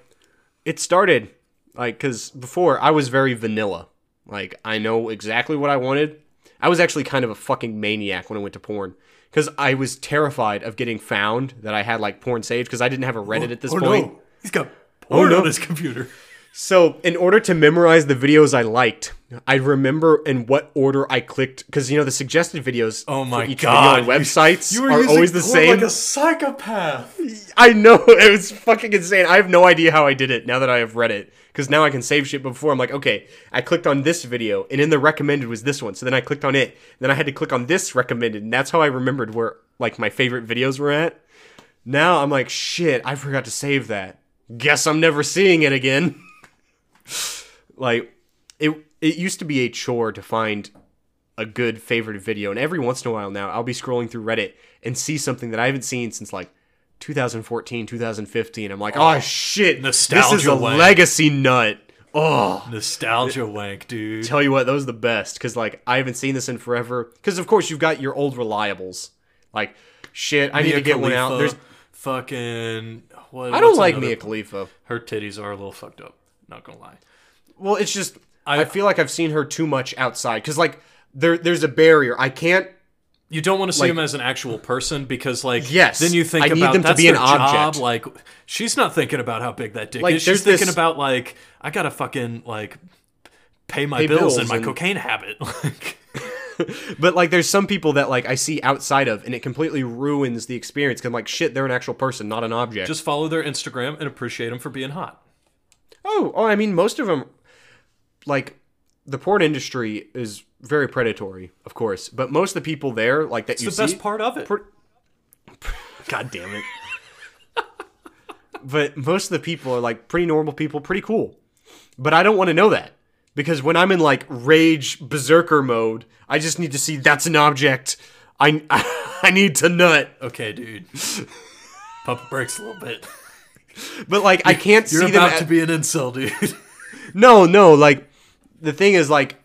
it 0.65 0.79
started 0.81 1.31
like 1.75 1.95
because 1.99 2.31
before 2.31 2.81
I 2.81 2.91
was 2.91 3.09
very 3.09 3.33
vanilla. 3.35 3.87
Like, 4.27 4.61
I 4.65 4.79
know 4.79 5.09
exactly 5.09 5.57
what 5.57 5.71
I 5.71 5.77
wanted. 5.77 6.21
I 6.61 6.69
was 6.69 6.79
actually 6.81 7.05
kind 7.05 7.25
of 7.25 7.31
a 7.31 7.35
fucking 7.35 7.81
maniac 7.81 8.29
when 8.29 8.39
I 8.39 8.43
went 8.43 8.53
to 8.55 8.61
porn 8.61 8.95
because 9.31 9.49
I 9.57 9.75
was 9.75 9.97
terrified 9.97 10.63
of 10.63 10.77
getting 10.77 10.99
found 10.99 11.55
that 11.63 11.75
I 11.75 11.83
had 11.83 12.01
like 12.01 12.21
porn 12.21 12.43
saved 12.43 12.69
because 12.69 12.81
I 12.81 12.89
didn't 12.89 13.05
have 13.05 13.17
a 13.17 13.23
Reddit 13.23 13.51
oh, 13.51 13.53
at 13.53 13.61
this 13.61 13.73
oh, 13.73 13.81
point. 13.81 14.07
No. 14.07 14.19
He's 14.43 14.51
got 14.51 14.67
oh, 14.67 14.71
porn 15.01 15.31
no. 15.31 15.39
on 15.39 15.47
his 15.47 15.59
computer. 15.59 16.09
So, 16.53 16.97
in 17.05 17.17
order 17.17 17.39
to 17.39 17.55
memorize 17.55 18.07
the 18.07 18.17
videos 18.17 18.55
I 18.55 18.63
liked, 18.63 19.15
I 19.47 19.55
remember 19.55 20.21
in 20.27 20.47
what 20.47 20.73
order 20.75 21.11
I 21.11 21.21
clicked 21.21 21.65
because 21.67 21.93
you 21.93 21.99
know 21.99 22.03
the 22.03 22.11
suggested 22.11 22.65
videos. 22.65 23.05
Oh 23.07 23.25
my 23.25 23.45
for 23.45 23.53
each 23.53 23.63
god. 23.63 24.01
video 24.01 24.13
on 24.13 24.21
websites 24.21 24.73
you, 24.73 24.81
you 24.81 24.85
were 24.85 24.93
are 24.93 25.09
always 25.09 25.31
the 25.31 25.43
same. 25.43 25.77
like 25.77 25.83
a 25.83 25.91
psychopath. 25.91 27.53
I 27.57 27.73
know 27.73 28.05
it 28.09 28.33
was 28.33 28.51
fucking 28.51 28.93
insane. 28.93 29.27
I 29.27 29.37
have 29.37 29.49
no 29.49 29.65
idea 29.65 29.93
how 29.93 30.07
I 30.07 30.15
did 30.15 30.33
it 30.33 30.47
now 30.47 30.59
that 30.59 30.69
I 30.69 30.79
have 30.79 30.95
Reddit 30.95 31.31
because 31.53 31.71
now 31.71 31.85
I 31.85 31.91
can 31.91 32.03
save 32.03 32.27
shit. 32.27 32.43
But 32.43 32.51
before 32.51 32.73
I'm 32.73 32.79
like, 32.79 32.93
okay, 32.93 33.27
I 33.53 33.61
clicked 33.61 33.87
on 33.87 34.03
this 34.03 34.25
video 34.25 34.67
and 34.71 34.81
in 34.81 34.91
the 34.91 34.99
recommended 34.99 35.49
was 35.49 35.63
this 35.63 35.83
one. 35.83 35.95
So 35.95 36.07
then 36.07 36.15
I 36.15 36.21
clicked 36.21 36.45
on 36.45 36.55
it. 36.55 36.77
Then 36.99 37.11
I 37.11 37.15
had 37.15 37.27
to 37.27 37.33
click 37.33 37.53
on 37.53 37.67
this 37.67 37.95
recommended, 37.95 38.43
and 38.43 38.53
that's 38.53 38.71
how 38.71 38.81
I 38.81 38.87
remembered 38.87 39.35
where 39.35 39.57
like 39.79 39.99
my 39.99 40.11
favorite 40.11 40.47
videos 40.47 40.79
were 40.79 40.91
at. 40.91 41.21
Now 41.85 42.23
I'm 42.23 42.31
like, 42.31 42.49
shit, 42.49 43.03
I 43.05 43.15
forgot 43.15 43.45
to 43.47 43.51
save 43.51 43.89
that. 43.89 44.21
Guess 44.57 44.87
I'm 44.87 45.01
never 45.01 45.23
seeing 45.23 45.63
it 45.63 45.73
again. 45.73 46.21
like 47.77 48.15
it 48.59 48.73
it 49.01 49.17
used 49.17 49.39
to 49.39 49.45
be 49.45 49.61
a 49.61 49.69
chore 49.69 50.13
to 50.13 50.23
find 50.23 50.71
a 51.39 51.47
good 51.47 51.81
favorite 51.81 52.21
video 52.21 52.51
and 52.51 52.59
every 52.59 52.79
once 52.79 53.03
in 53.03 53.11
a 53.11 53.15
while 53.15 53.31
now 53.31 53.49
I'll 53.49 53.63
be 53.63 53.73
scrolling 53.73 54.11
through 54.11 54.25
Reddit 54.25 54.53
and 54.83 54.97
see 54.97 55.17
something 55.17 55.51
that 55.51 55.61
I 55.61 55.67
haven't 55.67 55.85
seen 55.85 56.13
since 56.13 56.35
like 56.35 56.53
2014, 57.01 57.87
2015. 57.87 58.71
I'm 58.71 58.79
like, 58.79 58.97
oh, 58.97 59.17
"Oh, 59.17 59.21
shit. 59.21 59.83
nostalgia. 59.83 60.35
this 60.37 60.43
is 60.43 60.47
a 60.49 60.55
wank. 60.57 60.79
legacy 60.79 61.31
nut." 61.31 61.79
Oh, 62.13 62.67
Nostalgia 62.71 63.47
wank, 63.47 63.87
dude. 63.87 64.25
tell 64.25 64.43
you 64.43 64.51
what, 64.51 64.67
those 64.67 64.83
are 64.83 64.87
the 64.87 64.93
best 64.93 65.39
cuz 65.39 65.57
like 65.57 65.81
I 65.87 65.97
haven't 65.99 66.15
seen 66.15 66.35
this 66.35 66.49
in 66.49 66.59
forever 66.59 67.13
cuz 67.23 67.39
of 67.39 67.47
course 67.47 67.71
you've 67.71 67.79
got 67.79 68.01
your 68.01 68.15
old 68.17 68.35
reliables. 68.37 69.11
Like 69.55 69.75
shit, 70.13 70.51
I 70.53 70.63
need 70.63 70.73
to 70.73 70.81
get 70.81 70.99
one 70.99 71.13
out. 71.13 71.39
There's 71.39 71.55
fucking. 71.93 73.05
What, 73.31 73.55
I 73.55 73.61
don't 73.61 73.77
like 73.77 73.95
another- 73.95 74.07
Mia 74.09 74.17
Khalifa. 74.17 74.69
Her 74.85 74.99
titties 74.99 75.41
are 75.41 75.53
a 75.53 75.55
little 75.55 75.71
fucked 75.73 76.01
up. 76.01 76.17
Not 76.49 76.65
gonna 76.65 76.79
lie. 76.79 76.99
Well, 77.57 77.77
it's 77.77 77.93
just 77.93 78.19
I, 78.45 78.63
I- 78.63 78.65
feel 78.65 78.85
like 78.85 78.99
I've 78.99 79.11
seen 79.11 79.31
her 79.31 79.45
too 79.45 79.67
much 79.69 79.95
outside 79.97 80.43
cuz 80.43 80.59
like 80.59 80.81
there 81.15 81.39
there's 81.39 81.63
a 81.63 81.69
barrier. 81.69 82.17
I 82.19 82.29
can't 82.29 82.67
You 83.33 83.41
don't 83.41 83.59
want 83.61 83.71
to 83.71 83.73
see 83.73 83.83
Like- 83.83 83.91
him 83.93 83.99
as 84.01 84.13
an 84.15 84.21
actual 84.21 84.59
person 84.59 85.05
because, 85.05 85.45
like, 85.45 85.71
Yes, 85.73 86.01
then 86.01 86.13
you 86.13 86.25
think 86.25 86.45
I 86.47 86.49
need 86.49 86.63
about 86.63 86.73
them 86.73 86.83
to 86.83 86.89
that's 86.89 87.01
be 87.01 87.07
an 87.07 87.15
their 87.15 87.23
job. 87.23 87.41
object. 87.41 87.81
Like, 87.81 88.05
she's 88.45 88.77
not 88.77 88.93
thinking 88.95 89.21
about 89.21 89.41
how 89.41 89.53
big 89.53 89.75
that 89.75 89.93
dick 89.93 90.03
Like, 90.03 90.17
is. 90.17 90.23
She's 90.23 90.43
thinking 90.43 90.67
this- 90.67 90.75
about 90.75 90.99
like, 90.99 91.37
I 91.61 91.71
gotta 91.71 91.91
fucking 91.93 92.43
like 92.45 92.77
pay 93.69 93.87
my 93.87 93.99
Pay 93.99 94.09
bills, 94.09 94.21
bills 94.21 94.39
and 94.39 94.49
my 94.49 94.57
and- 94.57 94.65
cocaine 94.65 94.97
habit. 94.97 95.37
Like, 95.65 95.97
But 96.99 97.15
like, 97.15 97.31
there's 97.31 97.49
some 97.49 97.67
people 97.67 97.95
that 97.95 98.11
like 98.11 98.27
I 98.29 98.35
see 98.35 98.61
outside 98.63 99.07
of, 99.09 99.25
and 99.25 99.33
it 99.35 99.41
completely 99.41 99.83
ruins 99.85 100.45
the 100.47 100.57
experience. 100.57 101.01
Cause 101.01 101.07
I'm 101.07 101.13
like, 101.15 101.29
shit, 101.29 101.55
they're 101.55 101.65
an 101.65 101.71
actual 101.71 101.95
person, 101.95 102.29
not 102.29 102.45
an 102.45 102.53
object. 102.53 102.87
just 102.89 103.03
follow 103.03 103.29
their 103.29 103.43
Instagram 103.45 103.95
and 103.99 104.07
appreciate 104.09 104.51
them 104.51 104.59
for 104.59 104.69
being 104.71 104.91
hot. 104.91 105.23
oh, 106.05 106.33
oh, 106.35 106.45
I 106.47 106.57
mean, 106.57 106.75
most 106.75 106.99
of 106.99 107.07
them, 107.07 107.25
like, 108.27 108.59
the 109.07 109.19
porn 109.19 109.41
industry 109.41 110.09
is 110.15 110.43
very 110.61 110.89
predatory, 110.89 111.53
of 111.65 111.75
course. 111.75 112.09
But 112.09 112.31
most 112.31 112.51
of 112.57 112.63
the 112.63 112.71
people 112.71 112.93
there, 112.93 113.25
like 113.27 113.47
that 113.47 113.55
It's 113.55 113.63
you 113.63 113.71
the 113.71 113.77
see, 113.77 113.83
best 113.83 113.99
part 113.99 114.21
of 114.21 114.37
it. 114.37 114.47
per- 114.47 114.65
God 116.09 116.31
damn 116.31 116.55
it. 116.55 116.65
but 118.63 118.97
most 118.97 119.27
of 119.27 119.31
the 119.31 119.39
people 119.45 119.73
are 119.75 119.81
like 119.81 120.09
pretty 120.09 120.27
normal 120.27 120.53
people, 120.53 120.81
pretty 120.81 121.01
cool. 121.03 121.37
But 121.99 122.15
I 122.15 122.23
don't 122.23 122.37
want 122.37 122.49
to 122.49 122.55
know 122.55 122.71
that 122.71 122.93
because 123.35 123.63
when 123.63 123.77
I'm 123.77 123.91
in 123.93 124.01
like 124.01 124.25
rage 124.29 125.01
berserker 125.01 125.63
mode, 125.63 126.05
I 126.29 126.39
just 126.39 126.59
need 126.59 126.73
to 126.73 126.79
see 126.79 126.97
that's 126.97 127.27
an 127.27 127.37
object. 127.37 127.97
I 128.39 128.63
I 129.23 129.31
need 129.31 129.57
to 129.57 129.69
nut. 129.69 130.11
Okay, 130.23 130.53
dude. 130.53 130.87
Pump 132.05 132.21
brakes 132.31 132.59
a 132.59 132.63
little 132.63 132.81
bit. 132.81 133.07
But 134.09 134.23
like 134.23 134.43
I 134.47 134.55
can't 134.55 134.89
see 134.89 134.97
that 134.97 135.01
You're 135.01 135.09
see 135.09 135.13
them 135.13 135.23
about 135.25 135.33
at- 135.35 135.39
to 135.41 135.45
be 135.47 135.61
an 135.61 135.69
incel, 135.69 136.13
dude. 136.13 136.33
No, 137.13 137.45
no, 137.45 137.75
like 137.75 138.09
the 138.63 138.73
thing 138.73 138.95
is 138.95 139.11
like 139.11 139.40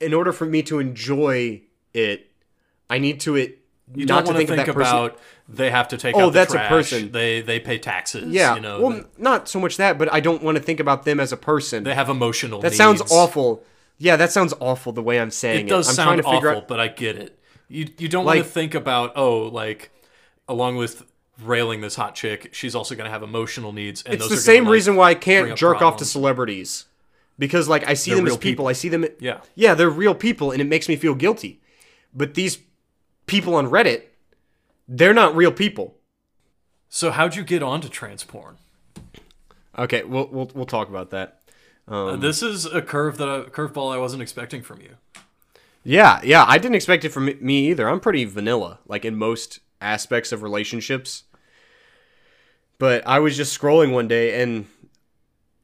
in 0.00 0.12
order 0.14 0.32
for 0.32 0.44
me 0.46 0.62
to 0.64 0.78
enjoy 0.78 1.62
it, 1.92 2.30
I 2.90 2.98
need 2.98 3.20
to 3.20 3.36
it 3.36 3.58
You 3.94 4.06
not 4.06 4.24
don't 4.24 4.24
to 4.24 4.26
want 4.28 4.36
think, 4.38 4.48
to 4.50 4.56
think, 4.56 4.68
of 4.68 4.76
about 4.76 5.18
they 5.48 5.70
have 5.70 5.88
to 5.88 5.96
take 5.98 6.16
Oh, 6.16 6.20
out 6.20 6.32
the 6.32 6.38
that's 6.38 6.54
a 6.54 6.58
person. 6.68 7.12
They 7.12 7.40
they 7.42 7.60
pay 7.60 7.78
taxes. 7.78 8.32
Yeah. 8.32 8.54
you 8.54 8.60
know. 8.60 8.80
well, 8.80 8.90
the- 8.90 9.06
not 9.18 9.48
so 9.48 9.60
much 9.60 9.76
that, 9.76 9.98
but 9.98 10.12
I 10.12 10.20
don't 10.20 10.42
want 10.42 10.56
to 10.56 10.62
think 10.62 10.80
about 10.80 11.04
them 11.04 11.20
as 11.20 11.32
a 11.32 11.36
person. 11.36 11.84
they 11.84 11.94
have 11.94 12.08
emotional. 12.08 12.60
that 12.60 12.74
sounds 12.74 13.02
awful. 13.10 13.62
Yeah, 13.98 14.16
that 14.16 14.32
sounds 14.32 14.52
awful 14.58 14.92
the 14.92 15.02
way 15.02 15.20
I'm 15.20 15.30
saying 15.30 15.60
It 15.60 15.66
it. 15.66 15.68
does 15.68 15.88
I'm 15.88 15.94
sound 15.94 16.22
to 16.22 16.26
awful, 16.26 16.48
out 16.48 16.68
but 16.68 16.80
I 16.80 16.88
get 16.88 17.16
it. 17.16 17.38
You 17.68 17.88
you 17.98 18.08
don't 18.08 18.24
want 18.24 18.38
to 18.38 18.44
think 18.44 18.74
about 18.74 19.12
oh 19.16 19.42
like 19.42 19.90
along 20.48 20.76
with 20.76 21.04
railing 21.42 21.80
this 21.80 21.94
hot 21.96 22.14
chick, 22.14 22.50
she's 22.52 22.74
also 22.74 22.94
going 22.94 23.06
to 23.06 23.10
have 23.10 23.22
emotional 23.22 23.72
needs. 23.72 24.02
And 24.02 24.14
It's 24.14 24.22
those 24.24 24.30
the 24.30 24.34
gonna, 24.36 24.42
same 24.42 24.64
like- 24.64 24.72
reason 24.72 24.96
why 24.96 25.10
I 25.10 25.14
can't 25.14 25.56
jerk 25.56 25.82
off 25.82 25.96
to 25.98 26.04
celebrities. 26.04 26.84
Because 27.38 27.68
like 27.68 27.86
I 27.88 27.94
see 27.94 28.10
They're 28.10 28.18
them 28.18 28.26
as 28.26 28.32
people. 28.34 28.42
people. 28.42 28.66
I 28.68 28.72
see 28.72 28.88
them 28.88 29.06
Yeah. 29.18 29.40
Yeah, 29.54 29.74
they're 29.74 29.90
real 29.90 30.14
people 30.14 30.50
and 30.52 30.60
it 30.60 30.66
makes 30.66 30.88
me 30.88 30.96
feel 30.96 31.14
guilty. 31.14 31.60
But 32.14 32.34
these 32.34 32.58
people 33.26 33.54
on 33.56 33.68
Reddit, 33.68 34.02
they're 34.86 35.14
not 35.14 35.34
real 35.34 35.50
people. 35.52 35.96
So 36.88 37.10
how'd 37.10 37.34
you 37.34 37.42
get 37.42 37.62
onto 37.62 37.88
trans 37.88 38.22
porn? 38.22 38.56
Okay, 39.76 40.04
we'll 40.04 40.28
we'll, 40.28 40.50
we'll 40.54 40.66
talk 40.66 40.88
about 40.88 41.10
that. 41.10 41.40
Um, 41.88 41.94
Uh, 42.08 42.16
this 42.16 42.42
is 42.42 42.66
a 42.66 42.80
curve 42.80 43.18
that 43.18 43.28
I, 43.28 43.40
curveball 43.50 43.92
I 43.92 43.98
wasn't 43.98 44.22
expecting 44.22 44.62
from 44.62 44.80
you. 44.80 44.96
Yeah, 45.82 46.20
yeah, 46.22 46.44
I 46.46 46.58
didn't 46.58 46.76
expect 46.76 47.04
it 47.04 47.10
from 47.10 47.26
me 47.40 47.68
either. 47.70 47.88
I'm 47.88 48.00
pretty 48.00 48.24
vanilla, 48.24 48.78
like 48.86 49.04
in 49.04 49.16
most 49.16 49.58
aspects 49.80 50.32
of 50.32 50.42
relationships. 50.42 51.24
But 52.78 53.06
I 53.06 53.18
was 53.18 53.36
just 53.36 53.58
scrolling 53.58 53.92
one 53.92 54.08
day 54.08 54.40
and 54.40 54.66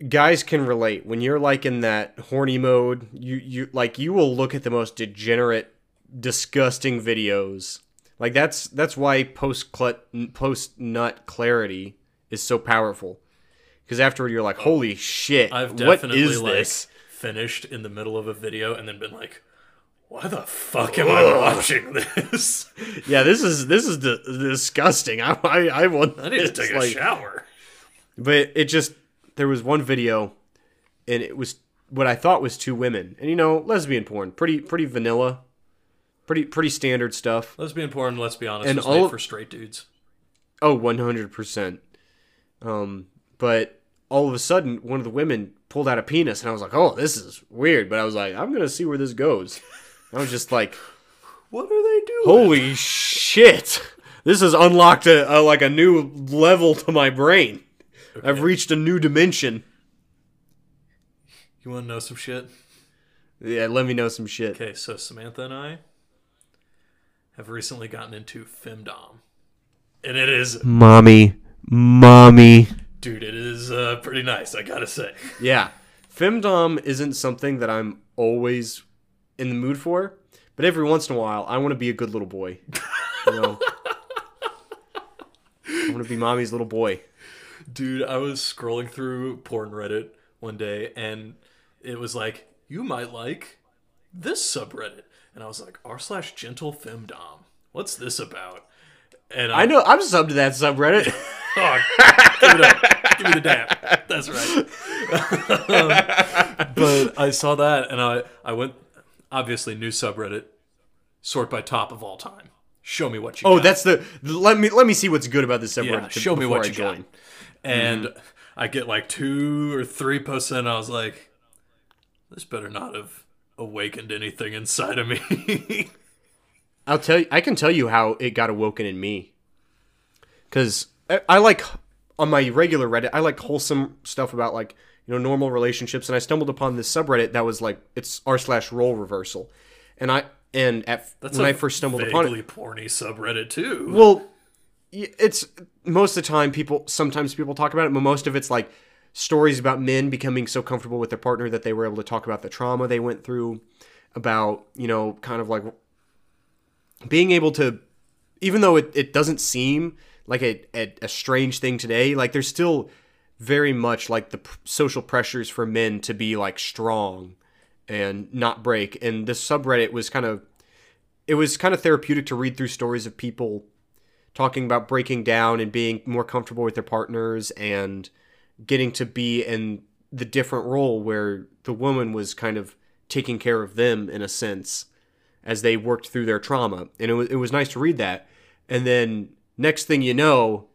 guys 0.09 0.43
can 0.43 0.65
relate. 0.67 1.07
When 1.07 1.21
you're 1.21 1.39
like 1.39 1.67
in 1.67 1.81
that 1.81 2.19
horny 2.31 2.59
mode, 2.59 3.09
you 3.13 3.37
you 3.37 3.69
like 3.73 3.99
you 3.99 4.13
will 4.13 4.35
look 4.35 4.55
at 4.55 4.63
the 4.63 4.71
most 4.71 4.97
degenerate, 4.97 5.75
disgusting 6.19 7.01
videos. 7.03 7.81
Like 8.19 8.33
that's 8.33 8.69
that's 8.69 8.97
why 8.97 9.25
post 9.25 9.73
clut 9.73 10.07
post 10.35 10.79
nut 10.79 11.27
clarity 11.27 11.97
is 12.31 12.43
so 12.43 12.59
powerful. 12.59 13.21
Cuz 13.89 13.99
afterward 14.01 14.31
you're 14.31 14.43
like, 14.43 14.59
"Holy 14.59 14.95
shit. 14.95 15.53
I've 15.53 15.77
definitely 15.77 16.23
is 16.23 16.41
like 16.41 16.55
this?" 16.55 16.87
finished 17.11 17.67
in 17.67 17.83
the 17.83 17.89
middle 17.91 18.17
of 18.17 18.27
a 18.27 18.33
video 18.33 18.75
and 18.75 18.89
then 18.89 18.99
been 18.99 19.13
like, 19.13 19.43
why 20.09 20.27
the 20.27 20.41
fuck 20.43 20.99
am 20.99 21.09
I 21.09 21.23
watching 21.37 21.93
this? 21.93 22.67
Yeah, 23.07 23.23
this 23.23 23.43
is 23.43 23.67
this 23.67 23.87
is 23.87 23.99
di- 23.99 24.19
disgusting. 24.25 25.21
I 25.21 25.39
I, 25.45 25.69
I 25.69 25.87
want 25.87 26.19
I 26.19 26.31
need 26.31 26.39
to 26.41 26.53
take 26.53 26.73
a 26.73 26.79
like- 26.79 26.93
shower. 26.93 27.45
But 28.19 28.53
it 28.55 28.65
just 28.65 28.93
there 29.41 29.49
was 29.49 29.63
one 29.63 29.83
video, 29.83 30.33
and 31.09 31.23
it 31.23 31.37
was 31.37 31.57
what 31.89 32.07
I 32.07 32.15
thought 32.15 32.43
was 32.43 32.59
two 32.59 32.75
women, 32.75 33.17
and 33.19 33.29
you 33.29 33.35
know, 33.35 33.59
lesbian 33.59 34.05
porn, 34.05 34.33
pretty 34.33 34.61
pretty 34.61 34.85
vanilla, 34.85 35.41
pretty 36.27 36.45
pretty 36.45 36.69
standard 36.69 37.15
stuff. 37.15 37.59
Lesbian 37.59 37.91
porn, 37.91 38.19
let's 38.19 38.37
be 38.37 38.47
honest, 38.47 38.69
And 38.69 38.77
was 38.77 38.87
all 38.87 39.03
made 39.03 39.11
for 39.11 39.19
straight 39.19 39.49
dudes. 39.49 39.87
Oh, 40.61 40.75
one 40.75 40.99
hundred 40.99 41.33
percent. 41.33 41.81
Um, 42.61 43.07
but 43.39 43.81
all 44.11 44.29
of 44.29 44.35
a 44.35 44.39
sudden, 44.39 44.77
one 44.83 45.01
of 45.01 45.05
the 45.05 45.11
women 45.11 45.55
pulled 45.71 45.89
out 45.89 45.99
a 45.99 46.03
penis, 46.03 46.43
and 46.43 46.51
I 46.51 46.53
was 46.53 46.61
like, 46.61 46.75
"Oh, 46.75 46.95
this 46.95 47.17
is 47.17 47.43
weird." 47.49 47.89
But 47.89 47.99
I 47.99 48.05
was 48.05 48.15
like, 48.15 48.35
"I'm 48.35 48.53
gonna 48.53 48.69
see 48.69 48.85
where 48.85 48.99
this 48.99 49.15
goes." 49.15 49.61
I 50.13 50.19
was 50.19 50.31
just 50.31 50.53
like, 50.53 50.75
What 51.49 51.65
are 51.65 51.69
they 51.69 52.05
doing? 52.07 52.23
"Holy 52.25 52.75
shit!" 52.75 53.81
This 54.23 54.43
has 54.43 54.53
unlocked 54.53 55.07
a, 55.07 55.39
a 55.39 55.41
like 55.41 55.63
a 55.63 55.71
new 55.71 56.13
level 56.13 56.75
to 56.75 56.93
my 56.93 57.09
brain. 57.09 57.65
I've 58.23 58.43
reached 58.43 58.71
a 58.71 58.77
new 58.77 58.99
dimension. 58.99 59.65
You 61.63 61.71
want 61.71 61.85
to 61.85 61.89
know 61.89 61.99
some 61.99 62.17
shit? 62.17 62.49
Yeah, 63.41 63.67
let 63.67 63.87
me 63.87 63.95
know 63.95 64.09
some 64.09 64.27
shit. 64.27 64.61
Okay, 64.61 64.75
so 64.75 64.97
Samantha 64.97 65.43
and 65.43 65.55
I 65.55 65.79
have 67.37 67.49
recently 67.49 67.89
gotten 67.89 68.13
into 68.15 68.45
femdom, 68.45 69.17
and 70.05 70.17
it 70.17 70.29
is, 70.29 70.63
Mommy, 70.65 71.35
mommy. 71.71 72.69
dude, 73.01 73.23
it 73.23 73.35
is 73.35 73.71
uh, 73.71 73.97
pretty 74.03 74.23
nice. 74.23 74.55
I 74.55 74.63
gotta 74.63 74.87
say. 74.87 75.15
Yeah, 75.41 75.71
femdom 76.15 76.83
isn't 76.83 77.15
something 77.15 77.59
that 77.61 77.71
I'm 77.71 78.01
always 78.17 78.83
in 79.39 79.49
the 79.49 79.55
mood 79.55 79.79
for, 79.79 80.15
but 80.57 80.65
every 80.67 80.85
once 80.85 81.09
in 81.09 81.17
a 81.17 81.19
while, 81.19 81.45
I 81.49 81.57
want 81.59 81.73
to 81.73 81.77
be 81.79 81.89
a 81.89 81.95
good 81.95 82.11
little 82.11 82.29
boy. 82.29 82.59
You 83.27 83.41
know, 83.41 83.59
I 85.67 85.91
want 85.91 86.03
to 86.03 86.09
be 86.09 86.17
mommy's 86.17 86.53
little 86.53 86.67
boy. 86.67 87.01
Dude, 87.73 88.03
I 88.03 88.17
was 88.17 88.41
scrolling 88.41 88.91
through 88.91 89.39
porn 89.39 89.71
Reddit 89.71 90.11
one 90.41 90.57
day 90.57 90.93
and 90.97 91.35
it 91.81 91.99
was 91.99 92.15
like, 92.15 92.49
you 92.69 92.83
might 92.83 93.13
like 93.13 93.59
this 94.13 94.43
subreddit. 94.43 95.03
And 95.35 95.45
I 95.45 95.47
was 95.47 95.61
like, 95.61 95.79
r 95.85 95.99
slash 95.99 96.35
gentle 96.35 96.73
femdom. 96.73 97.45
What's 97.73 97.95
this 97.95 98.19
about? 98.19 98.67
And 99.31 99.53
I 99.53 99.67
know 99.67 99.83
I'm 99.83 100.01
subbed 100.01 100.29
to 100.29 100.35
that 100.35 100.53
subreddit. 100.53 101.15
Oh, 101.57 101.81
give 102.41 102.51
it 102.53 102.61
up. 102.61 103.19
Give 103.19 103.27
me 103.27 103.33
the 103.33 103.41
dap. 103.41 104.07
That's 104.07 104.29
right. 104.29 104.69
Um, 105.69 105.89
but 106.77 107.19
I 107.19 107.31
saw 107.31 107.57
that 107.57 107.91
and 107.91 108.01
I, 108.01 108.23
I 108.45 108.53
went, 108.53 108.75
obviously, 109.33 109.75
new 109.75 109.89
subreddit, 109.89 110.45
sort 111.21 111.51
by 111.51 111.61
top 111.61 111.91
of 111.91 112.05
all 112.05 112.17
time. 112.17 112.51
Show 112.83 113.11
me 113.11 113.19
what 113.19 113.43
you 113.43 113.49
oh, 113.49 113.57
got. 113.57 113.65
that's 113.65 113.83
the. 113.83 114.05
Let 114.23 114.59
me 114.59 114.71
let 114.71 114.87
me 114.87 114.95
see 114.95 115.09
what's 115.09 115.27
good 115.27 115.43
about 115.43 115.61
this 115.61 115.77
subreddit. 115.77 116.03
Yeah, 116.03 116.09
show 116.09 116.37
me 116.37 116.47
what 116.47 116.63
I 116.63 116.69
you 116.69 116.73
join. 116.73 116.97
got. 116.99 117.07
And 117.63 118.05
mm-hmm. 118.05 118.19
I 118.57 118.69
get 118.69 118.87
like 118.87 119.09
two 119.09 119.75
or 119.75 119.85
three 119.85 120.19
posts 120.19 120.51
in, 120.51 120.59
and 120.59 120.69
I 120.69 120.77
was 120.77 120.91
like, 120.91 121.31
this 122.31 122.45
better 122.45 122.71
not 122.71 122.95
have 122.95 123.25
awakened 123.59 124.13
anything 124.13 124.53
inside 124.53 124.99
of 124.99 125.09
me. 125.09 125.91
I'll 126.87 126.99
tell 126.99 127.21
you. 127.21 127.27
I 127.31 127.41
can 127.41 127.55
tell 127.55 127.71
you 127.71 127.89
how 127.89 128.17
it 128.21 128.31
got 128.31 128.51
awoken 128.51 128.87
in 128.87 128.99
me. 128.99 129.33
Because 130.49 130.87
I, 131.09 131.21
I 131.29 131.39
like 131.39 131.65
on 132.19 132.31
my 132.31 132.49
regular 132.49 132.89
Reddit, 132.89 133.11
I 133.13 133.21
like 133.21 133.39
wholesome 133.39 133.99
stuff 134.03 134.33
about 134.33 134.55
like 134.55 134.75
you 135.07 135.15
know 135.15 135.19
normal 135.19 135.51
relationships, 135.51 136.09
and 136.09 136.17
I 136.17 136.19
stumbled 136.19 136.51
upon 136.51 136.77
this 136.77 136.93
subreddit 136.93 137.33
that 137.33 137.45
was 137.45 137.61
like 137.61 137.81
it's 137.95 138.21
r 138.27 138.39
slash 138.39 138.73
role 138.73 138.95
reversal, 138.95 139.51
and 139.99 140.11
I 140.11 140.25
and 140.53 140.89
at 140.89 141.13
That's 141.21 141.39
when 141.39 141.47
I 141.47 141.53
first 141.53 141.77
stumbled 141.77 142.03
upon 142.03 142.27
it, 142.27 142.47
porny 142.49 142.87
subreddit 142.87 143.51
too. 143.51 143.93
well, 143.93 144.27
it's 144.93 145.47
most 145.85 146.17
of 146.17 146.23
the 146.23 146.29
time 146.29 146.53
people 146.53 146.85
sometimes 146.87 147.35
people 147.35 147.55
talk 147.55 147.73
about 147.73 147.87
it, 147.87 147.93
but 147.93 148.01
most 148.01 148.27
of 148.27 148.37
it's 148.37 148.51
like 148.51 148.71
stories 149.13 149.59
about 149.59 149.81
men 149.81 150.11
becoming 150.11 150.47
so 150.47 150.63
comfortable 150.63 150.99
with 150.99 151.11
their 151.11 151.19
partner 151.19 151.49
that 151.51 151.63
they 151.63 151.73
were 151.73 151.85
able 151.85 151.97
to 151.97 152.03
talk 152.03 152.27
about 152.27 152.43
the 152.43 152.49
trauma 152.49 152.87
they 152.87 153.01
went 153.01 153.25
through, 153.25 153.61
about 154.15 154.67
you 154.75 154.89
know 154.89 155.19
kind 155.21 155.41
of 155.41 155.49
like 155.49 155.63
being 157.09 157.31
able 157.31 157.51
to 157.53 157.81
even 158.41 158.61
though 158.61 158.77
it, 158.77 158.91
it 158.95 159.13
doesn't 159.13 159.41
seem 159.41 159.97
like 160.27 160.43
a, 160.43 160.65
a, 160.75 160.95
a 161.03 161.09
strange 161.09 161.59
thing 161.59 161.79
today 161.79 162.15
like 162.15 162.33
there's 162.33 162.49
still 162.49 162.91
very 163.41 163.73
much 163.73 164.11
like 164.11 164.31
the 164.31 164.39
p- 164.39 164.51
social 164.65 165.01
pressures 165.01 165.49
for 165.49 165.65
men 165.65 165.99
to 166.01 166.13
be 166.13 166.37
like 166.37 166.59
strong 166.59 167.35
and 167.89 168.33
not 168.33 168.63
break. 168.63 169.03
And 169.03 169.27
this 169.27 169.43
subreddit 169.43 169.93
was 169.93 170.11
kind 170.11 170.27
of 170.27 170.43
it 171.27 171.35
was 171.35 171.57
kind 171.57 171.73
of 171.73 171.81
therapeutic 171.83 172.27
to 172.27 172.35
read 172.35 172.57
through 172.57 172.69
stories 172.69 173.07
of 173.07 173.17
people 173.17 173.65
talking 174.35 174.65
about 174.65 174.89
breaking 174.89 175.25
down 175.25 175.61
and 175.61 175.73
being 175.73 176.01
more 176.07 176.25
comfortable 176.25 176.65
with 176.65 176.75
their 176.75 176.83
partners 176.83 177.51
and 177.53 178.09
getting 178.65 178.93
to 178.93 179.07
be 179.07 179.43
in 179.43 179.83
the 180.13 180.25
different 180.25 180.67
role 180.67 181.01
where 181.03 181.47
the 181.65 181.73
woman 181.73 182.13
was 182.13 182.35
kind 182.35 182.57
of 182.57 182.77
taking 183.09 183.39
care 183.39 183.63
of 183.63 183.75
them 183.77 184.09
in 184.09 184.23
a 184.23 184.29
sense 184.29 184.87
as 185.43 185.63
they 185.63 185.77
worked 185.77 186.09
through 186.09 186.27
their 186.27 186.39
trauma. 186.39 186.89
And 186.99 187.11
it 187.11 187.15
was, 187.15 187.29
it 187.29 187.37
was 187.37 187.53
nice 187.53 187.69
to 187.71 187.79
read 187.81 187.97
that. 187.99 188.27
And 188.69 188.87
then 188.87 189.31
next 189.57 189.85
thing 189.85 190.03
you 190.03 190.15
know, 190.15 190.67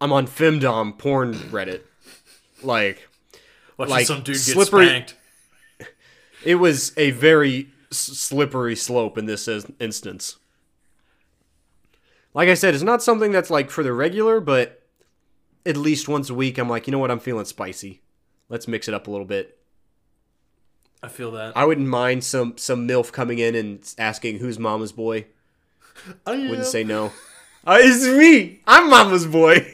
I'm 0.00 0.12
on 0.12 0.26
femdom 0.26 0.96
porn 0.98 1.34
Reddit. 1.34 1.82
Like 2.62 3.08
Watching 3.76 3.90
like, 3.90 4.06
some 4.06 4.18
dude 4.18 4.34
get 4.34 4.40
slippery- 4.42 4.86
spanked. 4.86 5.16
it 6.44 6.56
was 6.56 6.92
a 6.96 7.10
very 7.12 7.68
s- 7.90 7.98
slippery 7.98 8.76
slope 8.76 9.16
in 9.18 9.26
this 9.26 9.48
instance. 9.78 10.36
Like 12.32 12.48
I 12.48 12.54
said, 12.54 12.74
it's 12.74 12.82
not 12.82 13.02
something 13.02 13.32
that's 13.32 13.50
like 13.50 13.70
for 13.70 13.82
the 13.82 13.92
regular, 13.92 14.40
but 14.40 14.82
at 15.66 15.76
least 15.76 16.08
once 16.08 16.30
a 16.30 16.34
week, 16.34 16.58
I'm 16.58 16.68
like, 16.68 16.86
you 16.86 16.90
know 16.92 16.98
what, 16.98 17.10
I'm 17.10 17.18
feeling 17.20 17.44
spicy. 17.44 18.00
Let's 18.48 18.68
mix 18.68 18.88
it 18.88 18.94
up 18.94 19.06
a 19.06 19.10
little 19.10 19.26
bit. 19.26 19.58
I 21.02 21.08
feel 21.08 21.32
that. 21.32 21.56
I 21.56 21.64
wouldn't 21.64 21.88
mind 21.88 22.24
some 22.24 22.58
some 22.58 22.86
milf 22.86 23.10
coming 23.10 23.38
in 23.38 23.54
and 23.54 23.94
asking 23.98 24.38
who's 24.38 24.58
Mama's 24.58 24.92
boy. 24.92 25.26
I 26.26 26.32
Wouldn't 26.32 26.66
say 26.66 26.84
no. 26.84 27.12
Uh, 27.66 27.78
it's 27.80 28.06
me. 28.06 28.60
I'm 28.66 28.90
Mama's 28.90 29.26
boy. 29.26 29.70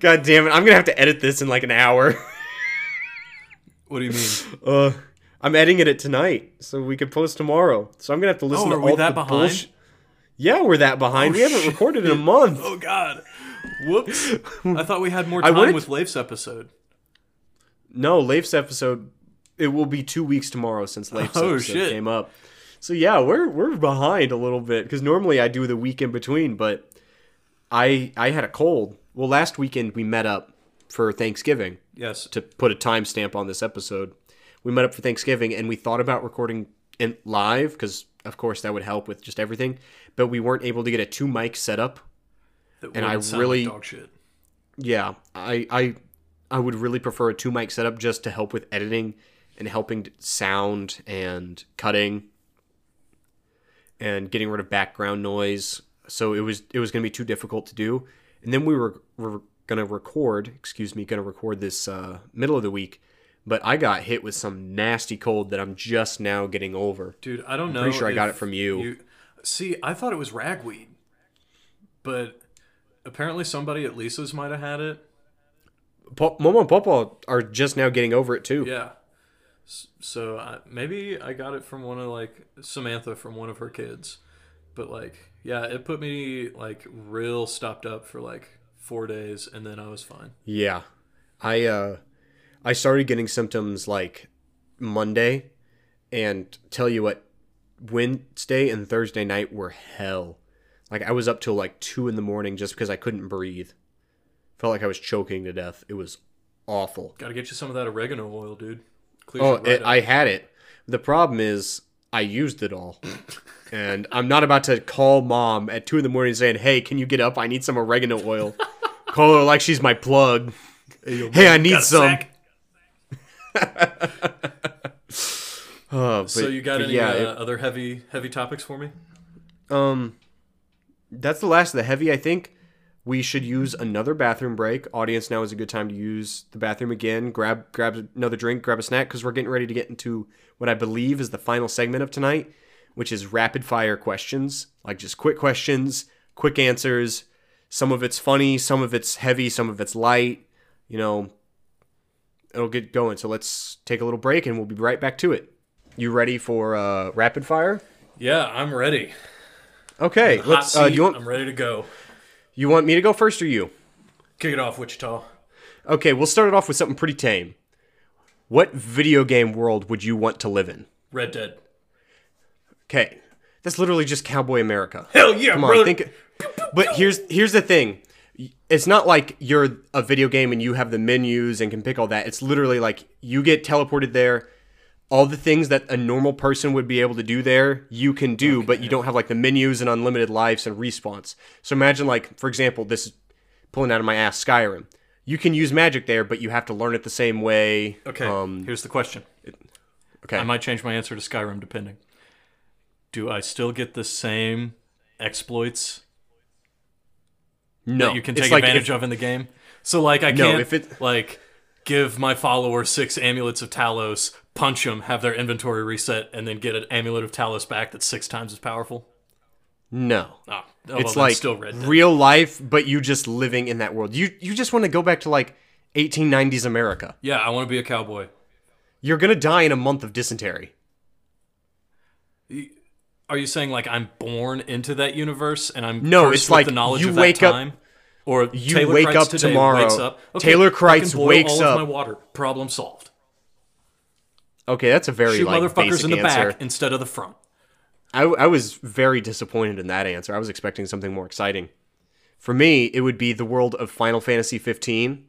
God 0.00 0.22
damn 0.22 0.46
it! 0.46 0.50
I'm 0.50 0.64
gonna 0.64 0.74
have 0.74 0.84
to 0.84 0.98
edit 0.98 1.20
this 1.20 1.42
in 1.42 1.48
like 1.48 1.62
an 1.62 1.70
hour. 1.70 2.14
What 3.88 3.98
do 4.00 4.04
you 4.04 4.12
mean? 4.12 4.28
Uh, 4.64 4.92
I'm 5.40 5.54
editing 5.54 5.86
it 5.86 5.98
tonight 5.98 6.52
so 6.60 6.82
we 6.82 6.96
could 6.96 7.12
post 7.12 7.36
tomorrow. 7.36 7.90
So 7.98 8.12
I'm 8.12 8.20
gonna 8.20 8.32
have 8.32 8.40
to 8.40 8.46
listen 8.46 8.72
Oh, 8.72 8.80
to 8.80 8.82
all 8.90 8.96
that 8.96 9.08
the 9.10 9.14
behind? 9.14 9.28
bullshit. 9.30 9.70
Yeah, 10.36 10.62
we're 10.62 10.76
that 10.78 10.98
behind. 10.98 11.34
Oh, 11.34 11.38
we 11.38 11.42
haven't 11.42 11.58
shit. 11.60 11.72
recorded 11.72 12.04
in 12.04 12.10
a 12.12 12.14
month. 12.16 12.60
Oh 12.62 12.76
God. 12.76 13.22
Whoops. 13.86 14.34
I 14.64 14.82
thought 14.84 15.00
we 15.00 15.10
had 15.10 15.28
more 15.28 15.42
time 15.42 15.54
wanted- 15.54 15.74
with 15.74 15.88
Leif's 15.88 16.16
episode. 16.16 16.70
No, 17.92 18.18
Leif's 18.20 18.54
episode. 18.54 19.10
It 19.56 19.68
will 19.68 19.86
be 19.86 20.02
two 20.02 20.22
weeks 20.22 20.50
tomorrow 20.50 20.86
since 20.86 21.10
Leif's 21.12 21.36
Oh, 21.36 21.54
episode 21.54 21.72
shit. 21.72 21.90
came 21.90 22.06
up. 22.06 22.30
So 22.80 22.92
yeah, 22.92 23.20
we're 23.20 23.48
we're 23.48 23.76
behind 23.76 24.30
a 24.30 24.36
little 24.36 24.60
bit 24.60 24.84
because 24.84 25.02
normally 25.02 25.40
I 25.40 25.48
do 25.48 25.66
the 25.66 25.76
week 25.76 26.00
in 26.00 26.12
between, 26.12 26.54
but 26.56 26.88
I 27.72 28.12
I 28.16 28.30
had 28.30 28.44
a 28.44 28.48
cold. 28.48 28.96
Well, 29.14 29.28
last 29.28 29.58
weekend 29.58 29.94
we 29.96 30.04
met 30.04 30.26
up 30.26 30.52
for 30.88 31.12
Thanksgiving 31.12 31.78
Yes. 31.94 32.26
to 32.28 32.40
put 32.40 32.70
a 32.70 32.76
timestamp 32.76 33.34
on 33.34 33.48
this 33.48 33.62
episode. 33.62 34.12
We 34.64 34.72
met 34.72 34.84
up 34.84 34.94
for 34.94 35.02
Thanksgiving 35.02 35.54
and 35.54 35.68
we 35.68 35.76
thought 35.76 36.00
about 36.00 36.22
recording 36.24 36.66
in 36.98 37.16
live 37.24 37.72
because 37.72 38.06
of 38.24 38.36
course 38.36 38.62
that 38.62 38.72
would 38.74 38.82
help 38.82 39.08
with 39.08 39.22
just 39.22 39.38
everything, 39.38 39.78
but 40.16 40.26
we 40.26 40.40
weren't 40.40 40.64
able 40.64 40.84
to 40.84 40.90
get 40.90 41.00
a 41.00 41.06
two 41.06 41.28
mic 41.28 41.56
setup. 41.56 42.00
That 42.80 42.90
And 42.94 43.04
I 43.04 43.14
really- 43.14 43.64
like 43.64 43.72
dog 43.72 43.84
shit. 43.84 44.10
Yeah, 44.76 45.14
I 45.34 45.66
I 45.70 45.94
I 46.50 46.58
would 46.60 46.74
really 46.74 46.98
prefer 46.98 47.30
a 47.30 47.34
two 47.34 47.50
mic 47.50 47.70
setup 47.70 47.98
just 47.98 48.22
to 48.24 48.30
help 48.30 48.52
with 48.52 48.66
editing 48.70 49.14
and 49.56 49.66
helping 49.68 50.06
sound 50.18 51.02
and 51.06 51.64
cutting 51.76 52.24
and 54.00 54.30
getting 54.30 54.48
rid 54.48 54.60
of 54.60 54.70
background 54.70 55.22
noise. 55.22 55.82
So 56.06 56.32
it 56.34 56.40
was 56.40 56.62
it 56.72 56.78
was 56.78 56.90
going 56.90 57.02
to 57.02 57.06
be 57.06 57.10
too 57.10 57.24
difficult 57.24 57.66
to 57.66 57.74
do. 57.74 58.06
And 58.42 58.52
then 58.54 58.64
we 58.64 58.74
were, 58.76 59.00
were 59.16 59.42
going 59.66 59.78
to 59.78 59.84
record, 59.84 60.48
excuse 60.48 60.94
me, 60.94 61.04
going 61.04 61.18
to 61.18 61.22
record 61.26 61.60
this 61.60 61.88
uh, 61.88 62.20
middle 62.32 62.56
of 62.56 62.62
the 62.62 62.70
week, 62.70 63.00
but 63.48 63.60
I 63.64 63.76
got 63.76 64.02
hit 64.02 64.22
with 64.22 64.34
some 64.34 64.74
nasty 64.74 65.16
cold 65.16 65.50
that 65.50 65.60
I'm 65.60 65.74
just 65.74 66.20
now 66.20 66.46
getting 66.46 66.74
over. 66.74 67.16
Dude, 67.20 67.44
I 67.46 67.56
don't 67.56 67.72
know. 67.72 67.82
pretty 67.82 67.96
sure 67.98 68.08
I 68.08 68.12
got 68.12 68.28
it 68.28 68.34
from 68.34 68.52
you. 68.52 68.98
See, 69.42 69.76
I 69.82 69.94
thought 69.94 70.12
it 70.12 70.16
was 70.16 70.32
ragweed, 70.32 70.88
but 72.02 72.40
apparently 73.04 73.44
somebody 73.44 73.84
at 73.84 73.96
Lisa's 73.96 74.34
might 74.34 74.50
have 74.50 74.60
had 74.60 74.80
it. 74.80 75.04
Pa- 76.16 76.36
Momo 76.36 76.60
and 76.60 76.68
Papa 76.68 77.10
are 77.26 77.42
just 77.42 77.76
now 77.76 77.88
getting 77.88 78.12
over 78.12 78.34
it 78.34 78.44
too. 78.44 78.64
Yeah. 78.66 78.90
So 80.00 80.38
I, 80.38 80.58
maybe 80.68 81.20
I 81.20 81.34
got 81.34 81.54
it 81.54 81.64
from 81.64 81.82
one 81.82 81.98
of 81.98 82.08
like 82.08 82.46
Samantha 82.62 83.14
from 83.14 83.34
one 83.34 83.50
of 83.50 83.58
her 83.58 83.68
kids, 83.68 84.18
but 84.74 84.90
like 84.90 85.32
yeah, 85.42 85.64
it 85.64 85.84
put 85.84 86.00
me 86.00 86.48
like 86.50 86.86
real 86.90 87.46
stopped 87.46 87.84
up 87.86 88.06
for 88.06 88.20
like 88.20 88.48
four 88.78 89.06
days, 89.06 89.48
and 89.52 89.66
then 89.66 89.78
I 89.78 89.88
was 89.88 90.02
fine. 90.02 90.30
Yeah. 90.44 90.82
I 91.40 91.66
uh 91.66 91.96
I 92.68 92.74
started 92.74 93.06
getting 93.06 93.28
symptoms 93.28 93.88
like 93.88 94.28
Monday 94.78 95.46
and 96.12 96.58
tell 96.68 96.86
you 96.86 97.02
what 97.02 97.24
Wednesday 97.80 98.68
and 98.68 98.86
Thursday 98.86 99.24
night 99.24 99.50
were 99.54 99.70
hell. 99.70 100.36
Like 100.90 101.00
I 101.00 101.12
was 101.12 101.28
up 101.28 101.40
till 101.40 101.54
like 101.54 101.80
2 101.80 102.08
in 102.08 102.14
the 102.14 102.20
morning 102.20 102.58
just 102.58 102.74
because 102.74 102.90
I 102.90 102.96
couldn't 102.96 103.28
breathe. 103.28 103.70
Felt 104.58 104.70
like 104.72 104.82
I 104.82 104.86
was 104.86 104.98
choking 104.98 105.44
to 105.44 105.52
death. 105.54 105.82
It 105.88 105.94
was 105.94 106.18
awful. 106.66 107.14
Got 107.16 107.28
to 107.28 107.34
get 107.34 107.48
you 107.48 107.56
some 107.56 107.70
of 107.70 107.74
that 107.74 107.86
oregano 107.86 108.30
oil, 108.30 108.54
dude. 108.54 108.80
Clears 109.24 109.46
Oh, 109.46 109.56
right 109.56 109.66
it. 109.66 109.82
I 109.82 110.00
had 110.00 110.28
it. 110.28 110.50
The 110.86 110.98
problem 110.98 111.40
is 111.40 111.80
I 112.12 112.20
used 112.20 112.62
it 112.62 112.74
all. 112.74 113.00
and 113.72 114.06
I'm 114.12 114.28
not 114.28 114.44
about 114.44 114.64
to 114.64 114.78
call 114.78 115.22
mom 115.22 115.70
at 115.70 115.86
2 115.86 115.96
in 115.96 116.02
the 116.02 116.10
morning 116.10 116.34
saying, 116.34 116.56
"Hey, 116.56 116.82
can 116.82 116.98
you 116.98 117.06
get 117.06 117.20
up? 117.20 117.38
I 117.38 117.46
need 117.46 117.64
some 117.64 117.78
oregano 117.78 118.22
oil." 118.22 118.54
call 119.06 119.38
her 119.38 119.42
like 119.42 119.62
she's 119.62 119.80
my 119.80 119.94
plug. 119.94 120.52
Hey, 121.06 121.48
I 121.48 121.56
need 121.56 121.80
some. 121.80 122.02
sack? 122.02 122.34
Uh, 125.90 126.22
but- 126.22 126.30
so 126.30 126.48
you 126.48 126.62
got 126.62 126.80
any 126.82 126.94
yeah, 126.94 127.10
uh, 127.10 127.14
it- 127.14 127.38
other 127.38 127.58
heavy 127.58 128.02
heavy 128.10 128.28
topics 128.28 128.62
for 128.62 128.78
me? 128.78 128.90
um, 129.70 130.16
that's 131.10 131.40
the 131.40 131.46
last 131.46 131.72
of 131.74 131.78
the 131.78 131.84
heavy. 131.84 132.12
I 132.12 132.16
think 132.16 132.54
we 133.04 133.22
should 133.22 133.44
use 133.44 133.72
another 133.74 134.12
bathroom 134.12 134.54
break. 134.56 134.86
Audience, 134.92 135.30
now 135.30 135.42
is 135.42 135.52
a 135.52 135.56
good 135.56 135.68
time 135.68 135.88
to 135.88 135.94
use 135.94 136.44
the 136.52 136.58
bathroom 136.58 136.90
again. 136.90 137.30
Grab 137.32 137.72
grab 137.72 138.08
another 138.14 138.36
drink, 138.36 138.62
grab 138.62 138.78
a 138.78 138.82
snack, 138.82 139.08
because 139.08 139.24
we're 139.24 139.32
getting 139.32 139.50
ready 139.50 139.66
to 139.66 139.74
get 139.74 139.88
into 139.88 140.28
what 140.58 140.68
I 140.68 140.74
believe 140.74 141.20
is 141.20 141.30
the 141.30 141.38
final 141.38 141.68
segment 141.68 142.02
of 142.02 142.10
tonight, 142.10 142.52
which 142.94 143.10
is 143.12 143.32
rapid 143.32 143.64
fire 143.64 143.96
questions, 143.96 144.66
like 144.84 144.98
just 144.98 145.16
quick 145.16 145.38
questions, 145.38 146.06
quick 146.34 146.58
answers. 146.58 147.24
Some 147.70 147.92
of 147.92 148.02
it's 148.02 148.18
funny, 148.18 148.56
some 148.58 148.82
of 148.82 148.92
it's 148.94 149.16
heavy, 149.16 149.48
some 149.48 149.68
of 149.70 149.80
it's 149.80 149.94
light. 149.94 150.46
You 150.88 150.98
know, 150.98 151.30
it'll 152.54 152.68
get 152.68 152.92
going. 152.92 153.16
So 153.16 153.28
let's 153.28 153.76
take 153.84 154.00
a 154.00 154.04
little 154.04 154.18
break, 154.18 154.46
and 154.46 154.56
we'll 154.56 154.66
be 154.66 154.74
right 154.74 155.00
back 155.00 155.18
to 155.18 155.32
it. 155.32 155.52
You 155.96 156.10
ready 156.12 156.38
for 156.38 156.76
uh, 156.76 157.10
rapid 157.10 157.44
fire? 157.46 157.80
Yeah, 158.18 158.46
I'm 158.46 158.74
ready. 158.74 159.12
Okay, 160.00 160.40
let's. 160.42 160.72
seat, 160.72 160.80
Uh, 160.80 160.88
do 160.88 160.94
you 160.94 161.02
want 161.02 161.16
I'm 161.16 161.28
ready 161.28 161.44
to 161.44 161.52
go. 161.52 161.84
you 162.54 162.68
want 162.68 162.86
me 162.86 162.94
to 162.94 163.00
go 163.00 163.12
first 163.12 163.42
or 163.42 163.46
you? 163.46 163.70
Kick 164.38 164.52
it 164.52 164.58
off, 164.60 164.78
Wichita. 164.78 165.24
Okay, 165.86 166.12
we'll 166.12 166.26
start 166.26 166.48
it 166.48 166.54
off 166.54 166.68
with 166.68 166.76
something 166.76 166.94
pretty 166.96 167.14
tame. 167.14 167.54
What 168.48 168.72
video 168.72 169.24
game 169.24 169.52
world 169.52 169.90
would 169.90 170.04
you 170.04 170.16
want 170.16 170.38
to 170.40 170.48
live 170.48 170.68
in? 170.68 170.86
Red 171.12 171.32
Dead. 171.32 171.58
Okay, 172.84 173.18
that's 173.62 173.78
literally 173.78 174.04
just 174.04 174.24
Cowboy 174.24 174.60
America. 174.60 175.06
Hell 175.12 175.34
yeah, 175.34 175.52
Come 175.54 175.64
on, 175.64 175.70
brother. 175.70 175.84
think. 175.84 176.10
But 176.72 176.94
here's 176.94 177.20
here's 177.30 177.52
the 177.52 177.60
thing. 177.62 177.98
It's 178.68 178.86
not 178.86 179.06
like 179.06 179.36
you're 179.40 179.78
a 179.92 180.02
video 180.02 180.28
game 180.28 180.52
and 180.52 180.62
you 180.62 180.74
have 180.74 180.90
the 180.90 180.98
menus 180.98 181.60
and 181.60 181.70
can 181.70 181.82
pick 181.82 181.98
all 181.98 182.06
that. 182.08 182.26
It's 182.26 182.40
literally 182.40 182.78
like 182.78 183.08
you 183.20 183.42
get 183.42 183.64
teleported 183.64 184.12
there. 184.12 184.48
All 185.10 185.24
the 185.26 185.38
things 185.38 185.70
that 185.70 185.90
a 185.90 185.96
normal 185.96 186.34
person 186.34 186.74
would 186.74 186.86
be 186.86 187.00
able 187.00 187.14
to 187.14 187.22
do 187.22 187.42
there, 187.42 187.86
you 187.88 188.12
can 188.12 188.36
do, 188.36 188.62
but 188.62 188.80
you 188.80 188.90
don't 188.90 189.06
have 189.06 189.14
like 189.14 189.28
the 189.28 189.34
menus 189.34 189.80
and 189.80 189.88
unlimited 189.88 190.28
lives 190.28 190.66
and 190.66 190.76
respawns. 190.76 191.34
So 191.62 191.74
imagine 191.74 192.06
like, 192.06 192.38
for 192.38 192.46
example, 192.46 192.84
this 192.84 193.06
is 193.06 193.12
pulling 193.72 193.90
out 193.90 194.00
of 194.00 194.04
my 194.06 194.14
ass 194.16 194.42
Skyrim. 194.44 194.84
You 195.24 195.38
can 195.38 195.54
use 195.54 195.72
magic 195.72 196.06
there, 196.06 196.24
but 196.24 196.40
you 196.42 196.50
have 196.50 196.66
to 196.66 196.74
learn 196.74 196.94
it 196.94 197.04
the 197.04 197.10
same 197.10 197.40
way. 197.40 197.96
Okay, 198.06 198.26
Um, 198.26 198.64
here's 198.66 198.82
the 198.82 198.88
question. 198.90 199.22
okay. 200.24 200.36
I 200.38 200.44
might 200.44 200.60
change 200.60 200.84
my 200.84 200.92
answer 200.92 201.16
to 201.16 201.20
Skyrim 201.22 201.58
depending. 201.58 201.96
Do 203.12 203.30
I 203.30 203.40
still 203.40 203.72
get 203.72 203.94
the 203.94 204.04
same 204.04 204.74
exploits 205.18 206.02
no, 207.88 208.06
that 208.06 208.14
you 208.14 208.22
can 208.22 208.34
take 208.34 208.50
like 208.50 208.62
advantage 208.64 208.90
if- 208.90 208.96
of 208.96 209.02
in 209.02 209.10
the 209.10 209.16
game? 209.16 209.48
So 209.82 210.00
like 210.02 210.22
I 210.22 210.30
No, 210.32 210.44
can't 210.50 210.60
if 210.60 210.72
it- 210.72 211.00
like 211.00 211.40
give 211.84 212.18
my 212.18 212.34
follower 212.34 212.84
six 212.84 213.16
amulets 213.18 213.62
of 213.62 213.70
Talos, 213.70 214.34
punch 214.54 214.84
them, 214.84 215.02
have 215.02 215.22
their 215.22 215.34
inventory 215.34 215.82
reset, 215.82 216.28
and 216.34 216.46
then 216.46 216.58
get 216.58 216.74
an 216.74 216.84
amulet 216.90 217.24
of 217.24 217.32
Talos 217.32 217.66
back 217.68 217.92
that's 217.92 218.04
six 218.04 218.28
times 218.28 218.52
as 218.52 218.58
powerful. 218.58 219.06
No. 219.90 220.34
Oh, 220.48 220.60
oh, 220.90 220.98
it's 220.98 221.16
like 221.16 221.34
still 221.34 221.56
Red 221.56 221.74
Dead. 221.80 221.88
real 221.88 222.14
life, 222.14 222.60
but 222.62 222.86
you 222.86 223.00
just 223.00 223.26
living 223.26 223.68
in 223.68 223.78
that 223.78 223.94
world. 223.94 224.14
You 224.14 224.30
you 224.40 224.54
just 224.54 224.72
want 224.74 224.84
to 224.84 224.90
go 224.90 225.00
back 225.00 225.20
to 225.20 225.30
like 225.30 225.56
1890s 225.94 226.66
America. 226.66 227.16
yeah, 227.22 227.38
I 227.38 227.48
want 227.48 227.66
to 227.66 227.70
be 227.70 227.78
a 227.78 227.82
cowboy. 227.82 228.28
You're 229.00 229.16
gonna 229.16 229.34
die 229.34 229.62
in 229.62 229.72
a 229.72 229.76
month 229.76 230.04
of 230.04 230.12
dysentery. 230.12 230.74
Are 233.30 233.36
you 233.36 233.46
saying 233.46 233.70
like 233.70 233.86
I'm 233.86 234.08
born 234.18 234.60
into 234.60 234.94
that 234.96 235.14
universe 235.14 235.70
and 235.70 235.84
I'm 235.84 236.08
No, 236.08 236.30
it's 236.30 236.46
with 236.46 236.50
like 236.50 236.66
the 236.66 236.72
knowledge 236.72 237.02
you 237.02 237.10
of 237.10 237.14
that 237.16 237.20
wake 237.20 237.42
up- 237.42 237.52
time? 237.52 237.72
Or 238.24 238.44
you 238.52 238.74
Taylor 238.74 238.92
wake 238.94 239.08
Kreitz 239.08 239.16
up 239.34 239.40
tomorrow. 239.40 239.78
Wakes 239.82 239.98
up. 239.98 240.18
Okay, 240.34 240.50
Taylor 240.50 240.70
Kreitz 240.70 241.14
wakes 241.14 241.52
all 241.52 241.62
up. 241.62 241.80
Of 241.80 241.86
my 241.88 241.92
water 241.92 242.14
problem 242.34 242.68
solved. 242.68 243.10
Okay, 244.66 244.90
that's 244.90 245.08
a 245.08 245.12
very 245.12 245.38
Shoot 245.38 245.46
like 245.46 245.62
motherfuckers 245.62 245.90
basic 245.90 246.04
in 246.04 246.10
the 246.10 246.18
answer. 246.20 246.48
back 246.50 246.60
instead 246.60 246.92
of 246.92 247.00
the 247.00 247.06
front. 247.06 247.36
I, 248.12 248.24
I 248.24 248.46
was 248.46 248.74
very 248.74 249.20
disappointed 249.22 249.78
in 249.78 249.86
that 249.86 250.06
answer. 250.06 250.34
I 250.34 250.38
was 250.38 250.48
expecting 250.50 250.84
something 250.86 251.12
more 251.12 251.24
exciting. 251.26 251.70
For 252.38 252.52
me, 252.54 252.86
it 252.86 253.00
would 253.00 253.16
be 253.18 253.32
the 253.32 253.44
world 253.46 253.74
of 253.76 253.90
Final 253.90 254.20
Fantasy 254.20 254.58
15 254.58 255.24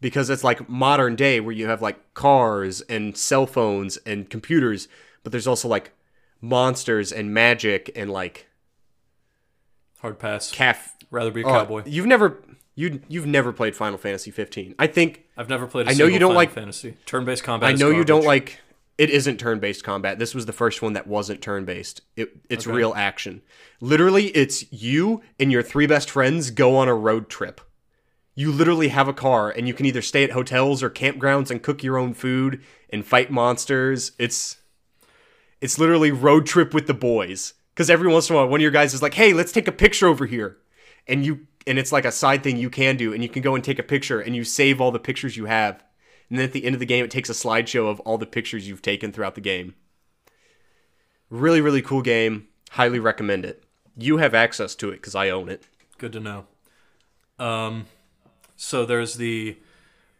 because 0.00 0.28
it's 0.28 0.44
like 0.44 0.68
modern 0.68 1.14
day 1.16 1.38
where 1.40 1.54
you 1.54 1.68
have 1.68 1.80
like 1.80 2.12
cars 2.14 2.80
and 2.82 3.16
cell 3.16 3.46
phones 3.46 3.96
and 3.98 4.28
computers, 4.28 4.88
but 5.22 5.30
there's 5.32 5.46
also 5.46 5.68
like 5.68 5.92
monsters 6.40 7.12
and 7.12 7.32
magic 7.32 7.90
and 7.96 8.10
like 8.10 8.46
Hard 10.00 10.18
pass. 10.18 10.50
calf. 10.50 10.94
Rather 11.10 11.30
be 11.30 11.42
a 11.42 11.46
Oh, 11.46 11.50
cowboy. 11.50 11.82
You've 11.86 12.06
never 12.06 12.42
you 12.74 13.00
you've 13.08 13.26
never 13.26 13.52
played 13.52 13.74
Final 13.74 13.96
Fantasy 13.98 14.30
15. 14.30 14.74
I 14.78 14.86
think 14.86 15.24
I've 15.36 15.48
never 15.48 15.66
played. 15.66 15.88
I 15.88 15.92
I 15.92 15.94
know 15.94 16.06
you 16.06 16.18
don't 16.18 16.34
like- 16.34 16.52
fantasy. 16.52 16.96
Turn-based 17.06 17.42
combat. 17.44 17.68
I 17.70 17.72
know 17.72 17.90
you 17.90 18.04
don't 18.04 18.24
like 18.24 18.60
it 18.98 19.10
isn't 19.10 19.38
turn-based 19.38 19.84
combat. 19.84 20.18
This 20.18 20.34
was 20.34 20.46
the 20.46 20.52
first 20.54 20.80
one 20.80 20.94
that 20.94 21.06
wasn't 21.06 21.42
turn-based. 21.42 22.00
It, 22.16 22.34
it's 22.48 22.66
Okay. 22.66 22.74
real 22.76 22.94
action. 22.96 23.42
Literally, 23.78 24.28
it's 24.28 24.70
you 24.72 25.22
and 25.38 25.52
your 25.52 25.62
three 25.62 25.86
best 25.86 26.10
friends 26.10 26.50
go 26.50 26.76
on 26.76 26.88
a 26.88 26.94
road 26.94 27.28
trip. 27.28 27.60
You 28.34 28.50
literally 28.50 28.88
have 28.88 29.06
a 29.06 29.12
car 29.12 29.50
and 29.50 29.68
you 29.68 29.74
can 29.74 29.84
either 29.86 30.00
stay 30.02 30.24
at 30.24 30.30
hotels 30.30 30.82
or 30.82 30.88
campgrounds 30.90 31.50
and 31.50 31.62
cook 31.62 31.82
your 31.82 31.98
own 31.98 32.14
food 32.14 32.62
and 32.90 33.04
fight 33.04 33.30
monsters. 33.30 34.12
It's 34.18 34.56
it's 35.60 35.78
literally 35.78 36.10
road 36.10 36.46
trip 36.46 36.74
with 36.74 36.86
the 36.86 36.94
boys. 36.94 37.54
Cuz 37.74 37.90
every 37.90 38.08
once 38.08 38.28
in 38.28 38.36
a 38.36 38.38
while 38.38 38.48
one 38.48 38.60
of 38.60 38.62
your 38.62 38.70
guys 38.70 38.94
is 38.94 39.02
like, 39.02 39.14
"Hey, 39.14 39.32
let's 39.32 39.52
take 39.52 39.68
a 39.68 39.72
picture 39.72 40.06
over 40.06 40.26
here." 40.26 40.58
And 41.06 41.24
you 41.24 41.46
and 41.66 41.78
it's 41.78 41.92
like 41.92 42.04
a 42.04 42.12
side 42.12 42.42
thing 42.42 42.56
you 42.56 42.70
can 42.70 42.96
do 42.96 43.12
and 43.12 43.22
you 43.22 43.28
can 43.28 43.42
go 43.42 43.54
and 43.54 43.62
take 43.62 43.78
a 43.78 43.82
picture 43.82 44.20
and 44.20 44.36
you 44.36 44.44
save 44.44 44.80
all 44.80 44.92
the 44.92 44.98
pictures 44.98 45.36
you 45.36 45.46
have 45.46 45.82
and 46.28 46.38
then 46.38 46.44
at 46.44 46.52
the 46.52 46.64
end 46.64 46.74
of 46.74 46.80
the 46.80 46.86
game, 46.86 47.04
it 47.04 47.10
takes 47.10 47.30
a 47.30 47.34
slideshow 47.34 47.88
of 47.88 48.00
all 48.00 48.18
the 48.18 48.26
pictures 48.26 48.68
you've 48.68 48.82
taken 48.82 49.12
throughout 49.12 49.36
the 49.36 49.40
game. 49.40 49.74
Really, 51.30 51.60
really 51.60 51.82
cool 51.82 52.02
game. 52.02 52.48
Highly 52.70 52.98
recommend 52.98 53.44
it. 53.44 53.62
You 53.96 54.16
have 54.18 54.34
access 54.34 54.74
to 54.76 54.90
it 54.90 54.96
because 54.96 55.14
I 55.14 55.30
own 55.30 55.48
it. 55.48 55.66
Good 55.98 56.12
to 56.12 56.20
know. 56.20 56.46
Um, 57.38 57.86
so 58.56 58.84
there's 58.84 59.14
the, 59.14 59.56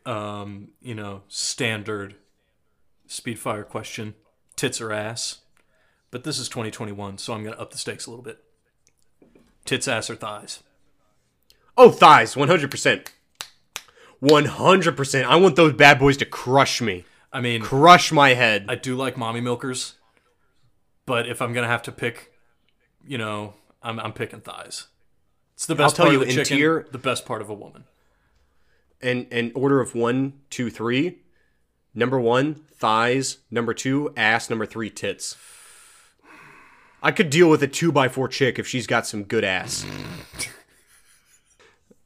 um, 0.05 0.69
you 0.81 0.95
know, 0.95 1.23
standard 1.29 2.15
Speedfire 3.09 3.67
question: 3.67 4.15
tits 4.57 4.81
or 4.81 4.93
ass? 4.93 5.39
But 6.11 6.25
this 6.25 6.39
is 6.39 6.49
2021, 6.49 7.19
so 7.19 7.33
I'm 7.35 7.45
gonna 7.45 7.57
up 7.57 7.71
the 7.71 7.79
stakes 7.79 8.07
a 8.07 8.11
little 8.11 8.25
bit. 8.25 8.43
Tits, 9.65 9.89
ass, 9.89 10.09
or 10.09 10.15
thighs? 10.17 10.63
Oh, 11.77 11.91
thighs, 11.91 12.35
100%. 12.35 13.09
100%. 14.23 15.25
I 15.25 15.37
want 15.37 15.57
those 15.57 15.73
bad 15.75 15.99
boys 15.99 16.17
to 16.19 16.25
crush 16.25 16.81
me. 16.81 17.05
I 17.33 17.41
mean, 17.41 17.61
Crush 17.63 18.13
my 18.13 18.31
head. 18.35 18.67
I 18.69 18.77
do 18.77 18.97
like 18.97 19.17
mommy 19.17 19.41
milkers, 19.41 19.95
but 21.05 21.29
if 21.29 21.43
I'm 21.43 21.53
gonna 21.53 21.67
have 21.67 21.83
to 21.83 21.93
pick, 21.93 22.33
you 23.07 23.19
know, 23.19 23.55
I'm 23.83 23.99
I'm 24.01 24.13
picking 24.13 24.41
thighs. 24.41 24.87
It's 25.55 25.67
the 25.67 25.75
best 25.75 25.97
tell 25.97 26.07
part 26.07 26.15
you, 26.15 26.23
of 26.23 26.29
the 26.29 26.33
chicken, 26.33 26.57
tier- 26.57 26.87
the 26.91 26.99
best 26.99 27.27
part 27.27 27.43
of 27.43 27.51
a 27.51 27.55
woman. 27.55 27.85
and 29.03 29.27
in 29.31 29.53
order 29.55 29.81
of 29.81 29.95
one, 29.95 30.41
two, 30.51 30.71
three. 30.71 31.19
Number 31.97 32.21
one, 32.21 32.57
thighs. 32.77 33.39
Number 33.51 33.73
two, 33.73 34.13
ass. 34.17 34.51
Number 34.51 34.67
three, 34.67 34.91
tits. 34.91 35.37
I 37.03 37.11
could 37.11 37.31
deal 37.31 37.49
with 37.49 37.63
a 37.63 37.67
two 37.67 37.91
by 37.91 38.09
four 38.09 38.29
chick 38.29 38.59
if 38.59 38.69
she's 38.69 38.87
got 38.87 39.07
some 39.07 39.25
good 39.25 39.45
ass. 39.45 39.87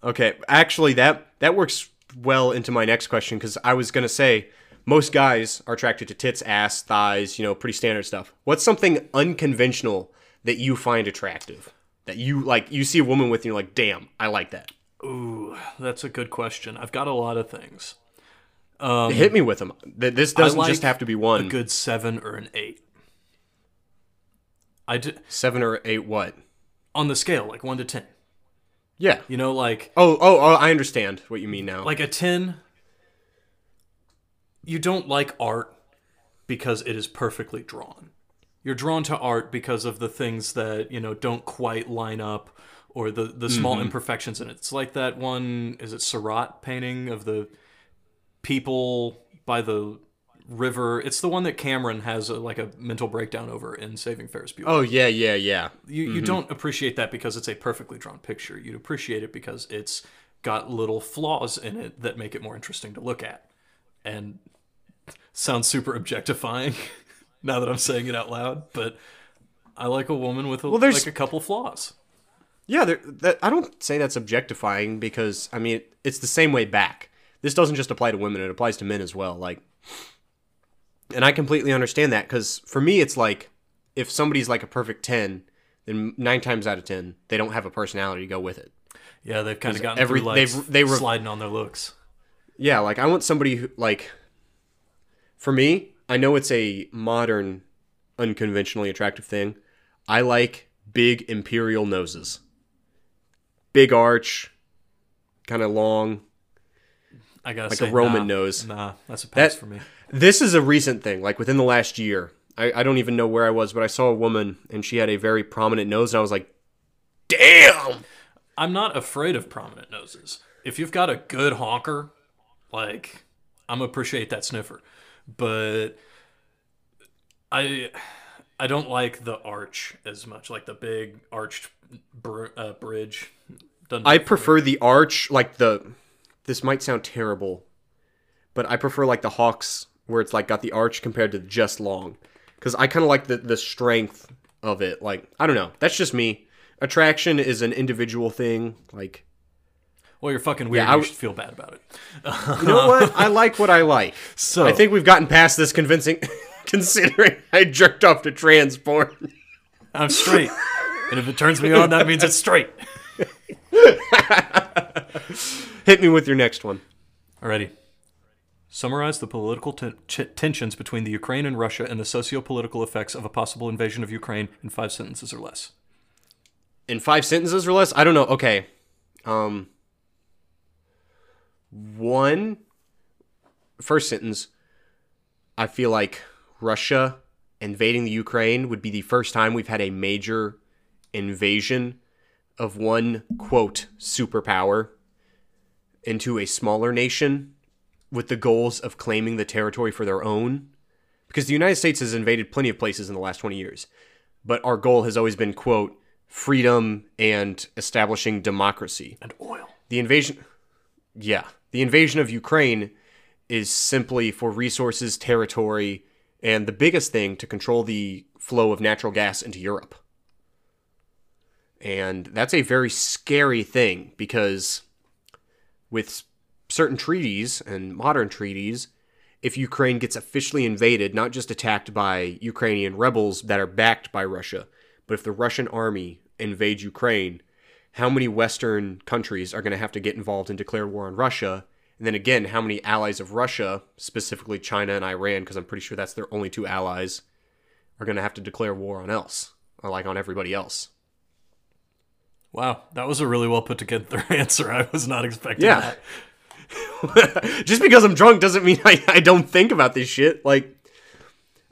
okay, 0.04 0.34
actually, 0.48 0.92
that 0.94 1.26
that 1.40 1.56
works 1.56 1.90
well 2.16 2.52
into 2.52 2.70
my 2.70 2.84
next 2.84 3.08
question 3.08 3.36
because 3.38 3.58
I 3.64 3.74
was 3.74 3.90
gonna 3.90 4.08
say 4.08 4.48
most 4.86 5.12
guys 5.12 5.60
are 5.66 5.74
attracted 5.74 6.08
to 6.08 6.14
tits, 6.14 6.40
ass, 6.42 6.82
thighs. 6.82 7.38
You 7.38 7.44
know, 7.44 7.54
pretty 7.56 7.72
standard 7.72 8.06
stuff. 8.06 8.32
What's 8.44 8.62
something 8.62 9.08
unconventional 9.12 10.12
that 10.44 10.58
you 10.58 10.76
find 10.76 11.08
attractive? 11.08 11.74
That 12.06 12.16
you 12.16 12.40
like? 12.42 12.70
You 12.70 12.84
see 12.84 13.00
a 13.00 13.04
woman 13.04 13.28
with, 13.28 13.40
and 13.40 13.46
you're 13.46 13.54
like, 13.54 13.74
damn, 13.74 14.08
I 14.20 14.28
like 14.28 14.50
that. 14.50 14.70
Ooh, 15.04 15.56
that's 15.80 16.04
a 16.04 16.08
good 16.08 16.30
question. 16.30 16.76
I've 16.76 16.92
got 16.92 17.08
a 17.08 17.12
lot 17.12 17.36
of 17.36 17.50
things. 17.50 17.96
Hit 19.10 19.32
me 19.32 19.40
with 19.40 19.58
them. 19.58 19.72
This 19.84 20.32
doesn't 20.32 20.58
Um, 20.58 20.62
like 20.62 20.68
just 20.70 20.82
have 20.82 20.98
to 20.98 21.06
be 21.06 21.14
one. 21.14 21.46
A 21.46 21.48
good 21.48 21.70
seven 21.70 22.18
or 22.18 22.34
an 22.36 22.48
eight. 22.54 22.80
I 24.88 24.98
d- 24.98 25.14
Seven 25.28 25.62
or 25.62 25.80
eight. 25.84 26.04
What? 26.06 26.34
on 26.92 27.06
the 27.06 27.14
scale, 27.14 27.46
like 27.46 27.62
one 27.62 27.78
to 27.78 27.84
ten. 27.84 28.04
Yeah. 28.98 29.20
You 29.28 29.36
know, 29.36 29.52
like 29.52 29.92
Oh, 29.96 30.18
oh, 30.20 30.40
oh! 30.40 30.54
I 30.54 30.70
understand 30.72 31.22
what 31.28 31.40
you 31.40 31.46
mean 31.48 31.64
now. 31.66 31.84
like 31.84 32.00
a 32.00 32.08
10 32.08 32.56
you 34.64 34.78
don't 34.78 35.08
like 35.08 35.34
art 35.40 35.74
because 36.46 36.82
it 36.82 36.94
is 36.96 37.06
perfectly 37.06 37.62
drawn 37.62 38.10
you're 38.62 38.74
drawn 38.74 39.02
to 39.04 39.16
art 39.16 39.50
because 39.50 39.84
of 39.86 39.98
the 40.00 40.08
things 40.08 40.52
that 40.52 40.90
you 40.92 41.00
know 41.00 41.14
don't 41.14 41.44
quite 41.46 41.88
line 41.88 42.20
up 42.20 42.50
or 42.90 43.10
the 43.10 43.24
the 43.24 43.48
small 43.48 43.74
Mm-hmm. 43.76 43.84
imperfections 43.84 44.40
in 44.40 44.50
it 44.50 44.56
it's 44.56 44.72
like 44.72 44.92
that 44.92 45.16
one 45.16 45.76
is 45.80 45.92
it 45.94 46.02
Seurat 46.02 46.60
painting 46.60 47.08
of 47.08 47.24
the 47.24 47.48
people 48.42 49.22
by 49.46 49.60
the 49.62 49.98
river 50.48 51.00
it's 51.00 51.20
the 51.20 51.28
one 51.28 51.44
that 51.44 51.56
cameron 51.56 52.00
has 52.00 52.28
a, 52.28 52.34
like 52.34 52.58
a 52.58 52.68
mental 52.76 53.06
breakdown 53.06 53.48
over 53.48 53.72
in 53.72 53.96
saving 53.96 54.26
ferris 54.26 54.52
bueller 54.52 54.64
oh 54.66 54.80
yeah, 54.80 55.06
yeah, 55.06 55.34
yeah. 55.34 55.68
you, 55.86 56.06
Mm-hmm. 56.06 56.14
you 56.16 56.20
don't 56.22 56.50
appreciate 56.50 56.96
that 56.96 57.12
because 57.12 57.36
it's 57.36 57.48
a 57.48 57.54
perfectly 57.54 57.98
drawn 57.98 58.18
picture. 58.18 58.58
You'd 58.58 58.74
appreciate 58.74 59.22
it 59.22 59.32
because 59.32 59.66
it's 59.70 60.02
got 60.42 60.68
little 60.70 61.00
flaws 61.00 61.56
in 61.56 61.76
it 61.76 62.00
that 62.02 62.18
make 62.18 62.34
it 62.34 62.42
more 62.42 62.56
interesting 62.56 62.94
to 62.94 63.00
look 63.00 63.22
at. 63.22 63.44
And 64.04 64.38
sounds 65.32 65.68
super 65.68 65.94
objectifying 65.94 66.74
now 67.42 67.60
that 67.60 67.68
I'm 67.68 67.76
saying 67.78 68.06
it 68.06 68.14
out 68.16 68.30
loud, 68.30 68.72
but 68.72 68.96
I 69.76 69.86
like 69.86 70.08
a 70.08 70.14
woman 70.16 70.48
with 70.48 70.64
a, 70.64 70.78
there's- 70.78 70.94
like 71.06 71.14
a 71.14 71.16
couple 71.16 71.38
flaws. 71.40 71.92
Yeah, 72.66 72.84
there, 72.84 73.00
that, 73.04 73.38
I 73.42 73.50
don't 73.50 73.82
say 73.82 73.98
that's 73.98 74.16
objectifying 74.16 74.98
because 74.98 75.48
I 75.52 75.58
mean 75.58 75.82
it's 76.04 76.18
the 76.20 76.26
same 76.26 76.50
way 76.52 76.64
back. 76.64 77.09
This 77.42 77.54
doesn't 77.54 77.76
just 77.76 77.90
apply 77.90 78.10
to 78.12 78.18
women; 78.18 78.42
it 78.42 78.50
applies 78.50 78.76
to 78.78 78.84
men 78.84 79.00
as 79.00 79.14
well. 79.14 79.34
Like, 79.36 79.60
and 81.14 81.24
I 81.24 81.32
completely 81.32 81.72
understand 81.72 82.12
that 82.12 82.28
because 82.28 82.60
for 82.66 82.80
me, 82.80 83.00
it's 83.00 83.16
like 83.16 83.50
if 83.96 84.10
somebody's 84.10 84.48
like 84.48 84.62
a 84.62 84.66
perfect 84.66 85.02
ten, 85.04 85.42
then 85.86 86.14
nine 86.16 86.40
times 86.40 86.66
out 86.66 86.78
of 86.78 86.84
ten 86.84 87.16
they 87.28 87.36
don't 87.36 87.52
have 87.52 87.66
a 87.66 87.70
personality 87.70 88.22
to 88.22 88.26
go 88.28 88.40
with 88.40 88.58
it. 88.58 88.72
Yeah, 89.22 89.42
they've 89.42 89.58
kind 89.58 89.76
of 89.76 89.82
gotten 89.82 89.98
every- 89.98 90.20
through 90.20 90.28
like 90.28 90.34
they've- 90.36 90.66
they 90.66 90.84
were- 90.84 90.96
sliding 90.96 91.26
on 91.26 91.38
their 91.38 91.48
looks. 91.48 91.94
Yeah, 92.56 92.78
like 92.80 92.98
I 92.98 93.06
want 93.06 93.22
somebody 93.24 93.56
who 93.56 93.70
like 93.76 94.10
for 95.36 95.52
me, 95.52 95.94
I 96.08 96.16
know 96.18 96.36
it's 96.36 96.50
a 96.50 96.88
modern 96.92 97.62
unconventionally 98.18 98.90
attractive 98.90 99.24
thing. 99.24 99.56
I 100.06 100.20
like 100.20 100.68
big 100.92 101.22
imperial 101.30 101.86
noses. 101.86 102.40
Big 103.72 103.92
arch, 103.92 104.52
kind 105.46 105.62
of 105.62 105.70
long. 105.70 106.22
I 107.44 107.52
gotta 107.52 107.70
Like 107.70 107.78
say, 107.78 107.88
a 107.88 107.92
Roman 107.92 108.26
nah, 108.26 108.34
nose. 108.34 108.66
Nah, 108.66 108.92
that's 109.08 109.24
a 109.24 109.28
pass 109.28 109.54
That- 109.54 109.60
for 109.60 109.66
me. 109.66 109.80
This 110.12 110.42
is 110.42 110.54
a 110.54 110.60
recent 110.60 111.02
thing, 111.04 111.22
like 111.22 111.38
within 111.38 111.56
the 111.56 111.62
last 111.64 111.98
year. 111.98 112.32
I, 112.58 112.72
I 112.80 112.82
don't 112.82 112.98
even 112.98 113.14
know 113.16 113.28
where 113.28 113.46
I 113.46 113.50
was, 113.50 113.72
but 113.72 113.82
I 113.82 113.86
saw 113.86 114.08
a 114.08 114.14
woman 114.14 114.58
and 114.68 114.84
she 114.84 114.96
had 114.96 115.08
a 115.08 115.16
very 115.16 115.44
prominent 115.44 115.88
nose, 115.88 116.12
and 116.12 116.18
I 116.18 116.20
was 116.20 116.32
like, 116.32 116.52
damn! 117.28 118.04
I'm 118.58 118.72
not 118.72 118.96
afraid 118.96 119.36
of 119.36 119.48
prominent 119.48 119.90
noses. 119.90 120.40
If 120.64 120.78
you've 120.78 120.90
got 120.90 121.08
a 121.08 121.16
good 121.16 121.54
honker, 121.54 122.10
like 122.72 123.24
I'm 123.68 123.80
appreciate 123.80 124.30
that 124.30 124.44
sniffer, 124.44 124.82
but 125.36 125.90
I 127.52 127.90
I 128.58 128.66
don't 128.66 128.88
like 128.90 129.24
the 129.24 129.40
arch 129.42 129.94
as 130.04 130.26
much, 130.26 130.50
like 130.50 130.66
the 130.66 130.74
big 130.74 131.20
arched 131.32 131.70
br- 132.12 132.48
uh, 132.56 132.72
bridge. 132.72 133.32
I 133.48 133.54
do 133.90 133.96
it 133.96 134.02
for 134.02 134.10
me. 134.10 134.18
prefer 134.26 134.60
the 134.60 134.78
arch, 134.80 135.30
like 135.30 135.56
the. 135.56 135.92
This 136.44 136.62
might 136.64 136.82
sound 136.82 137.04
terrible, 137.04 137.64
but 138.54 138.68
I 138.70 138.76
prefer 138.76 139.06
like 139.06 139.22
the 139.22 139.30
Hawks 139.30 139.86
where 140.06 140.20
it's 140.20 140.32
like 140.32 140.48
got 140.48 140.62
the 140.62 140.72
arch 140.72 141.02
compared 141.02 141.32
to 141.32 141.38
just 141.38 141.78
long, 141.80 142.16
because 142.56 142.74
I 142.74 142.86
kind 142.86 143.02
of 143.04 143.08
like 143.08 143.26
the 143.26 143.36
the 143.36 143.56
strength 143.56 144.32
of 144.62 144.82
it. 144.82 145.00
Like 145.02 145.30
I 145.38 145.46
don't 145.46 145.56
know, 145.56 145.72
that's 145.78 145.96
just 145.96 146.14
me. 146.14 146.46
Attraction 146.80 147.38
is 147.38 147.60
an 147.62 147.72
individual 147.72 148.30
thing. 148.30 148.74
Like 148.92 149.24
Well, 150.20 150.30
you're 150.32 150.40
fucking 150.40 150.68
weird. 150.70 150.86
I 150.88 150.96
you 150.96 151.02
should 151.04 151.14
feel 151.14 151.32
bad 151.34 151.52
about 151.52 151.74
it. 151.74 151.82
you 152.62 152.66
know 152.68 152.88
what? 152.88 153.14
I 153.14 153.26
like 153.28 153.58
what 153.58 153.70
I 153.70 153.82
like. 153.82 154.14
So 154.36 154.66
I 154.66 154.72
think 154.72 154.90
we've 154.92 155.04
gotten 155.04 155.26
past 155.28 155.56
this 155.58 155.72
convincing, 155.72 156.20
considering 156.66 157.36
I 157.52 157.64
jerked 157.64 158.02
off 158.04 158.22
to 158.22 158.32
trans 158.32 158.76
porn. 158.78 159.14
I'm 159.94 160.08
straight, 160.08 160.50
and 161.10 161.18
if 161.20 161.28
it 161.28 161.36
turns 161.36 161.60
me 161.60 161.72
on, 161.72 161.90
that 161.90 162.06
means 162.06 162.24
it's 162.24 162.36
straight. 162.36 162.70
Hit 165.86 166.00
me 166.00 166.08
with 166.08 166.26
your 166.26 166.36
next 166.36 166.64
one. 166.64 166.80
Alrighty. 167.42 167.70
Summarize 168.68 169.18
the 169.18 169.26
political 169.26 169.72
ten- 169.72 169.94
ch- 170.06 170.28
tensions 170.36 170.74
between 170.76 171.04
the 171.04 171.10
Ukraine 171.10 171.44
and 171.46 171.58
Russia 171.58 171.84
and 171.88 171.98
the 171.98 172.04
socio-political 172.04 172.82
effects 172.82 173.14
of 173.14 173.24
a 173.24 173.28
possible 173.28 173.68
invasion 173.68 174.02
of 174.04 174.10
Ukraine 174.12 174.48
in 174.62 174.68
five 174.68 174.92
sentences 174.92 175.32
or 175.32 175.38
less. 175.40 175.72
in 176.86 177.00
five 177.00 177.24
sentences 177.24 177.66
or 177.66 177.72
less. 177.72 177.92
I 177.96 178.04
don't 178.04 178.14
know. 178.14 178.26
Okay. 178.26 178.66
Um 179.24 179.68
one 181.70 182.58
first 183.80 184.08
sentence 184.08 184.48
I 185.56 185.66
feel 185.66 185.90
like 185.90 186.22
Russia 186.60 187.16
invading 187.60 188.04
the 188.04 188.10
Ukraine 188.10 188.68
would 188.68 188.82
be 188.82 188.90
the 188.90 189.02
first 189.02 189.32
time 189.34 189.54
we've 189.54 189.68
had 189.68 189.80
a 189.80 189.90
major 189.90 190.58
invasion 191.12 191.98
of 192.58 192.76
one 192.76 193.22
quote 193.38 193.86
superpower 193.98 194.88
into 196.02 196.38
a 196.38 196.46
smaller 196.46 196.92
nation 196.92 197.54
with 198.10 198.28
the 198.28 198.36
goals 198.36 198.80
of 198.80 198.96
claiming 198.96 199.36
the 199.36 199.44
territory 199.44 199.90
for 199.90 200.04
their 200.04 200.22
own? 200.24 200.68
Because 201.28 201.46
the 201.46 201.52
United 201.52 201.76
States 201.76 202.00
has 202.00 202.14
invaded 202.14 202.50
plenty 202.50 202.68
of 202.68 202.78
places 202.78 203.08
in 203.08 203.14
the 203.14 203.20
last 203.20 203.38
20 203.38 203.56
years 203.56 203.86
but 204.44 204.64
our 204.64 204.76
goal 204.76 205.02
has 205.02 205.16
always 205.16 205.36
been 205.36 205.52
quote 205.52 205.96
freedom 206.26 207.04
and 207.18 207.66
establishing 207.76 208.40
democracy. 208.40 209.18
And 209.20 209.34
oil. 209.40 209.68
the 209.88 209.98
invasion 209.98 210.44
yeah 211.14 211.44
the 211.72 211.82
invasion 211.82 212.20
of 212.20 212.30
ukraine 212.30 212.90
is 213.48 213.68
simply 213.68 214.30
for 214.30 214.50
resources 214.50 215.18
territory 215.18 216.04
and 216.42 216.66
the 216.66 216.72
biggest 216.72 217.12
thing 217.12 217.36
to 217.36 217.46
control 217.46 217.82
the 217.82 218.24
flow 218.38 218.72
of 218.72 218.80
natural 218.80 219.12
gas 219.12 219.42
into 219.42 219.58
europe. 219.58 219.94
And 221.82 222.26
that's 222.26 222.54
a 222.54 222.62
very 222.62 222.90
scary 222.90 223.62
thing 223.62 224.12
because 224.16 224.82
with 225.90 226.22
certain 226.68 226.96
treaties 226.96 227.60
and 227.60 227.96
modern 227.96 228.28
treaties 228.28 228.88
if 229.42 229.56
Ukraine 229.56 229.98
gets 229.98 230.16
officially 230.16 230.66
invaded, 230.66 231.14
not 231.14 231.30
just 231.30 231.50
attacked 231.50 231.94
by 231.94 232.38
Ukrainian 232.40 232.96
rebels 232.96 233.42
that 233.42 233.60
are 233.60 233.66
backed 233.66 234.12
by 234.12 234.24
Russia, 234.24 234.68
but 235.06 235.14
if 235.14 235.24
the 235.24 235.32
Russian 235.32 235.66
army 235.68 236.20
invades 236.38 236.82
Ukraine, 236.82 237.40
how 237.92 238.10
many 238.10 238.28
Western 238.28 239.00
countries 239.06 239.52
are 239.54 239.62
going 239.62 239.72
to 239.72 239.78
have 239.78 239.92
to 239.92 240.00
get 240.00 240.16
involved 240.16 240.50
and 240.50 240.58
declare 240.58 240.86
war 240.86 241.06
on 241.06 241.16
Russia? 241.16 241.64
And 241.98 242.06
then 242.06 242.14
again, 242.14 242.46
how 242.46 242.60
many 242.60 242.82
allies 242.84 243.18
of 243.18 243.32
Russia, 243.32 243.82
specifically 243.96 244.58
China 244.58 244.92
and 244.92 245.04
Iran, 245.04 245.42
because 245.42 245.56
I'm 245.56 245.64
pretty 245.64 245.82
sure 245.82 245.96
that's 245.96 246.14
their 246.14 246.32
only 246.32 246.50
two 246.50 246.66
allies, 246.66 247.22
are 247.98 248.06
going 248.06 248.16
to 248.16 248.22
have 248.22 248.34
to 248.34 248.40
declare 248.40 248.74
war 248.74 249.02
on 249.02 249.10
else, 249.10 249.52
or 249.82 249.90
like 249.90 250.06
on 250.06 250.16
everybody 250.16 250.54
else. 250.54 250.90
Wow, 252.52 252.82
that 252.94 253.06
was 253.06 253.20
a 253.20 253.26
really 253.26 253.46
well 253.48 253.62
put 253.62 253.78
together 253.78 254.24
answer. 254.30 254.70
I 254.72 254.88
was 254.92 255.06
not 255.06 255.24
expecting 255.24 255.66
Yeah. 255.66 255.94
that. 257.04 257.62
Just 257.66 257.82
because 257.82 258.04
I'm 258.04 258.14
drunk 258.14 258.40
doesn't 258.40 258.64
mean 258.64 258.80
I, 258.84 259.02
I 259.08 259.20
don't 259.20 259.48
think 259.48 259.72
about 259.72 259.94
this 259.94 260.08
shit. 260.08 260.44
Like, 260.44 260.76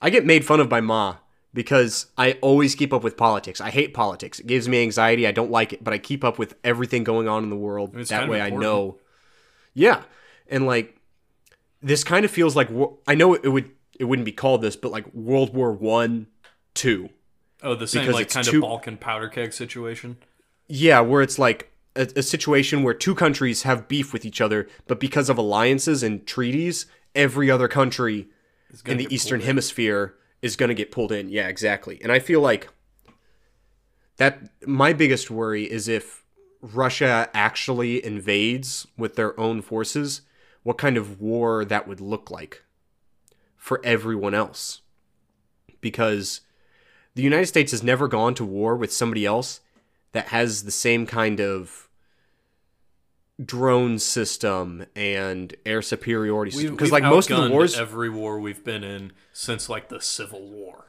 I 0.00 0.10
get 0.10 0.24
made 0.24 0.44
fun 0.44 0.60
of 0.60 0.68
by 0.68 0.80
Ma 0.80 1.16
because 1.54 2.06
I 2.16 2.32
always 2.40 2.74
keep 2.74 2.92
up 2.92 3.02
with 3.02 3.16
politics. 3.16 3.60
I 3.60 3.70
hate 3.70 3.94
politics. 3.94 4.38
It 4.38 4.46
gives 4.46 4.68
me 4.68 4.82
anxiety. 4.82 5.26
I 5.26 5.32
don't 5.32 5.50
like 5.50 5.72
it, 5.72 5.82
but 5.82 5.92
I 5.94 5.98
keep 5.98 6.24
up 6.24 6.38
with 6.38 6.54
everything 6.64 7.04
going 7.04 7.28
on 7.28 7.42
in 7.44 7.50
the 7.50 7.56
world. 7.56 7.96
It's 7.96 8.10
that 8.10 8.28
way 8.28 8.40
I 8.40 8.50
know. 8.50 8.98
Yeah. 9.74 10.02
And 10.48 10.66
like, 10.66 10.96
this 11.82 12.04
kind 12.04 12.24
of 12.24 12.30
feels 12.30 12.54
like, 12.56 12.68
I 13.06 13.14
know 13.14 13.34
it 13.34 13.48
would, 13.48 13.70
it 13.98 14.04
wouldn't 14.04 14.26
be 14.26 14.32
called 14.32 14.62
this, 14.62 14.76
but 14.76 14.90
like 14.92 15.12
World 15.14 15.54
War 15.54 15.72
One, 15.72 16.28
Two. 16.74 17.08
Oh, 17.62 17.74
the 17.74 17.88
same 17.88 18.10
like 18.12 18.30
kind 18.30 18.46
too- 18.46 18.58
of 18.58 18.62
Balkan 18.62 18.96
powder 18.96 19.28
keg 19.28 19.52
situation. 19.52 20.16
Yeah, 20.68 21.00
where 21.00 21.22
it's 21.22 21.38
like 21.38 21.72
a, 21.96 22.08
a 22.16 22.22
situation 22.22 22.82
where 22.82 22.94
two 22.94 23.14
countries 23.14 23.62
have 23.62 23.88
beef 23.88 24.12
with 24.12 24.24
each 24.24 24.40
other, 24.40 24.68
but 24.86 25.00
because 25.00 25.28
of 25.28 25.38
alliances 25.38 26.02
and 26.02 26.26
treaties, 26.26 26.86
every 27.14 27.50
other 27.50 27.68
country 27.68 28.28
in 28.86 28.98
the 28.98 29.08
Eastern 29.10 29.38
pulled 29.38 29.42
in. 29.42 29.46
Hemisphere 29.46 30.14
is 30.42 30.56
going 30.56 30.68
to 30.68 30.74
get 30.74 30.92
pulled 30.92 31.12
in. 31.12 31.28
Yeah, 31.28 31.48
exactly. 31.48 31.98
And 32.02 32.12
I 32.12 32.18
feel 32.18 32.40
like 32.40 32.68
that 34.18 34.50
my 34.66 34.92
biggest 34.92 35.30
worry 35.30 35.64
is 35.64 35.88
if 35.88 36.24
Russia 36.60 37.30
actually 37.34 38.04
invades 38.04 38.86
with 38.96 39.16
their 39.16 39.38
own 39.38 39.62
forces, 39.62 40.22
what 40.62 40.78
kind 40.78 40.96
of 40.96 41.20
war 41.20 41.64
that 41.64 41.88
would 41.88 42.00
look 42.00 42.30
like 42.30 42.62
for 43.56 43.80
everyone 43.84 44.34
else. 44.34 44.82
Because 45.80 46.42
the 47.14 47.22
United 47.22 47.46
States 47.46 47.70
has 47.70 47.82
never 47.82 48.08
gone 48.08 48.34
to 48.34 48.44
war 48.44 48.76
with 48.76 48.92
somebody 48.92 49.24
else 49.24 49.60
that 50.12 50.28
has 50.28 50.64
the 50.64 50.70
same 50.70 51.06
kind 51.06 51.40
of 51.40 51.88
drone 53.44 53.98
system 53.98 54.84
and 54.96 55.54
air 55.64 55.82
superiority 55.82 56.50
system. 56.50 56.74
Because 56.74 56.92
like 56.92 57.04
most 57.04 57.30
of 57.30 57.42
the 57.42 57.50
wars, 57.50 57.78
every 57.78 58.10
war 58.10 58.40
we've 58.40 58.64
been 58.64 58.82
in 58.82 59.12
since 59.32 59.68
like 59.68 59.88
the 59.88 60.00
Civil 60.00 60.50
War. 60.50 60.86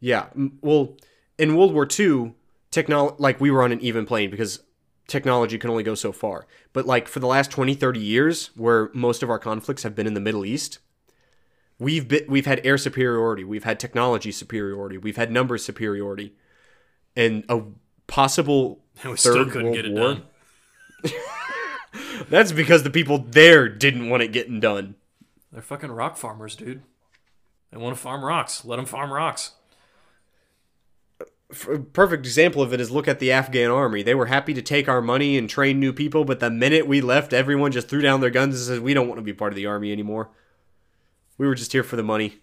Yeah. 0.00 0.26
Well, 0.60 0.96
in 1.38 1.56
World 1.56 1.72
War 1.72 1.86
II, 1.88 2.34
technology 2.70 3.16
like 3.18 3.40
we 3.40 3.50
were 3.50 3.62
on 3.62 3.72
an 3.72 3.80
even 3.80 4.06
plane 4.06 4.30
because 4.30 4.60
technology 5.06 5.58
can 5.58 5.70
only 5.70 5.82
go 5.82 5.94
so 5.94 6.12
far. 6.12 6.46
But 6.72 6.86
like 6.86 7.08
for 7.08 7.20
the 7.20 7.26
last 7.26 7.50
20, 7.50 7.74
30 7.74 8.00
years 8.00 8.50
where 8.56 8.90
most 8.92 9.22
of 9.22 9.30
our 9.30 9.38
conflicts 9.38 9.82
have 9.84 9.94
been 9.94 10.06
in 10.06 10.14
the 10.14 10.20
Middle 10.20 10.44
East, 10.44 10.80
we've 11.78 12.08
been, 12.08 12.24
we've 12.28 12.46
had 12.46 12.60
air 12.64 12.78
superiority, 12.78 13.44
we've 13.44 13.64
had 13.64 13.78
technology 13.78 14.32
superiority, 14.32 14.98
we've 14.98 15.16
had 15.16 15.30
numbers 15.30 15.64
superiority. 15.64 16.34
And 17.14 17.44
a 17.48 17.62
possible 18.06 18.80
And 19.02 19.12
we 19.12 19.16
third 19.18 19.32
still 19.32 19.44
couldn't 19.46 19.64
World 19.64 19.76
get 19.76 19.84
it 19.86 19.92
War. 19.92 20.14
done. 20.14 20.22
That's 22.30 22.52
because 22.52 22.82
the 22.82 22.90
people 22.90 23.18
there 23.18 23.68
didn't 23.68 24.08
want 24.08 24.22
it 24.22 24.32
getting 24.32 24.60
done. 24.60 24.94
They're 25.52 25.62
fucking 25.62 25.90
rock 25.92 26.16
farmers, 26.16 26.56
dude. 26.56 26.82
They 27.70 27.78
want 27.78 27.96
to 27.96 28.00
farm 28.00 28.24
rocks. 28.24 28.64
Let 28.64 28.76
them 28.76 28.86
farm 28.86 29.12
rocks. 29.12 29.52
a 31.68 31.78
perfect 31.78 32.26
example 32.26 32.62
of 32.62 32.72
it 32.72 32.80
is 32.80 32.90
look 32.90 33.06
at 33.08 33.18
the 33.18 33.32
Afghan 33.32 33.70
army. 33.70 34.02
They 34.02 34.14
were 34.14 34.26
happy 34.26 34.52
to 34.54 34.62
take 34.62 34.88
our 34.88 35.00
money 35.00 35.38
and 35.38 35.48
train 35.48 35.78
new 35.78 35.92
people, 35.92 36.24
but 36.24 36.40
the 36.40 36.50
minute 36.50 36.86
we 36.86 37.00
left, 37.00 37.32
everyone 37.32 37.72
just 37.72 37.88
threw 37.88 38.00
down 38.02 38.20
their 38.20 38.30
guns 38.30 38.56
and 38.56 38.76
said, 38.76 38.84
"We 38.84 38.94
don't 38.94 39.08
want 39.08 39.18
to 39.18 39.22
be 39.22 39.32
part 39.32 39.52
of 39.52 39.56
the 39.56 39.66
army 39.66 39.92
anymore. 39.92 40.30
We 41.38 41.46
were 41.46 41.54
just 41.54 41.72
here 41.72 41.84
for 41.84 41.96
the 41.96 42.02
money." 42.02 42.38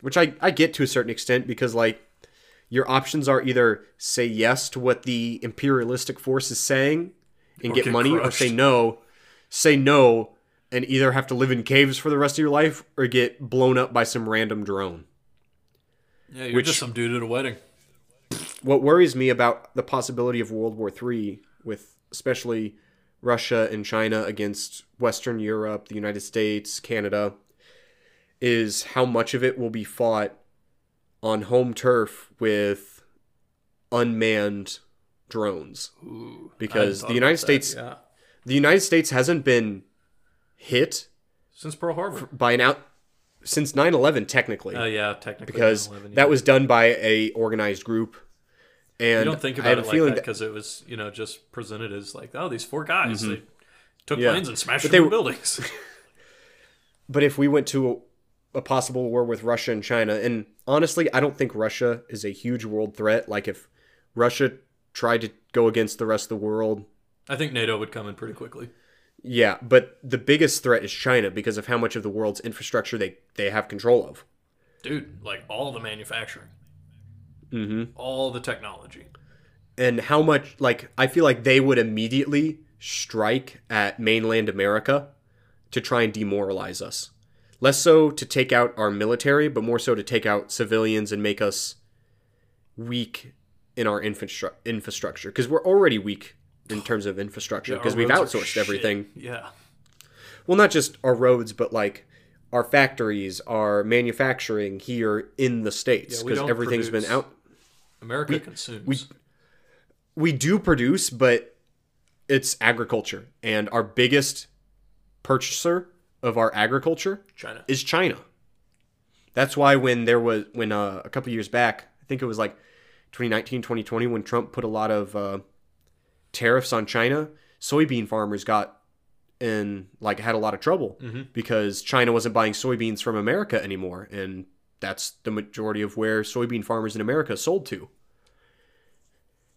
Which 0.00 0.16
I 0.16 0.34
I 0.40 0.50
get 0.50 0.74
to 0.74 0.82
a 0.82 0.86
certain 0.86 1.10
extent 1.10 1.46
because 1.46 1.74
like 1.74 2.00
your 2.68 2.88
options 2.90 3.28
are 3.28 3.42
either 3.42 3.84
say 3.96 4.24
yes 4.26 4.68
to 4.70 4.78
what 4.80 5.04
the 5.04 5.40
imperialistic 5.42 6.18
force 6.20 6.50
is 6.50 6.60
saying 6.60 7.12
and 7.64 7.74
get 7.74 7.84
get 7.84 7.92
money 7.92 8.16
or 8.16 8.30
say 8.30 8.50
no, 8.50 8.98
say 9.48 9.76
no 9.76 10.32
and 10.70 10.84
either 10.84 11.12
have 11.12 11.26
to 11.26 11.34
live 11.34 11.50
in 11.50 11.62
caves 11.62 11.96
for 11.96 12.10
the 12.10 12.18
rest 12.18 12.34
of 12.34 12.42
your 12.42 12.50
life 12.50 12.84
or 12.96 13.06
get 13.06 13.40
blown 13.40 13.78
up 13.78 13.92
by 13.92 14.04
some 14.04 14.28
random 14.28 14.64
drone. 14.64 15.04
Yeah, 16.32 16.44
you're 16.44 16.56
Which- 16.56 16.66
just 16.66 16.78
some 16.78 16.92
dude 16.92 17.14
at 17.16 17.22
a 17.22 17.26
wedding. 17.26 17.56
what 18.62 18.82
worries 18.82 19.16
me 19.16 19.30
about 19.30 19.74
the 19.74 19.82
possibility 19.82 20.40
of 20.40 20.50
World 20.50 20.76
War 20.76 20.90
III, 20.90 21.40
with 21.64 21.96
especially 22.12 22.76
Russia 23.22 23.66
and 23.72 23.84
China 23.84 24.24
against 24.24 24.84
Western 24.98 25.40
Europe, 25.40 25.88
the 25.88 25.94
United 25.94 26.20
States, 26.20 26.80
Canada, 26.80 27.32
is 28.40 28.82
how 28.82 29.04
much 29.06 29.32
of 29.34 29.42
it 29.42 29.58
will 29.58 29.70
be 29.70 29.84
fought 29.84 30.34
on 31.22 31.42
home 31.42 31.74
turf 31.74 32.30
with 32.38 33.02
unmanned 33.92 34.78
drones. 35.28 35.90
Ooh, 36.04 36.52
Because 36.58 37.02
the 37.02 37.14
United 37.14 37.20
about 37.20 37.30
that, 37.32 37.38
States- 37.64 37.74
yeah. 37.74 37.94
The 38.44 38.54
United 38.54 38.80
States 38.80 39.10
hasn't 39.10 39.44
been 39.44 39.82
hit 40.56 41.08
since 41.52 41.74
Pearl 41.74 41.94
Harbor. 41.94 42.28
by 42.32 42.52
an 42.52 42.60
out 42.62 42.80
since 43.44 43.72
9/11 43.74 44.26
technically. 44.26 44.74
Oh 44.74 44.84
yeah, 44.84 45.12
technically. 45.14 45.52
because 45.52 45.88
yeah. 45.92 45.98
that 46.14 46.28
was 46.30 46.40
done 46.40 46.66
by 46.66 46.86
a 46.98 47.30
organized 47.32 47.84
group. 47.84 48.16
And 48.98 49.20
You 49.20 49.24
don't 49.32 49.40
think 49.40 49.58
about 49.58 49.72
it 49.72 49.78
a 49.78 49.82
like 49.82 49.90
feeling 49.90 50.14
that 50.14 50.22
because 50.22 50.40
it 50.40 50.50
was, 50.52 50.82
you 50.86 50.96
know, 50.96 51.10
just 51.10 51.52
presented 51.52 51.92
as 51.92 52.14
like, 52.14 52.30
oh, 52.34 52.48
these 52.48 52.64
four 52.64 52.84
guys, 52.84 53.20
they 53.22 53.42
took 54.06 54.18
Mm-hmm. 54.18 54.22
Yeah. 54.22 54.30
planes 54.32 54.48
and 54.48 54.58
smashed 54.58 54.84
But 54.84 54.92
through 54.92 55.04
they- 55.04 55.10
buildings. 55.10 55.60
But 57.10 57.22
if 57.22 57.38
we 57.38 57.48
went 57.48 57.66
to 57.68 58.02
a, 58.54 58.62
possible 58.62 59.10
war 59.10 59.24
with 59.24 59.42
Russia 59.42 59.72
and 59.72 59.82
China, 59.82 60.14
and 60.14 60.46
honestly, 60.66 61.12
I 61.12 61.20
don't 61.20 61.36
think 61.36 61.54
Russia 61.54 62.02
is 62.08 62.24
a 62.24 62.30
huge 62.30 62.64
world 62.64 62.96
threat. 62.96 63.28
Like 63.28 63.46
if 63.48 63.68
Russia 64.14 64.52
tried 64.92 65.20
to 65.22 65.30
go 65.52 65.68
against 65.68 65.98
the 65.98 66.06
rest 66.06 66.24
of 66.26 66.28
the 66.30 66.44
world, 66.46 66.84
I 67.28 67.36
think 67.36 67.52
NATO 67.52 67.78
would 67.78 67.92
come 67.92 68.08
in 68.08 68.14
pretty 68.14 68.34
quickly. 68.34 68.70
yeah. 69.22 69.58
But 69.60 69.98
the 70.02 70.18
biggest 70.18 70.62
threat 70.62 70.84
is 70.84 70.92
China 70.92 71.30
because 71.30 71.58
of 71.58 71.66
how 71.66 71.78
much 71.78 71.94
of 71.96 72.02
the 72.02 72.08
world's 72.08 72.40
infrastructure 72.40 72.96
they 72.98 73.18
they 73.34 73.50
have 73.50 73.68
control 73.68 74.06
of. 74.06 74.24
Dude, 74.82 75.22
like 75.24 75.44
all 75.48 75.72
the 75.72 75.80
manufacturing, 75.80 76.48
Mm-hmm. 77.52 77.92
all 77.96 78.30
the 78.30 78.40
technology. 78.40 79.06
And 79.76 80.00
how 80.00 80.22
much 80.22 80.56
like 80.58 80.90
I 80.98 81.06
feel 81.06 81.24
like 81.24 81.44
they 81.44 81.60
would 81.60 81.78
immediately 81.78 82.58
strike 82.78 83.60
at 83.70 83.98
mainland 83.98 84.48
America 84.48 85.08
to 85.70 85.80
try 85.80 86.02
and 86.02 86.12
demoralize 86.12 86.80
us. 86.82 87.10
Less 87.60 87.78
so 87.80 88.10
to 88.10 88.24
take 88.26 88.52
out 88.52 88.72
our 88.76 88.90
military, 88.90 89.48
but 89.48 89.64
more 89.64 89.78
so 89.78 89.94
to 89.94 90.02
take 90.02 90.24
out 90.26 90.52
civilians 90.52 91.10
and 91.12 91.22
make 91.22 91.40
us 91.42 91.74
weak 92.76 93.32
in 93.76 93.86
our 93.86 94.00
infrastru- 94.00 94.52
infrastructure 94.64 95.30
because 95.30 95.48
we're 95.48 95.64
already 95.64 95.98
weak 95.98 96.36
in 96.70 96.82
terms 96.82 97.06
of 97.06 97.18
infrastructure 97.18 97.74
because 97.76 97.94
our 97.94 97.98
we've 97.98 98.08
outsourced 98.08 98.56
everything. 98.56 99.06
Yeah. 99.16 99.48
Well, 100.46 100.56
not 100.56 100.70
just 100.70 100.98
our 101.02 101.14
roads, 101.14 101.52
but 101.52 101.72
like 101.72 102.06
our 102.52 102.62
factories, 102.64 103.40
our 103.40 103.82
manufacturing 103.84 104.78
here 104.80 105.28
in 105.36 105.62
the 105.62 105.72
states 105.72 106.22
because 106.22 106.38
don't 106.38 106.48
everything's 106.50 106.88
produce. 106.88 107.08
been 107.08 107.16
out. 107.18 107.34
America 108.00 108.38
consumes. 108.40 108.86
we- 108.86 109.16
We 110.14 110.32
do 110.32 110.58
produce, 110.58 111.10
but 111.10 111.56
it's 112.28 112.56
agriculture, 112.60 113.26
and 113.42 113.68
our 113.70 113.82
biggest 113.84 114.46
purchaser 115.22 115.88
of 116.22 116.36
our 116.36 116.52
agriculture 116.54 117.24
China. 117.36 117.64
is 117.68 117.82
China. 117.82 118.18
That's 119.34 119.56
why 119.56 119.76
when 119.76 120.04
there 120.04 120.18
was 120.20 120.44
when 120.52 120.72
uh, 120.72 121.02
a 121.04 121.08
couple 121.10 121.32
years 121.32 121.48
back, 121.48 121.86
I 122.02 122.04
think 122.06 122.22
it 122.22 122.26
was 122.26 122.38
like 122.38 122.56
2019, 123.12 123.62
2020 123.62 124.06
when 124.08 124.22
Trump 124.22 124.52
put 124.52 124.64
a 124.64 124.68
lot 124.68 124.90
of 124.90 125.14
uh, 125.14 125.38
tariffs 126.32 126.72
on 126.72 126.86
China, 126.86 127.28
soybean 127.60 128.08
farmers 128.08 128.44
got 128.44 128.74
in 129.40 129.86
like 130.00 130.18
had 130.18 130.34
a 130.34 130.38
lot 130.38 130.54
of 130.54 130.60
trouble 130.60 130.98
Mhm. 131.00 131.28
because 131.32 131.82
China 131.82 132.10
wasn't 132.12 132.34
buying 132.34 132.52
soybeans 132.52 133.00
from 133.00 133.14
America 133.14 133.62
anymore 133.62 134.08
and 134.10 134.46
that's 134.80 135.12
the 135.22 135.30
majority 135.30 135.80
of 135.82 135.96
where 135.96 136.22
soybean 136.22 136.64
farmers 136.64 136.94
in 136.96 137.00
America 137.00 137.36
sold 137.36 137.64
to. 137.66 137.88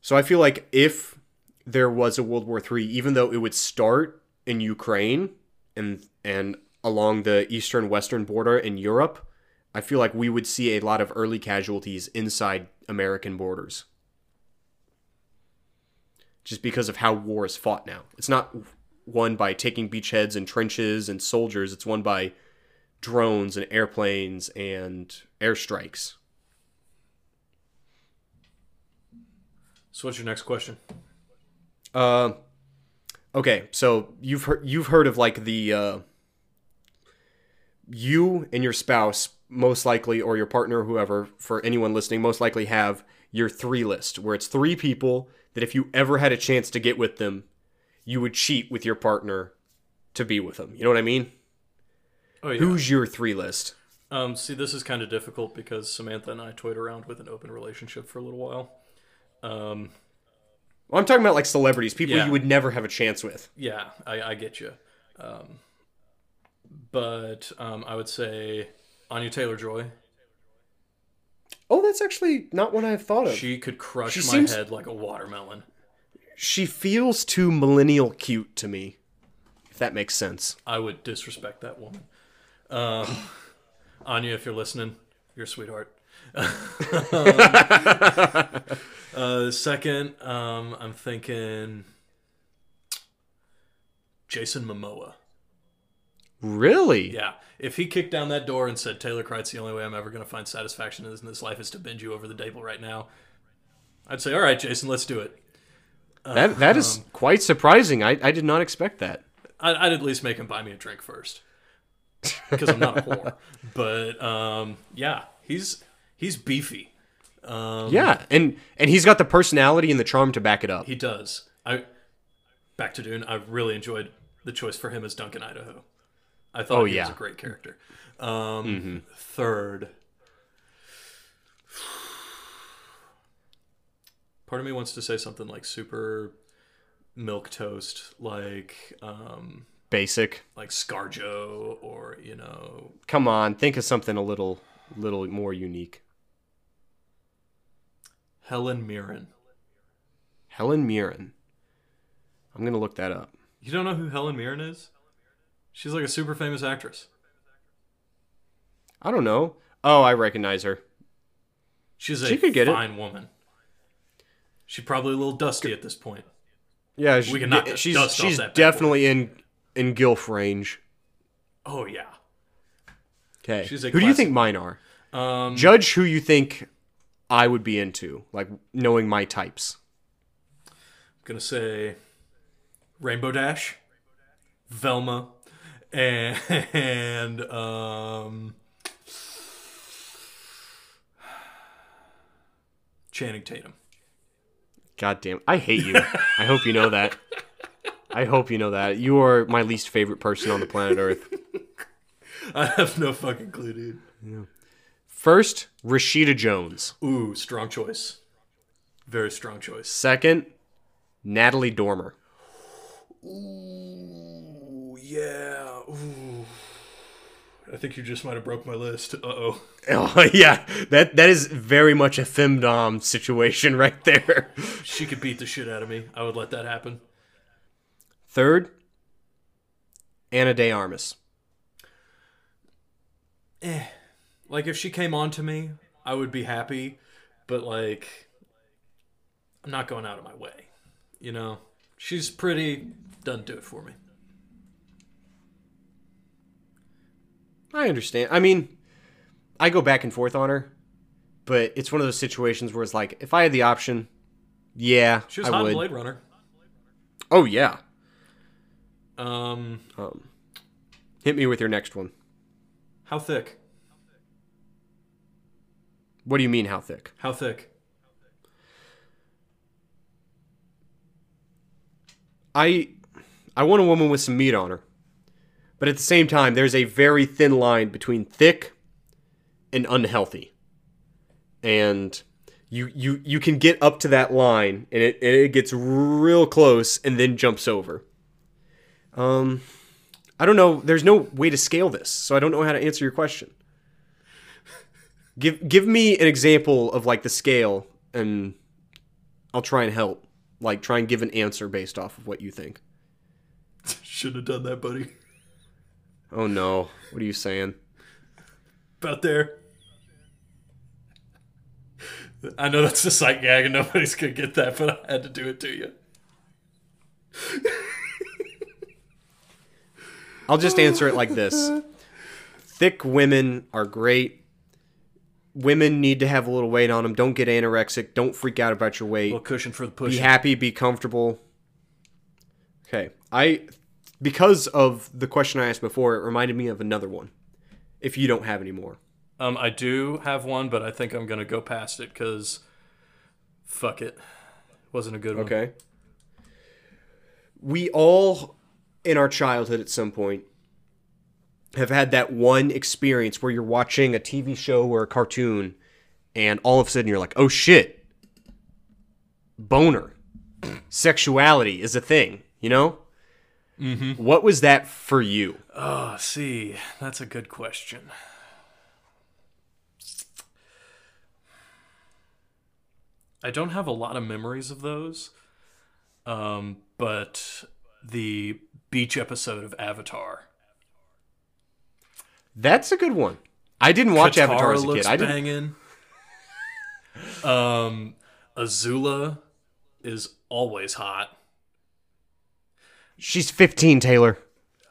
So 0.01 0.15
I 0.15 0.21
feel 0.21 0.39
like 0.39 0.67
if 0.71 1.19
there 1.65 1.89
was 1.89 2.17
a 2.19 2.23
World 2.23 2.45
War 2.47 2.59
III, 2.61 2.85
even 2.85 3.13
though 3.13 3.31
it 3.31 3.38
would 3.38 3.53
start 3.55 4.21
in 4.45 4.61
Ukraine 4.61 5.29
and 5.75 6.03
and 6.23 6.56
along 6.84 7.23
the 7.23 7.52
eastern 7.52 7.89
western 7.89 8.26
border 8.26 8.57
in 8.57 8.77
Europe, 8.77 9.27
I 9.73 9.81
feel 9.81 9.99
like 9.99 10.14
we 10.14 10.30
would 10.30 10.48
see 10.48 10.76
a 10.76 10.81
lot 10.81 11.02
of 11.02 11.11
early 11.15 11.39
casualties 11.39 12.07
inside 12.10 12.68
American 12.88 13.38
borders. 13.38 13.85
Just 16.43 16.61
because 16.61 16.89
of 16.89 16.98
how 16.98 17.14
war 17.14 17.45
is 17.45 17.56
fought 17.56 17.85
now. 17.85 18.02
It's 18.18 18.27
not 18.27 18.56
won 19.06 19.35
by 19.35 19.53
taking 19.53 19.89
beachheads 19.89 20.35
and 20.35 20.48
trenches 20.48 21.07
and 21.07 21.22
soldiers, 21.22 21.72
it's 21.72 21.85
won 21.85 22.02
by 22.02 22.34
drones 22.99 23.57
and 23.57 23.68
airplanes 23.72 24.49
and 24.49 25.15
airstrikes. 25.39 26.14
So 29.91 30.07
what's 30.07 30.18
your 30.18 30.26
next 30.26 30.43
question? 30.43 30.77
Uh, 31.93 32.31
okay, 33.35 33.68
so 33.72 34.14
you've 34.22 34.45
heard 34.45 34.61
you've 34.64 34.88
heard 34.88 35.07
of 35.07 35.18
like 35.18 35.43
the 35.43 35.73
uh, 35.73 35.99
you 37.89 38.47
and 38.51 38.63
your 38.63 38.73
spouse 38.73 39.29
most 39.49 39.85
likely, 39.85 40.21
or 40.21 40.37
your 40.37 40.45
partner, 40.45 40.83
whoever, 40.83 41.27
for 41.37 41.63
anyone 41.65 41.93
listening, 41.93 42.21
most 42.21 42.39
likely 42.41 42.65
have 42.65 43.03
your 43.31 43.49
three 43.49 43.83
list, 43.83 44.17
where 44.19 44.33
it's 44.35 44.47
three 44.47 44.75
people 44.75 45.29
that 45.53 45.63
if 45.63 45.75
you 45.75 45.89
ever 45.93 46.17
had 46.19 46.31
a 46.31 46.37
chance 46.37 46.69
to 46.69 46.79
get 46.79 46.97
with 46.97 47.17
them, 47.17 47.43
you 48.05 48.21
would 48.21 48.33
cheat 48.33 48.71
with 48.71 48.85
your 48.85 48.95
partner 48.95 49.51
to 50.13 50.23
be 50.25 50.39
with 50.39 50.57
them. 50.57 50.73
You 50.75 50.83
know 50.83 50.89
what 50.89 50.97
I 50.97 51.01
mean? 51.01 51.31
Oh 52.43 52.51
yeah. 52.51 52.59
Who's 52.59 52.89
your 52.89 53.05
three 53.05 53.33
list? 53.33 53.75
Um, 54.09 54.35
see, 54.35 54.53
this 54.53 54.73
is 54.73 54.83
kind 54.83 55.01
of 55.01 55.09
difficult 55.09 55.53
because 55.55 55.93
Samantha 55.93 56.31
and 56.31 56.41
I 56.41 56.51
toyed 56.51 56.75
around 56.77 57.05
with 57.05 57.19
an 57.19 57.29
open 57.29 57.51
relationship 57.51 58.07
for 58.09 58.19
a 58.19 58.21
little 58.21 58.39
while. 58.39 58.71
Um, 59.43 59.89
Well, 60.89 60.99
I'm 60.99 61.05
talking 61.05 61.21
about 61.23 61.35
like 61.35 61.45
celebrities, 61.45 61.93
people 61.93 62.15
Yeah. 62.15 62.25
you 62.25 62.31
would 62.31 62.45
never 62.45 62.71
have 62.71 62.83
a 62.83 62.89
chance 62.89 63.23
with. 63.23 63.49
yeah, 63.55 63.91
I, 64.05 64.21
I 64.21 64.35
get 64.35 64.59
you. 64.59 64.73
Um, 65.19 65.59
but 66.91 67.51
um, 67.57 67.84
I 67.88 67.95
would 67.95 68.09
say 68.09 68.69
Anya 69.09 69.30
Taylor 69.30 69.55
Joy. 69.55 69.85
Oh, 71.69 71.81
that's 71.81 72.01
actually 72.01 72.47
not 72.51 72.73
one 72.73 72.84
I've 72.84 73.03
thought 73.05 73.27
of. 73.27 73.34
She, 73.34 73.57
could 73.57 73.77
crush 73.77 74.13
She 74.13 74.19
my 74.19 74.26
seems- 74.26 74.53
head 74.53 74.72
like 74.72 74.88
a 74.88 74.93
watermelon. 74.93 75.63
She 76.35 76.65
feels 76.65 77.23
too 77.23 77.51
millennial 77.51 78.09
cute 78.11 78.55
to 78.57 78.68
me, 78.68 78.97
if 79.69 79.77
that 79.77 79.93
makes 79.93 80.15
sense. 80.15 80.55
I 80.65 80.80
would 80.80 81.03
disrespect 81.03 81.61
that 81.61 81.80
woman. 81.80 82.01
Um, 82.69 83.15
Anya, 84.05 84.34
if 84.34 84.45
you're 84.45 84.55
listening, 84.55 84.95
you're 85.35 85.43
a 85.43 85.47
sweetheart. 85.47 85.95
uh, 89.15 89.51
second, 89.51 90.15
um, 90.22 90.76
I'm 90.80 90.93
thinking 90.93 91.84
Jason 94.27 94.65
Momoa. 94.65 95.13
Really? 96.41 97.13
Yeah, 97.13 97.34
if 97.59 97.76
he 97.77 97.85
kicked 97.85 98.11
down 98.11 98.30
that 98.30 98.47
door 98.47 98.68
and 98.68 98.77
said, 98.77 98.99
"Taylor 98.99 99.23
Kreitz, 99.23 99.51
the 99.51 99.59
only 99.59 99.73
way 99.73 99.84
I'm 99.84 99.93
ever 99.93 100.09
going 100.09 100.23
to 100.23 100.30
find 100.30 100.47
satisfaction 100.47 101.05
in 101.05 101.15
this 101.26 101.41
life 101.41 101.59
is 101.59 101.69
to 101.72 101.80
bend 101.80 102.01
you 102.01 102.13
over 102.13 102.27
the 102.27 102.34
table 102.34 102.63
right 102.63 102.81
now," 102.81 103.07
I'd 104.07 104.22
say, 104.22 104.34
"All 104.34 104.41
right, 104.41 104.59
Jason, 104.59 104.89
let's 104.89 105.05
do 105.05 105.19
it." 105.19 105.38
That 106.23 106.59
that 106.59 106.77
is 106.77 107.01
quite 107.13 107.41
surprising. 107.41 108.03
I, 108.03 108.18
I 108.22 108.31
did 108.31 108.45
not 108.45 108.61
expect 108.61 108.99
that. 108.99 109.23
I'd, 109.59 109.76
I'd 109.76 109.93
at 109.93 110.01
least 110.01 110.23
make 110.23 110.38
him 110.38 110.47
buy 110.47 110.61
me 110.63 110.72
a 110.72 110.76
drink 110.76 111.01
first, 111.01 111.41
because 112.49 112.69
I'm 112.69 112.80
not 112.80 112.97
a 112.97 113.01
whore. 113.01 113.34
But 113.73 114.22
um, 114.23 114.77
yeah, 114.95 115.26
he's 115.43 115.84
he's 116.18 116.38
beefy. 116.38 116.91
Um, 117.43 117.91
Yeah, 117.91 118.23
and 118.30 118.57
and 118.77 118.89
he's 118.89 119.05
got 119.05 119.18
the 119.18 119.26
personality 119.26 119.89
and 119.91 119.99
the 119.99 120.03
charm 120.03 120.31
to 120.34 120.41
back 120.41 120.63
it 120.63 120.69
up. 120.69 120.85
he 120.85 120.95
does. 120.95 121.49
I 121.65 121.85
back 122.77 122.93
to 122.95 123.03
Dune. 123.03 123.23
I 123.23 123.35
really 123.35 123.76
enjoyed 123.76 124.11
the 124.43 124.51
choice 124.51 124.77
for 124.77 124.89
him 124.89 125.03
as 125.05 125.13
Duncan 125.15 125.43
Idaho. 125.43 125.84
I 126.53 126.63
thought 126.63 126.79
Oh, 126.79 126.85
he 126.85 126.95
yeah. 126.95 127.03
Mm-hmm. 127.03 127.09
was 127.11 127.15
a 127.15 127.17
great 127.17 127.37
character. 127.37 127.77
Um, 128.19 129.03
Third, 129.15 129.89
part 134.45 134.59
of 134.59 134.65
me 134.65 134.71
wants 134.71 134.93
to 134.93 135.01
say 135.01 135.17
something 135.17 135.47
like 135.47 135.65
super 135.65 136.33
milquetoast, 137.17 138.13
like 138.19 138.93
um, 139.01 139.65
Basic. 139.89 140.43
like 140.55 140.69
ScarJo, 140.69 141.77
or 141.81 142.17
you 142.21 142.35
know, 142.35 142.93
Come 143.07 143.27
on, 143.27 143.55
think 143.55 143.77
of 143.77 143.83
something 143.83 144.17
a 144.17 144.21
little 144.23 144.59
little 144.95 145.25
more 145.27 145.53
unique. 145.53 146.01
Helen 148.43 148.85
Mirren. 148.85 149.27
Helen 150.49 150.85
Mirren. 150.85 151.33
I'm 152.55 152.65
gonna 152.65 152.77
look 152.77 152.95
that 152.95 153.11
up. 153.11 153.29
You 153.61 153.71
don't 153.71 153.85
know 153.85 153.95
who 153.95 154.09
Helen 154.09 154.35
Mirren 154.35 154.59
is? 154.59 154.89
She's 155.73 155.93
like 155.93 156.03
a 156.03 156.07
super 156.07 156.35
famous 156.35 156.64
actress. 156.64 157.07
I 159.02 159.11
don't 159.11 159.23
know. 159.23 159.56
Oh, 159.84 160.02
I 160.03 160.14
recognize 160.14 160.64
her. 160.64 160.80
She's 161.98 162.22
a 162.22 162.27
She 162.27 162.38
could 162.38 162.53
get 162.53 162.68
it. 162.68 162.72
fine 162.72 162.98
woman. 162.98 163.30
She's 164.65 164.85
probably 164.85 165.14
a 165.14 165.18
little 165.18 165.34
dusty 165.34 165.73
at 165.73 165.81
this 165.81 165.95
point. 165.95 166.23
Yeah, 166.95 167.22
We 167.31 167.39
can 167.39 167.49
knock 167.49 167.65
the 167.65 167.77
she's 167.77 167.95
dust 167.95 168.19
off 168.19 168.26
she's 168.27 168.38
that 168.38 168.53
definitely 168.53 169.06
in 169.06 169.31
in 169.76 169.95
gilf 169.95 170.27
range. 170.27 170.81
Oh 171.65 171.85
yeah. 171.85 172.06
Okay, 173.43 173.65
She's 173.68 173.84
a 173.84 173.89
who 173.89 173.99
do 173.99 174.06
you 174.06 174.14
think 174.14 174.31
mine 174.31 174.56
are? 174.56 174.80
Um, 175.14 175.56
Judge 175.56 175.93
who 175.93 176.03
you 176.03 176.19
think 176.19 176.68
I 177.30 177.48
would 177.48 177.64
be 177.64 177.80
into, 177.80 178.23
like 178.31 178.49
knowing 178.73 179.10
my 179.10 179.26
types. 179.26 179.77
I'm 180.68 180.73
gonna 181.23 181.39
say 181.39 181.95
Rainbow 182.99 183.31
Dash, 183.31 183.77
Velma, 184.69 185.30
and 186.73 187.41
um, 187.51 188.55
Channing 193.11 193.43
Tatum. 193.43 193.73
God 194.97 195.19
damn, 195.22 195.41
I 195.47 195.57
hate 195.57 195.84
you. 195.84 195.95
I 196.38 196.45
hope 196.45 196.65
you 196.65 196.73
know 196.73 196.89
that. 196.89 197.18
I 198.13 198.26
hope 198.26 198.51
you 198.51 198.57
know 198.57 198.72
that. 198.72 198.97
You 198.97 199.22
are 199.22 199.45
my 199.45 199.63
least 199.63 199.89
favorite 199.89 200.19
person 200.19 200.51
on 200.51 200.59
the 200.59 200.65
planet 200.65 200.97
Earth. 200.97 201.34
I 202.55 202.68
have 202.68 202.97
no 202.99 203.11
fucking 203.13 203.51
clue, 203.51 203.73
dude. 203.73 204.47
First, 205.07 205.68
Rashida 205.85 206.35
Jones. 206.35 206.95
Ooh, 207.03 207.35
strong 207.35 207.69
choice. 207.69 208.19
Very 209.07 209.31
strong 209.31 209.59
choice. 209.59 209.89
Second, 209.89 210.45
Natalie 211.23 211.72
Dormer. 211.72 212.15
Ooh, 213.26 214.30
yeah. 215.11 215.79
Ooh. 215.89 216.45
I 217.71 217.77
think 217.77 217.95
you 217.95 218.03
just 218.03 218.25
might 218.25 218.35
have 218.35 218.43
broke 218.43 218.65
my 218.65 218.73
list. 218.73 219.13
Uh 219.15 219.19
oh. 219.23 219.61
Oh 219.89 220.29
yeah, 220.31 220.63
that 220.91 221.15
that 221.15 221.29
is 221.29 221.47
very 221.47 221.95
much 221.95 222.19
a 222.19 222.21
femdom 222.21 223.01
situation 223.01 223.75
right 223.75 224.03
there. 224.03 224.51
She 224.83 225.05
could 225.05 225.21
beat 225.21 225.39
the 225.39 225.45
shit 225.45 225.67
out 225.69 225.81
of 225.81 225.89
me. 225.89 226.05
I 226.13 226.23
would 226.23 226.35
let 226.35 226.51
that 226.51 226.65
happen. 226.65 227.01
Third, 228.27 228.69
Ana 230.31 230.53
de 230.53 230.71
Armas. 230.71 231.15
Eh. 233.61 233.85
Like 234.47 234.67
if 234.67 234.77
she 234.77 234.89
came 234.89 235.13
on 235.13 235.31
to 235.31 235.43
me, 235.43 235.71
I 236.05 236.13
would 236.13 236.31
be 236.31 236.43
happy, 236.43 236.99
but 237.47 237.63
like 237.63 238.29
I'm 239.63 239.71
not 239.71 239.88
going 239.88 240.05
out 240.05 240.17
of 240.19 240.23
my 240.23 240.35
way. 240.35 240.67
You 241.19 241.31
know? 241.31 241.59
She's 241.97 242.29
pretty, 242.29 242.88
doesn't 243.23 243.45
do 243.45 243.53
it 243.53 243.63
for 243.63 243.83
me. 243.83 243.93
I 247.73 247.88
understand. 247.89 248.30
I 248.31 248.39
mean, 248.39 248.77
I 249.60 249.69
go 249.69 249.81
back 249.81 250.03
and 250.03 250.14
forth 250.14 250.35
on 250.35 250.49
her, 250.49 250.72
but 251.45 251.73
it's 251.76 251.91
one 251.91 252.02
of 252.02 252.07
those 252.07 252.18
situations 252.18 252.73
where 252.73 252.84
it's 252.84 252.93
like, 252.93 253.18
if 253.22 253.34
I 253.34 253.43
had 253.43 253.52
the 253.52 253.61
option, 253.64 254.07
yeah, 254.76 255.22
She 255.27 255.41
was 255.41 255.49
I 255.49 255.52
hot 255.53 255.60
in 255.60 255.64
would. 255.65 255.73
Blade 255.73 255.91
Runner. 255.91 256.22
Oh 257.30 257.45
yeah. 257.45 257.77
Um, 259.18 259.81
Um, 259.98 260.27
hit 261.23 261.35
me 261.35 261.45
with 261.45 261.60
your 261.60 261.69
next 261.69 261.95
one. 261.95 262.11
how 263.06 263.19
thick? 263.19 263.57
What 266.26 266.38
do 266.38 266.43
you 266.43 266.49
mean? 266.49 266.65
How 266.65 266.80
thick? 266.80 267.11
How 267.19 267.31
thick? 267.34 267.69
I 272.53 272.89
I 273.56 273.64
want 273.64 273.81
a 273.81 273.85
woman 273.85 274.10
with 274.10 274.22
some 274.22 274.38
meat 274.38 274.53
on 274.53 274.69
her. 274.72 274.81
But 275.81 275.89
at 275.89 275.97
the 275.97 276.03
same 276.03 276.27
time, 276.27 276.53
there's 276.53 276.75
a 276.75 276.83
very 276.83 277.25
thin 277.25 277.57
line 277.57 277.89
between 277.89 278.23
thick 278.23 278.73
and 279.73 279.87
unhealthy. 279.89 280.53
And 281.63 282.21
you 282.69 282.91
you 282.93 283.19
you 283.25 283.39
can 283.39 283.57
get 283.57 283.81
up 283.81 283.99
to 284.01 284.07
that 284.09 284.31
line 284.31 284.85
and 284.91 285.01
it 285.01 285.15
and 285.15 285.35
it 285.35 285.53
gets 285.53 285.73
real 285.73 286.45
close 286.45 286.99
and 286.99 287.19
then 287.19 287.35
jumps 287.35 287.67
over. 287.67 288.05
Um 289.15 289.61
I 290.39 290.45
don't 290.45 290.55
know, 290.55 290.81
there's 290.81 291.03
no 291.03 291.15
way 291.33 291.49
to 291.49 291.57
scale 291.57 291.89
this, 291.89 292.11
so 292.11 292.35
I 292.35 292.39
don't 292.39 292.51
know 292.51 292.61
how 292.61 292.73
to 292.73 292.83
answer 292.83 293.03
your 293.03 293.11
question. 293.11 293.49
Give 295.39 295.67
give 295.67 295.87
me 295.87 296.15
an 296.15 296.27
example 296.27 296.93
of 296.93 297.07
like 297.07 297.23
the 297.23 297.29
scale 297.29 297.87
and 298.13 298.53
I'll 299.51 299.63
try 299.63 299.83
and 299.83 299.91
help. 299.91 300.27
Like 300.59 300.83
try 300.83 300.99
and 300.99 301.07
give 301.07 301.23
an 301.23 301.31
answer 301.31 301.67
based 301.67 301.97
off 301.97 302.19
of 302.19 302.27
what 302.27 302.39
you 302.39 302.51
think. 302.51 302.79
Shouldn't 304.03 304.47
have 304.47 304.61
done 304.61 304.69
that, 304.69 304.79
buddy. 304.79 305.07
Oh 306.31 306.47
no. 306.47 306.89
What 307.11 307.21
are 307.21 307.25
you 307.25 307.33
saying? 307.33 307.75
About 309.01 309.21
there. 309.21 309.57
I 312.57 312.69
know 312.69 312.81
that's 312.81 313.05
a 313.05 313.11
sight 313.11 313.41
gag 313.41 313.65
and 313.65 313.73
nobody's 313.73 314.15
gonna 314.15 314.33
get 314.33 314.55
that, 314.55 314.77
but 314.77 315.03
I 315.07 315.11
had 315.13 315.23
to 315.23 315.29
do 315.29 315.47
it 315.47 315.59
to 315.59 315.69
you. 315.69 315.91
I'll 320.49 320.57
just 320.57 320.79
answer 320.79 321.07
it 321.07 321.15
like 321.15 321.29
this. 321.29 321.71
Thick 322.59 323.05
women 323.05 323.67
are 323.73 323.85
great. 323.85 324.43
Women 325.53 326.01
need 326.01 326.19
to 326.21 326.27
have 326.27 326.47
a 326.47 326.51
little 326.51 326.69
weight 326.69 326.89
on 326.89 327.03
them. 327.03 327.13
Don't 327.13 327.33
get 327.33 327.47
anorexic. 327.47 328.13
Don't 328.13 328.35
freak 328.35 328.59
out 328.59 328.73
about 328.73 328.99
your 328.99 329.07
weight. 329.07 329.31
little 329.31 329.39
cushion 329.39 329.71
for 329.71 329.85
the 329.85 329.91
push. 329.91 330.13
Be 330.13 330.17
happy, 330.17 330.55
be 330.55 330.71
comfortable. 330.71 331.39
Okay. 332.87 333.11
I 333.31 333.67
because 334.22 334.68
of 334.68 335.10
the 335.14 335.27
question 335.27 335.60
I 335.60 335.69
asked 335.69 335.81
before, 335.81 336.15
it 336.15 336.23
reminded 336.23 336.56
me 336.56 336.68
of 336.68 336.80
another 336.80 337.10
one. 337.10 337.31
If 337.99 338.18
you 338.18 338.27
don't 338.27 338.45
have 338.45 338.61
any 338.61 338.72
more. 338.72 338.98
Um, 339.39 339.57
I 339.57 339.69
do 339.69 340.19
have 340.23 340.45
one, 340.45 340.69
but 340.69 340.81
I 340.81 340.91
think 340.91 341.14
I'm 341.14 341.26
gonna 341.26 341.45
go 341.45 341.61
past 341.61 341.99
it 341.99 342.10
because 342.10 342.60
fuck 343.65 344.02
it, 344.02 344.18
It 344.18 344.93
wasn't 344.93 345.15
a 345.15 345.19
good 345.19 345.35
one. 345.38 345.45
Okay. 345.45 345.72
We 347.60 347.89
all, 347.89 348.56
in 349.03 349.18
our 349.18 349.30
childhood 349.30 349.80
at 349.80 349.89
some 349.89 350.11
point, 350.11 350.43
have 351.76 351.89
had 351.89 352.11
that 352.11 352.34
one 352.34 352.69
experience 352.69 353.41
where 353.41 353.52
you're 353.52 353.64
watching 353.64 354.14
a 354.14 354.19
TV 354.19 354.57
show 354.57 354.85
or 354.85 355.03
a 355.03 355.07
cartoon, 355.07 355.76
and 356.35 356.60
all 356.64 356.80
of 356.80 356.88
a 356.88 356.89
sudden 356.89 357.07
you're 357.07 357.19
like, 357.19 357.34
oh 357.35 357.48
shit, 357.48 358.06
boner. 359.57 360.14
Sexuality 360.89 361.81
is 361.81 361.95
a 361.95 362.02
thing, 362.02 362.43
you 362.60 362.69
know? 362.69 362.99
Mm-hmm. 363.81 364.23
What 364.23 364.43
was 364.43 364.61
that 364.61 364.87
for 364.87 365.21
you? 365.21 365.57
Oh, 365.75 366.15
see, 366.19 366.75
that's 366.99 367.19
a 367.19 367.25
good 367.25 367.49
question. 367.49 368.11
I 373.43 373.49
don't 373.49 373.69
have 373.69 373.87
a 373.87 373.91
lot 373.91 374.15
of 374.15 374.23
memories 374.23 374.69
of 374.69 374.81
those, 374.81 375.31
um, 376.27 376.77
but 376.99 377.63
the 378.03 378.59
beach 378.91 379.17
episode 379.17 379.63
of 379.63 379.73
Avatar. 379.79 380.43
That's 382.55 382.91
a 382.91 382.97
good 382.97 383.13
one. 383.13 383.39
I 383.79 383.93
didn't 383.93 384.13
watch 384.13 384.35
Katara 384.35 384.43
Avatar 384.43 384.73
as 384.73 384.83
a 384.83 384.93
kid. 384.93 385.05
I 385.07 385.17
didn't. 385.17 385.31
banging. 385.31 385.75
um, 387.43 388.13
Azula 388.55 389.39
is 390.03 390.35
always 390.49 390.93
hot. 390.93 391.35
She's 393.23 393.52
15, 393.52 393.99
Taylor. 393.99 394.39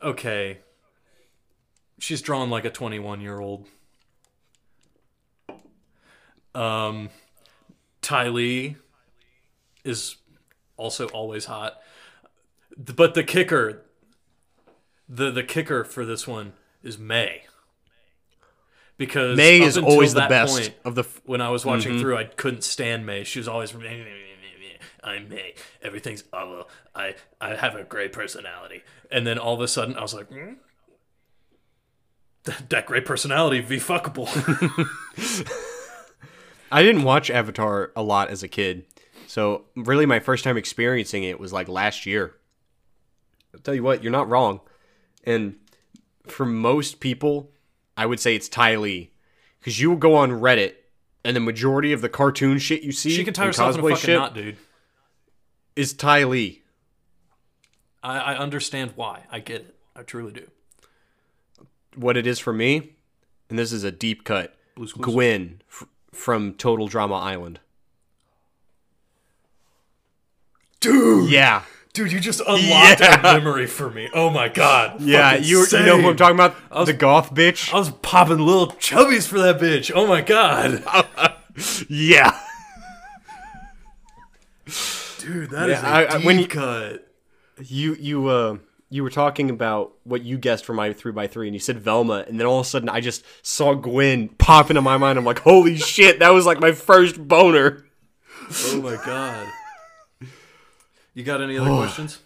Okay. 0.00 0.58
She's 1.98 2.22
drawn 2.22 2.48
like 2.48 2.64
a 2.64 2.70
21 2.70 3.20
year 3.20 3.40
old. 3.40 3.66
Um, 6.54 7.10
Ty 8.02 8.28
Lee 8.28 8.76
is 9.82 10.14
also 10.76 11.08
always 11.08 11.46
hot. 11.46 11.80
But 12.78 13.14
the 13.14 13.24
kicker, 13.24 13.82
the, 15.08 15.32
the 15.32 15.42
kicker 15.42 15.82
for 15.82 16.06
this 16.06 16.28
one 16.28 16.52
is 16.84 16.98
Mai. 16.98 17.42
Because 18.96 19.36
Mai 19.36 19.64
is 19.64 19.76
always 19.76 20.14
the 20.14 20.26
best 20.28 20.54
point, 20.54 20.74
of 20.84 20.94
the. 20.94 21.02
F- 21.02 21.20
when 21.24 21.40
I 21.40 21.50
was 21.50 21.64
watching 21.64 21.98
through, 21.98 22.16
I 22.16 22.24
couldn't 22.24 22.62
stand 22.62 23.06
Mai. 23.06 23.24
She 23.24 23.40
was 23.40 23.48
always, 23.48 23.74
I'm 25.02 25.28
Mai. 25.28 25.54
Everything's 25.82 26.24
oh, 26.32 26.66
I 26.94 27.14
I 27.40 27.54
have 27.54 27.74
a 27.74 27.84
great 27.84 28.12
personality. 28.12 28.82
And 29.10 29.26
then 29.26 29.38
all 29.38 29.54
of 29.54 29.60
a 29.60 29.68
sudden, 29.68 29.96
I 29.96 30.02
was 30.02 30.14
like, 30.14 30.28
hmm? 30.28 30.54
that, 32.44 32.70
that 32.70 32.86
great 32.86 33.04
personality 33.04 33.60
be 33.60 33.78
fuckable. 33.78 34.28
I 36.72 36.82
didn't 36.82 37.02
watch 37.02 37.30
Avatar 37.30 37.90
a 37.96 38.02
lot 38.02 38.30
as 38.30 38.42
a 38.42 38.48
kid, 38.48 38.84
so 39.26 39.64
really 39.74 40.06
my 40.06 40.20
first 40.20 40.44
time 40.44 40.56
experiencing 40.56 41.24
it 41.24 41.40
was 41.40 41.52
like 41.52 41.68
last 41.68 42.06
year. 42.06 42.36
I'll 43.52 43.60
tell 43.60 43.74
you 43.74 43.82
what, 43.82 44.02
you're 44.02 44.12
not 44.12 44.28
wrong, 44.28 44.60
and 45.24 45.56
for 46.26 46.46
most 46.46 47.00
people, 47.00 47.50
I 47.96 48.06
would 48.06 48.20
say 48.20 48.36
it's 48.36 48.48
Ty 48.48 48.76
Lee, 48.76 49.10
because 49.58 49.80
you 49.80 49.90
will 49.90 49.96
go 49.96 50.14
on 50.14 50.30
Reddit, 50.30 50.74
and 51.24 51.34
the 51.34 51.40
majority 51.40 51.92
of 51.92 52.00
the 52.00 52.08
cartoon 52.08 52.58
shit 52.58 52.82
you 52.82 52.92
see, 52.92 53.10
she 53.10 53.24
can 53.24 53.34
tie 53.34 53.42
and 53.42 53.48
herself 53.48 53.74
in 53.74 53.80
a 53.80 53.82
cosplay 53.82 53.90
fucking 53.90 54.06
shit 54.06 54.18
knot, 54.18 54.34
dude. 54.34 54.56
Is 55.76 55.92
Ty 55.92 56.24
Lee. 56.24 56.62
I, 58.02 58.18
I 58.18 58.36
understand 58.36 58.92
why. 58.96 59.24
I 59.30 59.40
get 59.40 59.60
it. 59.62 59.74
I 59.96 60.02
truly 60.02 60.32
do. 60.32 60.46
What 61.96 62.16
it 62.16 62.26
is 62.26 62.38
for 62.38 62.52
me, 62.52 62.92
and 63.48 63.58
this 63.58 63.72
is 63.72 63.84
a 63.84 63.90
deep 63.92 64.24
cut. 64.24 64.54
Blue's 64.76 64.92
Clues. 64.92 65.04
Gwen 65.14 65.62
f- 65.68 65.86
from 66.12 66.54
Total 66.54 66.86
Drama 66.86 67.16
Island. 67.16 67.60
Dude, 70.80 71.28
Yeah. 71.30 71.64
dude, 71.92 72.10
you 72.12 72.20
just 72.20 72.40
unlocked 72.40 73.00
Yeah. 73.00 73.18
a 73.18 73.22
memory 73.22 73.66
for 73.66 73.90
me. 73.90 74.08
Oh 74.14 74.30
my 74.30 74.48
god. 74.48 75.00
Yeah, 75.00 75.30
Fucking 75.32 75.44
you, 75.44 75.66
you 75.70 75.78
know 75.84 76.00
who 76.00 76.08
I'm 76.10 76.16
talking 76.16 76.36
about? 76.36 76.54
was- 76.70 76.86
the 76.86 76.92
goth 76.94 77.34
bitch. 77.34 77.74
I 77.74 77.78
was 77.78 77.90
popping 77.90 78.38
little 78.38 78.68
chubbies 78.68 79.26
for 79.28 79.38
that 79.40 79.58
bitch. 79.58 79.90
Oh 79.94 80.06
my 80.06 80.22
god. 80.22 80.84
yeah. 81.88 82.38
Dude, 85.32 85.50
that 85.50 85.70
is 85.70 85.80
Yeah, 85.82 85.88
a 85.88 85.92
I- 85.92 86.14
I- 86.14 86.18
when 86.24 86.38
you- 86.38 86.46
cut. 86.46 87.06
You 87.62 87.94
you 88.00 88.26
uh 88.28 88.56
you 88.88 89.02
were 89.04 89.10
talking 89.10 89.50
about 89.50 89.92
what 90.04 90.22
you 90.22 90.36
guessed 90.38 90.64
for 90.64 90.72
my 90.72 90.92
three 90.92 91.12
x 91.16 91.32
three, 91.32 91.46
and 91.46 91.54
you 91.54 91.60
said 91.60 91.78
Velma, 91.78 92.24
and 92.26 92.40
then 92.40 92.46
all 92.46 92.60
of 92.60 92.66
a 92.66 92.68
sudden 92.68 92.88
I 92.88 93.00
just 93.00 93.22
saw 93.42 93.74
Gwen 93.74 94.28
pop 94.30 94.70
into 94.70 94.80
my 94.82 94.96
mind. 94.96 95.18
I'm 95.18 95.24
like, 95.24 95.40
holy 95.40 95.76
shit, 95.76 96.18
that 96.20 96.30
was 96.30 96.46
like 96.46 96.58
my 96.58 96.72
first 96.72 97.28
boner. 97.28 97.84
Oh 98.66 98.80
my 98.82 98.96
god. 99.04 99.46
You 101.14 101.22
got 101.22 101.40
any 101.42 101.58
other 101.58 101.70
questions? 101.76 102.18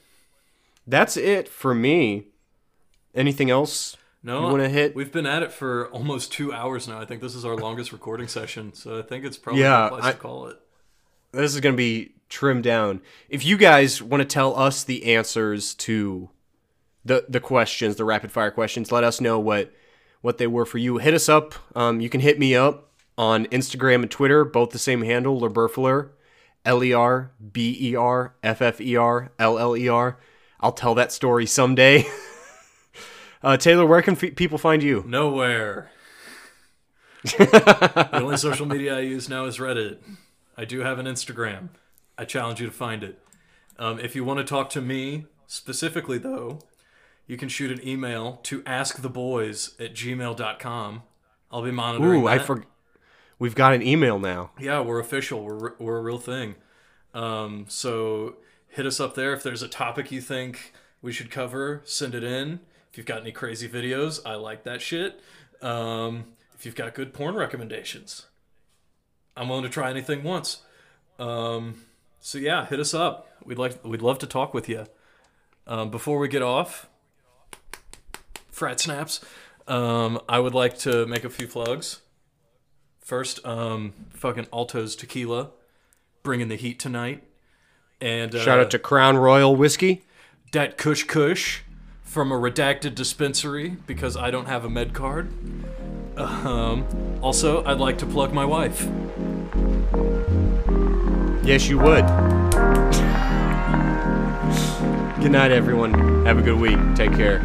That's 0.87 1.17
it 1.17 1.49
for 1.49 1.75
me. 1.75 2.29
Anything 3.15 3.51
else? 3.51 3.97
No, 4.23 4.47
You 4.47 4.53
wanna 4.53 4.69
hit? 4.69 4.95
We've 4.97 5.13
been 5.13 5.27
at 5.27 5.43
it 5.43 5.53
for 5.53 5.89
almost 5.89 6.33
two 6.33 6.53
hours 6.53 6.89
now. 6.89 6.99
I 7.01 7.05
think 7.05 7.21
this 7.21 7.35
is 7.35 7.45
our 7.45 7.57
longest 7.57 7.93
recording 7.93 8.27
session, 8.29 8.73
so 8.73 8.99
I 8.99 9.03
think 9.03 9.25
it's 9.25 9.37
probably 9.37 9.63
Yeah, 9.63 9.87
a 9.87 9.89
place 9.91 10.05
I- 10.05 10.13
to 10.13 10.19
call 10.19 10.47
it. 10.47 10.59
This 11.33 11.53
is 11.55 11.61
gonna 11.61 11.77
be 11.77 12.14
trimmed 12.35 12.65
down. 12.65 13.01
If 13.28 13.44
you 13.44 13.56
guys 13.56 14.02
want 14.02 14.20
to 14.20 14.24
tell 14.27 14.59
us 14.59 14.82
the 14.82 15.15
answers 15.15 15.73
to 15.77 16.31
the 17.05 17.24
the 17.28 17.40
questions, 17.40 17.94
the 17.97 18.05
rapid 18.05 18.32
fire 18.32 18.51
questions, 18.51 18.90
let 18.90 19.05
us 19.05 19.20
know 19.20 19.39
what 19.39 19.73
what 20.20 20.39
they 20.39 20.48
were 20.48 20.66
for 20.66 20.78
you. 20.78 20.98
Hit 20.98 21.15
us 21.15 21.28
up. 21.28 21.55
Um, 21.77 22.01
you 22.01 22.11
can 22.11 22.20
hit 22.20 22.39
me 22.39 22.55
up 22.56 22.90
on 23.16 23.47
Instagram 23.47 24.02
and 24.02 24.11
Twitter, 24.11 24.44
both 24.44 24.70
the 24.70 24.78
same 24.81 25.02
handle, 25.02 25.40
Lerberfler, 25.40 26.11
L 26.65 26.82
E 26.82 26.93
R 26.93 27.31
B 27.52 27.78
E 27.81 27.94
R 27.94 28.35
F 28.43 28.61
F 28.61 28.81
E 28.81 28.97
R 28.97 29.31
L 29.39 29.59
L 29.59 29.77
E 29.77 29.89
R. 29.89 30.19
I'll 30.61 30.73
tell 30.73 30.97
that 30.97 31.12
story 31.12 31.47
someday. 31.47 32.05
uh, 33.44 33.56
Taylor, 33.59 33.86
where 33.86 34.02
can 34.02 34.15
f- 34.15 34.35
people 34.35 34.59
find 34.59 34.82
you? 34.82 35.05
Nowhere. 35.06 35.93
the 37.23 38.09
only 38.12 38.36
social 38.39 38.66
media 38.66 38.97
I 38.97 39.01
use 39.01 39.28
now 39.28 39.44
is 39.44 39.59
Reddit. 39.59 39.98
I 40.56 40.65
do 40.65 40.81
have 40.81 40.98
an 40.98 41.06
Instagram. 41.06 41.69
I 42.16 42.24
challenge 42.24 42.61
you 42.61 42.66
to 42.66 42.73
find 42.73 43.03
it. 43.03 43.19
Um, 43.78 43.99
if 43.99 44.15
you 44.15 44.24
want 44.24 44.39
to 44.39 44.45
talk 44.45 44.70
to 44.70 44.81
me 44.81 45.27
specifically, 45.47 46.19
though, 46.19 46.61
you 47.27 47.36
can 47.36 47.49
shoot 47.49 47.70
an 47.70 47.86
email 47.86 48.39
to 48.45 48.62
asktheboys 48.62 49.81
at 49.81 49.95
gmail.com. 49.95 51.03
I'll 51.51 51.62
be 51.62 51.70
monitoring 51.70 52.23
Ooh, 52.23 52.27
I 52.27 52.39
that. 52.39 52.47
forgot. 52.47 52.66
We've 53.39 53.55
got 53.55 53.74
an 53.74 53.82
email 53.82 54.19
now. 54.19 54.53
Yeah, 54.61 54.81
we're 54.81 55.01
official. 55.01 55.45
We're 55.45 55.74
we're 55.78 55.99
a 55.99 56.03
real 56.03 56.19
thing. 56.19 56.55
Um, 57.15 57.66
so 57.69 58.36
hit 58.69 58.86
us 58.86 59.01
up 59.01 59.15
there 59.15 59.32
if 59.32 59.43
there's 59.43 59.62
a 59.62 59.69
topic 59.69 60.11
you 60.12 60.20
think 60.20 60.73
we 61.03 61.12
should 61.12 61.31
cover. 61.31 61.82
Send 61.85 62.15
it 62.15 62.24
in. 62.24 62.61
If 62.91 62.99
you've 62.99 63.07
got 63.07 63.20
any 63.20 63.32
crazy 63.32 63.69
videos, 63.69 64.20
I 64.24 64.36
like 64.36 64.65
that 64.65 64.81
shit. 64.81 65.20
Um, 65.61 66.27
if 66.55 66.65
you've 66.65 66.77
got 66.77 66.95
good 66.95 67.12
porn 67.12 67.35
recommendations, 67.35 68.27
I'm 69.36 69.49
willing 69.49 69.65
to 69.65 69.70
try 69.70 69.91
anything 69.91 70.23
once. 70.23 70.62
Um, 71.19 71.82
so 72.25 72.39
yeah, 72.39 72.65
hit 72.65 72.81
us 72.81 72.95
up. 72.95 73.29
We'd 73.45 73.59
like 73.59 73.85
we'd 73.85 74.01
love 74.01 74.19
to 74.21 74.27
talk 74.27 74.55
with 74.55 74.67
you. 74.67 74.87
Um, 75.67 75.91
before 75.91 76.19
we 76.19 76.27
get 76.27 76.41
off, 76.41 76.89
frat 78.51 78.81
snaps. 78.81 79.21
Um, 79.69 80.19
I 80.27 80.39
would 80.39 80.55
like 80.55 80.79
to 80.79 81.05
make 81.05 81.25
a 81.25 81.29
few 81.29 81.47
plugs. 81.47 82.01
First, 83.01 83.45
um, 83.45 83.93
fucking 84.15 84.47
Altos 84.55 84.97
Tequila, 84.97 85.51
bringing 86.23 86.49
the 86.49 86.57
heat 86.57 86.79
tonight. 86.79 87.23
And 88.01 88.35
uh, 88.35 88.41
Shout 88.41 88.59
out 88.59 88.71
to 88.71 88.79
Crown 88.79 89.19
Royal 89.19 89.55
Whiskey. 89.55 90.03
Dat 90.51 90.79
Kush 90.79 91.05
Kush 91.05 91.61
from 92.05 92.33
a 92.33 92.37
redacted 92.37 92.95
dispensary 92.95 93.77
because 93.87 94.17
I 94.17 94.31
don't 94.31 94.47
have 94.47 94.65
a 94.65 94.71
med 94.71 94.95
card. 94.95 95.31
Um, 96.17 96.87
also, 97.21 97.63
I'd 97.65 97.81
like 97.81 97.99
to 97.99 98.07
plug 98.07 98.33
my 98.33 98.47
wife. 98.47 98.89
Yes, 101.45 101.69
you 101.69 101.79
would. 101.79 102.07
good 105.21 105.31
night, 105.33 105.53
everyone. 105.53 106.25
Have 106.25 106.39
a 106.39 106.43
good 106.43 106.59
week. 106.59 106.79
Take 106.95 107.12
care. 107.12 107.41